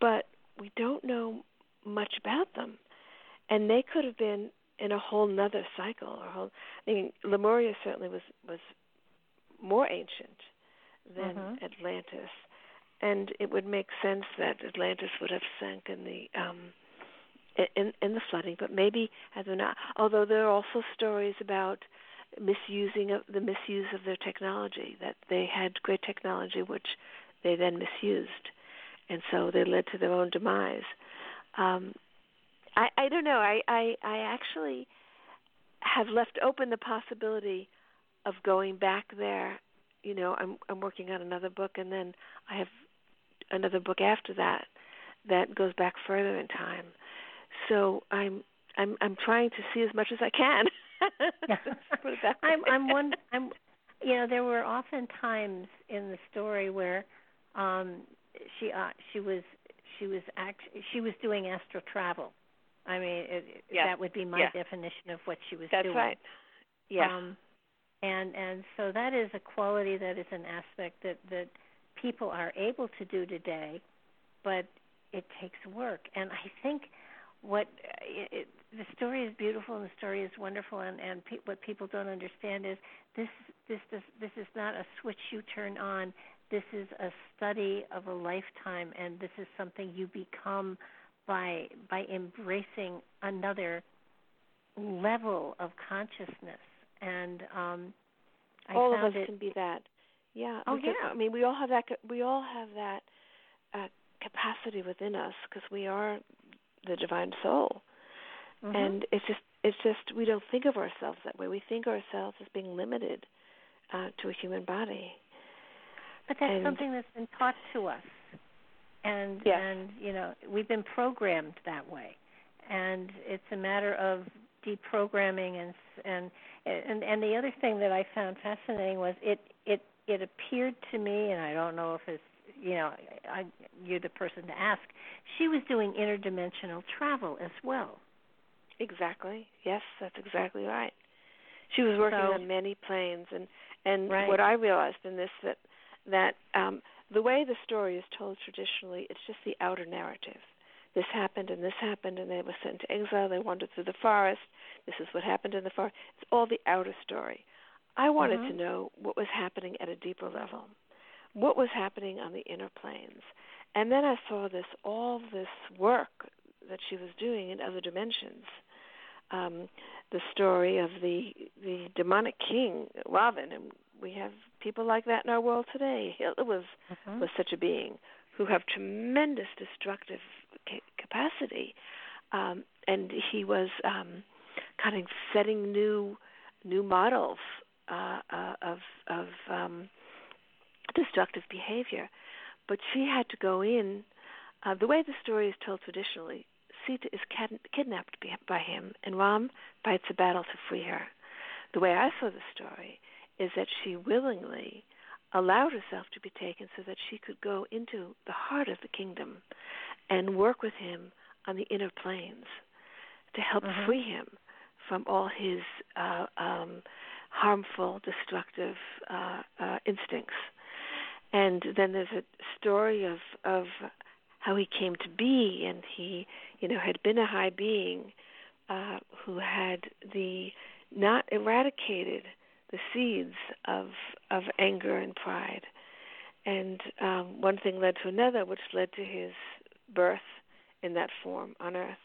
but 0.00 0.26
we 0.60 0.70
don't 0.76 1.04
know 1.04 1.44
much 1.84 2.14
about 2.18 2.54
them, 2.54 2.78
and 3.50 3.68
they 3.68 3.84
could 3.92 4.04
have 4.04 4.16
been 4.16 4.50
in 4.78 4.92
a 4.92 4.98
whole 4.98 5.26
nother 5.26 5.64
cycle. 5.76 6.08
Or 6.08 6.26
whole, 6.26 6.50
I 6.86 6.90
mean, 6.90 7.12
Lemuria 7.24 7.74
certainly 7.84 8.08
was 8.08 8.22
was 8.48 8.60
more 9.62 9.90
ancient 9.90 10.40
than 11.16 11.34
mm-hmm. 11.34 11.64
Atlantis, 11.64 12.30
and 13.00 13.32
it 13.40 13.50
would 13.50 13.66
make 13.66 13.88
sense 14.02 14.24
that 14.38 14.64
Atlantis 14.66 15.10
would 15.20 15.30
have 15.30 15.42
sunk 15.60 15.88
in 15.88 16.04
the 16.04 16.28
um, 16.38 16.72
in 17.76 17.92
in 18.02 18.14
the 18.14 18.22
flooding, 18.30 18.56
but 18.58 18.72
maybe 18.72 19.10
had 19.32 19.46
they 19.46 19.54
not. 19.54 19.76
Although 19.96 20.24
there 20.24 20.46
are 20.46 20.50
also 20.50 20.82
stories 20.94 21.34
about 21.40 21.78
misusing 22.40 23.12
of 23.12 23.22
the 23.32 23.40
misuse 23.40 23.86
of 23.94 24.00
their 24.04 24.16
technology 24.16 24.96
that 25.00 25.16
they 25.28 25.48
had 25.52 25.80
great 25.82 26.02
technology 26.02 26.62
which 26.62 26.86
they 27.44 27.54
then 27.54 27.78
misused 27.78 28.50
and 29.08 29.22
so 29.30 29.50
they 29.52 29.64
led 29.64 29.84
to 29.92 29.98
their 29.98 30.12
own 30.12 30.30
demise. 30.30 30.82
um, 31.58 31.92
I 32.76 32.88
I 32.96 33.08
don't 33.08 33.24
know. 33.24 33.38
I 33.38 33.60
I 33.68 33.94
I 34.02 34.18
actually 34.18 34.86
have 35.80 36.08
left 36.08 36.38
open 36.42 36.70
the 36.70 36.76
possibility 36.78 37.68
of 38.26 38.34
going 38.44 38.76
back 38.76 39.06
there. 39.16 39.60
You 40.02 40.14
know, 40.14 40.34
I'm 40.38 40.56
I'm 40.68 40.80
working 40.80 41.10
on 41.10 41.22
another 41.22 41.50
book, 41.50 41.72
and 41.76 41.92
then 41.92 42.14
I 42.50 42.58
have 42.58 42.68
another 43.50 43.80
book 43.80 44.00
after 44.00 44.34
that 44.34 44.64
that 45.28 45.54
goes 45.54 45.72
back 45.74 45.94
further 46.06 46.38
in 46.38 46.48
time. 46.48 46.86
So 47.68 48.02
I'm 48.10 48.42
I'm 48.76 48.96
I'm 49.00 49.16
trying 49.24 49.50
to 49.50 49.56
see 49.72 49.82
as 49.82 49.94
much 49.94 50.08
as 50.12 50.18
I 50.20 50.30
can. 50.30 50.64
Put 52.02 52.12
it 52.14 52.18
that. 52.22 52.36
I'm 52.42 52.64
I'm 52.70 52.88
one 52.88 53.12
I'm 53.32 53.50
you 54.02 54.14
know 54.14 54.26
there 54.28 54.44
were 54.44 54.64
often 54.64 55.06
times 55.20 55.66
in 55.88 56.10
the 56.10 56.18
story 56.30 56.70
where 56.70 57.04
um 57.54 58.02
she 58.58 58.72
uh, 58.72 58.90
she 59.12 59.20
was 59.20 59.42
she 59.98 60.06
was 60.06 60.22
act 60.36 60.60
she 60.92 61.00
was 61.00 61.12
doing 61.22 61.46
astral 61.48 61.82
travel. 61.90 62.32
I 62.86 62.98
mean 62.98 63.24
it, 63.28 63.64
yeah. 63.70 63.86
that 63.86 63.98
would 63.98 64.12
be 64.12 64.24
my 64.24 64.40
yeah. 64.40 64.50
definition 64.52 65.10
of 65.10 65.20
what 65.24 65.38
she 65.48 65.56
was 65.56 65.68
That's 65.70 65.84
doing. 65.84 65.94
That's 65.94 66.06
right. 66.06 66.18
Yeah. 66.88 67.16
Um, 67.16 67.36
and 68.02 68.34
and 68.34 68.64
so 68.76 68.92
that 68.92 69.14
is 69.14 69.30
a 69.34 69.40
quality 69.40 69.96
that 69.96 70.18
is 70.18 70.26
an 70.30 70.44
aspect 70.44 71.02
that 71.02 71.18
that 71.30 71.48
people 72.00 72.28
are 72.28 72.52
able 72.56 72.88
to 72.98 73.04
do 73.04 73.24
today, 73.24 73.80
but 74.42 74.66
it 75.12 75.24
takes 75.40 75.58
work. 75.74 76.00
And 76.14 76.30
I 76.30 76.50
think 76.62 76.82
what 77.40 77.68
it, 78.02 78.28
it, 78.32 78.48
the 78.72 78.84
story 78.96 79.24
is 79.24 79.32
beautiful 79.38 79.76
and 79.76 79.84
the 79.84 79.90
story 79.96 80.22
is 80.22 80.30
wonderful 80.38 80.80
and 80.80 80.98
and 81.00 81.24
pe- 81.24 81.38
what 81.44 81.60
people 81.60 81.86
don't 81.86 82.08
understand 82.08 82.66
is 82.66 82.76
this 83.16 83.28
this 83.68 83.80
this 83.90 84.02
this 84.20 84.30
is 84.36 84.46
not 84.56 84.74
a 84.74 84.84
switch 85.00 85.18
you 85.30 85.42
turn 85.54 85.78
on 85.78 86.12
this 86.54 86.80
is 86.80 86.88
a 87.00 87.10
study 87.36 87.84
of 87.94 88.06
a 88.06 88.12
lifetime 88.12 88.92
and 88.98 89.18
this 89.18 89.30
is 89.38 89.46
something 89.56 89.90
you 89.94 90.08
become 90.08 90.78
by 91.26 91.66
by 91.90 92.04
embracing 92.12 93.00
another 93.22 93.82
level 94.76 95.56
of 95.58 95.70
consciousness 95.88 96.60
and 97.00 97.42
um 97.56 97.92
I 98.68 98.74
all 98.74 98.94
of 98.94 99.00
us 99.00 99.12
it, 99.14 99.26
can 99.26 99.36
be 99.36 99.52
that 99.54 99.82
yeah 100.34 100.60
oh 100.66 100.76
because, 100.76 100.94
yeah 101.02 101.08
I 101.08 101.14
mean 101.14 101.32
we 101.32 101.42
all 101.44 101.54
have 101.54 101.70
that 101.70 101.84
we 102.08 102.22
all 102.22 102.44
have 102.54 102.68
that 102.76 103.00
uh, 103.74 103.88
capacity 104.22 104.82
within 104.82 105.14
us 105.14 105.34
because 105.48 105.62
we 105.70 105.86
are 105.86 106.18
the 106.86 106.96
divine 106.96 107.32
soul. 107.42 107.82
Mm-hmm. 108.64 108.76
And 108.76 109.06
it's 109.12 109.24
just 109.26 109.40
it's 109.62 109.76
just 109.82 110.16
we 110.16 110.24
don't 110.24 110.42
think 110.50 110.64
of 110.64 110.76
ourselves 110.76 111.18
that 111.24 111.38
way. 111.38 111.48
We 111.48 111.62
think 111.68 111.86
of 111.86 111.94
ourselves 111.94 112.36
as 112.40 112.46
being 112.54 112.76
limited 112.76 113.26
uh, 113.92 114.08
to 114.22 114.28
a 114.28 114.32
human 114.40 114.64
body. 114.64 115.12
But 116.26 116.36
that's 116.40 116.52
and, 116.52 116.64
something 116.64 116.92
that's 116.92 117.06
been 117.14 117.28
taught 117.38 117.54
to 117.74 117.86
us, 117.86 118.02
and 119.04 119.40
yes. 119.44 119.58
and 119.60 119.90
you 120.00 120.12
know 120.12 120.32
we've 120.48 120.68
been 120.68 120.84
programmed 120.94 121.54
that 121.66 121.90
way, 121.90 122.16
and 122.70 123.10
it's 123.26 123.42
a 123.52 123.56
matter 123.56 123.94
of 123.94 124.24
deprogramming 124.66 125.60
and 125.60 125.74
and 126.04 126.30
and 126.66 127.02
and 127.02 127.22
the 127.22 127.36
other 127.36 127.52
thing 127.60 127.78
that 127.80 127.92
I 127.92 128.06
found 128.14 128.36
fascinating 128.42 128.98
was 128.98 129.14
it 129.22 129.38
it 129.66 129.82
it 130.06 130.22
appeared 130.22 130.74
to 130.92 130.98
me, 130.98 131.32
and 131.32 131.40
I 131.40 131.52
don't 131.52 131.76
know 131.76 131.94
if 131.94 132.00
it's 132.06 132.22
you 132.60 132.74
know 132.74 132.92
I, 133.30 133.44
you're 133.84 134.00
the 134.00 134.08
person 134.08 134.46
to 134.46 134.58
ask. 134.58 134.80
She 135.38 135.48
was 135.48 135.62
doing 135.68 135.92
interdimensional 135.92 136.82
travel 136.98 137.38
as 137.42 137.50
well. 137.62 137.98
Exactly. 138.80 139.46
Yes, 139.64 139.82
that's 140.00 140.16
exactly 140.18 140.64
right. 140.64 140.92
She 141.76 141.82
was 141.82 141.98
working 141.98 142.18
so, 142.20 142.34
on 142.34 142.46
many 142.46 142.76
planes, 142.86 143.26
and 143.34 143.46
and 143.84 144.10
right. 144.10 144.28
what 144.28 144.40
I 144.40 144.54
realized 144.54 144.96
in 145.04 145.16
this 145.16 145.30
that 145.42 145.58
that 146.10 146.34
um, 146.54 146.80
the 147.12 147.22
way 147.22 147.44
the 147.44 147.56
story 147.64 147.96
is 147.96 148.04
told 148.18 148.36
traditionally, 148.44 149.06
it's 149.10 149.20
just 149.26 149.38
the 149.44 149.56
outer 149.60 149.86
narrative. 149.86 150.40
This 150.94 151.04
happened 151.12 151.50
and 151.50 151.62
this 151.62 151.74
happened, 151.80 152.18
and 152.18 152.30
they 152.30 152.42
were 152.42 152.54
sent 152.62 152.80
into 152.80 152.92
exile. 152.92 153.28
They 153.28 153.38
wandered 153.38 153.70
through 153.74 153.84
the 153.84 153.94
forest. 154.00 154.40
This 154.86 154.94
is 155.00 155.08
what 155.12 155.24
happened 155.24 155.54
in 155.54 155.64
the 155.64 155.70
forest. 155.70 155.96
It's 156.16 156.28
all 156.30 156.46
the 156.46 156.60
outer 156.66 156.94
story. 157.02 157.44
I 157.96 158.10
wanted 158.10 158.40
mm-hmm. 158.40 158.58
to 158.58 158.64
know 158.64 158.92
what 159.00 159.16
was 159.16 159.26
happening 159.32 159.76
at 159.80 159.88
a 159.88 159.96
deeper 159.96 160.28
level, 160.28 160.64
what 161.32 161.56
was 161.56 161.68
happening 161.72 162.20
on 162.20 162.32
the 162.32 162.40
inner 162.40 162.70
planes, 162.80 163.22
and 163.74 163.90
then 163.90 164.04
I 164.04 164.16
saw 164.28 164.48
this 164.48 164.64
all 164.84 165.20
this 165.32 165.48
work 165.78 166.28
that 166.68 166.80
she 166.88 166.96
was 166.96 167.10
doing 167.18 167.50
in 167.50 167.60
other 167.60 167.80
dimensions. 167.80 168.44
Um, 169.30 169.68
the 170.12 170.20
story 170.32 170.78
of 170.78 170.90
the 171.02 171.34
the 171.62 171.88
demonic 171.94 172.36
king 172.38 172.88
Ravan, 173.06 173.54
and 173.54 173.72
we 174.00 174.12
have 174.12 174.32
people 174.60 174.84
like 174.86 175.04
that 175.06 175.24
in 175.24 175.30
our 175.30 175.40
world 175.40 175.66
today. 175.72 176.14
Hitler 176.18 176.44
was 176.44 176.64
mm-hmm. 176.90 177.20
was 177.20 177.30
such 177.36 177.52
a 177.52 177.56
being 177.56 177.98
who 178.36 178.46
have 178.46 178.62
tremendous 178.66 179.46
destructive 179.58 180.20
ca- 180.68 180.82
capacity, 180.98 181.74
um, 182.32 182.64
and 182.88 183.12
he 183.32 183.44
was 183.44 183.68
um, 183.84 184.22
kind 184.82 184.96
of 184.96 185.06
setting 185.32 185.72
new 185.72 186.16
new 186.64 186.82
models 186.82 187.38
uh, 187.88 188.20
uh, 188.30 188.54
of 188.62 188.78
of 189.08 189.26
um, 189.50 189.88
destructive 190.94 191.42
behavior. 191.50 192.08
But 192.68 192.78
she 192.92 193.00
had 193.06 193.28
to 193.30 193.36
go 193.36 193.62
in. 193.62 194.04
Uh, 194.64 194.74
the 194.74 194.86
way 194.86 195.02
the 195.02 195.12
story 195.22 195.48
is 195.50 195.54
told 195.64 195.80
traditionally, 195.82 196.46
Sita 196.86 197.08
is 197.12 197.20
cad- 197.28 197.60
kidnapped 197.74 198.16
by 198.48 198.58
him, 198.58 198.94
and 199.02 199.18
Ram 199.18 199.50
fights 199.84 200.04
a 200.08 200.14
battle 200.14 200.42
to 200.42 200.58
free 200.68 200.84
her. 200.84 201.02
The 201.74 201.80
way 201.80 201.92
I 201.92 202.08
saw 202.18 202.30
the 202.30 202.40
story 202.54 202.98
is 203.38 203.50
that 203.56 203.66
she 203.82 203.96
willingly 203.96 204.84
allowed 205.32 205.72
herself 205.72 206.06
to 206.12 206.20
be 206.20 206.30
taken 206.38 206.68
so 206.76 206.82
that 206.86 206.96
she 207.10 207.18
could 207.18 207.40
go 207.40 207.66
into 207.70 208.14
the 208.26 208.32
heart 208.32 208.68
of 208.68 208.78
the 208.82 208.88
kingdom 208.88 209.38
and 210.08 210.36
work 210.36 210.62
with 210.62 210.74
him 210.78 211.12
on 211.46 211.56
the 211.56 211.64
inner 211.64 211.90
planes 212.02 212.44
to 213.34 213.40
help 213.40 213.64
mm-hmm. 213.64 213.86
free 213.86 214.02
him 214.02 214.26
from 214.88 215.04
all 215.06 215.28
his 215.28 215.60
uh, 215.96 216.26
um, 216.36 216.82
harmful, 217.30 218.00
destructive 218.04 218.76
uh, 219.10 219.42
uh, 219.58 219.78
instincts. 219.86 220.34
And 221.32 221.64
then 221.76 221.92
there's 221.92 222.06
a 222.16 222.22
story 222.58 223.04
of 223.04 223.18
of 223.44 223.64
how 224.38 224.54
he 224.56 224.68
came 224.78 224.94
to 224.96 225.08
be, 225.08 225.64
and 225.66 225.82
he, 225.96 226.26
you 226.60 226.68
know, 226.68 226.78
had 226.78 227.02
been 227.02 227.18
a 227.18 227.26
high 227.26 227.50
being 227.50 228.12
uh, 228.68 228.98
who 229.24 229.38
had 229.38 229.80
the 230.12 230.50
not 230.94 231.24
eradicated 231.32 232.22
the 232.74 232.78
seeds 232.92 233.36
of 233.66 233.88
of 234.30 234.42
anger 234.58 234.96
and 234.98 235.14
pride, 235.14 235.62
and 236.44 236.80
um, 237.00 237.40
one 237.40 237.58
thing 237.62 237.80
led 237.80 237.94
to 238.02 238.08
another, 238.08 238.44
which 238.44 238.60
led 238.72 238.92
to 238.94 239.04
his 239.04 239.32
birth 239.94 240.18
in 240.82 240.94
that 240.94 241.10
form 241.22 241.54
on 241.60 241.76
Earth. 241.76 242.04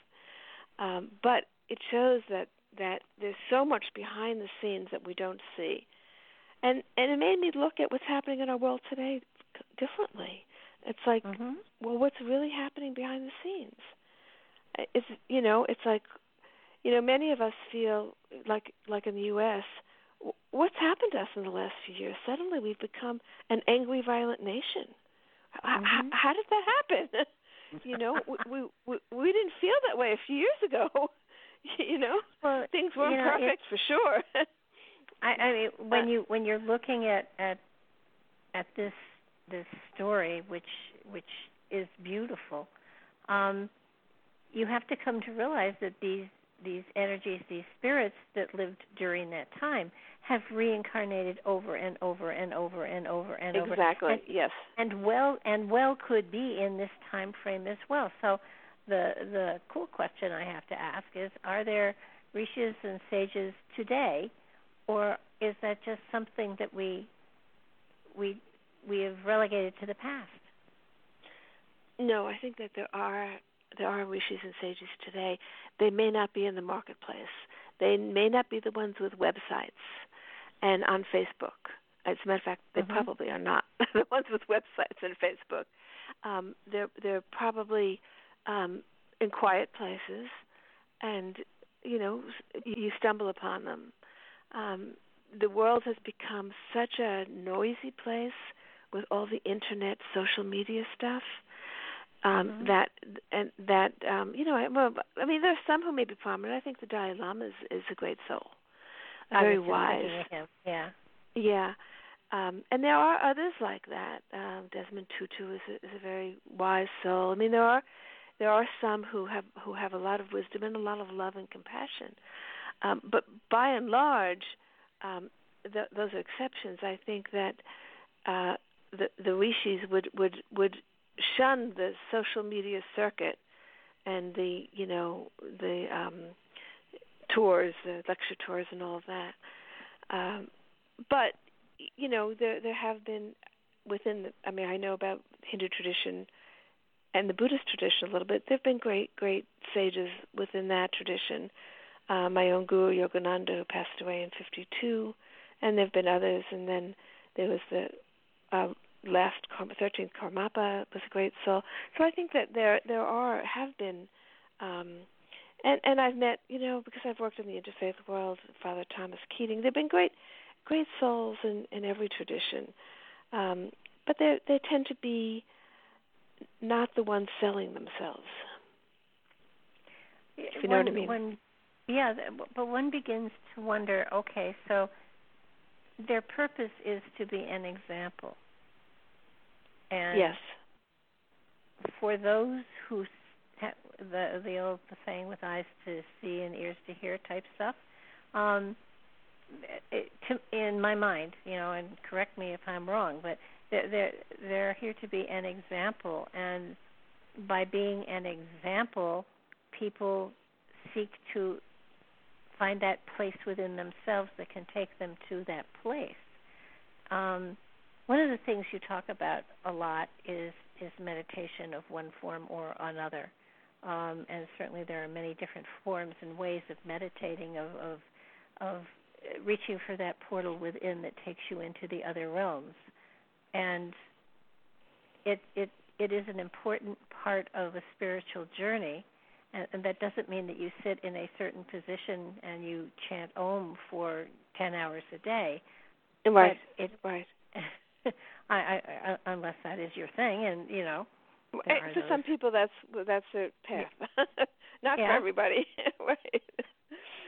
Um, 0.77 1.09
but 1.23 1.45
it 1.69 1.79
shows 1.89 2.21
that 2.29 2.49
that 2.77 2.99
there's 3.19 3.35
so 3.49 3.65
much 3.65 3.85
behind 3.95 4.41
the 4.41 4.49
scenes 4.61 4.89
that 4.91 5.05
we 5.07 5.13
don't 5.13 5.41
see, 5.57 5.87
and 6.61 6.83
and 6.97 7.11
it 7.11 7.17
made 7.17 7.39
me 7.39 7.51
look 7.55 7.79
at 7.79 7.91
what's 7.91 8.03
happening 8.07 8.39
in 8.39 8.49
our 8.49 8.57
world 8.57 8.81
today 8.89 9.21
differently. 9.77 10.45
It's 10.85 10.99
like, 11.05 11.23
mm-hmm. 11.23 11.53
well, 11.81 11.97
what's 11.97 12.15
really 12.23 12.49
happening 12.49 12.93
behind 12.93 13.25
the 13.25 13.31
scenes? 13.43 14.87
It's 14.93 15.07
you 15.27 15.41
know, 15.41 15.65
it's 15.67 15.81
like, 15.85 16.03
you 16.83 16.91
know, 16.91 17.01
many 17.01 17.31
of 17.31 17.41
us 17.41 17.53
feel 17.71 18.15
like 18.47 18.73
like 18.87 19.07
in 19.07 19.15
the 19.15 19.23
U.S. 19.33 19.63
What's 20.51 20.75
happened 20.79 21.11
to 21.13 21.19
us 21.19 21.27
in 21.35 21.43
the 21.43 21.49
last 21.49 21.73
few 21.85 21.95
years? 21.95 22.15
Suddenly, 22.25 22.59
we've 22.59 22.79
become 22.79 23.21
an 23.49 23.61
angry, 23.67 24.01
violent 24.05 24.41
nation. 24.43 24.89
Mm-hmm. 25.63 25.83
How, 25.83 26.01
how 26.11 26.33
did 26.33 26.45
that 26.49 26.63
happen? 26.77 27.25
you 27.83 27.97
know, 27.97 28.19
we, 28.27 28.37
we 28.49 28.61
we 28.85 28.97
we 29.11 29.31
didn't 29.31 29.53
feel 29.61 29.75
that 29.89 29.97
way 29.97 30.11
a 30.13 30.19
few 30.27 30.35
years 30.35 30.59
ago. 30.65 30.89
you 31.77 31.97
know, 31.97 32.19
well, 32.43 32.65
things 32.71 32.91
weren't 32.95 33.15
perfect 33.21 33.61
for 33.69 33.77
sure. 33.87 34.23
I, 35.21 35.41
I 35.41 35.51
mean, 35.53 35.89
when 35.89 36.07
you 36.07 36.25
when 36.27 36.45
you're 36.45 36.59
looking 36.59 37.05
at 37.05 37.29
at 37.37 37.59
at 38.53 38.65
this 38.75 38.93
this 39.49 39.65
story, 39.95 40.41
which 40.47 40.63
which 41.11 41.23
is 41.71 41.87
beautiful, 42.03 42.67
um, 43.27 43.69
you 44.53 44.65
have 44.65 44.85
to 44.87 44.95
come 44.95 45.21
to 45.21 45.31
realize 45.31 45.73
that 45.81 45.93
these 46.01 46.25
these 46.63 46.83
energies, 46.95 47.41
these 47.49 47.63
spirits 47.77 48.15
that 48.35 48.53
lived 48.53 48.83
during 48.97 49.29
that 49.29 49.47
time, 49.59 49.91
have 50.21 50.41
reincarnated 50.53 51.39
over 51.45 51.75
and 51.75 51.97
over 52.01 52.31
and 52.31 52.53
over 52.53 52.83
and 52.83 53.07
over 53.07 53.33
and 53.35 53.55
exactly. 53.55 53.71
over. 53.71 53.73
Exactly. 53.73 54.13
And, 54.13 54.21
yes. 54.27 54.49
And 54.77 55.03
well 55.03 55.37
and 55.45 55.71
well 55.71 55.97
could 56.07 56.31
be 56.31 56.59
in 56.61 56.77
this 56.77 56.89
time 57.09 57.33
frame 57.43 57.67
as 57.67 57.77
well. 57.89 58.11
So 58.21 58.39
the 58.87 59.13
the 59.31 59.61
cool 59.69 59.87
question 59.87 60.31
I 60.31 60.43
have 60.43 60.65
to 60.67 60.79
ask 60.79 61.05
is: 61.15 61.31
Are 61.43 61.63
there 61.63 61.95
rishis 62.33 62.75
and 62.83 62.99
sages 63.09 63.53
today, 63.75 64.29
or 64.87 65.17
is 65.41 65.55
that 65.61 65.77
just 65.83 66.01
something 66.11 66.55
that 66.59 66.73
we 66.73 67.07
we 68.17 68.39
we 68.87 68.99
have 69.01 69.15
relegated 69.25 69.73
to 69.79 69.85
the 69.85 69.95
past? 69.95 70.29
No, 71.97 72.27
I 72.27 72.35
think 72.39 72.57
that 72.57 72.71
there 72.75 72.87
are 72.93 73.29
there 73.77 73.87
are 73.87 74.05
rishis 74.05 74.39
and 74.43 74.53
sages 74.61 74.87
today. 75.05 75.39
They 75.79 75.89
may 75.89 76.11
not 76.11 76.33
be 76.33 76.45
in 76.45 76.55
the 76.55 76.61
marketplace. 76.61 77.17
They 77.79 77.97
may 77.97 78.29
not 78.29 78.49
be 78.49 78.59
the 78.59 78.71
ones 78.71 78.95
with 78.99 79.13
websites 79.13 79.71
and 80.61 80.83
on 80.85 81.05
Facebook. 81.13 81.71
As 82.05 82.17
a 82.23 82.27
matter 82.27 82.37
of 82.37 82.43
fact, 82.43 82.61
they 82.75 82.81
mm-hmm. 82.81 82.93
probably 82.93 83.29
are 83.29 83.39
not 83.39 83.65
the 83.93 84.05
ones 84.11 84.25
with 84.31 84.41
websites 84.49 85.01
and 85.01 85.15
Facebook. 85.19 85.65
Um, 86.23 86.55
they're 86.69 86.89
they're 87.01 87.23
probably 87.31 88.01
um, 88.47 88.81
in 89.21 89.29
quiet 89.29 89.69
places, 89.73 90.29
and 91.01 91.37
you 91.83 91.99
know 91.99 92.21
you 92.65 92.91
stumble 92.97 93.29
upon 93.29 93.65
them. 93.65 93.93
Um, 94.53 94.93
the 95.39 95.49
world 95.49 95.83
has 95.85 95.95
become 96.03 96.51
such 96.73 96.99
a 96.99 97.25
noisy 97.29 97.93
place 98.03 98.31
with 98.91 99.05
all 99.11 99.27
the 99.27 99.41
internet, 99.49 99.99
social 100.13 100.43
media 100.43 100.83
stuff. 100.95 101.21
Um, 102.23 102.49
mm-hmm. 102.49 102.67
That 102.67 102.89
and 103.31 103.51
that 103.67 103.93
um, 104.09 104.33
you 104.35 104.43
know, 104.43 104.55
I, 104.55 104.67
well, 104.67 104.91
I 105.21 105.25
mean, 105.25 105.41
there 105.41 105.51
are 105.51 105.65
some 105.65 105.81
who 105.81 105.91
may 105.93 106.03
be 106.03 106.15
prominent. 106.15 106.53
I 106.55 106.59
think 106.59 106.79
the 106.79 106.85
Dalai 106.85 107.13
Lama 107.17 107.45
is, 107.45 107.53
is 107.71 107.83
a 107.89 107.95
great 107.95 108.17
soul, 108.27 108.47
very 109.31 109.57
wise. 109.57 110.25
Yeah. 110.65 110.89
Yeah. 111.35 111.73
Um, 112.31 112.63
and 112.71 112.83
there 112.83 112.95
are 112.95 113.23
others 113.23 113.53
like 113.59 113.85
that. 113.87 114.19
Um, 114.33 114.65
Desmond 114.71 115.07
Tutu 115.17 115.55
is 115.55 115.61
a, 115.67 115.75
is 115.75 115.91
a 115.95 115.99
very 116.03 116.37
wise 116.57 116.87
soul. 117.01 117.31
I 117.31 117.35
mean, 117.35 117.51
there 117.51 117.63
are 117.63 117.81
there 118.39 118.49
are 118.49 118.67
some 118.81 119.03
who 119.03 119.25
have 119.25 119.45
who 119.63 119.73
have 119.73 119.93
a 119.93 119.97
lot 119.97 120.19
of 120.19 120.27
wisdom 120.33 120.63
and 120.63 120.75
a 120.75 120.79
lot 120.79 120.99
of 120.99 121.09
love 121.11 121.35
and 121.35 121.49
compassion. 121.49 122.15
Um, 122.81 123.01
but 123.09 123.25
by 123.49 123.69
and 123.69 123.89
large, 123.89 124.43
um, 125.03 125.29
th- 125.63 125.89
those 125.95 126.09
are 126.13 126.19
exceptions. 126.19 126.79
I 126.81 126.99
think 127.05 127.31
that 127.31 127.55
uh, 128.25 128.55
the 128.91 129.09
the 129.23 129.35
rishis 129.35 129.89
would 129.89 130.09
would 130.17 130.43
would 130.55 130.77
shun 131.37 131.73
the 131.75 131.91
social 132.11 132.47
media 132.47 132.81
circuit 132.95 133.37
and 134.05 134.33
the 134.35 134.65
you 134.73 134.85
know 134.85 135.31
the 135.41 135.85
um, 135.93 136.35
tours, 137.33 137.73
the 137.85 138.01
lecture 138.07 138.35
tours, 138.45 138.65
and 138.71 138.81
all 138.81 138.97
of 138.97 139.03
that. 139.07 139.33
Um, 140.09 140.47
but 141.09 141.33
you 141.97 142.09
know, 142.09 142.33
there 142.37 142.59
there 142.59 142.75
have 142.75 143.05
been 143.05 143.33
within. 143.87 144.23
The, 144.23 144.33
I 144.45 144.51
mean, 144.51 144.67
I 144.67 144.77
know 144.77 144.93
about 144.93 145.21
Hindu 145.43 145.67
tradition 145.69 146.25
and 147.13 147.29
the 147.29 147.33
Buddhist 147.33 147.67
tradition 147.67 148.09
a 148.09 148.11
little 148.11 148.27
bit. 148.27 148.43
There've 148.47 148.63
been 148.63 148.77
great 148.77 149.15
great 149.15 149.45
sages 149.73 150.09
within 150.37 150.67
that 150.69 150.91
tradition. 150.93 151.49
Uh, 152.09 152.29
my 152.29 152.51
own 152.51 152.65
guru 152.65 152.91
Yogananda, 152.95 153.57
who 153.57 153.63
passed 153.65 154.01
away 154.01 154.23
in 154.23 154.29
'52, 154.37 155.13
and 155.61 155.77
there've 155.77 155.91
been 155.91 156.07
others. 156.07 156.43
And 156.51 156.67
then 156.67 156.95
there 157.35 157.49
was 157.49 157.59
the 157.69 157.87
uh, 158.51 158.73
last 159.07 159.35
thirteenth 159.79 160.11
Karmapa 160.21 160.85
was 160.93 161.01
a 161.05 161.09
great 161.09 161.33
soul. 161.45 161.61
So 161.97 162.03
I 162.03 162.11
think 162.11 162.33
that 162.33 162.49
there 162.53 162.79
there 162.87 163.01
are 163.01 163.43
have 163.43 163.77
been. 163.77 164.07
Um, 164.59 164.97
and 165.63 165.79
and 165.83 165.99
I've 165.99 166.15
met, 166.15 166.39
you 166.47 166.59
know, 166.59 166.81
because 166.83 167.01
I've 167.05 167.19
worked 167.19 167.39
in 167.39 167.45
the 167.45 167.53
interfaith 167.53 167.95
world, 168.07 168.39
Father 168.63 168.85
Thomas 168.95 169.19
Keating. 169.35 169.61
There've 169.61 169.73
been 169.73 169.87
great 169.87 170.11
great 170.65 170.87
souls 170.99 171.37
in, 171.43 171.65
in 171.71 171.83
every 171.83 172.07
tradition, 172.09 172.71
um, 173.33 173.71
but 174.07 174.17
they 174.19 174.39
they 174.47 174.59
tend 174.69 174.85
to 174.87 174.95
be 175.01 175.43
not 176.61 176.89
the 176.95 177.03
ones 177.03 177.27
selling 177.41 177.73
themselves. 177.73 178.27
If 180.37 180.63
you 180.63 180.69
know 180.69 180.77
when, 180.77 180.85
what 180.85 180.91
I 180.91 180.95
mean. 180.95 181.07
When, 181.07 181.37
yeah, 181.87 182.13
but 182.55 182.67
one 182.67 182.89
begins 182.89 183.31
to 183.55 183.61
wonder. 183.61 184.07
Okay, 184.13 184.55
so 184.67 184.89
their 186.07 186.21
purpose 186.21 186.71
is 186.85 187.01
to 187.17 187.25
be 187.25 187.43
an 187.49 187.65
example, 187.65 188.37
and 189.91 190.19
yes, 190.19 190.35
for 191.99 192.17
those 192.17 192.61
who 192.87 193.05
have 193.57 193.73
the 193.99 194.41
the 194.43 194.57
old 194.57 194.79
the 194.89 194.95
saying 195.05 195.27
with 195.27 195.39
eyes 195.43 195.65
to 195.85 196.01
see 196.21 196.41
and 196.41 196.55
ears 196.55 196.77
to 196.87 196.93
hear 196.93 197.17
type 197.27 197.43
stuff. 197.55 197.75
Um, 198.33 198.75
it, 199.91 200.11
to, 200.27 200.39
in 200.57 200.79
my 200.79 200.93
mind, 200.93 201.33
you 201.45 201.55
know, 201.55 201.71
and 201.71 201.87
correct 202.07 202.37
me 202.37 202.53
if 202.53 202.59
I'm 202.67 202.87
wrong, 202.87 203.17
but 203.21 203.37
they're, 203.71 203.89
they're 203.89 204.11
they're 204.41 204.77
here 204.79 204.93
to 205.01 205.07
be 205.07 205.25
an 205.29 205.45
example, 205.45 206.27
and 206.33 206.75
by 207.47 207.65
being 207.65 208.03
an 208.07 208.25
example, 208.25 209.25
people 209.77 210.31
seek 210.93 211.09
to 211.33 211.57
find 212.57 212.81
that 212.81 212.99
place 213.15 213.37
within 213.47 213.75
themselves 213.75 214.29
that 214.37 214.49
can 214.49 214.65
take 214.73 214.89
them 214.99 215.15
to 215.29 215.43
that 215.47 215.65
place. 215.81 216.11
Um, 217.09 217.57
one 218.09 218.19
of 218.19 218.31
the 218.31 218.39
things 218.43 218.65
you 218.73 218.79
talk 218.87 219.03
about 219.07 219.43
a 219.65 219.71
lot 219.71 220.09
is 220.25 220.51
is 220.81 220.91
meditation 220.99 221.75
of 221.75 221.83
one 221.89 222.09
form 222.19 222.45
or 222.49 222.75
another, 222.79 223.29
um, 223.83 224.25
and 224.27 224.47
certainly 224.57 224.83
there 224.83 225.03
are 225.03 225.07
many 225.07 225.35
different 225.35 225.67
forms 225.83 226.15
and 226.21 226.35
ways 226.35 226.63
of 226.71 226.77
meditating 226.87 227.59
of 227.59 227.67
of, 227.75 227.99
of 228.61 228.81
reaching 229.45 229.77
for 229.85 229.95
that 229.95 230.15
portal 230.27 230.57
within 230.57 231.03
that 231.03 231.13
takes 231.23 231.39
you 231.51 231.59
into 231.59 231.87
the 231.91 232.03
other 232.03 232.31
realms, 232.31 232.73
and 233.53 233.93
it 235.25 235.39
it 235.55 235.69
it 235.99 236.11
is 236.11 236.23
an 236.27 236.39
important 236.39 236.97
part 237.23 237.47
of 237.53 237.75
a 237.75 237.81
spiritual 237.95 238.45
journey, 238.57 239.05
and, 239.53 239.67
and 239.71 239.85
that 239.85 239.99
doesn't 239.99 240.27
mean 240.27 240.47
that 240.47 240.59
you 240.59 240.71
sit 240.83 240.97
in 241.03 241.15
a 241.15 241.29
certain 241.37 241.63
position 241.65 242.33
and 242.41 242.63
you 242.63 242.87
chant 243.07 243.29
Om 243.37 243.77
for 243.87 244.25
ten 244.57 244.73
hours 244.73 245.03
a 245.13 245.19
day. 245.19 245.61
Right. 246.25 246.57
But 246.77 246.83
it, 246.85 246.91
right. 247.03 247.27
I, 248.49 248.55
I, 248.55 248.81
I, 249.05 249.31
unless 249.33 249.55
that 249.63 249.79
is 249.79 249.91
your 249.95 250.07
thing, 250.15 250.45
and 250.45 250.69
you 250.69 250.83
know. 250.83 251.05
For 251.51 251.63
eh, 251.67 251.79
some 252.07 252.21
people, 252.21 252.51
that's 252.51 252.71
that's 253.07 253.25
their 253.33 253.49
path. 253.67 253.85
Yeah. 253.99 254.25
Not 254.83 254.99
yeah. 254.99 255.07
for 255.07 255.11
everybody. 255.13 255.65
right. 255.99 256.43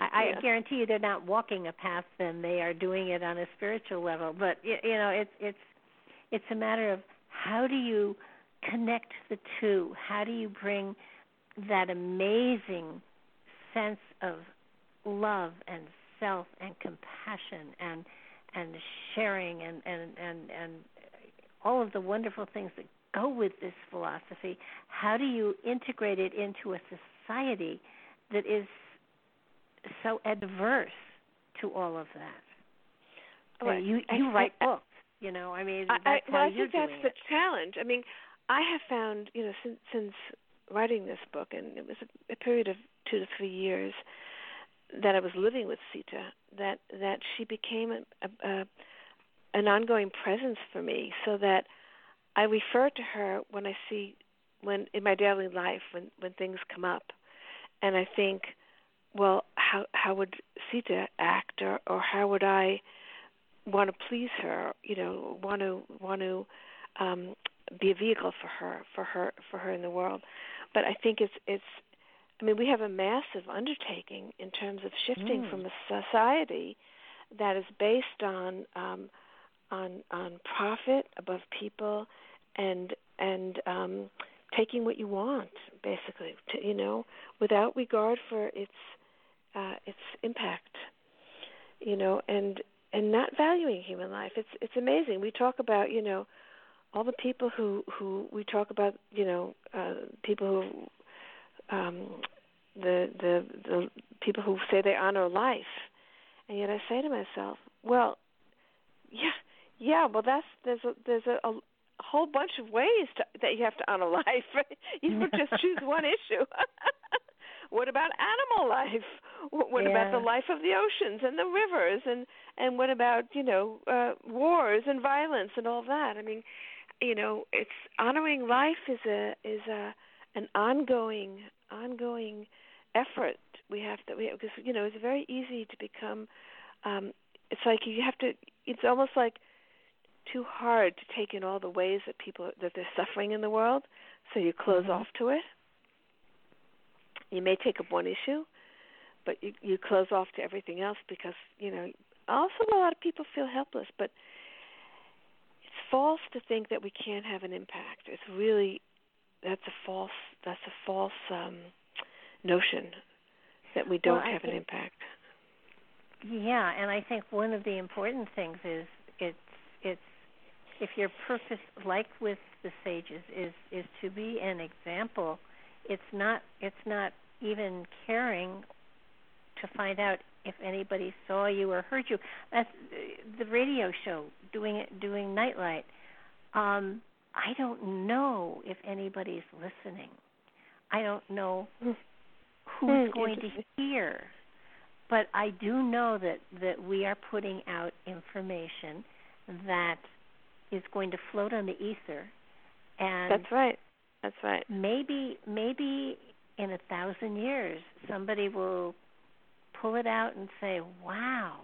I, 0.01 0.29
yeah. 0.29 0.37
I 0.37 0.41
guarantee 0.41 0.75
you 0.75 0.85
they're 0.85 0.99
not 0.99 1.25
walking 1.25 1.67
a 1.67 1.73
path 1.73 2.05
then 2.17 2.41
they 2.41 2.61
are 2.61 2.73
doing 2.73 3.09
it 3.09 3.21
on 3.21 3.37
a 3.37 3.45
spiritual 3.55 4.01
level 4.03 4.33
but 4.37 4.57
you, 4.63 4.75
you 4.83 4.93
know 4.93 5.09
it's 5.09 5.29
it's 5.39 5.57
it's 6.31 6.43
a 6.49 6.55
matter 6.55 6.91
of 6.91 7.01
how 7.29 7.67
do 7.67 7.75
you 7.75 8.15
connect 8.67 9.11
the 9.29 9.37
two 9.59 9.93
how 10.07 10.23
do 10.23 10.31
you 10.31 10.49
bring 10.49 10.95
that 11.67 11.91
amazing 11.91 13.01
sense 13.73 13.99
of 14.21 14.35
love 15.05 15.51
and 15.67 15.83
self 16.19 16.47
and 16.59 16.73
compassion 16.79 17.73
and 17.79 18.05
and 18.55 18.75
sharing 19.15 19.61
and 19.63 19.81
and 19.85 20.11
and 20.17 20.39
and 20.51 20.73
all 21.63 21.81
of 21.81 21.91
the 21.93 22.01
wonderful 22.01 22.45
things 22.53 22.71
that 22.75 22.85
go 23.13 23.27
with 23.27 23.51
this 23.61 23.73
philosophy 23.89 24.57
how 24.87 25.17
do 25.17 25.25
you 25.25 25.53
integrate 25.65 26.19
it 26.19 26.33
into 26.33 26.73
a 26.73 26.79
society 27.27 27.79
that 28.31 28.45
is 28.45 28.65
so 30.03 30.21
adverse 30.25 30.89
to 31.61 31.71
all 31.71 31.97
of 31.97 32.07
that. 32.15 33.65
Right. 33.65 33.83
you 33.83 34.01
you 34.11 34.29
I, 34.29 34.33
write 34.33 34.53
I, 34.59 34.65
books, 34.65 34.83
you 35.19 35.31
know. 35.31 35.53
I 35.53 35.63
mean, 35.63 35.85
I, 35.89 35.97
that's 36.03 36.23
I, 36.27 36.31
well, 36.31 36.41
how 36.41 36.47
I 36.47 36.49
you're 36.49 36.69
think 36.69 36.89
that's 36.89 37.01
the 37.03 37.07
it. 37.09 37.13
challenge. 37.29 37.75
I 37.79 37.83
mean, 37.83 38.01
I 38.49 38.61
have 38.71 38.81
found, 38.89 39.29
you 39.33 39.45
know, 39.45 39.51
since 39.63 39.77
since 39.93 40.13
writing 40.71 41.05
this 41.05 41.19
book, 41.31 41.49
and 41.51 41.77
it 41.77 41.87
was 41.87 41.97
a, 42.01 42.33
a 42.33 42.35
period 42.37 42.67
of 42.67 42.75
two 43.09 43.19
to 43.19 43.25
three 43.37 43.49
years 43.49 43.93
that 45.01 45.15
I 45.15 45.19
was 45.19 45.31
living 45.35 45.67
with 45.67 45.79
Sita, 45.93 46.33
that 46.57 46.79
that 46.99 47.19
she 47.35 47.45
became 47.45 47.91
a, 47.91 48.01
a, 48.25 48.49
a 48.49 48.65
an 49.53 49.67
ongoing 49.67 50.09
presence 50.23 50.57
for 50.71 50.81
me, 50.81 51.13
so 51.25 51.37
that 51.37 51.65
I 52.35 52.43
refer 52.43 52.89
to 52.89 53.01
her 53.13 53.41
when 53.51 53.65
I 53.67 53.75
see 53.89 54.15
when 54.61 54.87
in 54.93 55.03
my 55.03 55.15
daily 55.15 55.47
life 55.47 55.81
when 55.93 56.11
when 56.19 56.33
things 56.33 56.59
come 56.73 56.85
up, 56.85 57.03
and 57.81 57.95
I 57.95 58.07
think 58.15 58.43
well, 59.13 59.43
how 59.55 59.85
how 59.93 60.15
would 60.15 60.35
Sita 60.71 61.07
act, 61.19 61.61
or 61.61 61.79
or 61.87 61.99
how 61.99 62.27
would 62.29 62.43
I 62.43 62.81
want 63.65 63.89
to 63.89 63.95
please 64.07 64.29
her? 64.41 64.73
You 64.83 64.95
know, 64.95 65.39
want 65.43 65.61
to 65.61 65.81
want 65.99 66.21
to 66.21 66.45
um, 66.99 67.35
be 67.79 67.91
a 67.91 67.95
vehicle 67.95 68.31
for 68.41 68.47
her, 68.47 68.81
for 68.95 69.03
her, 69.03 69.33
for 69.49 69.57
her 69.57 69.71
in 69.71 69.81
the 69.81 69.89
world. 69.89 70.21
But 70.73 70.85
I 70.85 70.95
think 71.01 71.19
it's 71.21 71.33
it's. 71.47 71.63
I 72.41 72.45
mean, 72.45 72.57
we 72.57 72.67
have 72.67 72.81
a 72.81 72.89
massive 72.89 73.47
undertaking 73.49 74.33
in 74.39 74.49
terms 74.51 74.81
of 74.83 74.91
shifting 75.05 75.43
mm. 75.43 75.49
from 75.49 75.65
a 75.65 75.71
society 75.87 76.75
that 77.37 77.55
is 77.55 77.65
based 77.79 78.23
on 78.23 78.65
um, 78.75 79.09
on 79.69 80.03
on 80.11 80.39
profit 80.57 81.07
above 81.17 81.41
people, 81.57 82.07
and 82.55 82.93
and 83.19 83.61
um, 83.65 84.09
taking 84.57 84.85
what 84.85 84.97
you 84.97 85.07
want, 85.07 85.49
basically, 85.83 86.35
to, 86.49 86.65
you 86.65 86.73
know, 86.73 87.05
without 87.39 87.75
regard 87.75 88.19
for 88.29 88.47
its 88.47 88.71
uh, 89.55 89.75
its 89.85 89.99
impact, 90.23 90.75
you 91.79 91.95
know, 91.95 92.21
and 92.27 92.61
and 92.91 93.11
not 93.11 93.35
valuing 93.37 93.81
human 93.81 94.11
life. 94.11 94.31
It's 94.35 94.49
it's 94.61 94.75
amazing. 94.75 95.21
We 95.21 95.31
talk 95.31 95.59
about 95.59 95.91
you 95.91 96.01
know 96.01 96.25
all 96.93 97.03
the 97.03 97.13
people 97.13 97.49
who 97.55 97.83
who 97.91 98.27
we 98.31 98.43
talk 98.43 98.71
about 98.71 98.95
you 99.13 99.25
know 99.25 99.55
uh, 99.73 99.93
people 100.23 100.63
who 100.63 101.75
um, 101.75 102.07
the 102.75 103.09
the 103.19 103.45
the 103.63 103.87
people 104.21 104.43
who 104.43 104.57
say 104.69 104.81
they 104.81 104.95
honor 104.95 105.27
life, 105.29 105.73
and 106.47 106.57
yet 106.57 106.69
I 106.69 106.81
say 106.89 107.01
to 107.01 107.09
myself, 107.09 107.57
well, 107.83 108.17
yeah, 109.09 109.37
yeah, 109.77 110.07
well 110.07 110.23
that's 110.25 110.45
there's 110.63 110.83
a 110.83 110.93
there's 111.05 111.27
a, 111.27 111.47
a 111.47 111.59
whole 111.99 112.25
bunch 112.25 112.51
of 112.59 112.69
ways 112.69 113.07
to, 113.17 113.23
that 113.41 113.57
you 113.57 113.63
have 113.63 113.77
to 113.77 113.91
honor 113.91 114.09
life. 114.09 114.65
you 115.01 115.19
don't 115.19 115.31
just 115.31 115.61
choose 115.61 115.77
one 115.81 116.03
issue. 116.05 116.45
What 117.71 117.87
about 117.87 118.11
animal 118.19 118.69
life? 118.69 119.07
What 119.49 119.83
yeah. 119.83 119.91
about 119.91 120.11
the 120.11 120.19
life 120.19 120.43
of 120.49 120.59
the 120.59 120.73
oceans 120.75 121.21
and 121.23 121.39
the 121.39 121.45
rivers 121.45 122.01
and 122.05 122.27
and 122.57 122.77
what 122.77 122.89
about 122.89 123.23
you 123.33 123.43
know 123.43 123.79
uh, 123.87 124.11
wars 124.29 124.83
and 124.85 125.01
violence 125.01 125.51
and 125.55 125.65
all 125.65 125.81
that? 125.83 126.15
I 126.17 126.21
mean, 126.21 126.43
you 127.01 127.15
know, 127.15 127.45
it's 127.53 127.69
honoring 127.97 128.45
life 128.47 128.89
is 128.89 128.99
a 129.07 129.35
is 129.45 129.61
a 129.69 129.95
an 130.35 130.49
ongoing 130.53 131.39
ongoing 131.71 132.45
effort 132.95 133.37
we 133.69 133.79
have 133.79 133.99
to 134.05 134.15
we 134.15 134.29
because 134.31 134.49
you 134.63 134.73
know 134.73 134.83
it's 134.83 134.95
very 135.01 135.25
easy 135.29 135.65
to 135.65 135.77
become 135.79 136.27
um 136.83 137.11
it's 137.49 137.61
like 137.65 137.79
you 137.85 138.01
have 138.03 138.17
to 138.17 138.33
it's 138.65 138.81
almost 138.83 139.11
like 139.15 139.35
too 140.31 140.43
hard 140.47 140.93
to 140.97 141.03
take 141.17 141.33
in 141.33 141.43
all 141.43 141.59
the 141.59 141.69
ways 141.69 142.01
that 142.05 142.17
people 142.17 142.51
that 142.61 142.73
they're 142.75 142.87
suffering 142.95 143.31
in 143.31 143.41
the 143.41 143.49
world 143.49 143.83
so 144.33 144.39
you 144.39 144.53
close 144.53 144.83
mm-hmm. 144.83 144.91
off 144.91 145.07
to 145.17 145.29
it 145.29 145.41
you 147.31 147.41
may 147.41 147.55
take 147.55 147.79
up 147.79 147.89
one 147.89 148.05
issue 148.05 148.43
but 149.25 149.37
you 149.41 149.53
you 149.61 149.77
close 149.77 150.07
off 150.11 150.27
to 150.35 150.41
everything 150.41 150.81
else 150.81 150.97
because 151.07 151.33
you 151.59 151.71
know 151.71 151.89
also 152.27 152.53
a 152.71 152.75
lot 152.75 152.91
of 152.91 152.99
people 152.99 153.25
feel 153.33 153.47
helpless 153.47 153.87
but 153.97 154.11
it's 155.63 155.89
false 155.89 156.21
to 156.33 156.39
think 156.47 156.69
that 156.69 156.83
we 156.83 156.91
can't 156.91 157.25
have 157.25 157.43
an 157.43 157.53
impact 157.53 158.07
it's 158.07 158.21
really 158.29 158.81
that's 159.43 159.61
a 159.67 159.75
false 159.85 160.11
that's 160.45 160.59
a 160.67 160.73
false 160.85 161.11
um 161.31 161.57
notion 162.43 162.91
that 163.75 163.87
we 163.87 163.97
don't 163.99 164.17
well, 164.17 164.31
have 164.31 164.41
think, 164.41 164.53
an 164.53 164.57
impact. 164.57 164.95
Yeah, 166.27 166.71
and 166.79 166.91
I 166.91 167.01
think 167.07 167.23
one 167.31 167.53
of 167.53 167.63
the 167.63 167.77
important 167.77 168.27
things 168.35 168.57
is 168.63 168.85
it's 169.19 169.37
it's 169.81 170.01
if 170.79 170.89
your 170.95 171.09
purpose, 171.27 171.59
like 171.85 172.07
with 172.19 172.39
the 172.63 172.71
sages, 172.83 173.21
is 173.35 173.53
is 173.71 173.85
to 174.01 174.09
be 174.09 174.39
an 174.41 174.59
example. 174.59 175.39
It's 175.85 176.01
not 176.13 176.41
it's 176.59 176.75
not 176.85 177.13
even 177.41 177.85
caring 178.05 178.63
to 179.61 179.67
find 179.75 179.99
out 179.99 180.19
if 180.45 180.55
anybody 180.63 181.13
saw 181.27 181.47
you 181.47 181.71
or 181.71 181.83
heard 181.83 182.05
you. 182.09 182.17
That's 182.51 182.69
the 183.37 183.45
radio 183.45 183.91
show 184.05 184.25
doing 184.53 184.75
it 184.75 184.99
doing 184.99 185.33
nightlight. 185.33 185.85
Um, 186.53 187.01
I 187.35 187.53
don't 187.57 188.07
know 188.07 188.61
if 188.65 188.77
anybody's 188.87 189.43
listening. 189.53 190.09
I 190.91 191.01
don't 191.03 191.23
know 191.29 191.67
hmm 191.81 191.91
who's 192.79 192.89
mm, 192.89 193.13
going 193.13 193.35
to 193.37 193.49
hear. 193.77 194.21
But 195.09 195.27
I 195.33 195.49
do 195.59 195.83
know 195.83 196.17
that 196.21 196.39
that 196.61 196.81
we 196.83 197.05
are 197.05 197.15
putting 197.29 197.61
out 197.67 197.91
information 198.07 199.03
that 199.65 199.97
is 200.71 200.83
going 200.93 201.11
to 201.11 201.17
float 201.31 201.53
on 201.53 201.65
the 201.65 201.73
ether, 201.73 202.29
and 202.99 203.31
that's 203.31 203.51
right. 203.51 203.79
That's 204.23 204.35
right. 204.43 204.65
Maybe 204.69 205.37
maybe 205.47 206.17
in 206.57 206.71
a 206.71 206.77
thousand 206.89 207.37
years 207.37 207.81
somebody 208.07 208.49
will 208.49 208.95
pull 209.81 209.95
it 209.95 210.07
out 210.07 210.35
and 210.35 210.49
say, 210.61 210.81
"Wow, 211.03 211.59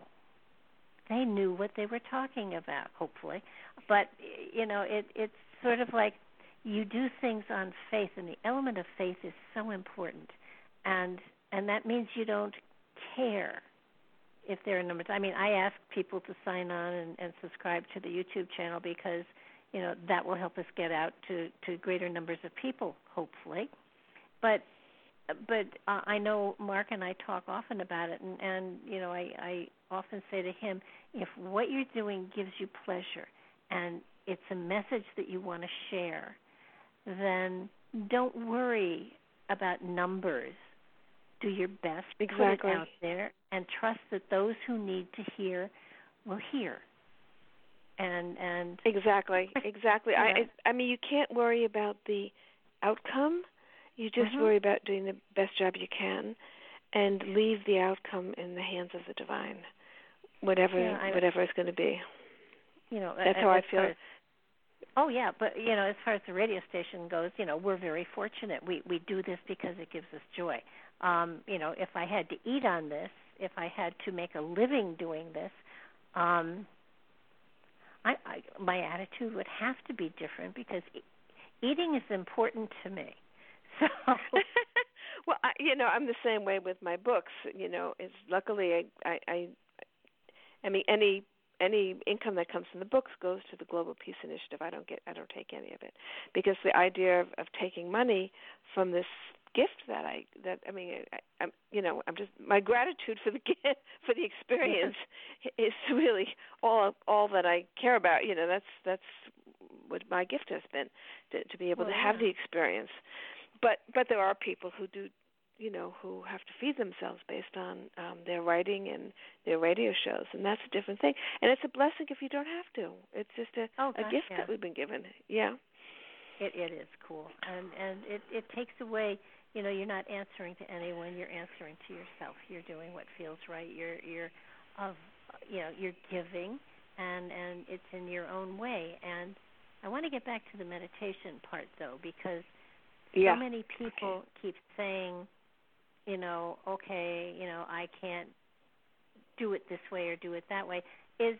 they 1.09 1.23
knew 1.25 1.53
what 1.53 1.71
they 1.75 1.85
were 1.85 1.99
talking 2.09 2.55
about." 2.55 2.87
Hopefully, 2.97 3.41
but 3.87 4.09
you 4.53 4.65
know, 4.65 4.81
it 4.87 5.05
it's 5.15 5.33
sort 5.63 5.79
of 5.79 5.89
like 5.93 6.13
you 6.63 6.85
do 6.85 7.07
things 7.21 7.43
on 7.49 7.73
faith, 7.89 8.09
and 8.17 8.27
the 8.27 8.37
element 8.43 8.77
of 8.77 8.85
faith 8.97 9.17
is 9.23 9.33
so 9.53 9.71
important 9.71 10.29
and 10.87 11.19
and 11.51 11.69
that 11.69 11.85
means 11.85 12.07
you 12.15 12.25
don't 12.25 12.55
care 13.15 13.61
if 14.47 14.59
there 14.65 14.79
are 14.79 14.83
numbers. 14.83 15.07
I 15.09 15.19
mean, 15.19 15.33
I 15.33 15.51
ask 15.51 15.75
people 15.93 16.21
to 16.21 16.35
sign 16.43 16.71
on 16.71 16.93
and, 16.93 17.15
and 17.19 17.33
subscribe 17.41 17.83
to 17.93 17.99
the 17.99 18.07
YouTube 18.07 18.47
channel 18.55 18.79
because 18.81 19.23
you 19.73 19.81
know 19.81 19.93
that 20.07 20.25
will 20.25 20.35
help 20.35 20.57
us 20.57 20.65
get 20.75 20.91
out 20.91 21.13
to 21.27 21.49
to 21.65 21.77
greater 21.77 22.09
numbers 22.09 22.39
of 22.43 22.51
people, 22.59 22.95
hopefully. 23.13 23.69
But 24.41 24.63
but 25.47 25.65
uh, 25.87 26.01
I 26.05 26.17
know 26.17 26.55
Mark 26.57 26.87
and 26.91 27.03
I 27.03 27.13
talk 27.25 27.43
often 27.47 27.81
about 27.81 28.09
it, 28.09 28.21
and 28.21 28.41
and 28.41 28.77
you 28.85 28.99
know 28.99 29.11
I 29.11 29.29
I 29.37 29.67
often 29.91 30.21
say 30.31 30.41
to 30.41 30.51
him, 30.53 30.81
if 31.13 31.27
what 31.37 31.69
you're 31.69 31.85
doing 31.93 32.29
gives 32.35 32.51
you 32.59 32.67
pleasure 32.85 33.27
and 33.71 34.01
it's 34.27 34.41
a 34.51 34.55
message 34.55 35.05
that 35.15 35.29
you 35.29 35.41
want 35.41 35.63
to 35.63 35.67
share, 35.89 36.35
then 37.05 37.69
don't 38.09 38.47
worry 38.47 39.13
about 39.49 39.83
numbers 39.83 40.53
do 41.41 41.49
your 41.49 41.67
best, 41.67 42.05
exactly. 42.19 42.57
put 42.57 42.69
it 42.69 42.77
out 42.77 42.87
there, 43.01 43.31
and 43.51 43.65
trust 43.79 43.99
that 44.11 44.23
those 44.29 44.55
who 44.65 44.77
need 44.77 45.07
to 45.15 45.23
hear 45.35 45.69
will 46.25 46.39
hear. 46.51 46.77
And 47.99 48.37
and 48.37 48.79
exactly, 48.85 49.49
exactly. 49.63 50.13
I 50.15 50.47
I 50.67 50.71
mean, 50.71 50.89
you 50.89 50.97
can't 51.09 51.33
worry 51.33 51.65
about 51.65 51.97
the 52.05 52.27
outcome. 52.83 53.43
You 53.95 54.09
just 54.09 54.31
mm-hmm. 54.31 54.41
worry 54.41 54.57
about 54.57 54.83
doing 54.85 55.05
the 55.05 55.15
best 55.35 55.57
job 55.57 55.73
you 55.75 55.87
can, 55.97 56.35
and 56.93 57.21
leave 57.35 57.59
the 57.65 57.79
outcome 57.79 58.33
in 58.37 58.55
the 58.55 58.61
hands 58.61 58.91
of 58.93 59.01
the 59.07 59.13
divine, 59.13 59.57
whatever 60.41 60.79
yeah, 60.79 61.13
whatever 61.13 61.41
it's 61.41 61.53
going 61.53 61.67
to 61.67 61.73
be. 61.73 61.99
You 62.89 62.99
know, 62.99 63.13
that's 63.17 63.39
how 63.39 63.49
I 63.49 63.61
feel. 63.69 63.93
Oh 64.95 65.09
yeah, 65.09 65.31
but 65.37 65.57
you 65.57 65.75
know, 65.75 65.85
as 65.87 65.95
far 66.03 66.15
as 66.15 66.21
the 66.27 66.33
radio 66.33 66.59
station 66.69 67.07
goes, 67.07 67.31
you 67.37 67.45
know, 67.45 67.57
we're 67.57 67.77
very 67.77 68.07
fortunate. 68.15 68.65
We 68.65 68.81
we 68.87 68.99
do 69.07 69.23
this 69.23 69.39
because 69.47 69.75
it 69.79 69.91
gives 69.91 70.07
us 70.13 70.21
joy 70.35 70.61
um, 71.01 71.39
you 71.47 71.59
know, 71.59 71.73
if 71.77 71.89
I 71.95 72.05
had 72.05 72.29
to 72.29 72.35
eat 72.45 72.65
on 72.65 72.89
this, 72.89 73.09
if 73.39 73.51
I 73.57 73.71
had 73.75 73.93
to 74.05 74.11
make 74.11 74.35
a 74.35 74.41
living 74.41 74.95
doing 74.97 75.27
this, 75.33 75.51
um, 76.15 76.65
I, 78.03 78.15
I 78.25 78.61
my 78.61 78.79
attitude 78.79 79.35
would 79.35 79.47
have 79.59 79.75
to 79.87 79.93
be 79.93 80.11
different 80.17 80.55
because 80.55 80.81
eating 81.61 81.95
is 81.95 82.03
important 82.09 82.69
to 82.83 82.89
me. 82.89 83.15
So. 83.79 83.85
well, 85.27 85.37
I, 85.43 85.51
you 85.59 85.75
know, 85.75 85.85
I'm 85.85 86.07
the 86.07 86.15
same 86.25 86.43
way 86.45 86.57
with 86.57 86.77
my 86.81 86.95
books. 86.97 87.31
You 87.55 87.69
know, 87.69 87.93
it's 87.99 88.13
luckily 88.27 88.73
I, 88.73 88.85
I, 89.07 89.19
I, 89.27 89.47
I 90.63 90.69
mean, 90.69 90.81
any 90.89 91.23
any 91.59 91.95
income 92.05 92.35
that 92.35 92.51
comes 92.51 92.65
from 92.71 92.79
the 92.79 92.85
books 92.85 93.11
goes 93.21 93.39
to 93.51 93.57
the 93.57 93.65
Global 93.65 93.95
Peace 94.03 94.15
Initiative. 94.23 94.61
I 94.61 94.69
don't 94.69 94.87
get, 94.87 95.01
I 95.07 95.13
don't 95.13 95.29
take 95.29 95.53
any 95.53 95.73
of 95.73 95.81
it, 95.81 95.93
because 96.33 96.55
the 96.63 96.75
idea 96.75 97.21
of, 97.21 97.27
of 97.37 97.47
taking 97.59 97.91
money 97.91 98.31
from 98.73 98.91
this 98.91 99.05
gift 99.55 99.87
that 99.87 100.05
I 100.05 100.25
that 100.43 100.59
I 100.67 100.71
mean 100.71 101.03
I, 101.11 101.17
I'm 101.41 101.51
you 101.71 101.81
know 101.81 102.03
I'm 102.07 102.15
just 102.15 102.29
my 102.45 102.59
gratitude 102.59 103.17
for 103.23 103.31
the 103.31 103.39
gift 103.45 103.81
for 104.05 104.13
the 104.13 104.23
experience 104.23 104.95
mm-hmm. 105.45 105.65
is 105.65 105.73
really 105.91 106.27
all 106.61 106.95
all 107.07 107.27
that 107.29 107.45
I 107.45 107.65
care 107.79 107.95
about. 107.95 108.25
You 108.25 108.35
know 108.35 108.47
that's 108.47 108.71
that's 108.85 109.09
what 109.87 110.03
my 110.11 110.25
gift 110.25 110.49
has 110.49 110.61
been 110.71 110.87
to 111.31 111.43
to 111.43 111.57
be 111.57 111.71
able 111.71 111.85
well, 111.85 111.93
to 111.93 111.97
have 111.97 112.15
yeah. 112.15 112.27
the 112.27 112.29
experience. 112.29 112.89
But 113.61 113.79
but 113.93 114.07
there 114.09 114.19
are 114.19 114.35
people 114.35 114.71
who 114.77 114.87
do 114.87 115.09
you 115.57 115.71
know 115.71 115.93
who 116.01 116.23
have 116.29 116.39
to 116.41 116.53
feed 116.59 116.77
themselves 116.77 117.19
based 117.27 117.55
on 117.55 117.89
um 117.97 118.17
their 118.25 118.41
writing 118.41 118.89
and 118.93 119.11
their 119.45 119.59
radio 119.59 119.91
shows 120.05 120.25
and 120.33 120.45
that's 120.45 120.61
a 120.65 120.69
different 120.75 120.99
thing. 121.01 121.13
And 121.41 121.51
it's 121.51 121.61
a 121.63 121.69
blessing 121.69 122.07
if 122.09 122.21
you 122.21 122.29
don't 122.29 122.47
have 122.47 122.65
to. 122.75 122.91
It's 123.13 123.29
just 123.35 123.51
a 123.57 123.67
oh, 123.79 123.89
a 123.97 124.03
gift 124.11 124.27
yeah. 124.29 124.37
that 124.37 124.49
we've 124.49 124.61
been 124.61 124.73
given. 124.73 125.03
Yeah. 125.27 125.53
It 126.39 126.53
it 126.55 126.73
is 126.73 126.87
cool. 127.07 127.27
And 127.41 127.67
and 127.79 127.99
it 128.07 128.21
it 128.31 128.45
takes 128.55 128.73
away 128.81 129.19
you 129.53 129.63
know 129.63 129.69
you're 129.69 129.87
not 129.87 130.05
answering 130.09 130.55
to 130.55 130.69
anyone 130.69 131.17
you're 131.17 131.31
answering 131.31 131.77
to 131.87 131.93
yourself. 131.93 132.35
You're 132.49 132.67
doing 132.67 132.93
what 132.93 133.05
feels 133.17 133.39
right. 133.49 133.67
You're 133.69 133.99
you're 134.03 134.31
of 134.77 134.95
you 135.49 135.59
know 135.59 135.69
you're 135.77 135.97
giving 136.11 136.59
and 136.97 137.31
and 137.31 137.65
it's 137.67 137.89
in 137.93 138.07
your 138.07 138.27
own 138.27 138.57
way. 138.57 138.99
And 139.03 139.35
i 139.83 139.87
want 139.87 140.03
to 140.03 140.09
get 140.09 140.25
back 140.25 140.41
to 140.51 140.57
the 140.57 140.65
meditation 140.65 141.39
part 141.49 141.67
though 141.79 141.97
because 142.01 142.43
yeah. 143.13 143.33
so 143.33 143.39
many 143.39 143.63
people 143.77 144.25
okay. 144.25 144.27
keep 144.41 144.55
saying 144.75 145.27
you 146.07 146.17
know 146.17 146.57
okay 146.67 147.35
you 147.39 147.45
know 147.45 147.63
i 147.69 147.87
can't 148.01 148.29
do 149.37 149.53
it 149.53 149.69
this 149.69 149.79
way 149.91 150.07
or 150.07 150.15
do 150.15 150.33
it 150.33 150.43
that 150.49 150.67
way 150.67 150.81
is 151.19 151.35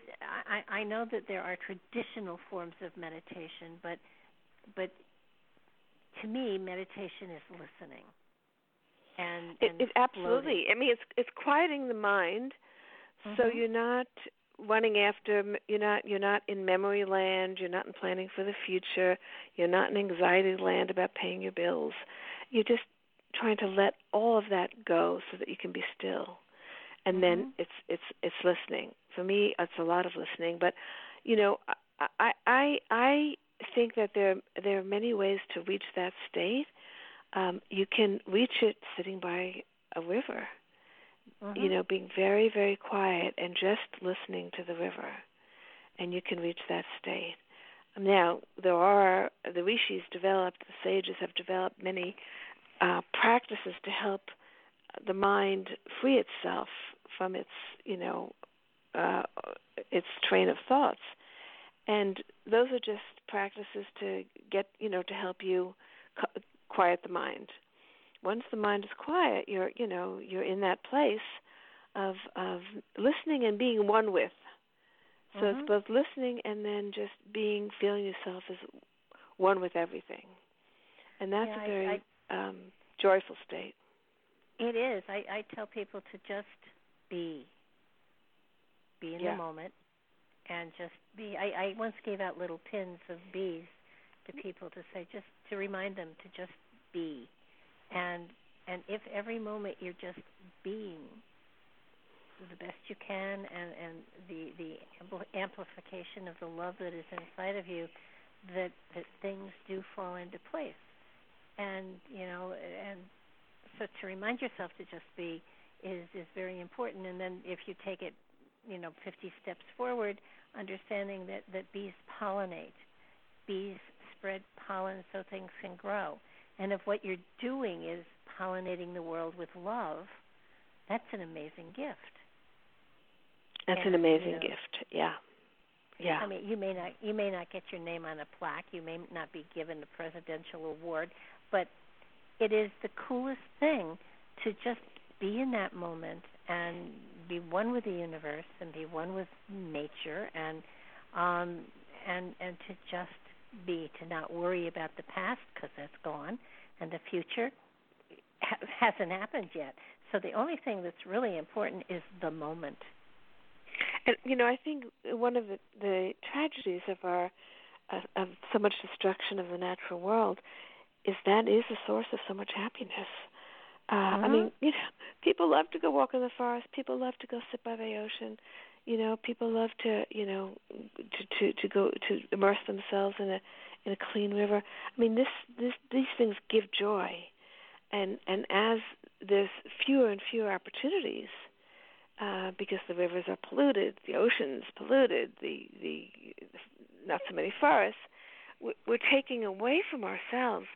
i 0.47 0.79
i 0.79 0.83
know 0.83 1.05
that 1.11 1.23
there 1.27 1.41
are 1.41 1.57
traditional 1.65 2.39
forms 2.49 2.75
of 2.85 2.95
meditation 2.95 3.79
but 3.81 3.97
but 4.75 4.91
to 6.21 6.27
me, 6.27 6.57
meditation 6.57 7.31
is 7.35 7.41
listening. 7.51 8.03
And, 9.17 9.57
it, 9.61 9.71
it 9.79 9.89
absolutely. 9.95 10.65
I 10.71 10.77
mean, 10.77 10.91
it's 10.91 11.01
it's 11.17 11.29
quieting 11.35 11.87
the 11.87 11.93
mind, 11.95 12.53
mm-hmm. 13.25 13.35
so 13.41 13.47
you're 13.47 13.67
not 13.67 14.07
running 14.59 14.97
after. 14.99 15.43
You're 15.67 15.79
not 15.79 16.07
you're 16.07 16.19
not 16.19 16.43
in 16.47 16.65
memory 16.65 17.03
land. 17.03 17.57
You're 17.59 17.69
not 17.69 17.87
in 17.87 17.93
planning 17.93 18.29
for 18.35 18.43
the 18.43 18.53
future. 18.65 19.17
You're 19.55 19.67
not 19.67 19.89
in 19.89 19.97
anxiety 19.97 20.55
land 20.61 20.91
about 20.91 21.15
paying 21.15 21.41
your 21.41 21.51
bills. 21.51 21.93
You're 22.51 22.63
just 22.63 22.83
trying 23.39 23.57
to 23.57 23.67
let 23.67 23.95
all 24.13 24.37
of 24.37 24.45
that 24.49 24.69
go 24.85 25.19
so 25.31 25.37
that 25.37 25.47
you 25.47 25.55
can 25.59 25.71
be 25.71 25.83
still, 25.97 26.39
and 27.05 27.15
mm-hmm. 27.15 27.21
then 27.21 27.53
it's 27.57 27.71
it's 27.87 28.03
it's 28.23 28.35
listening. 28.43 28.91
For 29.15 29.23
me, 29.23 29.55
it's 29.57 29.71
a 29.79 29.83
lot 29.83 30.05
of 30.05 30.13
listening. 30.15 30.57
But 30.59 30.73
you 31.23 31.35
know, 31.35 31.57
I 32.19 32.31
I 32.45 32.77
I 32.89 33.33
think 33.75 33.95
that 33.95 34.11
there 34.13 34.35
there 34.63 34.79
are 34.79 34.83
many 34.83 35.13
ways 35.13 35.39
to 35.53 35.61
reach 35.61 35.83
that 35.95 36.13
state. 36.29 36.67
Um, 37.33 37.61
you 37.69 37.85
can 37.85 38.19
reach 38.27 38.61
it 38.61 38.77
sitting 38.95 39.19
by 39.19 39.63
a 39.95 40.01
river. 40.01 40.47
Mm-hmm. 41.43 41.59
You 41.59 41.69
know, 41.69 41.83
being 41.87 42.09
very 42.15 42.49
very 42.53 42.77
quiet 42.77 43.33
and 43.37 43.53
just 43.53 44.01
listening 44.01 44.51
to 44.57 44.63
the 44.63 44.73
river, 44.79 45.11
and 45.99 46.13
you 46.13 46.21
can 46.21 46.39
reach 46.39 46.59
that 46.69 46.85
state. 47.01 47.35
Now 47.99 48.41
there 48.61 48.75
are 48.75 49.31
the 49.43 49.63
rishis 49.63 50.03
developed, 50.11 50.59
the 50.59 50.73
sages 50.83 51.15
have 51.19 51.33
developed 51.35 51.81
many 51.81 52.15
uh, 52.81 53.01
practices 53.13 53.73
to 53.83 53.91
help 53.91 54.21
the 55.05 55.13
mind 55.13 55.69
free 56.01 56.17
itself 56.17 56.67
from 57.17 57.35
its 57.35 57.49
you 57.85 57.97
know 57.97 58.33
uh, 58.95 59.23
its 59.91 60.07
train 60.27 60.49
of 60.49 60.57
thoughts 60.67 60.99
and 61.87 62.23
those 62.49 62.67
are 62.71 62.79
just 62.79 63.01
practices 63.27 63.85
to 63.99 64.23
get 64.51 64.67
you 64.79 64.89
know 64.89 65.03
to 65.03 65.13
help 65.13 65.37
you 65.41 65.73
quiet 66.69 66.99
the 67.03 67.09
mind 67.11 67.47
once 68.23 68.43
the 68.51 68.57
mind 68.57 68.83
is 68.83 68.89
quiet, 68.97 69.45
you're 69.47 69.71
you 69.75 69.87
know 69.87 70.19
you're 70.19 70.43
in 70.43 70.61
that 70.61 70.83
place 70.83 71.27
of 71.95 72.15
of 72.35 72.61
listening 72.97 73.45
and 73.45 73.57
being 73.57 73.87
one 73.87 74.11
with. 74.11 74.31
So 75.33 75.41
mm-hmm. 75.41 75.59
it's 75.59 75.67
both 75.67 75.83
listening 75.89 76.41
and 76.45 76.65
then 76.65 76.91
just 76.93 77.11
being 77.33 77.69
feeling 77.79 78.05
yourself 78.05 78.43
as 78.49 78.57
one 79.37 79.61
with 79.61 79.75
everything, 79.75 80.25
and 81.19 81.31
that's 81.31 81.49
yeah, 81.49 81.63
a 81.63 81.67
very 81.67 81.87
I, 81.87 81.91
I, 81.91 82.01
um, 82.29 82.55
joyful 83.01 83.35
state. 83.45 83.75
It 84.59 84.75
is. 84.75 85.03
I, 85.07 85.23
I 85.29 85.45
tell 85.55 85.67
people 85.67 86.01
to 86.11 86.17
just 86.27 86.47
be, 87.09 87.45
be 88.99 89.13
in 89.13 89.19
yeah. 89.19 89.31
the 89.31 89.37
moment, 89.37 89.73
and 90.49 90.71
just 90.77 90.93
be. 91.15 91.35
I, 91.39 91.63
I 91.63 91.75
once 91.77 91.93
gave 92.03 92.21
out 92.21 92.37
little 92.37 92.59
pins 92.69 92.99
of 93.09 93.17
bees 93.31 93.65
to 94.25 94.33
people 94.33 94.69
to 94.71 94.81
say 94.93 95.07
just 95.11 95.25
to 95.49 95.57
remind 95.57 95.95
them 95.95 96.09
to 96.23 96.29
just 96.35 96.57
be, 96.91 97.29
and 97.93 98.23
and 98.67 98.81
if 98.87 99.01
every 99.13 99.39
moment 99.39 99.75
you're 99.79 99.93
just 100.01 100.19
being 100.63 100.99
the 102.49 102.55
best 102.57 102.77
you 102.87 102.95
can, 103.05 103.39
and 103.39 103.71
and 103.81 103.95
the 104.27 104.51
the 104.57 104.77
amplification 105.37 106.27
of 106.27 106.35
the 106.39 106.47
love 106.47 106.75
that 106.79 106.93
is 106.93 107.05
inside 107.11 107.55
of 107.55 107.67
you, 107.67 107.87
that 108.55 108.71
that 108.95 109.05
things 109.21 109.51
do 109.67 109.83
fall 109.95 110.15
into 110.15 110.37
place, 110.51 110.81
and 111.57 111.87
you 112.09 112.25
know 112.25 112.53
and 112.53 112.99
so 113.79 113.85
to 114.01 114.07
remind 114.07 114.41
yourself 114.41 114.71
to 114.77 114.83
just 114.85 115.05
be 115.15 115.41
is 115.83 116.07
is 116.13 116.25
very 116.35 116.59
important. 116.59 117.05
And 117.05 117.19
then 117.19 117.39
if 117.45 117.59
you 117.65 117.75
take 117.85 118.01
it, 118.01 118.13
you 118.67 118.77
know, 118.77 118.89
50 119.03 119.31
steps 119.41 119.63
forward, 119.75 120.19
understanding 120.57 121.27
that 121.27 121.43
that 121.53 121.71
bees 121.71 121.93
pollinate, 122.19 122.77
bees 123.45 123.77
spread 124.17 124.41
pollen 124.67 125.03
so 125.11 125.23
things 125.29 125.49
can 125.61 125.75
grow. 125.75 126.17
And 126.59 126.73
if 126.73 126.81
what 126.85 127.05
you're 127.05 127.23
doing 127.39 127.83
is 127.83 128.03
pollinating 128.39 128.93
the 128.93 129.01
world 129.01 129.35
with 129.37 129.49
love, 129.55 130.05
that's 130.89 131.03
an 131.11 131.21
amazing 131.21 131.67
gift. 131.75 132.15
That's 133.67 133.81
and, 133.85 133.93
an 133.93 133.95
amazing 133.95 134.27
you 134.27 134.33
know, 134.33 134.41
gift. 134.41 134.85
Yeah. 134.91 135.13
Yeah. 135.99 136.19
I 136.19 136.27
mean, 136.27 136.47
you 136.47 136.57
may 136.57 136.73
not 136.73 136.91
you 137.01 137.13
may 137.13 137.29
not 137.31 137.51
get 137.51 137.63
your 137.71 137.81
name 137.81 138.05
on 138.05 138.19
a 138.19 138.25
plaque, 138.39 138.65
you 138.71 138.81
may 138.81 138.99
not 139.13 139.31
be 139.31 139.45
given 139.53 139.81
a 139.81 139.97
presidential 139.97 140.65
award, 140.65 141.09
but 141.51 141.67
it 142.39 142.51
is 142.51 142.69
the 142.81 142.89
coolest 143.07 143.39
thing 143.59 143.97
to 144.43 144.51
just 144.63 144.79
be 145.19 145.41
in 145.41 145.51
that 145.51 145.73
moment 145.73 146.21
and 146.47 146.89
be 147.27 147.39
one 147.39 147.71
with 147.71 147.83
the 147.83 147.91
universe 147.91 148.45
and 148.61 148.71
be 148.73 148.85
one 148.85 149.13
with 149.13 149.27
nature 149.51 150.29
and 150.35 150.61
um 151.15 151.59
and 152.07 152.33
and 152.39 152.55
to 152.67 152.75
just 152.89 153.09
be 153.65 153.89
to 153.99 154.07
not 154.07 154.31
worry 154.31 154.67
about 154.67 154.91
the 154.97 155.03
past 155.03 155.39
because 155.53 155.69
that's 155.77 155.97
gone 156.03 156.37
and 156.79 156.91
the 156.91 156.99
future 157.09 157.49
ha- 158.41 158.57
hasn't 158.79 159.11
happened 159.11 159.49
yet. 159.55 159.73
So 160.11 160.19
the 160.19 160.33
only 160.33 160.59
thing 160.63 160.83
that's 160.83 161.05
really 161.05 161.37
important 161.37 161.83
is 161.89 162.01
the 162.21 162.31
moment. 162.31 162.77
And 164.05 164.15
you 164.23 164.35
know 164.35 164.45
i 164.45 164.57
think 164.63 164.85
one 165.05 165.35
of 165.35 165.47
the, 165.47 165.59
the 165.81 166.11
tragedies 166.31 166.81
of 166.87 166.97
our 167.03 167.31
uh, 167.91 167.99
of 168.15 168.29
so 168.53 168.59
much 168.59 168.73
destruction 168.81 169.39
of 169.39 169.49
the 169.49 169.57
natural 169.57 169.99
world 169.99 170.39
is 171.07 171.15
that 171.25 171.47
is 171.47 171.63
a 171.71 171.77
source 171.87 172.05
of 172.11 172.19
so 172.27 172.33
much 172.33 172.51
happiness. 172.55 173.07
Uh, 173.89 173.95
mm-hmm. 173.95 174.25
I 174.25 174.27
mean, 174.27 174.51
you 174.61 174.71
know, 174.71 174.87
people 175.23 175.49
love 175.49 175.69
to 175.71 175.79
go 175.79 175.89
walk 175.89 176.13
in 176.13 176.19
the 176.19 176.29
forest. 176.37 176.67
People 176.75 176.99
love 176.99 177.13
to 177.21 177.27
go 177.27 177.39
sit 177.49 177.63
by 177.63 177.75
the 177.75 177.95
ocean. 177.95 178.37
You 178.85 178.97
know, 178.97 179.17
people 179.21 179.51
love 179.51 179.71
to, 179.83 180.03
you 180.11 180.25
know, 180.25 180.51
to 180.69 181.39
to 181.39 181.53
to 181.61 181.67
go 181.67 181.89
to 182.07 182.19
immerse 182.31 182.57
themselves 182.67 183.15
in 183.19 183.29
a 183.29 183.39
in 183.85 183.93
a 183.93 183.97
clean 184.13 184.33
river. 184.33 184.57
I 184.57 185.01
mean, 185.01 185.15
this 185.15 185.27
this 185.57 185.73
these 185.91 186.11
things 186.17 186.35
give 186.49 186.65
joy, 186.77 187.11
and 187.91 188.17
and 188.27 188.45
as 188.49 188.79
there's 189.27 189.49
fewer 189.85 190.09
and 190.09 190.21
fewer 190.31 190.51
opportunities, 190.51 191.27
uh, 192.21 192.51
because 192.57 192.79
the 192.87 192.95
rivers 192.95 193.25
are 193.27 193.37
polluted, 193.49 193.99
the 194.07 194.15
oceans 194.15 194.63
polluted, 194.77 195.31
the 195.41 195.67
the 195.81 196.07
not 197.05 197.19
so 197.29 197.35
many 197.35 197.53
forests, 197.59 197.99
we're 198.61 198.97
taking 199.11 199.43
away 199.43 199.81
from 199.89 200.03
ourselves 200.03 200.67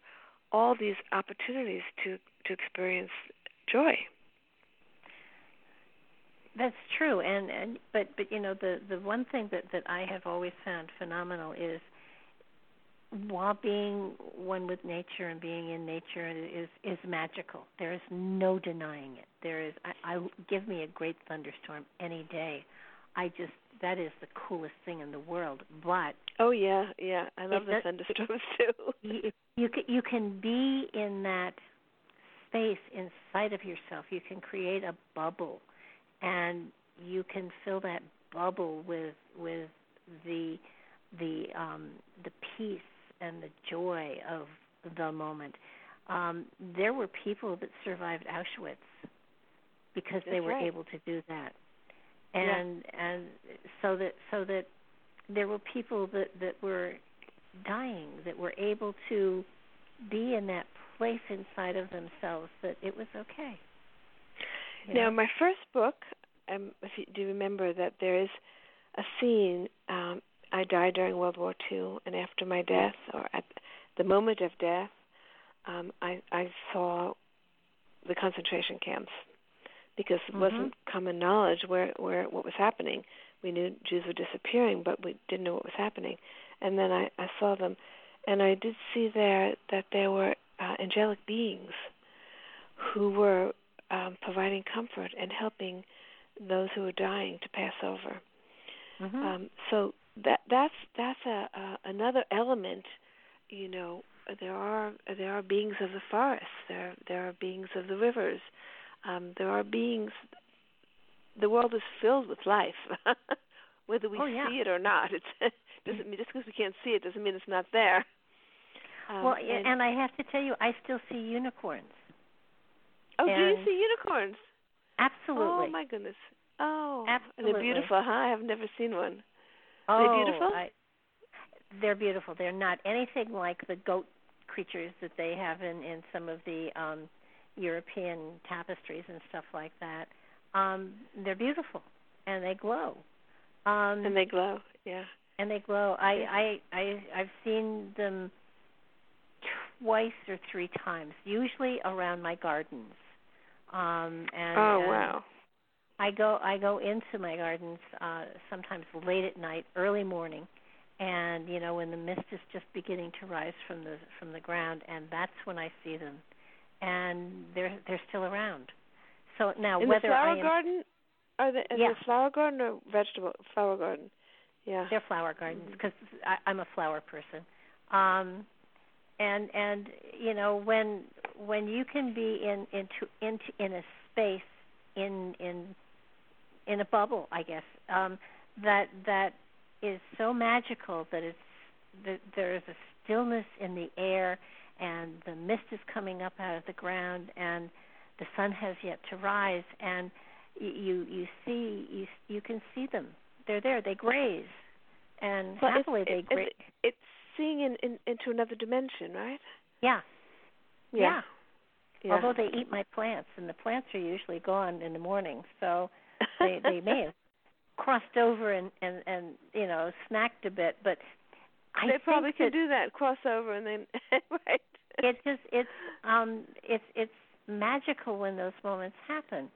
all 0.52 0.76
these 0.80 0.96
opportunities 1.12 1.84
to 2.04 2.18
to 2.46 2.54
experience 2.54 3.12
joy. 3.72 3.96
That's 6.58 6.76
true, 6.98 7.22
and 7.22 7.50
and 7.50 7.80
but 7.94 8.10
but 8.18 8.32
you 8.32 8.40
know 8.40 8.54
the 8.54 8.82
the 8.90 9.00
one 9.00 9.26
thing 9.32 9.50
that 9.52 9.66
that 9.72 9.84
I 9.86 10.06
have 10.10 10.24
always 10.26 10.52
found 10.66 10.90
phenomenal 11.00 11.54
is 11.54 11.80
while 13.28 13.58
being 13.62 14.12
one 14.36 14.68
with 14.68 14.84
nature 14.86 15.28
and 15.28 15.40
being 15.40 15.70
in 15.72 15.86
nature 15.86 16.28
is 16.30 16.68
is 16.84 16.98
magical. 17.08 17.66
There 17.80 17.94
is 17.94 18.02
no 18.10 18.60
denying 18.60 19.18
it. 19.18 19.26
There 19.44 19.62
is 19.62 19.74
I, 19.86 20.16
I 20.16 20.28
give 20.50 20.68
me 20.68 20.84
a 20.84 20.88
great 20.88 21.16
thunderstorm 21.28 21.86
any 22.00 22.24
day. 22.32 22.66
I 23.16 23.30
just 23.30 23.54
that 23.82 23.98
is 23.98 24.12
the 24.22 24.28
coolest 24.48 24.74
thing 24.86 25.00
in 25.00 25.12
the 25.12 25.20
world. 25.20 25.64
But 25.84 26.16
oh 26.40 26.52
yeah, 26.52 26.86
yeah, 27.00 27.26
I 27.38 27.46
love 27.46 27.66
the 27.66 27.80
thunderstorms 27.84 28.42
too. 28.58 28.92
you, 29.02 29.32
you 29.58 29.70
can 29.70 29.84
you 29.88 30.02
can 30.02 30.40
be 30.40 30.88
in 30.94 31.24
that 31.24 31.54
space 32.50 32.78
inside 32.94 33.54
of 33.54 33.64
yourself. 33.64 34.06
You 34.10 34.22
can 34.28 34.42
create 34.42 34.84
a 34.84 34.96
bubble, 35.16 35.60
and 36.22 36.68
you 37.04 37.24
can 37.32 37.50
fill 37.66 37.80
that 37.82 38.02
bubble 38.34 38.84
with 38.88 39.16
with 39.38 39.70
the 40.26 40.58
the 41.20 41.46
um, 41.58 41.90
the 42.24 42.32
peace 42.58 42.80
and 43.20 43.42
the 43.42 43.50
joy 43.70 44.16
of 44.30 44.48
the 44.98 45.12
moment. 45.12 45.56
Um, 46.08 46.46
there 46.76 46.94
were 46.94 47.08
people 47.08 47.56
that 47.58 47.70
survived 47.86 48.26
Auschwitz 48.26 48.76
because 49.94 50.22
That's 50.26 50.32
they 50.32 50.40
were 50.40 50.52
right. 50.52 50.66
able 50.66 50.84
to 50.86 50.98
do 51.06 51.22
that 51.28 51.54
and 52.34 52.84
yeah. 52.86 53.06
and 53.06 53.24
so 53.82 53.96
that 53.98 54.14
so 54.30 54.46
that 54.46 54.66
there 55.30 55.48
were 55.48 55.60
people 55.60 56.08
that 56.08 56.28
that 56.40 56.56
were 56.62 56.94
dying 57.66 58.10
that 58.26 58.38
were 58.38 58.54
able 58.58 58.94
to 59.10 59.44
be 60.10 60.36
in 60.36 60.48
that 60.48 60.66
place 60.98 61.20
inside 61.30 61.76
of 61.76 61.90
themselves 61.90 62.50
that 62.62 62.78
it 62.82 62.96
was 62.96 63.08
okay. 63.16 63.60
You 64.88 64.94
now, 64.94 65.10
know? 65.10 65.12
my 65.12 65.28
first 65.38 65.60
book, 65.74 65.96
um, 66.54 66.72
if 66.82 66.92
you 66.98 67.06
do 67.14 67.28
remember 67.28 67.74
that 67.74 67.94
there 68.00 68.22
is 68.22 68.30
a 68.98 69.04
scene. 69.20 69.68
Um, 69.90 70.22
I 70.54 70.64
died 70.66 70.96
during 70.96 71.18
World 71.18 71.38
War 71.38 71.54
II, 71.72 71.98
and 72.06 72.16
after 72.16 72.46
my 72.46 72.62
death, 72.62 72.96
or 73.14 73.28
at 73.34 73.46
the 73.98 74.04
moment 74.04 74.42
of 74.42 74.52
death, 74.60 74.90
um, 75.66 75.92
I, 76.02 76.22
I 76.32 76.50
saw 76.74 77.14
the 78.08 78.16
concentration 78.16 78.78
camps 78.84 79.12
because 80.08 80.22
it 80.28 80.32
mm-hmm. 80.32 80.42
wasn't 80.42 80.74
common 80.92 81.20
knowledge 81.20 81.60
where 81.68 81.94
where 81.98 82.24
what 82.26 82.46
was 82.46 82.54
happening. 82.58 83.04
We 83.44 83.52
knew 83.52 83.76
Jews 83.90 84.04
were 84.06 84.14
disappearing, 84.14 84.84
but 84.84 85.04
we 85.04 85.16
didn't 85.28 85.46
know 85.46 85.56
what 85.56 85.66
was 85.66 85.74
happening. 85.76 86.18
And 86.62 86.78
then 86.78 86.92
I, 86.92 87.10
I 87.18 87.28
saw 87.40 87.56
them, 87.56 87.76
and 88.28 88.42
I 88.42 88.54
did 88.54 88.76
see 88.94 89.10
there 89.14 89.56
that 89.72 89.86
there 89.92 90.12
were 90.12 90.36
uh, 90.60 90.76
angelic 90.80 91.26
beings 91.26 91.72
who 92.94 93.10
were 93.10 93.54
um, 93.90 94.18
providing 94.22 94.64
comfort 94.64 95.12
and 95.20 95.32
helping 95.32 95.84
those 96.40 96.70
who 96.76 96.82
were 96.82 96.92
dying 96.92 97.40
to 97.42 97.50
pass 97.50 97.74
over. 97.84 98.22
Mm-hmm. 99.02 99.18
Um, 99.18 99.50
so 99.70 99.94
that 100.24 100.42
that's 100.50 100.74
that's 100.98 101.20
a, 101.26 101.50
a 101.54 101.78
another 101.86 102.24
element. 102.32 102.86
You 103.50 103.70
know, 103.70 104.04
there 104.40 104.54
are 104.54 104.94
there 105.18 105.34
are 105.34 105.42
beings 105.42 105.76
of 105.82 105.92
the 105.92 106.02
forest. 106.10 106.46
There 106.68 106.94
there 107.08 107.28
are 107.28 107.34
beings 107.34 107.70
of 107.76 107.88
the 107.88 107.98
rivers. 107.98 108.40
Um, 109.08 109.34
there 109.38 109.50
are 109.50 109.64
beings. 109.64 110.12
The 111.40 111.50
world 111.50 111.74
is 111.74 111.82
filled 112.02 112.28
with 112.28 112.40
life, 112.46 112.76
whether 113.88 114.10
we 114.10 114.20
oh, 114.20 114.26
yeah. 114.26 114.48
see 114.48 114.56
it 114.56 114.68
or 114.68 114.80
not. 114.80 115.10
It 115.14 115.24
doesn't 115.86 116.08
mean 116.08 116.18
just 116.18 116.30
because 116.32 116.46
we 116.46 116.54
can't 116.54 116.76
see 116.84 116.92
it 116.92 117.04
doesn't 117.04 117.24
mean 117.24 117.36
it's 117.36 117.48
not 117.48 117.66
there. 117.74 118.06
Um, 119.10 119.24
well, 119.24 119.36
and, 119.36 119.66
and, 119.66 119.82
I 119.82 119.92
have 119.92 120.16
to 120.18 120.24
tell 120.32 120.42
you, 120.42 120.54
I 120.62 120.72
still 120.84 121.00
see 121.10 121.18
unicorns. 121.18 121.92
Oh, 123.20 123.28
and 123.28 123.36
do 123.36 123.42
you 123.42 123.66
see 123.66 123.82
unicorns? 123.82 124.36
Absolutely. 125.00 125.68
Oh 125.68 125.70
my 125.72 125.86
goodness. 125.86 126.16
Oh, 126.60 127.06
absolutely. 127.08 127.54
They're 127.54 127.62
beautiful, 127.62 128.02
huh? 128.06 128.12
I 128.12 128.30
have 128.30 128.42
never 128.42 128.66
seen 128.78 128.96
one. 128.96 129.24
Oh, 129.90 129.94
Are 129.94 130.08
they 130.08 130.24
beautiful? 130.24 130.48
I, 130.54 130.70
they're 131.82 131.96
beautiful. 131.96 132.36
They're 132.38 132.52
not 132.52 132.80
anything 132.86 133.34
like 133.34 133.66
the 133.68 133.76
goat 133.76 134.06
creatures 134.48 134.92
that 135.02 135.12
they 135.18 135.36
have 135.38 135.62
in 135.62 135.82
in 135.84 136.04
some 136.12 136.28
of 136.28 136.40
the 136.46 136.68
um 136.76 137.10
European 137.62 138.20
tapestries 138.48 139.04
and 139.08 139.20
stuff 139.30 139.46
like 139.54 139.72
that. 139.80 140.06
Um, 140.54 140.94
they're 141.24 141.36
beautiful 141.36 141.82
and 142.28 142.44
they 142.44 142.56
glow. 142.56 142.98
Um, 143.66 144.06
and 144.06 144.16
they 144.16 144.26
glow, 144.26 144.58
yeah. 144.86 145.04
And 145.38 145.50
they 145.50 145.60
glow. 145.60 145.96
I 146.00 146.60
I 146.72 146.78
I 146.78 147.04
I've 147.16 147.30
seen 147.44 147.94
them 147.96 148.32
twice 149.82 150.12
or 150.28 150.40
three 150.52 150.70
times, 150.84 151.14
usually 151.26 151.80
around 151.86 152.22
my 152.22 152.36
gardens. 152.36 152.94
Um, 153.72 154.28
and 154.36 154.58
oh 154.58 154.80
and 154.82 154.88
wow! 154.90 155.24
I 156.00 156.12
go 156.12 156.40
I 156.44 156.58
go 156.58 156.80
into 156.80 157.20
my 157.20 157.36
gardens 157.38 157.80
uh, 158.02 158.26
sometimes 158.50 158.86
late 159.06 159.26
at 159.26 159.38
night, 159.38 159.66
early 159.76 160.04
morning, 160.04 160.48
and 161.00 161.48
you 161.48 161.60
know 161.60 161.76
when 161.76 161.92
the 161.92 161.98
mist 161.98 162.26
is 162.32 162.40
just 162.52 162.66
beginning 162.74 163.12
to 163.20 163.28
rise 163.28 163.54
from 163.68 163.84
the 163.84 163.98
from 164.20 164.34
the 164.34 164.40
ground, 164.40 164.82
and 164.88 165.06
that's 165.12 165.32
when 165.46 165.58
I 165.58 165.72
see 165.84 165.98
them 165.98 166.16
and 166.82 167.46
they're 167.54 167.78
they're 167.88 168.02
still 168.10 168.24
around. 168.24 168.72
So 169.38 169.54
now 169.60 169.82
in 169.82 169.88
whether 169.88 170.02
the 170.02 170.08
flower 170.08 170.30
am, 170.30 170.42
garden, 170.42 170.84
are 171.40 171.52
they 171.52 171.66
in 171.72 171.80
Yeah. 171.80 171.90
the 171.90 172.06
flower 172.06 172.30
garden 172.30 172.62
or 172.62 172.80
vegetable 172.92 173.34
flower 173.54 173.78
garden? 173.78 174.10
Yeah. 174.66 174.86
they're 174.92 175.04
flower 175.08 175.34
gardens 175.38 175.64
because 175.72 175.92
I'm 176.46 176.60
a 176.60 176.68
flower 176.76 177.02
person. 177.02 177.46
Um, 177.92 178.46
and 179.20 179.50
and 179.56 179.90
you 180.20 180.34
know 180.34 180.56
when 180.56 181.02
when 181.38 181.68
you 181.68 181.84
can 181.86 182.14
be 182.14 182.42
in 182.44 182.68
into 182.72 183.08
into 183.22 183.46
in 183.60 183.74
a 183.74 183.84
space 184.12 184.42
in 184.96 185.36
in 185.40 185.76
in 186.68 186.82
a 186.82 186.86
bubble, 186.86 187.28
I 187.32 187.44
guess 187.44 187.64
um, 187.90 188.18
that 188.64 188.86
that 189.06 189.34
is 189.82 190.00
so 190.18 190.34
magical 190.34 191.08
that 191.12 191.24
it's 191.24 191.38
that 192.06 192.20
there 192.36 192.56
is 192.56 192.62
a 192.68 192.74
stillness 193.04 193.46
in 193.60 193.76
the 193.76 193.90
air 193.98 194.38
and 194.82 195.12
the 195.26 195.36
mist 195.36 195.64
is 195.72 195.80
coming 195.94 196.22
up 196.22 196.34
out 196.40 196.58
of 196.58 196.64
the 196.68 196.74
ground 196.74 197.30
and 197.38 197.70
the 198.20 198.26
sun 198.36 198.52
has 198.52 198.76
yet 198.84 199.00
to 199.10 199.16
rise 199.18 199.64
and 199.80 200.12
you 200.60 201.06
you 201.10 201.26
see 201.46 201.88
you 201.90 202.08
you 202.28 202.42
can 202.42 202.62
see 202.76 202.88
them 202.92 203.08
they're 203.48 203.62
there 203.62 203.82
they 203.82 203.96
graze 203.96 204.44
and 205.22 205.48
Well, 205.62 205.72
it's- 205.72 205.78
happily 205.78 206.04
they 206.06 206.22
graze 206.24 206.48
it- 206.50 206.56
it's 206.84 206.98
seeing 207.38 207.62
in, 207.62 207.76
in 207.82 207.98
into 208.08 208.30
another 208.30 208.56
dimension, 208.56 209.14
right? 209.14 209.40
yeah 209.82 210.02
Yeah. 210.92 211.22
Yeah. 212.04 212.14
although 212.14 212.34
they 212.36 212.50
eat 212.58 212.70
my 212.72 212.84
plants 212.94 213.30
and 213.38 213.48
the 213.48 213.54
plants 213.54 213.88
are 213.94 214.00
usually 214.00 214.40
gone 214.40 214.82
in 214.82 214.94
the 214.94 215.00
morning 215.00 215.44
so 215.60 215.90
they 216.40 216.60
they 216.64 216.82
may 216.82 217.04
have 217.06 217.14
crossed 217.78 218.18
over 218.18 218.52
and 218.52 218.72
and 218.82 219.02
and 219.08 219.26
you 219.54 219.68
know 219.68 219.92
snacked 220.10 220.44
a 220.46 220.50
bit 220.52 220.78
but 220.84 220.98
I 221.76 221.88
they 221.88 221.98
probably 222.04 222.34
can 222.34 222.48
that 222.48 222.52
do 222.54 222.68
that 222.68 222.92
cross 222.94 223.18
over 223.26 223.54
and 223.54 223.66
then 223.66 223.88
right. 224.48 224.62
It 225.02 225.18
just 225.24 225.42
it's 225.52 225.70
um 226.04 226.44
it's 226.64 226.84
it's 226.96 227.12
magical 227.48 228.18
when 228.18 228.36
those 228.38 228.54
moments 228.64 228.96
happen. 229.08 229.50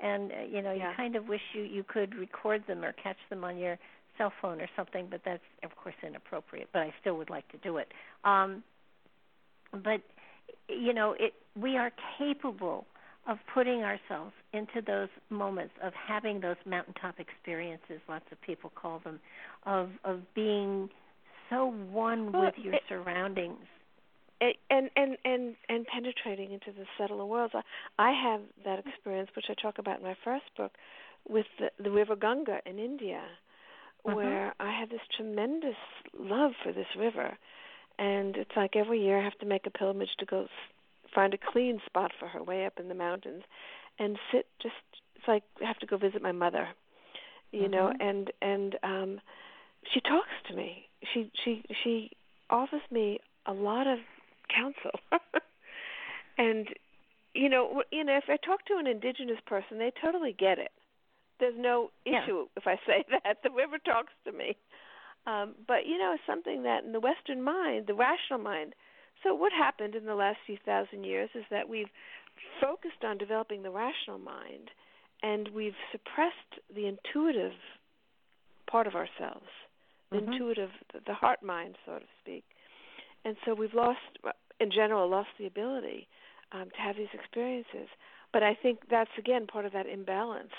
And 0.00 0.30
uh, 0.32 0.34
you 0.50 0.62
know 0.62 0.72
Yeah. 0.72 0.90
you 0.90 0.96
kind 0.96 1.16
of 1.16 1.28
wish 1.28 1.40
you 1.54 1.62
you 1.62 1.84
could 1.86 2.14
record 2.14 2.64
them 2.66 2.84
or 2.84 2.92
catch 2.92 3.16
them 3.30 3.44
on 3.44 3.56
your 3.56 3.78
cell 4.18 4.32
phone 4.40 4.60
or 4.60 4.68
something 4.76 5.08
but 5.10 5.20
that's 5.24 5.42
of 5.62 5.76
course 5.76 5.94
inappropriate 6.06 6.68
but 6.72 6.80
I 6.80 6.94
still 7.00 7.16
would 7.18 7.30
like 7.30 7.46
to 7.52 7.58
do 7.58 7.76
it. 7.78 7.88
Um 8.24 8.62
but 9.72 10.00
you 10.68 10.92
know 10.94 11.14
it 11.18 11.34
we 11.60 11.76
are 11.76 11.90
capable 12.18 12.86
of 13.28 13.38
putting 13.52 13.82
ourselves 13.82 14.32
into 14.52 14.80
those 14.86 15.08
moments 15.30 15.74
of 15.82 15.92
having 15.94 16.40
those 16.40 16.56
mountaintop 16.64 17.18
experiences 17.18 18.00
lots 18.08 18.24
of 18.30 18.40
people 18.42 18.70
call 18.74 19.00
them 19.04 19.18
of 19.64 19.90
of 20.04 20.20
being 20.34 20.88
so 21.50 21.66
one 21.90 22.32
Well, 22.32 22.44
with 22.46 22.54
your 22.58 22.74
it- 22.74 22.82
surroundings 22.88 23.66
and 24.40 24.90
and 24.96 25.16
and 25.24 25.56
and 25.68 25.86
penetrating 25.86 26.52
into 26.52 26.72
the 26.72 26.84
subtler 26.98 27.24
worlds. 27.26 27.54
I, 27.54 27.62
I 27.98 28.12
have 28.12 28.40
that 28.64 28.80
experience, 28.86 29.30
which 29.34 29.46
I 29.48 29.54
talk 29.54 29.78
about 29.78 29.98
in 29.98 30.04
my 30.04 30.16
first 30.24 30.44
book, 30.56 30.72
with 31.28 31.46
the, 31.58 31.70
the 31.82 31.90
River 31.90 32.16
Ganga 32.16 32.58
in 32.66 32.78
India, 32.78 33.22
Mhm. 34.06 34.14
where 34.14 34.54
I 34.60 34.78
have 34.78 34.90
this 34.90 35.00
tremendous 35.16 35.76
love 36.18 36.52
for 36.62 36.72
this 36.72 36.86
river, 36.98 37.36
and 37.98 38.36
it's 38.36 38.50
like 38.56 38.76
every 38.76 39.00
year 39.02 39.18
I 39.20 39.24
have 39.24 39.38
to 39.40 39.46
make 39.46 39.66
a 39.66 39.70
pilgrimage 39.70 40.14
to 40.18 40.26
go 40.26 40.42
s- 40.44 40.48
find 41.14 41.32
a 41.34 41.38
clean 41.38 41.80
spot 41.86 42.12
for 42.18 42.28
her 42.28 42.42
way 42.42 42.66
up 42.66 42.78
in 42.78 42.88
the 42.88 42.94
mountains, 42.94 43.42
and 43.98 44.18
sit 44.32 44.46
just. 44.62 44.74
It's 45.16 45.26
like 45.26 45.44
I 45.62 45.66
have 45.66 45.78
to 45.78 45.86
go 45.86 45.96
visit 45.96 46.20
my 46.22 46.32
mother, 46.32 46.68
you 47.52 47.68
know, 47.68 47.90
Mhm. 47.90 48.00
and 48.00 48.32
and 48.42 48.78
um, 48.82 49.20
she 49.92 50.00
talks 50.00 50.28
to 50.48 50.54
me. 50.54 50.88
She 51.12 51.30
she 51.42 51.64
she 51.82 52.10
offers 52.50 52.82
me 52.90 53.20
a 53.46 53.52
lot 53.52 53.86
of 53.86 53.98
counsel. 54.54 54.98
and 56.38 56.68
you 57.34 57.48
know, 57.50 57.82
you 57.92 58.02
know, 58.02 58.16
if 58.16 58.24
I 58.28 58.36
talk 58.44 58.64
to 58.66 58.78
an 58.78 58.86
indigenous 58.86 59.40
person, 59.46 59.78
they 59.78 59.92
totally 60.02 60.34
get 60.38 60.58
it. 60.58 60.72
There's 61.38 61.54
no 61.56 61.90
Yeah. 62.04 62.24
issue 62.24 62.46
if 62.56 62.66
I 62.66 62.76
say 62.86 63.04
that. 63.10 63.38
The 63.42 63.50
river 63.50 63.78
talks 63.78 64.12
to 64.24 64.32
me. 64.32 64.56
Um, 65.26 65.54
but 65.66 65.86
you 65.86 65.98
know, 65.98 66.12
it's 66.14 66.22
something 66.26 66.62
that 66.62 66.84
in 66.84 66.92
the 66.92 67.00
Western 67.00 67.42
mind, 67.42 67.86
the 67.86 67.94
rational 67.94 68.38
mind. 68.38 68.74
So 69.22 69.34
what 69.34 69.52
happened 69.52 69.94
in 69.94 70.06
the 70.06 70.14
last 70.14 70.38
few 70.46 70.56
thousand 70.64 71.04
years 71.04 71.30
is 71.34 71.44
that 71.50 71.68
we've 71.68 71.90
focused 72.60 73.02
on 73.02 73.18
developing 73.18 73.62
the 73.62 73.70
rational 73.70 74.18
mind, 74.18 74.70
and 75.22 75.48
we've 75.48 75.74
suppressed 75.90 76.60
the 76.74 76.86
intuitive 76.86 77.52
part 78.70 78.86
of 78.86 78.94
ourselves, 78.94 79.48
the 80.10 80.18
Mhm. 80.18 80.32
intuitive, 80.32 80.70
the 81.06 81.14
heart 81.14 81.42
mind, 81.42 81.76
so 81.86 81.98
to 81.98 82.06
speak. 82.20 82.44
And 83.26 83.36
so 83.44 83.54
we've 83.54 83.74
lost, 83.74 83.98
in 84.60 84.70
general, 84.70 85.10
lost 85.10 85.30
the 85.36 85.46
ability 85.46 86.06
um, 86.52 86.70
to 86.70 86.76
have 86.76 86.96
these 86.96 87.08
experiences. 87.12 87.88
But 88.32 88.44
I 88.44 88.54
think 88.54 88.78
that's 88.88 89.10
again 89.18 89.48
part 89.48 89.64
of 89.64 89.72
that 89.72 89.86
imbalance 89.86 90.52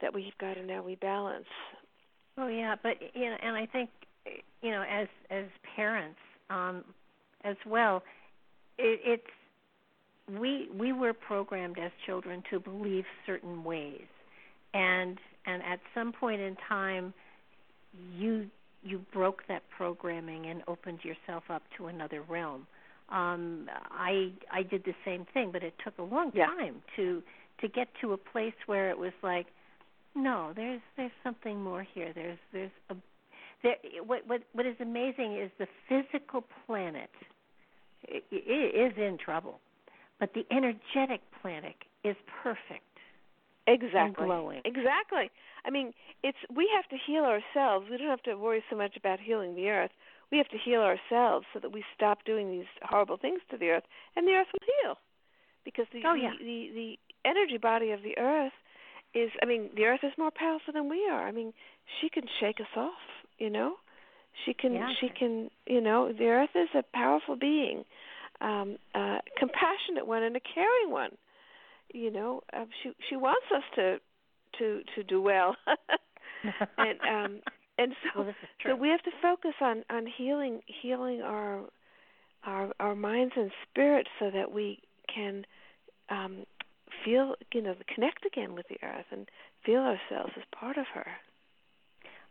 that 0.00 0.14
we've 0.14 0.36
got 0.40 0.54
to 0.54 0.64
now 0.64 0.82
rebalance. 0.82 1.44
Oh 2.38 2.48
yeah, 2.48 2.76
but 2.82 2.94
you 3.12 3.28
know, 3.28 3.36
and 3.42 3.54
I 3.54 3.66
think 3.66 3.90
you 4.62 4.70
know, 4.70 4.82
as 4.90 5.06
as 5.30 5.44
parents 5.76 6.18
um, 6.48 6.82
as 7.44 7.56
well, 7.66 8.02
it, 8.78 9.00
it's 9.04 10.40
we 10.40 10.68
we 10.74 10.92
were 10.92 11.12
programmed 11.12 11.78
as 11.78 11.92
children 12.06 12.42
to 12.50 12.58
believe 12.58 13.04
certain 13.26 13.64
ways, 13.64 14.06
and 14.72 15.18
and 15.44 15.62
at 15.62 15.80
some 15.94 16.10
point 16.10 16.40
in 16.40 16.56
time, 16.68 17.12
you 18.16 18.46
you 18.84 18.98
broke 19.12 19.42
that 19.48 19.62
programming 19.76 20.46
and 20.46 20.62
opened 20.68 21.00
yourself 21.04 21.44
up 21.50 21.62
to 21.76 21.86
another 21.86 22.22
realm. 22.28 22.66
Um, 23.08 23.68
I 23.90 24.32
I 24.50 24.62
did 24.62 24.84
the 24.84 24.94
same 25.04 25.26
thing, 25.34 25.50
but 25.52 25.62
it 25.62 25.74
took 25.82 25.98
a 25.98 26.02
long 26.02 26.30
Yeah. 26.34 26.46
time 26.46 26.82
to 26.96 27.22
to 27.60 27.68
get 27.68 27.88
to 28.00 28.12
a 28.12 28.16
place 28.16 28.54
where 28.66 28.90
it 28.90 28.98
was 28.98 29.12
like, 29.22 29.46
no, 30.14 30.52
there's 30.54 30.80
there's 30.96 31.12
something 31.22 31.62
more 31.62 31.82
here. 31.82 32.12
There's 32.14 32.38
there's 32.52 32.70
a 32.90 32.96
there. 33.62 33.76
What 34.06 34.26
what 34.26 34.42
what 34.52 34.66
is 34.66 34.76
amazing 34.80 35.36
is 35.36 35.50
the 35.58 35.68
physical 35.88 36.44
planet 36.66 37.10
i 38.10 38.20
i 38.32 38.86
is 38.86 38.92
in 38.96 39.18
trouble, 39.18 39.60
but 40.20 40.32
the 40.34 40.46
energetic 40.50 41.20
planet 41.40 41.76
is 42.04 42.16
perfect. 42.42 42.93
Exactly. 43.66 44.28
Exactly. 44.64 45.30
I 45.64 45.70
mean, 45.70 45.92
it's 46.22 46.38
we 46.54 46.70
have 46.74 46.88
to 46.90 46.96
heal 47.06 47.24
ourselves. 47.24 47.86
We 47.90 47.96
don't 47.96 48.08
have 48.08 48.22
to 48.24 48.34
worry 48.34 48.62
so 48.68 48.76
much 48.76 48.96
about 48.96 49.20
healing 49.20 49.54
the 49.54 49.68
earth. 49.68 49.90
We 50.30 50.38
have 50.38 50.48
to 50.48 50.58
heal 50.58 50.80
ourselves 50.80 51.46
so 51.52 51.60
that 51.60 51.72
we 51.72 51.84
stop 51.94 52.24
doing 52.24 52.50
these 52.50 52.68
horrible 52.82 53.16
things 53.16 53.40
to 53.50 53.56
the 53.56 53.70
earth, 53.70 53.84
and 54.16 54.26
the 54.26 54.32
earth 54.32 54.48
will 54.52 54.66
heal. 54.82 54.96
Because 55.64 55.86
the 55.92 56.02
Oh, 56.04 56.14
yeah. 56.14 56.30
the, 56.38 56.44
the 56.44 56.70
the 56.74 56.98
energy 57.24 57.56
body 57.56 57.92
of 57.92 58.02
the 58.02 58.18
earth 58.18 58.52
is. 59.14 59.30
I 59.42 59.46
mean, 59.46 59.70
the 59.74 59.84
earth 59.84 60.00
is 60.02 60.12
more 60.18 60.30
powerful 60.34 60.72
than 60.72 60.88
we 60.88 61.08
are. 61.10 61.26
I 61.26 61.32
mean, 61.32 61.52
she 62.00 62.08
can 62.10 62.24
shake 62.40 62.60
us 62.60 62.76
off. 62.76 62.92
You 63.38 63.48
know, 63.48 63.76
she 64.44 64.52
can. 64.52 64.74
Yeah. 64.74 64.90
She 65.00 65.08
can. 65.08 65.50
You 65.66 65.80
know, 65.80 66.12
the 66.12 66.26
earth 66.26 66.54
is 66.54 66.68
a 66.74 66.82
powerful 66.94 67.36
being, 67.36 67.84
um, 68.42 68.76
uh, 68.94 69.18
compassionate 69.38 70.06
one 70.06 70.22
and 70.22 70.36
a 70.36 70.40
caring 70.40 70.90
one 70.90 71.16
you 71.92 72.10
know 72.10 72.42
uh, 72.52 72.64
she 72.82 72.92
she 73.08 73.16
wants 73.16 73.46
us 73.54 73.62
to 73.74 73.98
to 74.58 74.82
to 74.94 75.02
do 75.02 75.20
well 75.20 75.56
and 76.78 76.98
um 77.00 77.40
and 77.78 77.92
so 78.02 78.20
well, 78.20 78.26
this 78.26 78.34
is 78.42 78.48
true. 78.60 78.72
so 78.72 78.76
we 78.76 78.88
have 78.88 79.02
to 79.02 79.10
focus 79.22 79.54
on 79.60 79.84
on 79.90 80.06
healing 80.06 80.60
healing 80.82 81.20
our 81.22 81.62
our 82.44 82.72
our 82.80 82.94
minds 82.94 83.32
and 83.36 83.50
spirits 83.70 84.08
so 84.18 84.30
that 84.30 84.52
we 84.52 84.80
can 85.12 85.44
um 86.10 86.44
feel 87.04 87.34
you 87.52 87.62
know 87.62 87.74
connect 87.94 88.24
again 88.26 88.54
with 88.54 88.66
the 88.68 88.76
earth 88.82 89.06
and 89.10 89.28
feel 89.64 89.80
ourselves 89.80 90.32
as 90.36 90.44
part 90.58 90.76
of 90.78 90.86
her 90.94 91.06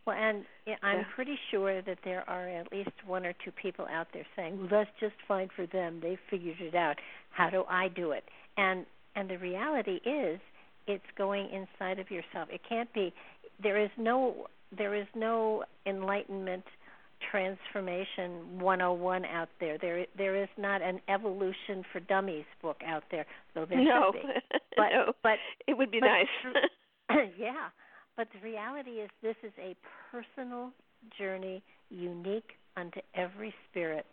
Well, 0.05 0.17
and 0.17 0.45
I'm 0.81 1.05
pretty 1.15 1.37
sure 1.49 1.81
that 1.81 1.99
there 2.03 2.27
are 2.29 2.47
at 2.49 2.71
least 2.71 2.91
one 3.05 3.25
or 3.25 3.33
two 3.45 3.51
people 3.51 3.85
out 3.89 4.07
there 4.13 4.25
saying, 4.35 4.59
"Well, 4.59 4.67
that's 4.69 4.89
just 4.99 5.15
fine 5.27 5.49
for 5.55 5.65
them. 5.65 6.01
They 6.01 6.17
figured 6.29 6.59
it 6.59 6.75
out. 6.75 6.97
How 7.31 7.49
do 7.49 7.63
I 7.69 7.87
do 7.87 8.11
it?" 8.11 8.23
And 8.57 8.85
and 9.15 9.29
the 9.29 9.37
reality 9.37 9.99
is, 10.05 10.39
it's 10.87 11.03
going 11.17 11.49
inside 11.49 11.99
of 11.99 12.11
yourself. 12.11 12.49
It 12.51 12.61
can't 12.67 12.91
be. 12.93 13.13
There 13.61 13.81
is 13.81 13.89
no. 13.97 14.47
There 14.75 14.95
is 14.95 15.05
no 15.15 15.63
enlightenment 15.85 16.63
transformation 17.31 18.59
101 18.59 19.25
out 19.25 19.49
there. 19.59 19.77
There 19.77 20.05
there 20.17 20.41
is 20.41 20.49
not 20.57 20.81
an 20.81 20.99
evolution 21.07 21.83
for 21.91 21.99
dummies 22.01 22.45
book 22.61 22.81
out 22.85 23.03
there, 23.11 23.25
though 23.55 23.65
there 23.65 23.83
no 23.83 24.11
should 24.13 24.21
be. 24.21 24.27
But 24.75 24.89
no 24.91 25.13
but 25.21 25.37
it 25.67 25.77
would 25.77 25.91
be 25.91 25.99
but 25.99 26.07
nice 26.07 26.55
yeah, 27.37 27.69
but 28.17 28.27
the 28.33 28.45
reality 28.47 28.91
is 28.91 29.09
this 29.21 29.35
is 29.43 29.51
a 29.59 29.75
personal 30.11 30.71
journey, 31.17 31.61
unique 31.89 32.51
unto 32.75 32.99
every 33.13 33.53
spirit, 33.69 34.05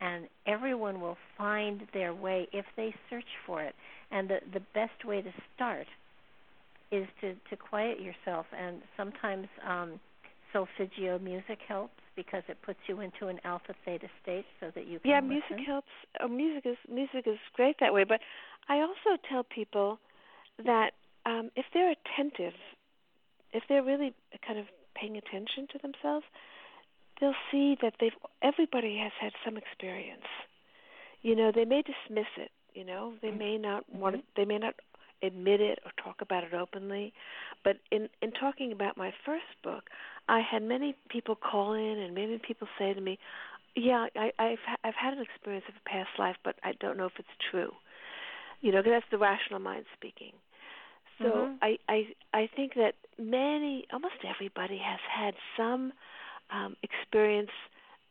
and 0.00 0.28
everyone 0.46 1.00
will 1.00 1.16
find 1.38 1.82
their 1.94 2.12
way 2.12 2.48
if 2.52 2.66
they 2.76 2.94
search 3.08 3.24
for 3.46 3.62
it. 3.62 3.74
And 4.12 4.28
the 4.28 4.40
the 4.52 4.60
best 4.74 5.04
way 5.04 5.22
to 5.22 5.32
start 5.54 5.86
is 6.90 7.06
to 7.20 7.34
to 7.50 7.56
quiet 7.56 7.98
yourself. 8.00 8.46
And 8.56 8.82
sometimes 8.96 9.48
um 9.66 9.98
solfeggio 10.52 11.18
music 11.18 11.58
helps 11.66 11.94
because 12.14 12.42
it 12.48 12.58
puts 12.62 12.78
you 12.86 13.00
into 13.00 13.28
an 13.28 13.40
alpha 13.44 13.74
theta 13.86 14.06
state 14.22 14.44
so 14.60 14.70
that 14.74 14.86
you 14.86 14.98
can 15.00 15.10
yeah 15.10 15.20
listen. 15.20 15.30
music 15.30 15.66
helps. 15.66 15.88
Oh, 16.20 16.28
music 16.28 16.66
is 16.66 16.76
music 16.90 17.26
is 17.26 17.38
great 17.54 17.76
that 17.80 17.92
way. 17.94 18.04
But 18.04 18.20
i 18.68 18.76
also 18.80 19.18
tell 19.28 19.42
people 19.44 19.98
that 20.64 20.90
um 21.24 21.50
if 21.56 21.64
they're 21.72 21.92
attentive 21.92 22.54
if 23.52 23.62
they're 23.68 23.82
really 23.82 24.12
kind 24.46 24.58
of 24.58 24.66
paying 24.94 25.16
attention 25.16 25.66
to 25.72 25.78
themselves 25.78 26.24
they'll 27.20 27.34
see 27.50 27.76
that 27.80 27.94
they've 28.00 28.12
everybody 28.42 28.98
has 28.98 29.12
had 29.20 29.32
some 29.44 29.56
experience. 29.56 30.28
You 31.22 31.36
know 31.36 31.50
they 31.54 31.64
may 31.64 31.82
dismiss 31.82 32.26
it 32.36 32.50
you 32.74 32.84
know 32.84 33.14
they 33.22 33.30
may 33.30 33.58
not 33.58 33.84
mm-hmm. 33.90 34.00
want 34.00 34.16
to, 34.16 34.22
they 34.36 34.44
may 34.44 34.58
not 34.58 34.74
admit 35.22 35.60
it 35.60 35.78
or 35.84 35.92
talk 36.02 36.20
about 36.20 36.44
it 36.44 36.52
openly 36.54 37.12
but 37.64 37.76
in 37.90 38.08
in 38.20 38.32
talking 38.32 38.72
about 38.72 38.96
my 38.96 39.12
first 39.24 39.44
book 39.62 39.84
i 40.28 40.40
had 40.40 40.62
many 40.62 40.94
people 41.08 41.36
call 41.36 41.72
in 41.74 41.98
and 41.98 42.14
many 42.14 42.38
people 42.38 42.66
say 42.78 42.92
to 42.92 43.00
me 43.00 43.18
yeah 43.76 44.06
i 44.16 44.30
i've 44.38 44.58
i've 44.84 44.94
had 44.94 45.12
an 45.14 45.22
experience 45.22 45.64
of 45.68 45.74
a 45.74 45.88
past 45.88 46.10
life 46.18 46.36
but 46.44 46.56
i 46.64 46.72
don't 46.80 46.96
know 46.96 47.06
if 47.06 47.12
it's 47.18 47.28
true 47.50 47.70
you 48.60 48.72
know 48.72 48.82
cause 48.82 48.90
that's 48.90 49.06
the 49.10 49.18
rational 49.18 49.60
mind 49.60 49.84
speaking 49.96 50.32
so 51.18 51.24
Mhm. 51.24 51.58
i 51.62 51.78
i 51.88 52.14
i 52.34 52.48
think 52.56 52.74
that 52.74 52.94
many 53.18 53.86
almost 53.92 54.24
everybody 54.24 54.78
has 54.78 55.00
had 55.08 55.34
some 55.56 55.92
um 56.50 56.76
experience 56.82 57.50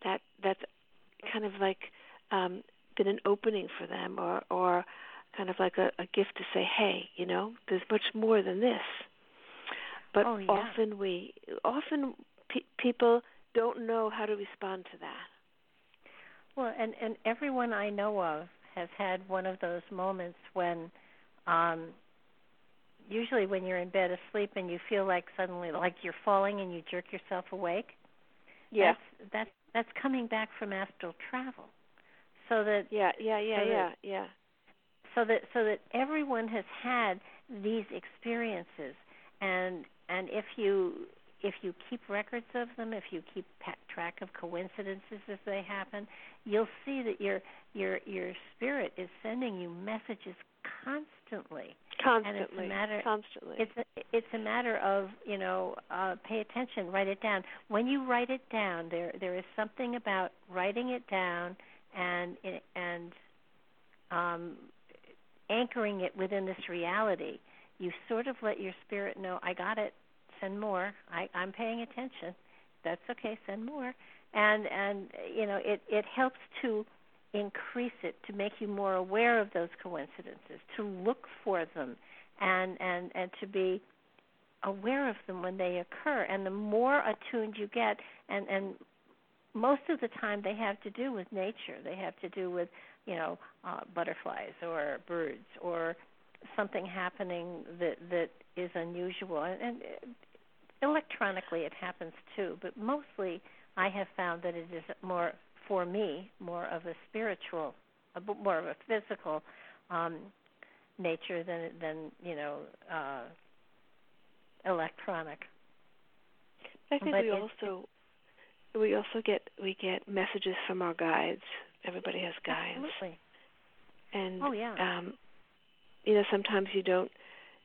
that 0.03 0.21
that's 0.41 0.61
kind 1.31 1.45
of 1.45 1.53
like 1.59 1.91
um 2.31 2.63
been 2.97 3.07
an 3.07 3.19
opening 3.25 3.67
for 3.79 3.87
them 3.87 4.17
or 4.19 4.43
or 4.49 4.85
kind 5.35 5.49
of 5.49 5.55
like 5.59 5.77
a, 5.77 5.87
a 5.99 6.05
gift 6.13 6.35
to 6.37 6.43
say 6.53 6.63
hey 6.77 7.09
you 7.15 7.25
know 7.25 7.53
there's 7.69 7.81
much 7.91 8.03
more 8.13 8.41
than 8.41 8.59
this 8.59 8.81
but 10.13 10.25
Oh, 10.25 10.37
yeah. 10.37 10.49
often 10.49 10.97
we 10.97 11.33
often 11.63 12.13
pe- 12.49 12.65
people 12.77 13.21
don't 13.53 13.85
know 13.85 14.09
how 14.09 14.25
to 14.25 14.35
respond 14.35 14.85
to 14.91 14.97
that 14.99 15.27
Well, 16.55 16.73
and 16.77 16.93
and 17.01 17.15
everyone 17.25 17.73
I 17.73 17.89
know 17.89 18.21
of 18.21 18.47
has 18.75 18.89
had 18.97 19.27
one 19.27 19.45
of 19.45 19.59
those 19.59 19.81
moments 19.91 20.37
when, 20.53 20.91
um, 21.47 21.89
usually 23.09 23.45
when 23.45 23.65
you're 23.65 23.77
in 23.79 23.89
bed 23.89 24.11
asleep 24.11 24.51
and 24.55 24.69
you 24.69 24.79
feel 24.89 25.05
like 25.05 25.25
suddenly 25.37 25.71
like 25.71 25.95
you're 26.03 26.15
falling 26.23 26.61
and 26.61 26.73
you 26.73 26.81
jerk 26.89 27.05
yourself 27.11 27.45
awake. 27.51 27.91
yeah 28.71 28.93
That's 28.93 29.31
that's 29.33 29.49
that's 29.73 29.89
coming 30.01 30.27
back 30.27 30.49
from 30.59 30.73
astral 30.73 31.13
travel. 31.29 31.65
So 32.51 32.65
that 32.65 32.87
yeah 32.91 33.11
yeah 33.19 33.39
yeah 33.39 33.57
so 33.57 33.65
that- 33.65 33.71
yeah 33.71 33.89
yeah. 34.03 34.25
So 35.15 35.25
that 35.25 35.41
so 35.53 35.63
that 35.63 35.79
everyone 35.93 36.47
has 36.49 36.65
had 36.83 37.19
these 37.63 37.85
experiences. 37.91 38.95
And 39.39 39.85
and 40.09 40.27
if 40.29 40.45
you 40.57 41.07
if 41.41 41.55
you 41.61 41.73
keep 41.89 42.01
records 42.09 42.45
of 42.53 42.67
them 42.77 42.93
if 42.93 43.05
you 43.11 43.23
keep 43.33 43.45
track 43.93 44.15
of 44.21 44.29
coincidences 44.39 45.19
as 45.27 45.39
they 45.45 45.63
happen 45.67 46.07
you'll 46.45 46.67
see 46.85 47.01
that 47.01 47.19
your 47.19 47.41
your 47.73 47.99
your 48.05 48.31
spirit 48.55 48.93
is 48.97 49.09
sending 49.23 49.59
you 49.59 49.69
messages 49.69 50.35
constantly. 50.83 51.75
Constantly 52.03 52.67
matter- 52.67 53.01
constantly. 53.03 53.55
it's 53.59 53.71
a, 53.77 53.83
it's 54.13 54.27
a 54.33 54.37
matter 54.37 54.77
of 54.77 55.09
you 55.25 55.37
know 55.37 55.75
uh 55.89 56.15
pay 56.27 56.41
attention 56.41 56.91
write 56.91 57.07
it 57.07 57.21
down. 57.21 57.43
When 57.69 57.87
you 57.87 58.05
write 58.05 58.29
it 58.29 58.47
down 58.51 58.89
there 58.89 59.13
there 59.19 59.35
is 59.35 59.45
something 59.55 59.95
about 59.95 60.31
writing 60.49 60.89
it 60.89 61.07
down 61.09 61.55
and 61.97 62.37
and 62.75 63.11
um 64.11 64.55
anchoring 65.49 66.01
it 66.01 66.15
within 66.15 66.45
this 66.45 66.69
reality 66.69 67.39
you 67.79 67.91
sort 68.07 68.27
of 68.27 68.35
let 68.41 68.59
your 68.59 68.73
spirit 68.85 69.19
know 69.19 69.39
i 69.43 69.53
got 69.53 69.77
it. 69.77 69.93
Send 70.39 70.59
more. 70.59 70.93
I 71.11 71.27
i'm 71.35 71.51
paying 71.51 71.81
attention. 71.81 72.33
That's 72.83 73.01
okay. 73.09 73.37
Send 73.45 73.65
more. 73.65 73.93
And 74.33 74.65
and 74.67 75.07
you 75.35 75.45
know 75.45 75.59
it 75.63 75.81
it 75.89 76.05
helps 76.05 76.39
to 76.61 76.85
increase 77.33 77.91
it 78.03 78.15
to 78.27 78.33
make 78.33 78.53
you 78.59 78.67
more 78.67 78.95
aware 78.95 79.39
of 79.39 79.49
those 79.53 79.69
coincidences 79.81 80.59
to 80.77 80.83
look 80.83 81.27
for 81.43 81.65
them 81.75 81.95
and 82.39 82.77
and 82.79 83.11
and 83.15 83.31
to 83.39 83.47
be 83.47 83.81
aware 84.63 85.09
of 85.09 85.15
them 85.27 85.41
when 85.41 85.57
they 85.57 85.83
occur. 85.83 86.23
And 86.23 86.45
the 86.45 86.51
more 86.51 87.01
attuned 87.01 87.55
you 87.57 87.67
get 87.67 87.97
and 88.29 88.47
and 88.47 88.75
most 89.53 89.81
of 89.89 89.99
the 89.99 90.09
time 90.19 90.41
they 90.43 90.55
have 90.55 90.81
to 90.81 90.89
do 90.89 91.11
with 91.11 91.27
nature. 91.31 91.77
They 91.83 91.95
have 91.95 92.17
to 92.21 92.29
do 92.29 92.49
with 92.49 92.69
you 93.05 93.15
know 93.15 93.37
uh, 93.63 93.81
butterflies 93.93 94.53
or 94.61 94.99
birds 95.07 95.45
or 95.61 95.95
something 96.55 96.85
happening 96.85 97.63
that 97.79 97.97
that 98.09 98.29
is 98.55 98.69
unusual. 98.75 99.43
And, 99.43 99.61
and 99.61 99.81
electronically 100.83 101.59
it 101.59 101.73
happens 101.79 102.11
too 102.35 102.57
but 102.59 102.75
mostly 102.75 103.39
i 103.77 103.87
have 103.87 104.07
found 104.17 104.41
that 104.41 104.55
it 104.55 104.65
is 104.75 104.81
more 105.03 105.31
for 105.67 105.85
me 105.85 106.27
more 106.39 106.65
of 106.65 106.83
a 106.87 106.93
spiritual 107.07 107.75
a 108.15 108.21
more 108.43 108.57
of 108.57 108.65
a 108.65 108.75
physical 108.87 109.43
um 109.91 110.17
nature 110.97 111.43
than 111.43 111.69
than 111.79 112.11
you 112.23 112.35
know 112.35 112.57
uh 112.91 113.21
electronic. 114.65 115.39
I 116.91 116.99
think 116.99 117.11
But 117.11 117.23
we 117.23 117.31
also 117.31 117.87
we 118.79 118.95
also 118.95 119.21
get 119.23 119.49
we 119.61 119.75
get 119.81 120.07
messages 120.07 120.55
from 120.67 120.81
our 120.81 120.93
guides. 120.93 121.41
Everybody 121.85 122.19
has 122.19 122.33
guides, 122.45 122.77
absolutely 122.77 123.17
and 124.13 124.41
oh 124.43 124.51
yeah 124.51 124.75
um, 124.97 125.13
you 126.03 126.13
know 126.13 126.23
sometimes 126.31 126.67
you 126.73 126.83
don't 126.83 127.11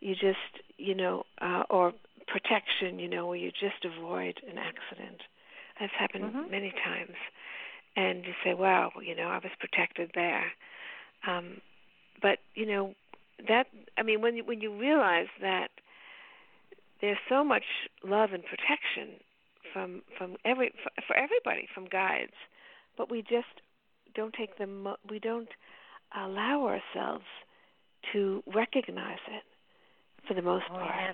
you 0.01 0.15
just 0.15 0.63
you 0.79 0.95
know 0.95 1.25
uh, 1.41 1.65
or 1.71 1.93
protection 2.27 2.99
you 2.99 3.09
know 3.09 3.27
where 3.27 3.37
you 3.39 3.51
just 3.51 3.85
avoid 3.85 4.41
an 4.51 4.59
accident. 4.59 5.21
That's 5.79 5.93
happened 5.99 6.25
Mhm. 6.35 6.51
many 6.51 6.71
times, 6.71 7.17
and 7.97 8.25
you 8.25 8.35
say, 8.43 8.55
"Wow, 8.55 8.93
you 9.03 9.15
know 9.15 9.29
I 9.29 9.39
was 9.39 9.53
protected 9.59 10.11
there." 10.15 10.53
Um, 11.27 11.61
but 12.23 12.39
you 12.55 12.67
know 12.67 12.95
that 13.49 13.67
I 13.99 14.03
mean 14.03 14.21
when 14.21 14.37
you, 14.37 14.45
when 14.45 14.61
you 14.61 14.73
realize 14.73 15.29
that 15.41 15.71
there's 17.01 17.19
so 17.29 17.45
much 17.45 17.65
love 18.03 18.33
and 18.33 18.45
protection 18.45 19.21
from 19.77 20.01
from 20.17 20.37
every 20.47 20.73
for, 20.83 20.91
for 21.07 21.17
everybody 21.17 21.69
from 21.75 21.85
guides, 21.85 22.33
but 22.97 23.11
we 23.11 23.21
just 23.21 23.61
don't 24.15 24.33
take 24.33 24.57
the 24.57 24.67
mo- 24.67 24.97
We 25.11 25.19
don't 25.19 25.49
allow 26.17 26.65
ourselves 26.67 27.25
to 28.13 28.43
recognize 28.55 29.19
it 29.29 29.43
for 30.27 30.33
the 30.35 30.41
most 30.43 30.65
Oh, 30.71 30.79
part. 30.79 30.95
yeah. 30.97 31.13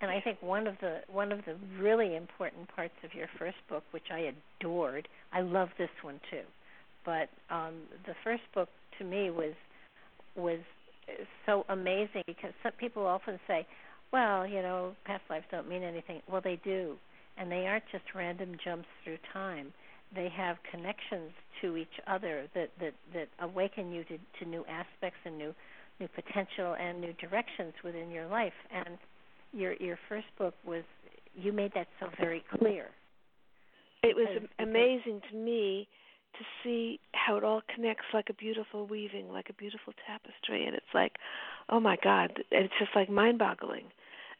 And 0.00 0.10
I 0.10 0.20
think 0.20 0.40
one 0.42 0.66
of 0.66 0.76
the 0.80 1.00
one 1.10 1.32
of 1.32 1.40
the 1.44 1.56
really 1.78 2.16
important 2.16 2.68
parts 2.74 2.94
of 3.04 3.12
your 3.14 3.26
first 3.38 3.56
book, 3.68 3.84
which 3.90 4.08
I 4.10 4.32
adored, 4.60 5.06
I 5.32 5.40
love 5.42 5.68
this 5.76 5.90
one 6.02 6.20
too. 6.30 6.46
But 7.04 7.28
um, 7.50 7.74
the 8.06 8.14
first 8.24 8.42
book 8.54 8.68
to 8.98 9.04
me 9.04 9.30
was 9.30 9.54
was 10.36 10.60
so 11.46 11.64
amazing 11.68 12.22
because 12.26 12.52
some 12.62 12.72
people 12.78 13.06
often 13.06 13.38
say, 13.46 13.66
"Well, 14.12 14.46
you 14.46 14.62
know, 14.62 14.94
past 15.04 15.24
lives 15.28 15.44
don't 15.50 15.68
mean 15.68 15.82
anything." 15.82 16.22
Well, 16.30 16.40
they 16.42 16.58
do, 16.64 16.96
and 17.36 17.50
they 17.50 17.66
aren't 17.66 17.84
just 17.90 18.04
random 18.14 18.56
jumps 18.64 18.88
through 19.04 19.18
time. 19.32 19.72
They 20.14 20.28
have 20.36 20.56
connections 20.70 21.32
to 21.60 21.76
each 21.76 22.00
other 22.06 22.46
that 22.54 22.70
that 22.80 22.94
that 23.14 23.28
awaken 23.40 23.92
you 23.92 24.04
to 24.04 24.18
to 24.40 24.48
new 24.48 24.64
aspects 24.68 25.18
and 25.24 25.38
new 25.38 25.54
new 26.00 26.08
potential 26.08 26.74
and 26.78 27.00
new 27.00 27.12
directions 27.14 27.72
within 27.84 28.10
your 28.10 28.26
life. 28.26 28.52
And 28.70 28.98
your 29.52 29.74
your 29.74 29.98
first 30.08 30.26
book 30.38 30.54
was 30.66 30.82
you 31.34 31.52
made 31.52 31.72
that 31.74 31.88
so 31.98 32.08
very 32.20 32.44
clear. 32.58 32.86
It 34.02 34.16
was 34.16 34.28
am- 34.36 34.68
amazing 34.68 35.20
to 35.30 35.36
me 35.36 35.88
to 36.38 36.44
see 36.62 36.98
how 37.12 37.36
it 37.36 37.44
all 37.44 37.62
connects 37.74 38.06
like 38.12 38.26
a 38.30 38.34
beautiful 38.34 38.86
weaving, 38.86 39.28
like 39.30 39.48
a 39.50 39.52
beautiful 39.52 39.92
tapestry, 40.06 40.66
and 40.66 40.74
it's 40.74 40.94
like, 40.94 41.12
oh 41.68 41.78
my 41.78 41.96
God, 42.02 42.32
it's 42.50 42.72
just 42.78 42.90
like 42.94 43.10
mind-boggling. 43.10 43.84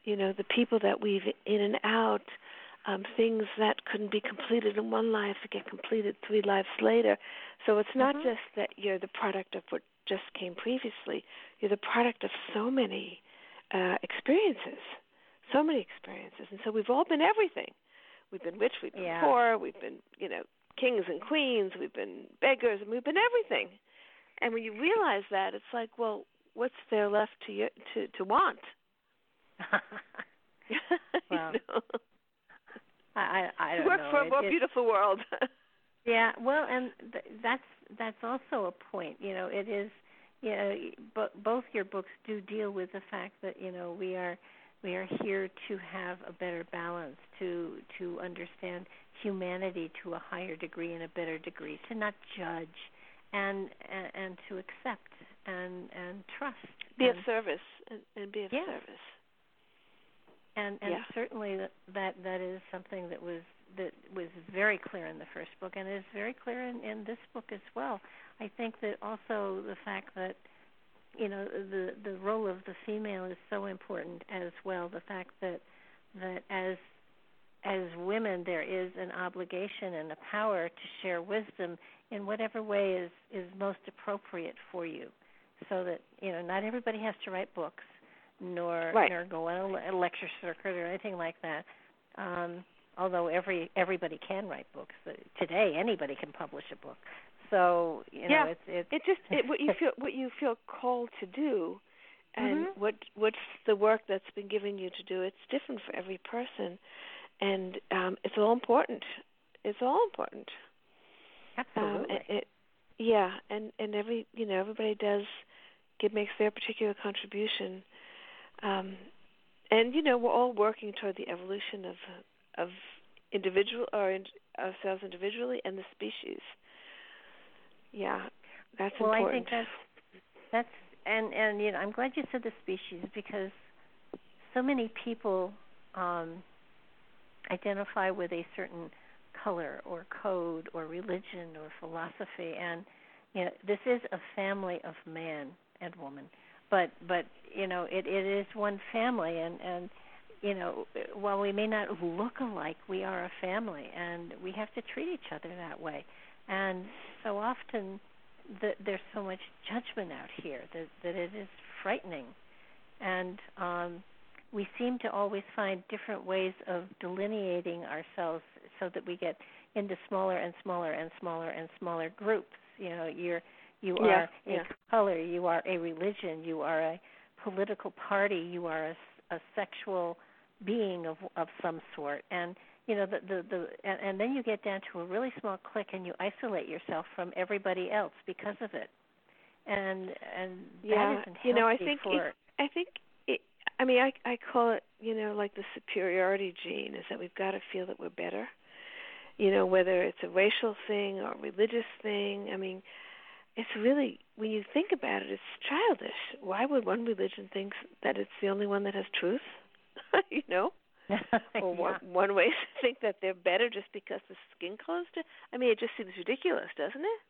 You 0.05 0.17
know, 0.17 0.33
the 0.37 0.45
people 0.45 0.79
that 0.83 1.01
weave 1.01 1.23
in 1.47 1.61
and 1.61 1.77
out, 1.85 2.23
um, 2.87 3.05
things 3.17 3.45
that 3.59 3.85
couldn't 3.85 4.11
be 4.11 4.21
completed 4.21 4.77
in 4.77 4.91
one 4.91 5.13
life 5.13 5.37
get 5.51 5.67
completed 5.67 6.17
three 6.27 6.43
lives 6.43 6.69
later. 6.81 7.17
So 7.67 7.79
it's 7.79 7.95
not 7.95 8.17
Mhm. 8.17 8.23
just 8.23 8.41
that 8.57 8.71
you're 8.77 8.99
the 8.99 9.09
product 9.09 9.55
of 9.55 9.63
what 9.71 9.83
just 10.09 10.23
came 10.39 10.55
previously. 10.55 11.25
You're 11.61 11.71
the 11.71 11.77
product 11.77 12.25
of 12.25 12.31
so 12.53 12.71
many 12.71 13.23
uh, 13.73 13.97
experiences, 14.03 14.81
so 15.53 15.63
many 15.63 15.81
experiences, 15.81 16.47
and 16.51 16.61
so 16.65 16.71
we've 16.73 16.91
all 16.91 17.05
been 17.05 17.21
everything. 17.23 17.73
We've 18.31 18.43
been 18.43 18.59
rich, 18.59 18.73
we've 18.83 18.93
been 18.93 19.03
Yeah. 19.05 19.21
poor, 19.21 19.59
we've 19.59 19.79
been, 19.81 19.99
you 20.19 20.29
know, 20.29 20.43
kings 20.77 21.05
and 21.09 21.21
queens, 21.21 21.73
we've 21.79 21.93
been 21.93 22.27
beggars, 22.41 22.81
and 22.81 22.91
we've 22.91 23.05
been 23.05 23.17
everything. 23.19 23.69
And 24.41 24.53
when 24.55 24.63
you 24.65 24.73
realize 24.73 25.23
that, 25.31 25.55
it's 25.55 25.65
like, 25.73 25.99
well, 25.99 26.27
what's 26.55 26.75
there 26.91 27.09
left 27.09 27.33
to 27.47 27.53
you, 27.53 27.69
to 27.95 28.09
to 28.09 28.25
want? 28.25 28.59
you 30.69 30.77
Well, 31.31 31.53
know? 31.63 31.81
I 33.17 33.51
I, 33.59 33.73
I 33.73 33.77
don't 33.77 33.87
work 33.87 33.99
know. 33.99 34.11
for 34.11 34.21
a 34.23 34.27
It- 34.27 34.31
more 34.31 34.43
beautiful 34.43 34.87
world. 34.87 35.21
Yeah, 36.05 36.33
well, 36.41 36.67
and 36.69 36.91
th- 37.13 37.25
that's 37.43 37.63
that's 37.97 38.17
also 38.25 38.67
a 38.67 38.73
point. 38.91 39.17
You 39.21 39.35
know, 39.35 39.47
it 39.53 39.69
is. 39.69 39.91
You 40.41 40.51
know, 40.51 40.75
but 41.15 41.41
both 41.45 41.63
your 41.73 41.85
books 41.85 42.09
do 42.27 42.41
deal 42.41 42.73
with 42.73 42.91
the 42.93 43.03
fact 43.09 43.35
that 43.43 43.61
you 43.61 43.71
know 43.71 43.97
we 43.99 44.17
are 44.17 44.37
We 44.83 44.97
are 44.97 45.07
here 45.23 45.49
to 45.69 45.79
have 45.79 46.19
a 46.27 46.33
better 46.33 46.65
balance, 46.73 47.19
to 47.39 47.79
to 47.99 48.19
understand 48.21 48.87
humanity 49.23 49.93
to 50.03 50.15
a 50.15 50.19
higher 50.19 50.57
degree 50.57 50.93
and 50.95 51.05
a 51.05 51.09
better 51.09 51.39
degree, 51.39 51.79
to 51.89 51.95
not 51.95 52.15
judge, 52.37 52.79
and 53.33 53.71
and, 53.97 54.07
and 54.15 54.39
to 54.49 54.59
accept 54.59 55.13
and 55.47 55.89
and 55.95 56.25
trust. 56.37 56.57
Be 56.99 57.07
and, 57.07 57.19
of 57.19 57.25
service 57.25 57.67
and, 57.91 58.01
and 58.17 58.33
be 58.33 58.43
of 58.43 58.53
yes. 58.53 58.67
service. 58.67 59.05
And 60.57 60.79
and 60.83 60.93
yeah. 60.93 61.03
certainly 61.15 61.57
that, 61.57 61.73
that 61.95 62.15
that 62.25 62.41
is 62.41 62.61
something 62.71 63.09
that 63.09 63.23
was 63.23 63.41
that 63.77 63.93
was 64.15 64.29
very 64.53 64.79
clear 64.79 65.07
in 65.07 65.19
the 65.19 65.25
first 65.33 65.51
book 65.61 65.73
and 65.77 65.89
is 65.89 66.05
very 66.13 66.35
clear 66.35 66.67
in, 66.67 66.81
in 66.85 67.05
this 67.05 67.19
book 67.33 67.45
as 67.53 67.61
well. 67.75 68.01
I 68.41 68.51
think 68.57 68.81
that 68.83 68.97
also 69.01 69.63
the 69.67 69.77
fact 69.85 70.15
that 70.15 70.37
you 71.19 71.29
know 71.29 71.47
the 71.47 71.95
the 72.05 72.17
role 72.19 72.47
of 72.47 72.59
the 72.67 72.75
female 72.85 73.25
is 73.25 73.37
so 73.51 73.67
important 73.67 74.23
as 74.31 74.53
well. 74.65 74.89
The 74.89 75.01
fact 75.01 75.31
that 75.41 75.61
that 76.21 76.43
as 76.51 76.77
as 77.65 77.83
women 77.97 78.43
there 78.45 78.63
is 78.63 78.91
an 78.99 79.13
obligation 79.13 79.95
and 79.95 80.13
a 80.13 80.17
power 80.31 80.69
to 80.69 80.83
share 81.01 81.23
wisdom 81.23 81.79
in 82.11 82.27
whatever 82.27 82.63
way 82.63 82.95
is 82.95 83.11
is 83.33 83.47
most 83.59 83.79
appropriate 83.89 84.57
for 84.71 84.85
you 84.85 85.09
so 85.69 85.85
that 85.85 86.01
you 86.21 86.33
know 86.33 86.43
not 86.43 86.65
everybody 86.65 86.99
has 86.99 87.15
to 87.25 87.31
write 87.31 87.53
books 87.55 87.85
nor 88.43 88.93
right. 88.95 89.11
nor 89.11 89.25
go 89.25 89.49
on 89.49 89.77
a 89.77 89.97
lecture 89.97 90.29
circuit 90.41 90.75
or 90.77 90.87
anything 90.87 91.17
like 91.17 91.37
that. 91.43 91.65
Um 92.19 92.65
although 92.99 93.29
every 93.29 93.71
everybody 93.77 94.19
can 94.27 94.47
write 94.47 94.67
books 94.75 94.95
today 95.39 95.75
anybody 95.79 96.17
can 96.19 96.33
publish 96.33 96.65
a 96.73 96.77
book. 96.77 96.99
So 97.51 98.03
you 98.11 98.23
know 98.23 98.29
yeah. 98.29 98.47
it's 98.47 98.61
it's 98.67 98.89
it 98.91 99.03
just 99.07 99.21
it, 99.31 99.49
what 99.49 99.61
you 99.61 99.73
feel 99.79 99.91
what 99.97 100.13
you 100.13 100.31
feel 100.41 100.57
called 100.67 101.11
to 101.21 101.27
do 101.27 101.81
and 102.35 102.67
mm-hmm. 102.67 102.81
what 102.81 102.95
what's 103.15 103.37
the 103.67 103.77
work 103.77 104.03
that's 104.09 104.31
been 104.35 104.49
given 104.49 104.79
you 104.79 104.91
to 104.91 105.03
do 105.05 105.23
it's 105.23 105.37
different 105.51 105.81
for 105.87 105.95
every 105.95 106.19
person. 106.19 106.79
And 107.41 107.79
um 107.91 108.17
it's 108.25 108.35
all 108.37 108.53
important. 108.53 109.05
It's 109.65 109.79
all 109.81 110.01
important. 110.05 110.49
Absolutely. 111.57 111.99
Um, 111.99 112.07
it, 112.11 112.23
it, 112.29 112.49
yeah. 112.99 113.31
And 113.51 113.73
and 113.79 113.95
every 113.95 114.27
you 114.35 114.47
know 114.47 114.59
everybody 114.59 114.95
does 114.95 115.25
give 116.01 116.13
makes 116.13 116.33
their 116.39 116.51
particular 116.51 116.95
contribution 117.01 117.83
um 118.63 118.95
and 119.71 119.95
you 119.95 120.03
know 120.03 120.19
we're 120.19 120.31
all 120.31 120.53
working 120.53 120.93
toward 121.01 121.17
the 121.17 121.29
evolution 121.29 121.85
of 121.85 121.97
of 122.59 122.69
individual 123.33 123.87
or 123.93 124.11
in, 124.11 124.25
ourselves 124.59 125.03
individually 125.03 125.61
and 125.65 125.77
the 125.77 125.83
species. 125.93 126.41
Yeah, 127.93 128.27
that's 128.79 128.95
well, 129.01 129.13
important. 129.13 129.47
I 129.49 129.51
think 129.51 129.67
that's 130.53 130.53
that's 130.53 130.69
and 131.07 131.33
and 131.35 131.61
you 131.61 131.73
know 131.73 131.79
I'm 131.79 131.93
glad 131.93 132.13
you 132.15 132.25
said 132.31 132.43
the 132.43 132.53
species 132.63 133.09
because 133.15 133.51
so 134.55 134.63
many 134.63 134.93
people 135.05 135.53
um, 135.95 136.43
identify 137.51 138.11
with 138.11 138.33
a 138.33 138.47
certain 138.55 138.91
color 139.43 139.81
or 139.85 140.07
code 140.23 140.69
or 140.75 140.87
religion 140.87 141.57
or 141.57 141.69
philosophy 141.81 142.55
and 142.61 142.85
you 143.35 143.45
know 143.47 143.51
this 143.67 143.79
is 143.87 144.01
a 144.13 144.19
family 144.37 144.79
of 144.85 144.95
man 145.11 145.49
and 145.81 145.95
woman 145.97 146.25
but 146.73 146.91
but 147.07 147.27
you 147.55 147.69
know 147.69 147.87
it 147.93 148.09
it 148.09 148.27
is 148.27 148.47
one 148.55 148.81
family 148.93 149.39
and 149.39 149.61
and 149.61 149.91
you 150.43 150.55
know, 150.55 150.87
while 151.15 151.41
we 151.41 151.53
may 151.53 151.69
not 151.69 152.03
look 152.03 152.41
alike, 152.41 152.77
we 152.89 153.05
are 153.05 153.25
a 153.25 153.31
family, 153.41 153.89
and 153.97 154.35
we 154.43 154.53
have 154.53 154.75
to 154.75 154.83
treat 154.93 155.09
each 155.09 155.33
other 155.33 155.55
that 155.57 155.81
way. 155.81 156.05
And 156.49 156.85
so 157.23 157.39
often, 157.39 158.01
the, 158.61 158.73
there's 158.85 159.01
so 159.15 159.23
much 159.23 159.39
judgment 159.69 160.11
out 160.13 160.29
here 160.43 160.63
that 160.75 160.89
that 161.05 161.15
it 161.15 161.31
is 161.35 161.47
frightening, 161.83 162.25
and 163.01 163.39
um, 163.57 164.03
we 164.53 164.67
seem 164.79 164.99
to 165.01 165.11
always 165.13 165.45
find 165.55 165.85
different 165.89 166.27
ways 166.27 166.53
of 166.67 166.85
delineating 167.01 167.85
ourselves 167.85 168.43
so 168.81 168.91
that 168.93 169.07
we 169.07 169.17
get 169.17 169.37
into 169.77 169.97
smaller 170.09 170.37
and 170.37 170.53
smaller 170.63 170.91
and 170.91 171.11
smaller 171.21 171.51
and 171.51 171.69
smaller 171.79 172.11
groups. 172.17 172.57
You 172.79 172.89
know, 172.91 173.07
you're 173.07 173.43
you 173.83 173.97
yeah, 174.01 174.07
are 174.07 174.31
yeah. 174.47 174.61
a 174.61 174.91
color, 174.91 175.21
you 175.21 175.47
are 175.47 175.63
a 175.67 175.77
religion, 175.77 176.43
you 176.45 176.63
are 176.63 176.81
a 176.81 177.01
political 177.45 177.93
party, 178.09 178.49
you 178.51 178.67
are 178.67 178.91
a, 178.91 178.97
a 179.35 179.41
sexual 179.55 180.17
being 180.65 181.07
of 181.07 181.17
of 181.37 181.49
some 181.61 181.81
sort. 181.95 182.25
And 182.31 182.57
you 182.87 182.95
know 182.95 183.07
the 183.07 183.19
the 183.27 183.45
the 183.51 183.67
and, 183.85 184.01
and 184.01 184.21
then 184.21 184.33
you 184.33 184.43
get 184.43 184.65
down 184.65 184.81
to 184.93 185.01
a 185.01 185.05
really 185.05 185.33
small 185.41 185.59
clique 185.73 185.89
and 185.93 186.07
you 186.07 186.15
isolate 186.21 186.69
yourself 186.69 187.07
from 187.15 187.33
everybody 187.37 187.91
else 187.91 188.13
because 188.27 188.57
of 188.61 188.71
it. 188.73 188.89
And 189.67 190.11
and 190.37 190.53
yeah 190.83 191.15
that 191.15 191.23
isn't 191.23 191.37
you 191.45 191.55
know 191.55 191.69
i 191.69 191.77
think 191.77 192.01
for 192.03 192.27
it, 192.27 192.35
i 192.59 192.67
think 192.67 192.89
it, 193.29 193.41
i 193.79 193.85
mean 193.85 193.99
i 193.99 194.13
i 194.29 194.37
call 194.53 194.73
it 194.73 194.83
you 194.99 195.15
know 195.15 195.35
like 195.37 195.55
the 195.55 195.63
superiority 195.73 196.53
gene 196.65 196.97
is 196.97 197.05
that 197.09 197.21
we've 197.21 197.35
got 197.37 197.53
to 197.53 197.61
feel 197.73 197.87
that 197.87 198.01
we're 198.01 198.11
better. 198.11 198.49
You 199.39 199.53
know 199.53 199.65
whether 199.65 200.03
it's 200.03 200.19
a 200.25 200.29
racial 200.29 200.75
thing 200.89 201.21
or 201.21 201.33
a 201.33 201.39
religious 201.39 201.87
thing 202.03 202.51
i 202.53 202.57
mean 202.57 202.83
it's 203.57 203.69
really 203.79 204.19
when 204.37 204.51
you 204.51 204.65
think 204.73 204.91
about 204.93 205.23
it 205.23 205.31
it's 205.31 205.43
childish 205.69 206.17
why 206.41 206.65
would 206.65 206.85
one 206.85 207.05
religion 207.05 207.49
think 207.53 207.73
that 208.03 208.17
it's 208.17 208.31
the 208.41 208.49
only 208.49 208.67
one 208.67 208.85
that 208.85 208.95
has 208.95 209.05
truth 209.19 209.41
you 210.31 210.43
know. 210.49 210.73
or 211.61 211.75
one, 211.75 211.95
yeah. 212.03 212.09
one 212.13 212.35
way 212.35 212.45
to 212.47 212.81
think 212.81 212.99
that 213.03 213.17
they're 213.21 213.35
better 213.35 213.69
just 213.69 213.87
because 213.93 214.21
the 214.29 214.35
skin 214.57 214.77
color's 214.85 215.07
different. 215.09 215.27
I 215.53 215.59
mean, 215.59 215.71
it 215.71 215.79
just 215.79 215.93
seems 215.97 216.11
ridiculous, 216.17 216.69
doesn't 216.77 217.01
it? 217.01 217.21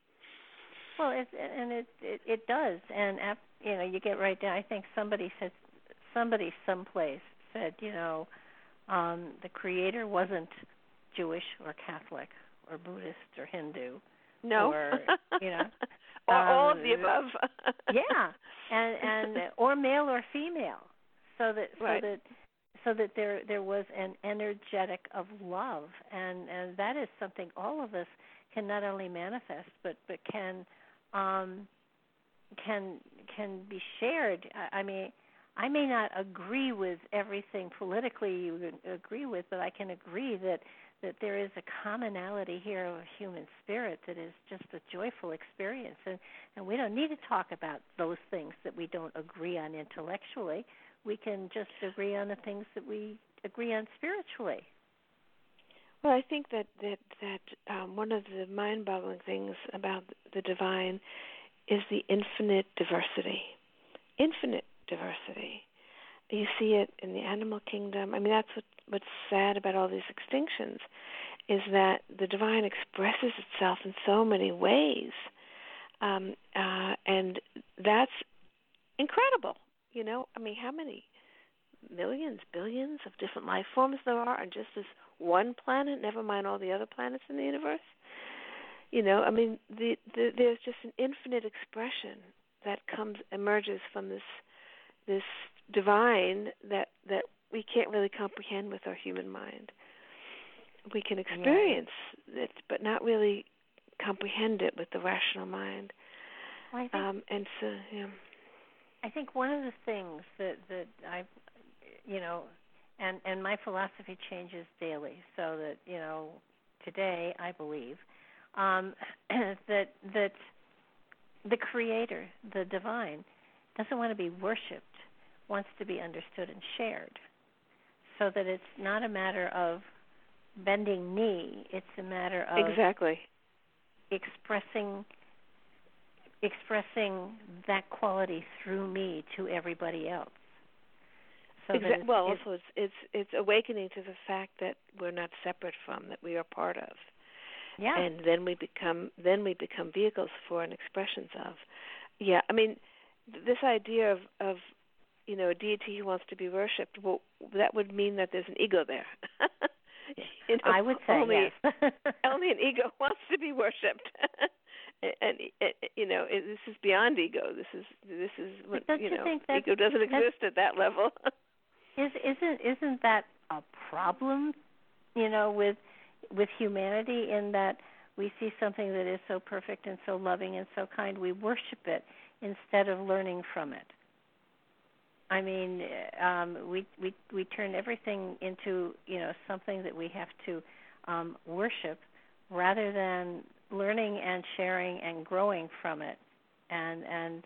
Well, 0.98 1.10
it 1.10 1.26
and 1.32 1.72
it 1.72 1.86
it, 2.02 2.20
it 2.26 2.46
does, 2.46 2.78
and 2.94 3.18
ap, 3.18 3.38
you 3.64 3.74
know, 3.74 3.82
you 3.82 3.98
get 3.98 4.18
right 4.18 4.40
down. 4.40 4.52
I 4.52 4.62
think 4.62 4.84
somebody 4.94 5.32
said, 5.40 5.50
somebody 6.12 6.52
someplace 6.66 7.20
said, 7.52 7.74
you 7.80 7.92
know, 7.92 8.28
um, 8.88 9.32
the 9.42 9.48
creator 9.48 10.06
wasn't 10.06 10.50
Jewish 11.16 11.42
or 11.64 11.74
Catholic 11.86 12.28
or 12.70 12.78
Buddhist 12.78 13.16
or 13.38 13.46
Hindu. 13.46 13.98
No. 14.44 14.72
Or 14.72 15.00
you 15.40 15.50
know. 15.50 15.62
Or 16.28 16.34
um, 16.34 16.48
all 16.48 16.72
of 16.72 16.78
the 16.78 16.92
above. 16.92 17.24
yeah, 17.92 18.32
and 18.70 18.96
and 19.02 19.50
or 19.56 19.76
male 19.76 20.04
or 20.04 20.24
female, 20.32 20.86
so 21.38 21.52
that 21.52 21.70
so 21.78 21.84
right. 21.84 22.02
that 22.02 22.20
so 22.84 22.94
that 22.94 23.10
there 23.16 23.40
there 23.46 23.62
was 23.62 23.84
an 23.96 24.14
energetic 24.24 25.06
of 25.14 25.26
love 25.42 25.88
and 26.12 26.48
and 26.48 26.76
that 26.76 26.96
is 26.96 27.08
something 27.20 27.50
all 27.56 27.82
of 27.82 27.94
us 27.94 28.06
can 28.52 28.66
not 28.66 28.82
only 28.82 29.08
manifest 29.08 29.68
but 29.82 29.96
but 30.08 30.18
can 30.30 30.66
um 31.14 31.66
can 32.64 32.98
can 33.36 33.60
be 33.68 33.80
shared 34.00 34.48
i, 34.54 34.78
I 34.78 34.82
mean 34.82 35.12
I 35.56 35.68
may 35.68 35.86
not 35.86 36.10
agree 36.18 36.72
with 36.72 36.98
everything 37.12 37.70
politically 37.78 38.34
you 38.34 38.72
agree 38.90 39.26
with, 39.26 39.44
but 39.50 39.60
I 39.60 39.70
can 39.70 39.90
agree 39.90 40.36
that 40.36 40.60
that 41.02 41.16
there 41.20 41.38
is 41.38 41.50
a 41.56 41.62
commonality 41.82 42.60
here 42.62 42.86
of 42.86 42.96
human 43.18 43.46
spirit 43.62 44.00
that 44.06 44.16
is 44.16 44.32
just 44.48 44.64
a 44.72 44.80
joyful 44.90 45.32
experience, 45.32 45.98
and 46.06 46.18
and 46.56 46.66
we 46.66 46.76
don't 46.76 46.94
need 46.94 47.08
to 47.08 47.18
talk 47.28 47.46
about 47.52 47.80
those 47.98 48.18
things 48.30 48.52
that 48.64 48.76
we 48.76 48.86
don't 48.86 49.12
agree 49.16 49.58
on 49.58 49.74
intellectually 49.74 50.64
we 51.04 51.16
can 51.16 51.50
just 51.52 51.70
agree 51.82 52.16
on 52.16 52.28
the 52.28 52.36
things 52.36 52.64
that 52.74 52.86
we 52.86 53.16
agree 53.44 53.74
on 53.74 53.86
spiritually. 53.96 54.62
Well, 56.02 56.12
I 56.12 56.22
think 56.22 56.50
that 56.50 56.66
that 56.80 56.98
that 57.20 57.72
um, 57.72 57.96
one 57.96 58.12
of 58.12 58.24
the 58.24 58.46
mind-boggling 58.52 59.20
things 59.24 59.54
about 59.72 60.04
the 60.34 60.42
divine 60.42 61.00
is 61.68 61.80
the 61.90 62.04
infinite 62.08 62.66
diversity. 62.76 63.42
Infinite 64.18 64.64
diversity. 64.88 65.62
You 66.30 66.46
see 66.58 66.74
it 66.74 66.90
in 67.02 67.12
the 67.12 67.20
animal 67.20 67.60
kingdom. 67.70 68.14
I 68.14 68.18
mean, 68.18 68.32
that's 68.32 68.48
what 68.56 68.64
what's 68.88 69.04
sad 69.30 69.56
about 69.56 69.74
all 69.74 69.88
these 69.88 70.00
extinctions 70.10 70.78
is 71.48 71.60
that 71.72 72.02
the 72.18 72.26
divine 72.26 72.64
expresses 72.64 73.32
itself 73.38 73.78
in 73.84 73.94
so 74.06 74.24
many 74.24 74.52
ways, 74.52 75.10
um, 76.00 76.34
uh, 76.54 76.94
and 77.06 77.40
that's 77.82 78.12
incredible. 78.98 79.56
You 79.92 80.04
know, 80.04 80.28
I 80.36 80.40
mean, 80.40 80.56
how 80.60 80.70
many 80.70 81.04
millions, 81.94 82.40
billions 82.52 83.00
of 83.06 83.12
different 83.18 83.46
life 83.46 83.66
forms 83.74 83.96
there 84.04 84.18
are 84.18 84.40
on 84.40 84.46
just 84.46 84.68
this 84.74 84.84
one 85.18 85.54
planet? 85.64 86.00
Never 86.00 86.22
mind 86.22 86.46
all 86.46 86.58
the 86.58 86.72
other 86.72 86.86
planets 86.86 87.24
in 87.28 87.36
the 87.36 87.42
universe. 87.42 87.80
You 88.90 89.02
know, 89.02 89.22
I 89.22 89.30
mean, 89.30 89.58
the, 89.70 89.96
the, 90.14 90.30
there's 90.36 90.58
just 90.64 90.76
an 90.84 90.92
infinite 90.98 91.44
expression 91.44 92.18
that 92.64 92.80
comes 92.94 93.16
emerges 93.32 93.80
from 93.92 94.08
this 94.08 94.22
this 95.06 95.22
divine 95.72 96.48
that 96.68 96.88
that 97.08 97.24
we 97.52 97.64
can't 97.72 97.90
really 97.90 98.08
comprehend 98.08 98.70
with 98.70 98.82
our 98.86 98.94
human 98.94 99.28
mind. 99.28 99.72
We 100.92 101.02
can 101.02 101.18
experience 101.18 101.90
right. 102.28 102.44
it, 102.44 102.50
but 102.68 102.82
not 102.82 103.04
really 103.04 103.44
comprehend 104.04 104.62
it 104.62 104.74
with 104.76 104.88
the 104.92 104.98
rational 104.98 105.46
mind. 105.46 105.92
Well, 106.72 106.82
I 106.82 106.88
think, 106.88 107.04
um, 107.04 107.22
and 107.28 107.46
so, 107.60 107.66
yeah. 107.94 108.06
I 109.04 109.10
think 109.10 109.34
one 109.34 109.50
of 109.50 109.62
the 109.62 109.72
things 109.84 110.22
that 110.38 110.56
that 110.68 110.86
I, 111.08 111.22
you 112.06 112.20
know, 112.20 112.44
and 112.98 113.20
and 113.24 113.42
my 113.42 113.56
philosophy 113.62 114.16
changes 114.30 114.66
daily, 114.80 115.18
so 115.36 115.56
that 115.58 115.76
you 115.86 115.98
know, 115.98 116.30
today 116.84 117.34
I 117.38 117.52
believe 117.52 117.96
um, 118.56 118.94
that 119.30 119.92
that 120.14 120.32
the 121.48 121.56
Creator, 121.56 122.26
the 122.54 122.64
Divine, 122.64 123.24
doesn't 123.76 123.96
want 123.96 124.10
to 124.10 124.16
be 124.16 124.30
worshipped, 124.30 124.96
wants 125.48 125.68
to 125.78 125.84
be 125.84 126.00
understood 126.00 126.48
and 126.48 126.62
shared. 126.76 127.18
So 128.18 128.30
that 128.34 128.46
it's 128.46 128.62
not 128.78 129.02
a 129.02 129.08
matter 129.08 129.48
of 129.48 129.80
bending 130.64 131.14
knee 131.14 131.66
it's 131.70 131.86
a 131.98 132.02
matter 132.02 132.44
of 132.50 132.68
exactly. 132.68 133.18
expressing 134.10 135.04
expressing 136.42 137.32
that 137.66 137.88
quality 137.90 138.44
through 138.62 138.92
me 138.92 139.24
to 139.36 139.46
everybody 139.46 140.08
else. 140.08 140.28
So 141.68 141.74
exactly. 141.74 142.00
it's, 142.00 142.08
well 142.08 142.32
it's, 142.32 142.40
also 142.44 142.54
it's 142.54 142.64
it's 142.76 142.92
it's 143.12 143.30
awakening 143.38 143.88
to 143.94 144.02
the 144.02 144.14
fact 144.26 144.50
that 144.60 144.74
we're 145.00 145.12
not 145.12 145.30
separate 145.44 145.74
from 145.86 146.04
that 146.08 146.18
we 146.22 146.36
are 146.36 146.44
part 146.44 146.76
of. 146.76 146.96
Yeah. 147.78 147.98
And 147.98 148.20
then 148.24 148.44
we 148.44 148.54
become 148.56 149.10
then 149.22 149.44
we 149.44 149.54
become 149.54 149.90
vehicles 149.94 150.30
for 150.48 150.62
and 150.62 150.72
expressions 150.72 151.30
of 151.46 151.54
yeah 152.22 152.40
i 152.48 152.52
mean 152.52 152.76
this 153.46 153.58
idea 153.64 154.12
of 154.12 154.18
of 154.40 154.56
you 155.26 155.36
know 155.36 155.50
a 155.50 155.54
deity 155.54 155.98
who 155.98 156.04
wants 156.04 156.24
to 156.28 156.36
be 156.36 156.48
worshipped 156.48 156.98
well 157.02 157.20
that 157.54 157.74
would 157.74 157.94
mean 157.94 158.16
that 158.16 158.30
there's 158.32 158.48
an 158.48 158.60
ego 158.60 158.84
there. 158.86 159.06
You 160.48 160.56
know, 160.56 160.62
i 160.66 160.82
would 160.82 160.96
say 161.06 161.14
only, 161.14 161.50
yes. 161.62 161.72
only 162.26 162.50
an 162.50 162.58
ego 162.58 162.90
wants 163.00 163.20
to 163.30 163.38
be 163.38 163.52
worshipped. 163.52 164.10
And, 165.02 165.12
and 165.22 165.38
you 165.96 166.06
know 166.06 166.26
it, 166.28 166.44
this 166.46 166.58
is 166.66 166.76
beyond 166.82 167.18
ego. 167.18 167.54
This 167.56 167.66
is 167.72 167.84
this 168.06 168.30
is 168.36 168.50
what 168.66 168.82
you 169.00 169.08
you 169.08 169.16
know 169.16 169.24
ego 169.56 169.74
doesn't 169.74 170.02
exist 170.02 170.42
at 170.44 170.56
that 170.56 170.76
level. 170.76 171.10
Is 171.96 172.10
isn't 172.22 172.60
isn't 172.60 173.02
that 173.02 173.24
a 173.50 173.62
problem 173.88 174.52
you 175.14 175.28
know 175.28 175.50
with 175.50 175.76
with 176.34 176.48
humanity 176.58 177.30
in 177.30 177.52
that 177.52 177.78
we 178.16 178.32
see 178.38 178.52
something 178.60 178.92
that 178.92 179.06
is 179.06 179.20
so 179.28 179.40
perfect 179.40 179.86
and 179.86 179.98
so 180.06 180.16
loving 180.16 180.56
and 180.56 180.66
so 180.74 180.86
kind 180.94 181.18
we 181.18 181.32
worship 181.32 181.78
it 181.86 182.04
instead 182.40 182.88
of 182.88 183.00
learning 183.00 183.42
from 183.54 183.72
it 183.72 183.86
i 185.32 185.40
mean 185.40 185.82
um 186.20 186.68
we 186.68 186.86
we 187.00 187.14
we 187.32 187.44
turn 187.44 187.74
everything 187.74 188.36
into 188.40 188.94
you 189.06 189.18
know 189.18 189.32
something 189.48 189.82
that 189.82 189.94
we 189.96 190.08
have 190.08 190.28
to 190.46 190.62
um 191.08 191.36
worship 191.46 191.98
rather 192.50 192.92
than 192.92 193.42
learning 193.70 194.20
and 194.22 194.44
sharing 194.56 194.98
and 195.00 195.24
growing 195.24 195.68
from 195.80 196.02
it 196.02 196.18
and 196.70 197.02
and 197.04 197.44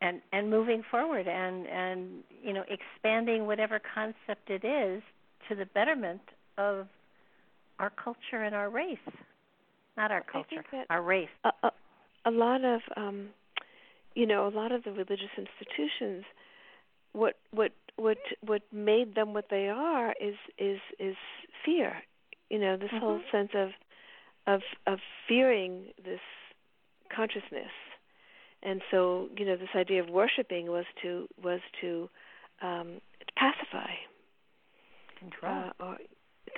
and 0.00 0.20
and 0.32 0.50
moving 0.50 0.82
forward 0.90 1.26
and 1.28 1.66
and 1.66 2.08
you 2.42 2.52
know 2.52 2.64
expanding 2.68 3.46
whatever 3.46 3.80
concept 3.94 4.48
it 4.48 4.64
is 4.64 5.02
to 5.48 5.54
the 5.54 5.66
betterment 5.74 6.20
of 6.58 6.86
our 7.78 7.92
culture 8.02 8.42
and 8.42 8.54
our 8.54 8.70
race 8.70 8.98
not 9.96 10.10
our 10.10 10.22
culture 10.22 10.64
our 10.90 11.02
race. 11.02 11.28
a, 11.44 11.50
a, 11.62 11.70
a 12.26 12.30
lot 12.30 12.64
of 12.64 12.80
um 12.96 13.28
you 14.14 14.26
know 14.26 14.48
a 14.48 14.52
lot 14.54 14.72
of 14.72 14.82
the 14.84 14.90
religious 14.90 15.34
institutions 15.36 16.24
what 17.16 17.34
what 17.50 17.72
what 17.96 18.18
what 18.42 18.62
made 18.72 19.14
them 19.14 19.32
what 19.32 19.46
they 19.50 19.68
are 19.68 20.14
is 20.20 20.34
is 20.58 20.78
is 20.98 21.16
fear 21.64 21.96
you 22.50 22.58
know 22.58 22.76
this 22.76 22.90
mm-hmm. 22.90 22.98
whole 22.98 23.20
sense 23.32 23.50
of 23.54 23.70
of 24.46 24.60
of 24.86 24.98
fearing 25.26 25.86
this 26.04 26.20
consciousness 27.14 27.72
and 28.62 28.82
so 28.90 29.28
you 29.36 29.46
know 29.46 29.56
this 29.56 29.74
idea 29.74 30.02
of 30.02 30.10
worshiping 30.10 30.66
was 30.66 30.84
to 31.02 31.26
was 31.42 31.60
to 31.80 32.08
um 32.60 33.00
to 33.20 33.26
pacify 33.36 33.92
control 35.18 35.52
uh, 35.52 35.84
or 35.84 35.96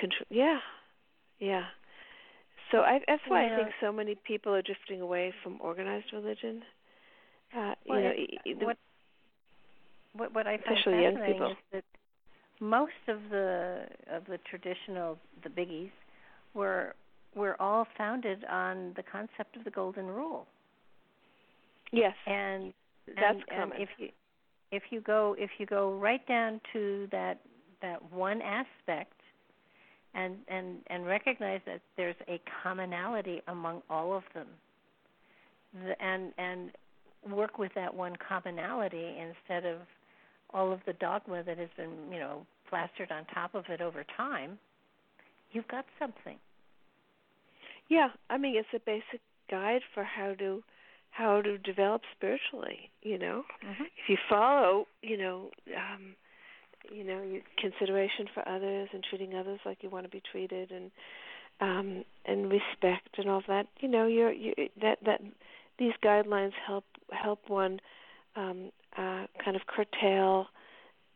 control 0.01 0.27
yeah 0.29 0.59
yeah 1.39 1.65
so 2.73 2.79
I, 2.79 2.99
that's 3.07 3.23
why 3.29 3.47
yeah. 3.47 3.55
I 3.55 3.57
think 3.57 3.69
so 3.81 3.93
many 3.93 4.15
people 4.15 4.55
are 4.55 4.61
drifting 4.61 5.01
away 5.01 5.33
from 5.43 5.59
organized 5.63 6.13
religion. 6.13 6.63
Uh, 7.57 7.73
well, 7.89 7.99
you 7.99 8.05
know, 8.05 8.13
it, 8.15 8.59
the, 8.59 8.67
what 8.67 8.77
what 10.15 10.35
what 10.35 10.47
I 10.47 10.57
find 10.59 10.79
especially 10.79 11.05
fascinating 11.05 11.43
is 11.43 11.57
that 11.73 11.85
most 12.61 12.93
of 13.09 13.19
the 13.31 13.87
of 14.11 14.25
the 14.27 14.39
traditional 14.51 15.19
the 15.43 15.49
biggies 15.49 15.91
were 16.55 16.95
were 17.35 17.61
all 17.61 17.87
founded 17.97 18.45
on 18.51 18.93
the 18.97 19.03
concept 19.03 19.57
of 19.57 19.65
the 19.65 19.71
golden 19.71 20.07
rule. 20.07 20.47
Yes, 21.93 22.15
and 22.27 22.73
that's 23.07 23.39
and, 23.39 23.47
common. 23.49 23.73
And 23.73 23.83
if 23.83 23.89
you 23.99 24.09
if 24.71 24.83
you 24.91 25.01
go 25.01 25.35
if 25.39 25.51
you 25.59 25.67
go 25.67 25.95
right 25.95 26.27
down 26.27 26.61
to 26.73 27.09
that 27.13 27.41
that 27.81 28.13
one 28.13 28.43
aspect 28.43 29.15
and 30.15 30.37
and 30.49 30.79
and 30.89 31.07
recognize 31.07 31.61
that 31.67 31.81
there's 31.97 32.17
a 32.29 32.41
commonality 32.63 33.41
among 33.49 33.83
all 33.89 34.15
of 34.15 34.25
them 34.35 34.49
the, 35.75 36.03
and 36.03 36.33
and 36.39 36.71
work 37.31 37.59
with 37.59 37.73
that 37.75 37.95
one 37.95 38.17
commonality 38.17 39.17
instead 39.19 39.65
of 39.65 39.79
all 40.55 40.73
of 40.73 40.81
the 40.87 40.93
dogma 40.95 41.43
that 41.43 41.59
has 41.59 41.69
been 41.77 41.91
you 42.11 42.19
know 42.19 42.47
plastered 42.69 43.11
on 43.11 43.25
top 43.35 43.55
of 43.55 43.65
it 43.69 43.81
over 43.81 44.05
time 44.17 44.59
you've 45.53 45.69
got 45.69 45.85
something 45.99 46.37
yeah 47.89 48.09
i 48.31 48.37
mean 48.37 48.57
it's 48.57 48.69
a 48.75 48.81
basic 48.85 49.21
guide 49.51 49.81
for 49.95 50.05
how 50.05 50.35
to 50.35 50.63
how 51.11 51.41
to 51.41 51.59
develop 51.59 52.03
spiritually 52.17 52.91
you 53.03 53.19
know 53.19 53.43
mm-hmm. 53.65 53.85
if 53.85 54.09
you 54.09 54.17
follow 54.29 54.87
you 55.03 55.17
know 55.17 55.51
um 55.77 56.15
you 56.93 57.05
know 57.05 57.23
your 57.23 57.43
consideration 57.59 58.27
for 58.33 58.47
others 58.49 58.89
and 58.93 59.05
treating 59.09 59.35
others 59.35 59.61
like 59.65 59.79
you 59.83 59.91
want 59.91 60.05
to 60.05 60.11
be 60.11 60.23
treated 60.31 60.71
and 60.71 60.91
um 61.61 62.05
and 62.27 62.51
respect 62.51 63.19
and 63.19 63.29
all 63.29 63.43
that 63.49 63.67
you 63.81 63.89
know 63.89 64.07
you're 64.07 64.33
you 64.33 64.53
that 64.81 64.99
that 65.05 65.21
these 65.79 65.93
guidelines 66.05 66.53
help 66.67 66.85
help 67.11 67.41
one 67.49 67.81
um 68.37 68.71
uh 68.99 69.27
kind 69.43 69.57
of 69.57 69.63
curtail 69.67 70.47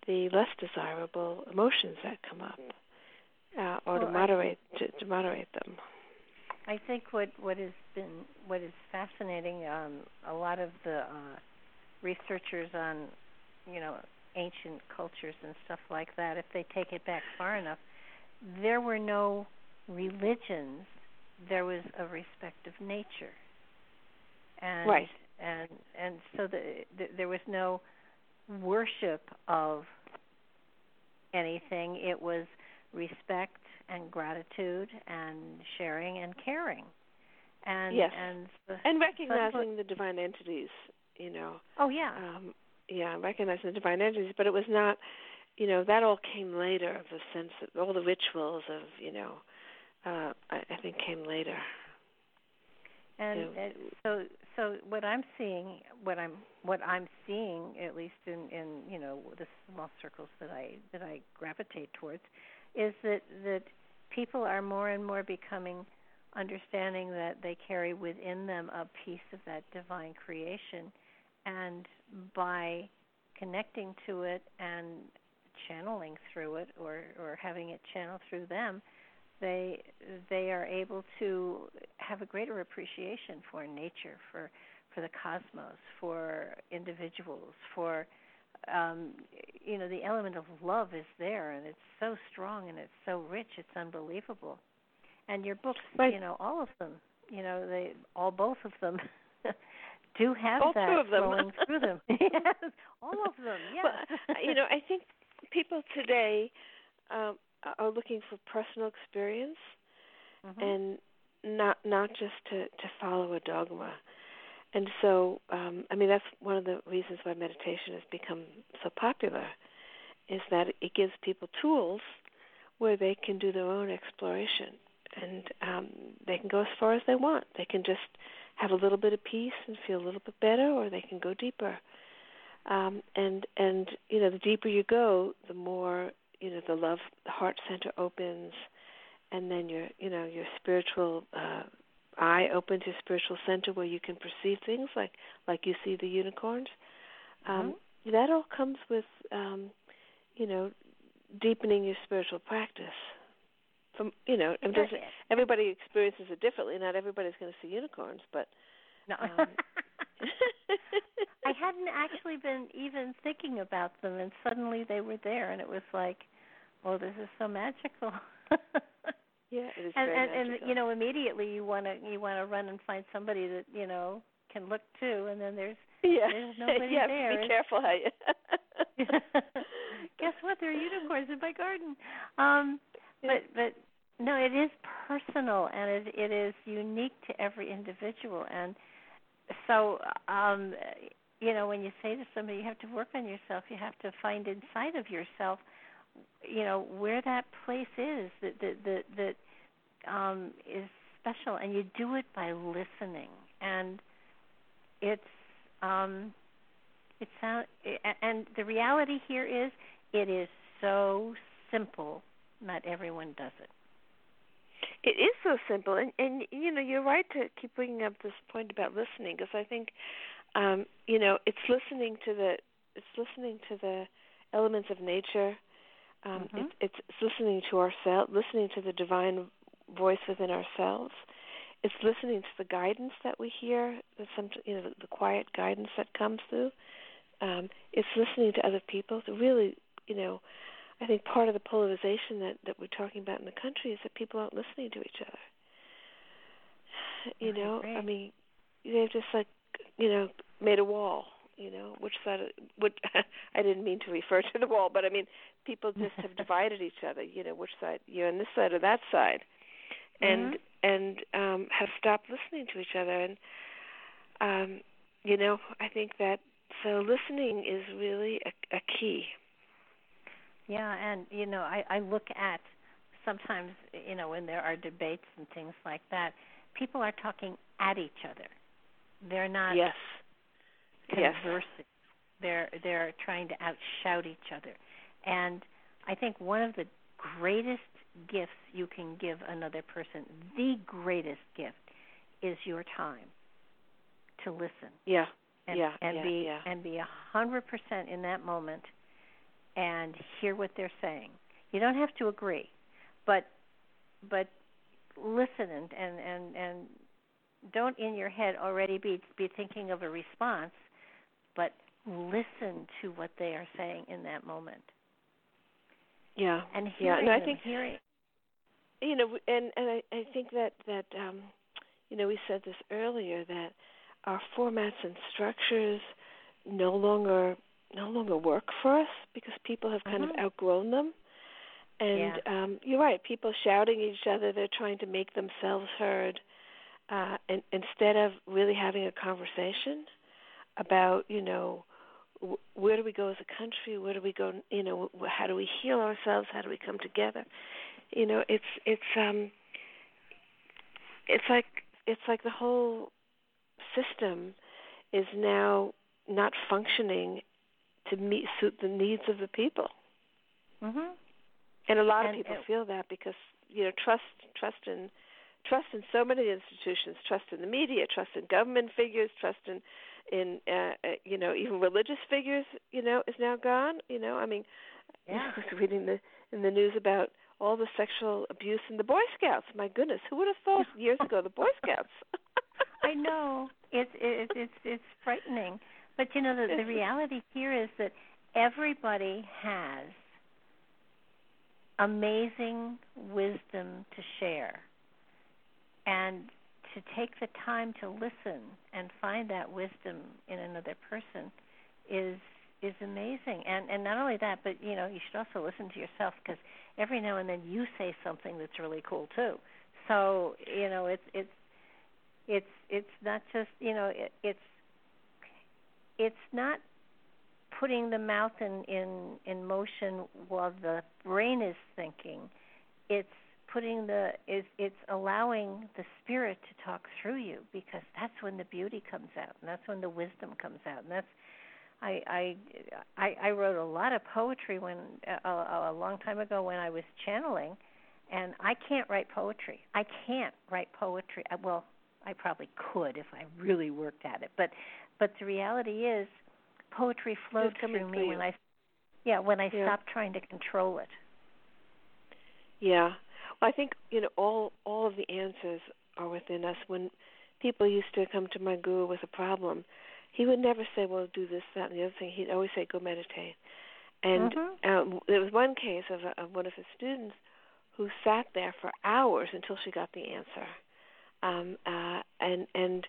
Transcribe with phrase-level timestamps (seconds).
[0.06, 2.58] the less desirable emotions that come up
[3.58, 5.76] uh or well, to moderate to, to moderate them
[6.66, 9.92] I think what what has been what is fascinating um
[10.28, 11.36] a lot of the uh
[12.02, 13.08] researchers on
[13.66, 13.96] you know
[14.36, 17.78] ancient cultures and stuff like that, if they take it back far enough,
[18.60, 19.46] there were no
[19.88, 20.86] religions.
[21.48, 23.34] There was a respect of nature,
[24.60, 25.08] and right.
[25.42, 25.68] And
[26.00, 26.60] and so the,
[26.96, 27.80] the, there was no
[28.62, 29.84] worship of
[31.34, 31.96] anything.
[31.96, 32.46] It was
[32.92, 33.58] respect
[33.88, 35.38] and gratitude and
[35.78, 36.84] sharing and caring,
[37.66, 40.68] and yes, and the, and recognizing the divine entities.
[41.16, 41.56] You know.
[41.78, 42.12] Oh yeah.
[42.16, 42.54] Um,
[42.88, 44.98] yeah, recognizing the divine entities, but it was not,
[45.56, 47.00] you know, that all came later.
[47.10, 49.32] The sense of all the rituals of, you know,
[50.04, 51.56] uh, I, I think came later.
[53.18, 53.52] And, you know.
[53.58, 53.72] and
[54.02, 54.22] so,
[54.56, 56.32] so what I'm seeing, what I'm,
[56.62, 61.02] what I'm seeing, at least in, in you know the small circles that I that
[61.02, 62.22] I gravitate towards,
[62.74, 63.62] is that that
[64.10, 65.84] people are more and more becoming
[66.34, 70.90] understanding that they carry within them a piece of that divine creation
[71.44, 71.86] and
[72.34, 72.88] by
[73.38, 74.86] connecting to it and
[75.68, 78.80] channeling through it or or having it channel through them
[79.42, 79.82] they
[80.30, 84.50] they are able to have a greater appreciation for nature for
[84.94, 88.06] for the cosmos for individuals for
[88.72, 89.10] um
[89.62, 93.24] you know the element of love is there and it's so strong and it's so
[93.30, 94.58] rich it's unbelievable
[95.28, 96.14] and your books right.
[96.14, 96.92] you know all of them
[97.30, 98.96] you know they all both of them
[100.18, 101.22] do have all that two of them.
[101.22, 102.00] flowing through them.
[102.08, 103.58] yes, all of them.
[103.74, 103.84] Yes.
[104.28, 105.02] Well, you know, I think
[105.50, 106.50] people today
[107.10, 107.36] um,
[107.78, 109.58] are looking for personal experience
[110.46, 110.62] mm-hmm.
[110.62, 110.98] and
[111.44, 113.92] not not just to to follow a dogma.
[114.74, 118.40] And so, um, I mean, that's one of the reasons why meditation has become
[118.82, 119.46] so popular.
[120.28, 122.00] is that it gives people tools
[122.78, 124.78] where they can do their own exploration
[125.20, 125.86] and um,
[126.26, 127.44] they can go as far as they want.
[127.56, 128.00] They can just
[128.54, 131.18] have a little bit of peace and feel a little bit better, or they can
[131.18, 131.78] go deeper.
[132.66, 136.12] Um, and and you know, the deeper you go, the more
[136.42, 138.52] you know the love, the heart center opens,
[139.30, 141.62] and then your you know your spiritual uh,
[142.18, 145.12] eye opens, your spiritual center where you can perceive things like
[145.46, 146.68] like you see the unicorns.
[147.48, 147.74] Um,
[148.06, 148.12] mm-hmm.
[148.12, 149.70] That all comes with um,
[150.36, 150.70] you know
[151.40, 152.84] deepening your spiritual practice
[153.96, 154.90] from you know, and there's,
[155.30, 156.78] everybody experiences it differently.
[156.78, 158.48] Not everybody's going to see unicorns, but
[159.08, 159.16] no.
[159.20, 159.46] Um,
[161.44, 165.68] I hadn't actually been even thinking about them, and suddenly they were there, and it
[165.68, 166.18] was like,
[166.84, 168.12] "Oh, this is so magical."
[169.50, 170.58] yeah, it is and, very and, magical.
[170.60, 173.64] and you know, immediately you want to you want to run and find somebody that
[173.72, 174.22] you know
[174.52, 177.40] can look too, and then there's yeah, there's nobody yeah, there.
[177.40, 178.10] Be careful how you.
[180.18, 180.58] Guess what?
[180.60, 181.96] There are unicorns in my garden.
[182.38, 182.78] Um,
[183.22, 183.74] but but
[184.22, 184.70] no, it is
[185.08, 188.74] personal and it it is unique to every individual and
[189.66, 189.98] so
[190.28, 190.74] um
[191.40, 193.98] you know when you say to somebody you have to work on yourself you have
[193.98, 195.58] to find inside of yourself
[196.42, 200.88] you know where that place is that that that, that um is
[201.20, 203.28] special and you do it by listening
[203.60, 204.00] and
[205.00, 205.22] it's
[205.82, 206.32] um
[207.20, 207.66] it sound
[208.20, 209.70] and the reality here is
[210.12, 210.48] it is
[210.80, 211.34] so
[211.70, 212.22] simple
[212.64, 213.70] not everyone does it.
[215.04, 218.32] It is so simple, and and you know you're right to keep bringing up this
[218.50, 219.88] point about listening because I think,
[220.54, 222.56] um, you know, it's listening to the
[222.94, 224.04] it's listening to the
[224.52, 225.56] elements of nature.
[226.24, 226.58] Um, mm-hmm.
[226.58, 229.46] it, it's, it's listening to ourselves, listening to the divine
[229.96, 231.12] voice within ourselves.
[231.82, 235.46] It's listening to the guidance that we hear, the some you know the, the quiet
[235.56, 236.70] guidance that comes through.
[237.40, 239.20] Um, it's listening to other people.
[239.22, 239.76] To really,
[240.06, 240.40] you know,
[241.00, 243.98] I think part of the polarization that that we're talking about in the country is
[244.04, 245.38] that people aren't listening to each other.
[247.40, 247.96] You I know, agree.
[247.96, 248.32] I mean,
[248.84, 249.46] they've just like,
[249.98, 250.28] you know,
[250.60, 251.24] made a wall.
[251.56, 252.40] You know, which side?
[252.40, 252.48] Of,
[252.78, 252.96] which
[253.54, 255.26] I didn't mean to refer to the wall, but I mean,
[255.66, 257.22] people just have divided each other.
[257.22, 259.40] You know, which side you're on this side or that side,
[260.20, 260.88] and mm-hmm.
[260.88, 263.20] and um, have stopped listening to each other.
[263.20, 263.36] And
[264.40, 264.80] um,
[265.22, 266.40] you know, I think that
[266.82, 269.24] so listening is really a, a key.
[270.66, 272.60] Yeah, and you know, I I look at
[273.24, 273.72] sometimes
[274.08, 276.32] you know when there are debates and things like that,
[276.74, 278.48] people are talking at each other.
[279.28, 279.94] They're not yes
[281.14, 281.62] conversing.
[281.78, 281.86] Yes.
[282.40, 284.74] They're they're trying to outshout each other.
[285.24, 285.62] And
[286.08, 286.86] I think one of the
[287.38, 287.80] greatest
[288.28, 290.24] gifts you can give another person,
[290.56, 291.76] the greatest gift,
[292.42, 293.28] is your time
[294.44, 294.90] to listen.
[295.06, 295.26] Yeah.
[295.68, 295.92] And, yeah.
[296.00, 296.58] And yeah, be yeah.
[296.66, 298.82] and be a hundred percent in that moment
[299.76, 301.30] and hear what they're saying.
[301.70, 302.68] You don't have to agree,
[303.26, 303.46] but
[304.28, 304.48] but
[305.16, 306.78] listen and and and, and
[307.72, 310.72] don't in your head already be be thinking of a response,
[311.56, 311.72] but
[312.06, 314.82] listen to what they are saying in that moment.
[316.36, 316.62] Yeah.
[316.74, 317.18] And yeah.
[317.18, 317.96] and I think hearing.
[319.00, 321.40] You know, and and I I think that that um,
[322.08, 323.70] you know we said this earlier that
[324.24, 326.00] our formats and structures
[326.64, 327.56] no longer
[327.94, 330.38] no longer work for us because people have kind mm-hmm.
[330.38, 331.12] of outgrown them.
[332.00, 332.62] And yeah.
[332.62, 333.22] um, you're right.
[333.22, 334.52] People shouting at each other.
[334.52, 336.40] They're trying to make themselves heard,
[337.10, 340.06] uh, and instead of really having a conversation
[340.76, 341.84] about, you know,
[342.74, 343.98] where do we go as a country?
[343.98, 344.52] Where do we go?
[344.70, 346.48] You know, how do we heal ourselves?
[346.52, 347.44] How do we come together?
[348.10, 349.50] You know, it's it's um,
[351.28, 351.66] it's like
[352.06, 353.10] it's like the whole
[353.94, 354.54] system
[355.12, 355.92] is now
[356.28, 357.40] not functioning
[358.10, 359.88] to meet suit the needs of the people.
[360.82, 361.14] Mhm.
[361.88, 363.34] And a lot And of people it, feel that because
[363.68, 364.22] you know trust
[364.54, 365.10] trust in
[365.64, 369.80] trust in so many institutions, trust in the media, trust in government figures, trust in
[370.32, 372.64] in uh, uh, you know even religious figures.
[372.90, 373.98] You know is now gone.
[374.08, 374.64] You know I mean,
[375.28, 375.52] yeah.
[375.56, 376.18] I was reading the
[376.52, 377.28] in the news about
[377.60, 379.66] all the sexual abuse in the Boy Scouts.
[379.76, 382.08] My goodness, who would have thought years ago the Boy Scouts?
[383.04, 385.78] I know it's it's it's it's frightening,
[386.16, 388.12] but you know the the reality here is that
[388.54, 390.06] everybody has
[391.98, 394.80] amazing wisdom to share,
[396.06, 396.44] and
[396.94, 398.60] to take the time to listen
[398.92, 401.50] and find that wisdom in another person
[402.10, 402.38] is
[402.82, 403.62] is amazing.
[403.66, 406.58] And and not only that, but you know you should also listen to yourself because
[406.98, 409.54] every now and then you say something that's really cool too.
[410.08, 411.52] So you know it's it's
[412.48, 414.58] it's it's not just you know it, it's
[416.18, 416.78] it's not
[417.78, 422.40] putting the mouth in in in motion while the brain is thinking
[423.08, 423.28] it's
[423.72, 428.64] putting the is it's allowing the spirit to talk through you because that's when the
[428.64, 431.26] beauty comes out and that's when the wisdom comes out and that's
[432.02, 432.56] I I
[433.16, 434.98] I, I wrote a lot of poetry when
[435.44, 437.76] a, a long time ago when I was channeling,
[438.30, 439.80] and I can't write poetry.
[439.94, 441.44] I can't write poetry.
[441.50, 441.84] Uh, well,
[442.26, 444.70] I probably could if I really worked at it, but
[445.18, 446.26] but the reality is,
[446.90, 448.54] poetry flowed through me when I
[449.24, 449.86] yeah when I yeah.
[449.86, 451.08] stopped trying to control it.
[452.80, 453.12] Yeah,
[453.62, 455.80] I think you know all all of the answers
[456.18, 456.76] are within us.
[456.88, 457.10] When
[457.60, 459.84] people used to come to my guru with a problem,
[460.32, 462.86] he would never say, "Well, do this, that, and the other thing." He'd always say,
[462.90, 463.54] "Go meditate."
[464.22, 464.90] And mm-hmm.
[464.90, 467.34] um, there was one case of, a, of one of his students
[467.96, 470.66] who sat there for hours until she got the answer,
[471.42, 473.06] um, uh, and and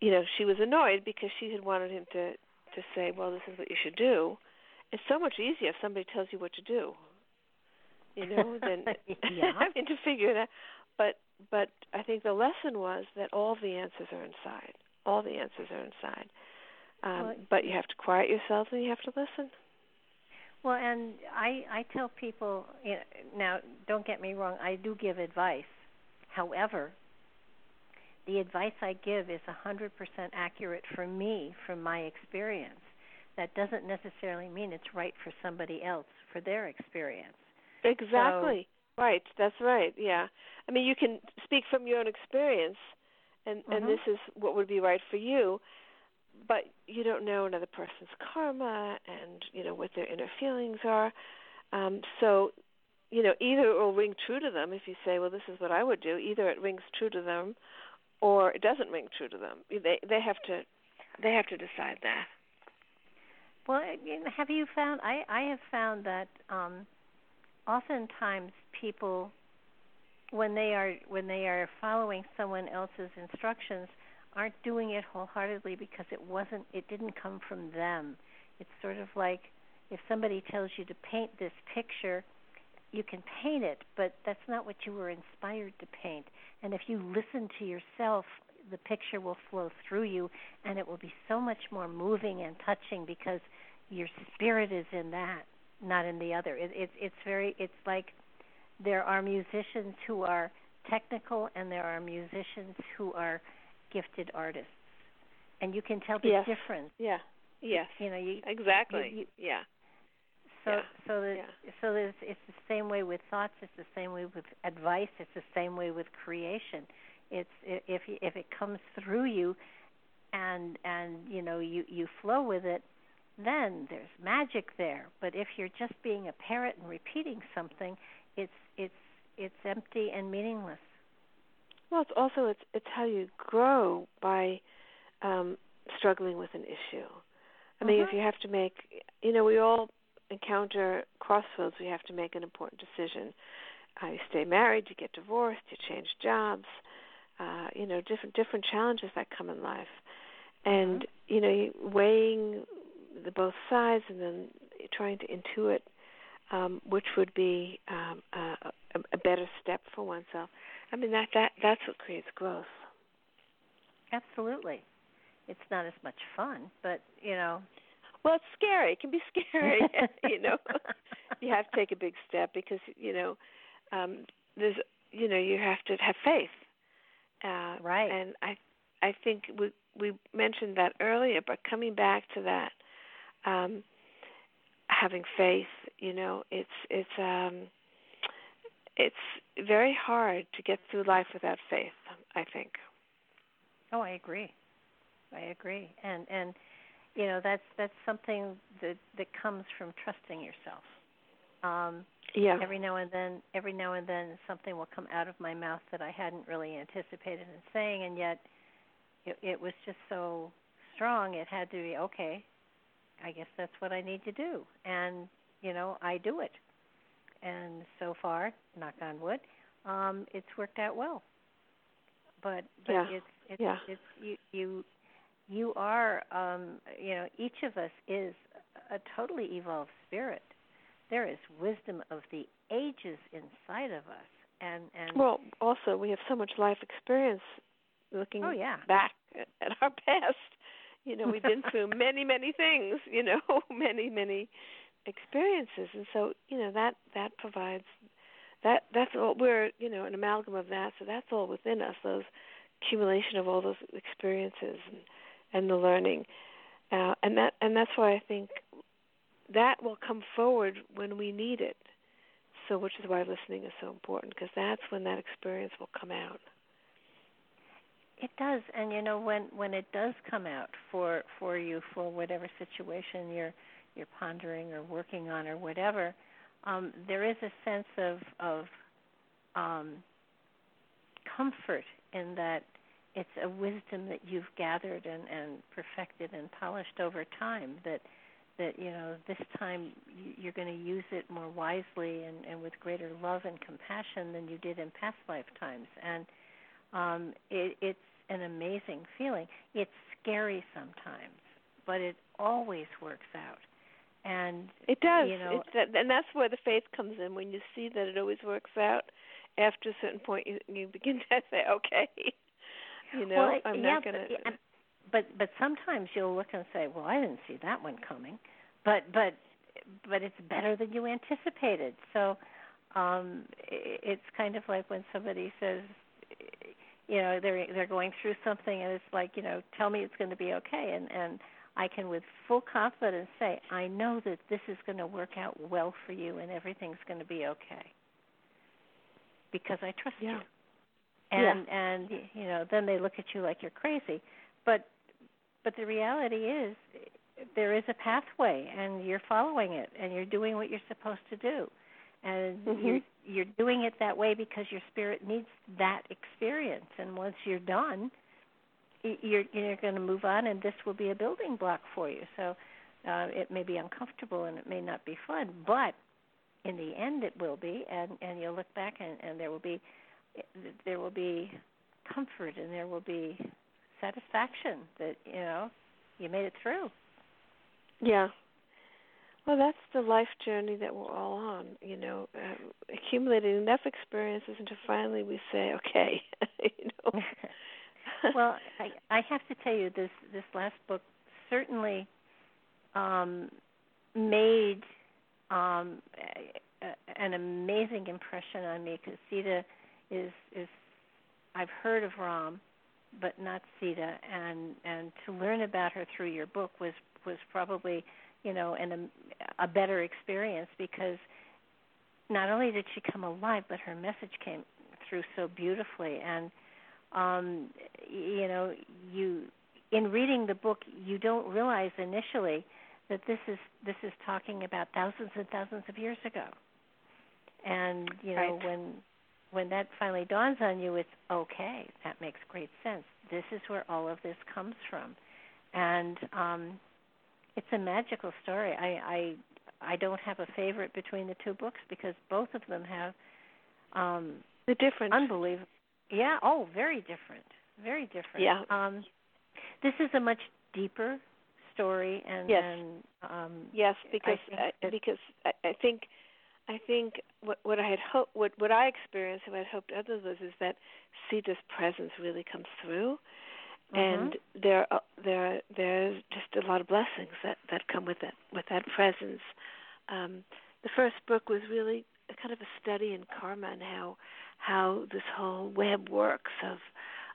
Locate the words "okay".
211.96-212.44, 311.70-312.06, 330.52-330.94, 337.46-337.92, 385.74-386.22, 431.30-431.88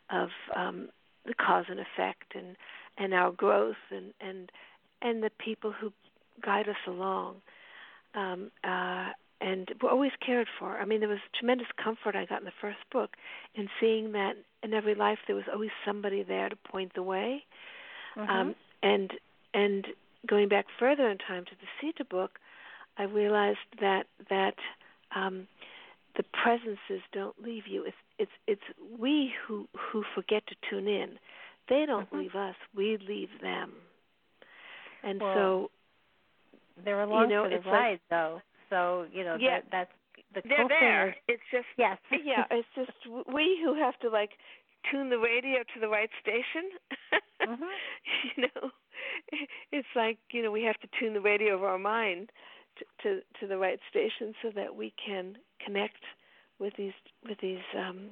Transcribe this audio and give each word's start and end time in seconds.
of 0.10 0.30
um, 0.56 0.90
the 1.26 1.34
cause 1.34 1.66
and 1.70 1.80
effect 1.80 2.36
and 2.36 2.56
and 2.98 3.14
our 3.14 3.32
growth 3.32 3.76
and 3.92 4.14
and 4.22 4.52
and 5.02 5.24
the 5.24 5.32
people 5.44 5.72
who 5.72 5.92
guide 6.44 6.70
us 6.70 6.76
along. 6.88 7.36
Um, 8.14 8.52
uh, 8.64 9.10
and 9.42 9.72
were 9.82 9.90
always 9.90 10.12
cared 10.26 10.48
for. 10.60 10.78
I 10.78 10.86
mean, 10.86 11.00
there 11.00 11.10
was 11.10 11.20
tremendous 11.38 11.68
comfort 11.82 12.16
I 12.16 12.26
got 12.26 12.40
in 12.40 12.46
the 12.46 12.52
first 12.62 12.80
book 12.92 13.12
in 13.54 13.70
seeing 13.80 14.14
that 14.14 14.34
in 14.64 14.74
every 14.74 14.96
life 14.96 15.20
there 15.28 15.36
was 15.36 15.46
always 15.52 15.72
somebody 15.86 16.24
there 16.24 16.50
to 16.50 16.56
point 16.56 16.94
the 16.96 17.04
way. 17.04 17.44
Mm-hmm. 18.18 18.30
Um, 18.30 18.56
and 18.82 19.12
and 19.54 19.88
going 20.28 20.50
back 20.50 20.66
further 20.80 21.10
in 21.10 21.18
time 21.18 21.46
to 21.46 21.52
the 21.52 21.68
Sita 21.80 22.06
book, 22.06 22.40
I 22.98 23.04
realized 23.04 23.60
that 23.80 24.06
that 24.30 24.56
um, 25.16 25.48
the 26.16 26.24
presences 26.24 27.04
don't 27.12 27.42
leave 27.42 27.68
you. 27.68 27.86
It's 27.86 27.98
it's 28.18 28.32
it's 28.48 29.00
we 29.00 29.34
who 29.46 29.68
who 29.92 30.04
forget 30.14 30.44
to 30.48 30.56
tune 30.70 30.88
in. 30.88 31.20
They 31.68 31.86
don't 31.86 32.06
mm-hmm. 32.06 32.20
leave 32.20 32.36
us. 32.36 32.56
We 32.76 32.98
leave 32.98 33.30
them. 33.42 33.74
And 35.04 35.20
well, 35.20 35.34
so 35.36 35.72
they're 36.84 37.02
along 37.02 37.30
you 37.30 37.36
know, 37.36 37.44
for 37.44 37.50
the 37.50 37.56
it's 37.56 37.66
ride, 37.66 37.92
like, 37.92 38.02
though. 38.10 38.42
So 38.76 39.06
you 39.12 39.24
know 39.24 39.38
yeah, 39.40 39.62
that 39.72 39.72
that's 39.72 39.92
the 40.34 40.42
they're 40.44 40.58
cool 40.58 40.68
there. 40.68 41.16
thing 41.28 41.36
is 41.36 41.40
it's 41.40 41.48
just 41.52 41.72
yes, 41.78 41.98
yeah. 42.26 42.44
It's 42.52 42.68
just 42.76 42.92
we 43.34 43.58
who 43.64 43.74
have 43.80 43.98
to 44.00 44.10
like 44.10 44.32
tune 44.92 45.10
the 45.10 45.18
radio 45.18 45.60
to 45.74 45.80
the 45.80 45.88
right 45.88 46.10
station. 46.22 46.76
mm-hmm. 47.42 47.64
You 48.36 48.44
know, 48.44 48.70
it's 49.72 49.88
like 49.96 50.18
you 50.32 50.44
know 50.44 50.52
we 50.52 50.64
have 50.64 50.80
to 50.82 50.88
tune 51.00 51.14
the 51.14 51.22
radio 51.22 51.56
of 51.56 51.64
our 51.64 51.80
mind 51.80 52.32
to, 52.78 52.86
to 53.04 53.22
to 53.40 53.48
the 53.48 53.58
right 53.58 53.80
station 53.90 54.34
so 54.44 54.52
that 54.56 54.76
we 54.76 54.94
can 55.04 55.38
connect 55.64 56.04
with 56.60 56.74
these 56.78 56.98
with 57.28 57.40
these 57.42 57.64
um 57.78 58.10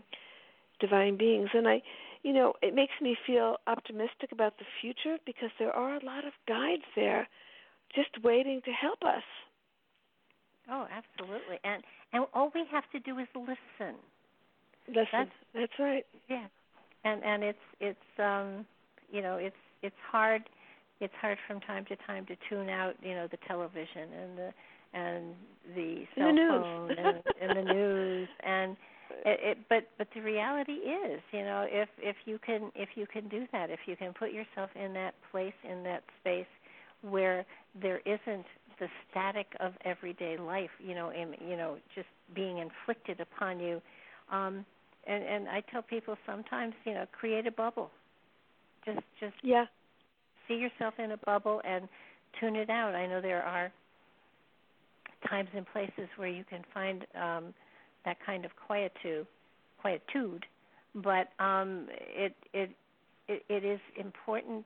divine 0.79 1.17
beings. 1.17 1.49
And 1.53 1.67
I, 1.67 1.81
you 2.23 2.33
know, 2.33 2.53
it 2.61 2.73
makes 2.73 2.93
me 3.01 3.17
feel 3.27 3.57
optimistic 3.67 4.31
about 4.31 4.57
the 4.59 4.65
future 4.81 5.17
because 5.25 5.49
there 5.59 5.71
are 5.71 5.95
a 5.95 6.05
lot 6.05 6.25
of 6.25 6.33
guides 6.47 6.87
there 6.95 7.27
just 7.95 8.23
waiting 8.23 8.61
to 8.65 8.71
help 8.71 9.03
us. 9.03 9.23
Oh, 10.69 10.87
absolutely. 10.91 11.59
And 11.63 11.83
and 12.13 12.25
all 12.33 12.51
we 12.53 12.63
have 12.71 12.83
to 12.91 12.99
do 12.99 13.19
is 13.19 13.27
listen. 13.35 13.95
Listen. 14.87 15.05
That's, 15.11 15.31
that's 15.53 15.73
right. 15.79 16.05
Yeah. 16.29 16.45
And 17.03 17.23
and 17.23 17.43
it's 17.43 17.57
it's 17.79 18.19
um 18.19 18.65
you 19.11 19.21
know, 19.21 19.37
it's 19.37 19.55
it's 19.81 19.95
hard 20.11 20.43
it's 20.99 21.13
hard 21.19 21.37
from 21.47 21.59
time 21.61 21.85
to 21.85 21.95
time 22.07 22.25
to 22.27 22.35
tune 22.49 22.69
out, 22.69 22.95
you 23.01 23.13
know, 23.13 23.27
the 23.29 23.37
television 23.47 24.13
and 24.21 24.37
the 24.37 24.53
and 24.93 25.33
the 25.75 26.05
cell 26.15 26.33
the 26.33 26.47
phone 26.49 26.91
and, 26.91 27.23
and 27.41 27.57
the 27.57 27.73
news 27.73 28.29
and 28.43 28.77
it, 29.25 29.39
it 29.41 29.57
but 29.69 29.87
but 29.97 30.07
the 30.13 30.21
reality 30.21 30.73
is 30.73 31.21
you 31.31 31.41
know 31.41 31.65
if 31.69 31.89
if 31.99 32.15
you 32.25 32.39
can 32.43 32.71
if 32.75 32.89
you 32.95 33.05
can 33.05 33.27
do 33.27 33.45
that 33.51 33.69
if 33.69 33.79
you 33.85 33.95
can 33.95 34.13
put 34.13 34.31
yourself 34.31 34.69
in 34.75 34.93
that 34.93 35.13
place 35.31 35.53
in 35.69 35.83
that 35.83 36.03
space 36.19 36.45
where 37.01 37.45
there 37.81 37.99
isn't 38.05 38.45
the 38.79 38.87
static 39.09 39.47
of 39.59 39.73
everyday 39.85 40.37
life 40.37 40.69
you 40.79 40.95
know 40.95 41.09
in, 41.09 41.35
you 41.47 41.55
know 41.57 41.77
just 41.95 42.07
being 42.35 42.57
inflicted 42.57 43.19
upon 43.19 43.59
you. 43.59 43.81
Um 44.31 44.65
and 45.05 45.23
and 45.23 45.49
I 45.49 45.61
tell 45.71 45.81
people 45.81 46.15
sometimes 46.25 46.73
you 46.85 46.93
know 46.93 47.05
create 47.11 47.47
a 47.47 47.51
bubble. 47.51 47.91
Just 48.85 48.99
just 49.19 49.35
yeah. 49.43 49.65
see 50.47 50.55
yourself 50.55 50.95
in 50.97 51.11
a 51.11 51.17
bubble 51.17 51.61
and 51.65 51.87
tune 52.39 52.55
it 52.55 52.69
out. 52.69 52.95
I 52.95 53.07
know 53.07 53.21
there 53.21 53.43
are 53.43 53.71
times 55.29 55.49
and 55.55 55.65
places 55.71 56.09
where 56.17 56.29
you 56.29 56.43
can 56.43 56.63
find 56.73 57.05
um 57.15 57.53
that 58.05 58.17
kind 58.25 58.45
of 58.45 58.51
quietude 58.67 59.25
quietude 59.81 60.45
but 60.95 61.29
um 61.39 61.87
it 61.89 62.35
it 62.53 62.71
it, 63.27 63.43
it 63.49 63.63
is 63.63 63.79
important 63.97 64.65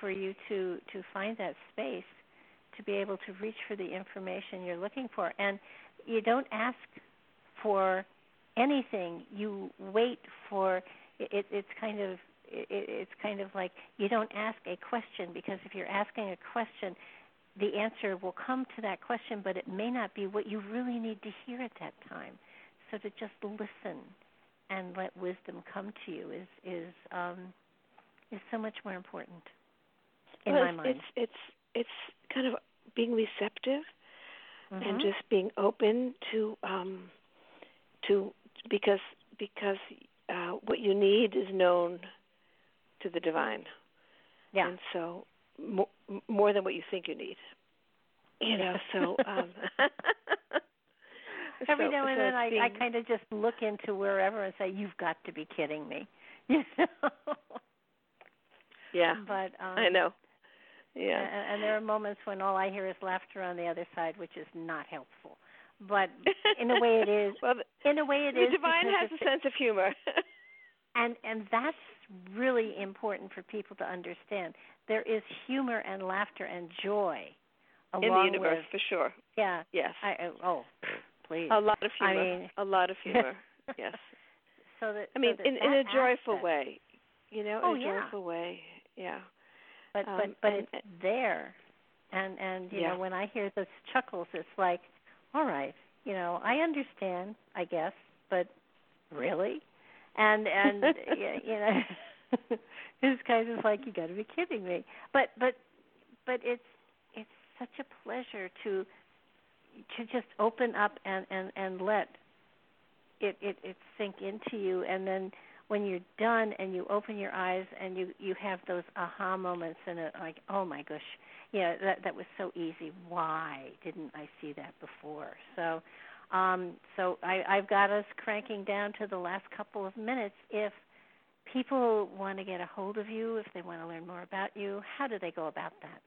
for 0.00 0.10
you 0.10 0.34
to 0.48 0.78
to 0.92 1.02
find 1.12 1.36
that 1.38 1.54
space 1.72 2.04
to 2.76 2.82
be 2.82 2.92
able 2.92 3.16
to 3.18 3.32
reach 3.40 3.56
for 3.68 3.76
the 3.76 3.94
information 3.94 4.64
you're 4.64 4.76
looking 4.76 5.08
for. 5.14 5.32
And 5.38 5.58
you 6.06 6.20
don't 6.20 6.46
ask 6.52 6.76
for 7.62 8.04
anything. 8.56 9.22
You 9.34 9.70
wait 9.78 10.20
for 10.48 10.82
it 11.18 11.46
it's 11.50 11.68
kind 11.80 12.00
of 12.00 12.18
it, 12.48 12.66
it's 12.70 13.10
kind 13.22 13.40
of 13.40 13.48
like 13.54 13.72
you 13.98 14.08
don't 14.08 14.30
ask 14.34 14.58
a 14.66 14.76
question 14.76 15.32
because 15.32 15.58
if 15.64 15.74
you're 15.74 15.86
asking 15.86 16.30
a 16.30 16.36
question 16.52 16.96
the 17.60 17.76
answer 17.76 18.16
will 18.16 18.34
come 18.46 18.64
to 18.76 18.82
that 18.82 19.00
question 19.00 19.40
but 19.42 19.56
it 19.56 19.68
may 19.68 19.90
not 19.90 20.14
be 20.14 20.26
what 20.26 20.46
you 20.46 20.62
really 20.70 20.98
need 20.98 21.22
to 21.22 21.30
hear 21.46 21.60
at 21.60 21.72
that 21.80 21.94
time. 22.08 22.32
So 22.90 22.98
to 22.98 23.10
just 23.10 23.32
listen 23.42 24.00
and 24.70 24.96
let 24.96 25.16
wisdom 25.16 25.62
come 25.72 25.92
to 26.06 26.12
you 26.12 26.30
is 26.30 26.48
is 26.64 26.92
um 27.12 27.52
is 28.30 28.40
so 28.50 28.58
much 28.58 28.74
more 28.84 28.94
important 28.94 29.42
in 30.46 30.54
well, 30.54 30.64
my 30.64 30.72
mind. 30.72 30.88
it's 30.88 31.04
it's 31.16 31.40
it's 31.74 31.88
kind 32.32 32.46
of 32.46 32.54
being 32.94 33.12
receptive 33.12 33.82
mm-hmm. 34.72 34.82
and 34.82 35.00
just 35.00 35.28
being 35.30 35.50
open 35.56 36.14
to 36.32 36.56
um 36.62 37.10
to 38.08 38.32
because 38.70 39.00
because 39.38 39.76
uh 40.28 40.52
what 40.66 40.78
you 40.78 40.94
need 40.94 41.34
is 41.36 41.48
known 41.52 42.00
to 43.02 43.10
the 43.10 43.20
divine. 43.20 43.64
Yeah. 44.52 44.68
And 44.68 44.78
so 44.92 45.26
more, 45.58 45.88
more 46.28 46.52
than 46.52 46.62
what 46.64 46.74
you 46.74 46.82
think 46.90 47.08
you 47.08 47.16
need. 47.16 47.36
You 48.40 48.58
know 48.58 48.76
so 48.92 49.16
um 49.26 49.50
every 51.68 51.86
so, 51.86 51.90
now 51.90 52.06
and 52.06 52.16
so 52.16 52.22
then 52.22 52.34
I 52.34 52.50
being... 52.50 52.62
I 52.62 52.68
kind 52.68 52.94
of 52.94 53.06
just 53.06 53.22
look 53.30 53.54
into 53.62 53.94
wherever 53.94 54.44
and 54.44 54.54
say 54.58 54.70
you've 54.70 54.96
got 54.98 55.16
to 55.26 55.32
be 55.32 55.46
kidding 55.56 55.88
me. 55.88 56.06
You 56.48 56.64
know? 56.76 56.86
Yeah. 58.92 59.14
But 59.26 59.52
um 59.64 59.78
I 59.78 59.88
know 59.88 60.12
yeah. 60.94 61.20
And, 61.20 61.54
and 61.54 61.62
there 61.62 61.76
are 61.76 61.80
moments 61.80 62.20
when 62.24 62.40
all 62.40 62.56
I 62.56 62.70
hear 62.70 62.88
is 62.88 62.96
laughter 63.02 63.42
on 63.42 63.56
the 63.56 63.66
other 63.66 63.86
side, 63.94 64.16
which 64.18 64.36
is 64.36 64.46
not 64.54 64.86
helpful. 64.86 65.38
But 65.80 66.10
in 66.60 66.70
a 66.70 66.80
way, 66.80 67.02
it 67.06 67.08
is. 67.08 67.34
well, 67.42 67.54
in 67.84 67.98
a 67.98 68.04
way, 68.04 68.28
it 68.28 68.34
the 68.34 68.42
is. 68.42 68.50
The 68.50 68.56
divine 68.56 68.86
has 69.00 69.10
a 69.10 69.24
sense 69.24 69.42
of 69.44 69.52
humor. 69.58 69.90
and 70.94 71.16
and 71.24 71.46
that's 71.50 71.76
really 72.34 72.74
important 72.80 73.32
for 73.32 73.42
people 73.42 73.76
to 73.76 73.84
understand. 73.84 74.54
There 74.88 75.02
is 75.02 75.22
humor 75.46 75.78
and 75.78 76.02
laughter 76.02 76.44
and 76.44 76.68
joy 76.82 77.24
in 77.94 78.00
the 78.00 78.22
universe 78.24 78.64
with, 78.72 78.80
for 78.80 78.80
sure. 78.88 79.12
Yeah. 79.36 79.62
Yes. 79.72 79.92
I, 80.02 80.30
oh, 80.44 80.62
please. 81.26 81.48
A 81.52 81.60
lot 81.60 81.82
of 81.82 81.90
humor. 81.98 82.20
I 82.20 82.38
mean, 82.38 82.50
a 82.56 82.64
lot 82.64 82.90
of 82.90 82.96
humor. 83.02 83.34
yes. 83.78 83.94
So 84.80 84.92
that 84.92 85.08
I 85.14 85.18
mean, 85.18 85.36
so 85.36 85.42
that 85.42 85.48
in, 85.48 85.56
in 85.56 85.72
a 85.78 85.84
joyful 85.84 86.34
aspect, 86.34 86.44
way. 86.44 86.80
You 87.30 87.44
know, 87.44 87.60
oh, 87.62 87.74
in 87.74 87.82
a 87.82 87.84
yeah. 87.84 88.00
joyful 88.02 88.24
way. 88.24 88.60
Yeah. 88.96 89.18
But 89.92 90.08
um, 90.08 90.18
but 90.18 90.36
but 90.40 90.52
and, 90.52 90.66
it's 90.72 90.86
there, 91.02 91.54
and 92.12 92.38
and 92.38 92.72
you 92.72 92.80
yeah. 92.80 92.92
know 92.92 92.98
when 92.98 93.12
I 93.12 93.30
hear 93.32 93.50
those 93.54 93.66
chuckles, 93.92 94.26
it's 94.32 94.46
like, 94.56 94.80
all 95.34 95.44
right, 95.44 95.74
you 96.04 96.12
know 96.12 96.40
I 96.42 96.56
understand, 96.56 97.34
I 97.54 97.64
guess, 97.64 97.92
but 98.30 98.46
really, 99.14 99.60
and 100.16 100.46
and 100.48 100.82
you 101.44 101.52
know, 101.54 101.80
it's 103.02 103.22
kind 103.26 103.50
of 103.50 103.64
like 103.64 103.80
you 103.86 103.92
got 103.92 104.06
to 104.06 104.14
be 104.14 104.26
kidding 104.34 104.64
me. 104.64 104.84
But 105.12 105.30
but 105.38 105.54
but 106.26 106.40
it's 106.42 106.62
it's 107.14 107.28
such 107.58 107.68
a 107.80 107.84
pleasure 108.04 108.50
to 108.64 108.86
to 109.96 110.04
just 110.04 110.26
open 110.38 110.74
up 110.74 110.92
and 111.04 111.26
and 111.30 111.52
and 111.56 111.80
let 111.80 112.08
it 113.20 113.36
it 113.40 113.56
it 113.62 113.76
sink 113.98 114.16
into 114.20 114.56
you, 114.56 114.84
and 114.84 115.06
then 115.06 115.32
when 115.72 115.86
you're 115.86 116.00
done 116.18 116.52
and 116.58 116.74
you 116.74 116.86
open 116.90 117.16
your 117.16 117.32
eyes 117.32 117.64
and 117.80 117.96
you 117.96 118.08
you 118.18 118.34
have 118.38 118.58
those 118.68 118.82
aha 118.94 119.38
moments 119.38 119.78
and 119.86 119.98
it 119.98 120.12
like 120.20 120.36
oh 120.50 120.66
my 120.66 120.82
gosh 120.82 121.00
yeah 121.52 121.76
that 121.82 122.04
that 122.04 122.14
was 122.14 122.26
so 122.36 122.52
easy. 122.54 122.92
Why 123.08 123.70
didn't 123.82 124.10
i 124.14 124.28
see 124.38 124.52
that 124.52 124.74
before? 124.80 125.30
So 125.56 125.80
um 126.30 126.72
so 126.94 127.18
i 127.22 127.40
i've 127.48 127.70
got 127.70 127.88
us 127.90 128.04
cranking 128.18 128.64
down 128.64 128.92
to 129.00 129.06
the 129.06 129.16
last 129.16 129.44
couple 129.56 129.86
of 129.86 129.96
minutes. 129.96 130.34
If 130.50 130.74
people 131.50 132.10
want 132.18 132.36
to 132.36 132.44
get 132.44 132.60
a 132.60 132.66
hold 132.66 132.98
of 132.98 133.08
you 133.08 133.38
if 133.38 133.46
they 133.54 133.62
want 133.62 133.80
to 133.80 133.86
learn 133.86 134.06
more 134.06 134.20
about 134.20 134.50
you 134.54 134.82
how 134.98 135.06
do 135.06 135.18
they 135.18 135.30
go 135.30 135.46
about 135.46 135.72
that? 135.80 136.02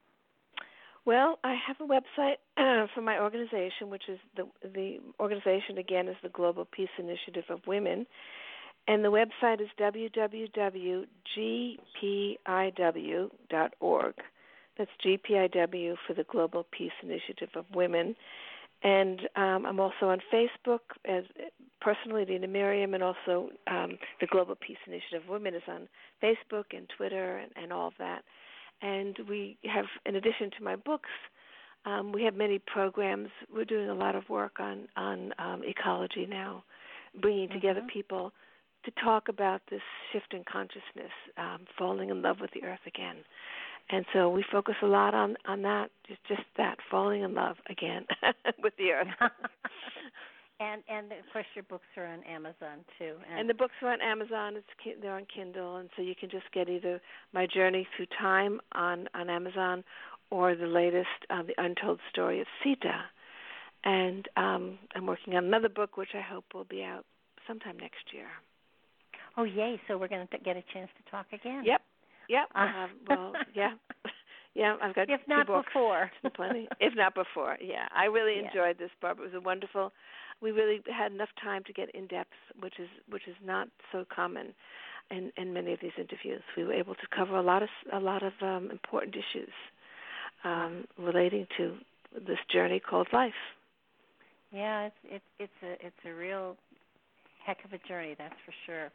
Well, 1.05 1.37
I 1.43 1.55
have 1.67 1.77
a 1.79 1.87
website 1.87 2.37
uh, 2.57 2.87
for 2.93 3.01
my 3.01 3.19
organization, 3.19 3.89
which 3.89 4.09
is 4.09 4.19
the 4.37 4.43
the 4.63 4.97
organization 5.19 5.79
again 5.79 6.07
is 6.07 6.17
the 6.21 6.29
Global 6.29 6.65
Peace 6.65 6.95
Initiative 6.99 7.45
of 7.49 7.59
Women, 7.65 8.05
and 8.87 9.03
the 9.03 9.09
website 9.09 9.61
is 9.61 9.69
www.gpiw.org. 9.79 11.05
That's 14.77 14.91
GPIW 15.05 15.95
for 16.05 16.13
the 16.13 16.25
Global 16.29 16.65
Peace 16.71 16.91
Initiative 17.01 17.49
of 17.55 17.65
Women. 17.73 18.15
And 18.83 19.21
um, 19.35 19.65
I'm 19.65 19.79
also 19.79 20.09
on 20.09 20.19
Facebook 20.31 20.81
as 21.05 21.23
personally 21.81 22.25
Dena 22.25 22.47
Merriam, 22.47 22.93
and 22.93 23.01
also 23.01 23.49
um, 23.67 23.97
the 24.19 24.27
Global 24.27 24.55
Peace 24.55 24.77
Initiative 24.85 25.23
of 25.23 25.29
Women 25.29 25.55
is 25.55 25.63
on 25.67 25.87
Facebook 26.21 26.65
and 26.71 26.87
Twitter 26.95 27.37
and, 27.37 27.51
and 27.55 27.73
all 27.73 27.87
of 27.87 27.93
that. 27.99 28.23
And 28.81 29.17
we 29.29 29.57
have, 29.63 29.85
in 30.05 30.17
addition 30.17 30.51
to 30.57 30.63
my 30.63 30.75
books, 30.75 31.09
um, 31.85 32.11
we 32.11 32.23
have 32.23 32.35
many 32.35 32.59
programs. 32.59 33.29
We're 33.53 33.65
doing 33.65 33.89
a 33.89 33.95
lot 33.95 34.15
of 34.15 34.27
work 34.29 34.59
on 34.59 34.87
on 34.97 35.33
um, 35.39 35.61
ecology 35.63 36.27
now, 36.29 36.63
bringing 37.21 37.49
together 37.49 37.79
mm-hmm. 37.79 37.89
people 37.89 38.33
to 38.85 38.91
talk 39.03 39.27
about 39.29 39.61
this 39.69 39.81
shift 40.11 40.33
in 40.33 40.43
consciousness, 40.49 41.11
um, 41.37 41.65
falling 41.77 42.09
in 42.09 42.21
love 42.21 42.37
with 42.39 42.51
the 42.51 42.63
earth 42.63 42.85
again. 42.87 43.17
And 43.89 44.05
so 44.13 44.29
we 44.29 44.43
focus 44.51 44.75
a 44.81 44.87
lot 44.87 45.13
on 45.13 45.35
on 45.45 45.61
that, 45.61 45.91
just 46.07 46.23
just 46.27 46.41
that, 46.57 46.77
falling 46.89 47.21
in 47.21 47.35
love 47.35 47.57
again 47.69 48.05
with 48.63 48.73
the 48.77 48.91
earth. 48.91 49.07
and 50.59 50.81
and 50.89 51.11
of 51.11 51.25
course 51.31 51.45
your 51.53 51.63
books 51.63 51.85
are 51.95 52.05
on 52.05 52.23
Amazon 52.23 52.83
too. 52.97 53.13
And, 53.29 53.41
and 53.41 53.49
the 53.49 53.53
books 53.53 53.75
are 53.83 53.91
on 53.91 54.01
Amazon. 54.01 54.55
It's 54.55 55.01
they're 55.01 55.15
on 55.15 55.27
Kindle, 55.33 55.77
and 55.77 55.89
so 55.95 56.01
you 56.01 56.15
can 56.19 56.29
just 56.31 56.51
get 56.51 56.67
either 56.67 56.99
my 57.31 57.45
journey 57.45 57.87
through 57.95 58.07
time 58.19 58.59
on 58.71 59.07
on 59.13 59.29
Amazon, 59.29 59.83
or 60.31 60.55
the 60.55 60.67
latest, 60.67 61.07
uh, 61.29 61.43
the 61.43 61.53
untold 61.57 61.99
story 62.09 62.41
of 62.41 62.47
Sita. 62.63 63.01
And 63.83 64.27
um, 64.35 64.79
I'm 64.95 65.05
working 65.05 65.35
on 65.35 65.45
another 65.45 65.69
book, 65.69 65.95
which 65.95 66.15
I 66.15 66.21
hope 66.21 66.45
will 66.53 66.63
be 66.63 66.83
out 66.83 67.05
sometime 67.47 67.77
next 67.77 68.13
year. 68.13 68.27
Oh, 69.37 69.43
yay! 69.43 69.79
So 69.87 69.97
we're 69.97 70.07
going 70.07 70.27
to 70.27 70.37
get 70.39 70.55
a 70.57 70.63
chance 70.73 70.89
to 71.03 71.11
talk 71.11 71.27
again. 71.33 71.63
Yep. 71.65 71.81
Yep. 72.29 72.47
Uh, 72.55 72.59
uh, 72.59 72.87
well, 73.09 73.33
yeah. 73.53 73.71
yeah, 74.53 74.75
I've 74.81 74.95
got 74.95 75.09
if 75.09 75.19
two 75.21 75.25
not 75.27 75.47
books. 75.47 75.67
before. 75.73 76.09
plenty. 76.35 76.67
If 76.79 76.93
not 76.95 77.13
before, 77.15 77.57
yeah. 77.61 77.87
I 77.95 78.05
really 78.05 78.39
Yeah. 78.41 78.47
enjoyed 78.47 78.77
this, 78.79 78.91
Barbara. 79.01 79.25
It 79.25 79.33
was 79.33 79.41
a 79.41 79.45
wonderful. 79.45 79.91
We 80.41 80.51
really 80.51 80.81
had 80.91 81.11
enough 81.11 81.29
time 81.41 81.63
to 81.65 81.73
get 81.73 81.89
in 81.95 82.07
depth, 82.07 82.33
which 82.59 82.79
is 82.79 82.89
which 83.09 83.27
is 83.27 83.35
not 83.43 83.67
so 83.91 84.05
common 84.13 84.53
in 85.11 85.31
in 85.37 85.53
many 85.53 85.73
of 85.73 85.79
these 85.81 85.97
interviews. 85.97 86.41
We 86.57 86.63
were 86.63 86.73
able 86.73 86.95
to 86.95 87.07
cover 87.15 87.35
a 87.35 87.41
lot 87.43 87.61
of 87.63 87.69
a 87.93 87.99
lot 87.99 88.23
of 88.23 88.33
um, 88.41 88.71
important 88.71 89.15
issues 89.15 89.53
um, 90.43 90.85
relating 90.97 91.47
to 91.57 91.75
this 92.27 92.39
journey 92.51 92.79
called 92.79 93.07
life. 93.13 93.33
Yeah, 94.51 94.85
it's 94.87 94.95
it's 95.05 95.25
it's 95.39 95.63
a 95.63 95.85
it's 95.87 96.05
a 96.05 96.13
real 96.13 96.55
heck 97.45 97.63
of 97.65 97.73
a 97.73 97.77
journey, 97.87 98.15
that's 98.17 98.35
for 98.45 98.53
sure. 98.65 98.89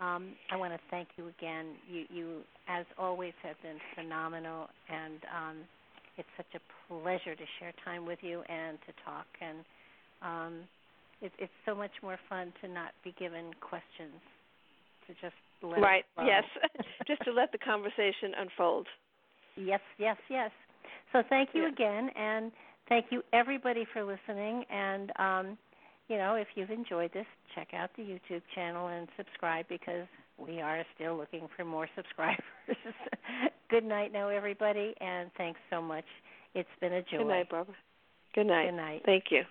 Um, 0.00 0.32
I 0.50 0.56
want 0.56 0.72
to 0.72 0.80
thank 0.90 1.08
you 1.16 1.28
again. 1.38 1.66
You, 1.88 2.04
you, 2.10 2.40
as 2.68 2.84
always, 2.98 3.32
have 3.42 3.56
been 3.62 3.78
phenomenal, 3.94 4.68
and 4.88 5.20
um, 5.30 5.56
it's 6.16 6.28
such 6.36 6.54
a 6.54 6.92
pleasure 6.92 7.34
to 7.34 7.44
share 7.60 7.72
time 7.84 8.04
with 8.04 8.18
you 8.22 8.42
and 8.48 8.78
to 8.86 8.92
talk. 9.04 9.26
And 9.40 9.58
um, 10.22 10.60
it, 11.22 11.32
it's 11.38 11.52
so 11.64 11.74
much 11.74 11.92
more 12.02 12.18
fun 12.28 12.52
to 12.62 12.68
not 12.68 12.90
be 13.04 13.14
given 13.18 13.52
questions, 13.60 14.18
to 15.06 15.14
just 15.20 15.36
let 15.62 15.80
right. 15.80 16.04
Yes, 16.18 16.44
just 17.06 17.22
to 17.24 17.32
let 17.32 17.52
the 17.52 17.58
conversation 17.58 18.34
unfold. 18.36 18.86
Yes, 19.56 19.80
yes, 19.98 20.16
yes. 20.28 20.50
So 21.12 21.22
thank 21.28 21.50
you 21.54 21.62
yeah. 21.62 21.68
again, 21.68 22.10
and 22.16 22.52
thank 22.88 23.06
you 23.10 23.22
everybody 23.32 23.86
for 23.92 24.02
listening. 24.02 24.64
And 24.70 25.12
um, 25.18 25.58
you 26.08 26.16
know, 26.16 26.34
if 26.34 26.48
you've 26.54 26.70
enjoyed 26.70 27.12
this, 27.12 27.26
check 27.54 27.68
out 27.74 27.90
the 27.96 28.02
YouTube 28.02 28.42
channel 28.54 28.88
and 28.88 29.08
subscribe 29.16 29.66
because 29.68 30.06
we 30.38 30.60
are 30.60 30.84
still 30.94 31.16
looking 31.16 31.48
for 31.56 31.64
more 31.64 31.88
subscribers. 31.96 32.44
Good 33.70 33.84
night 33.84 34.12
now, 34.12 34.28
everybody, 34.28 34.94
and 35.00 35.30
thanks 35.36 35.60
so 35.70 35.80
much. 35.80 36.04
It's 36.54 36.68
been 36.80 36.92
a 36.92 37.02
joy. 37.02 37.18
Good 37.18 37.26
night, 37.26 37.50
Barbara. 37.50 37.74
Good 38.34 38.46
night. 38.46 38.66
Good 38.66 38.76
night. 38.76 39.02
Thank 39.04 39.24
you. 39.30 39.42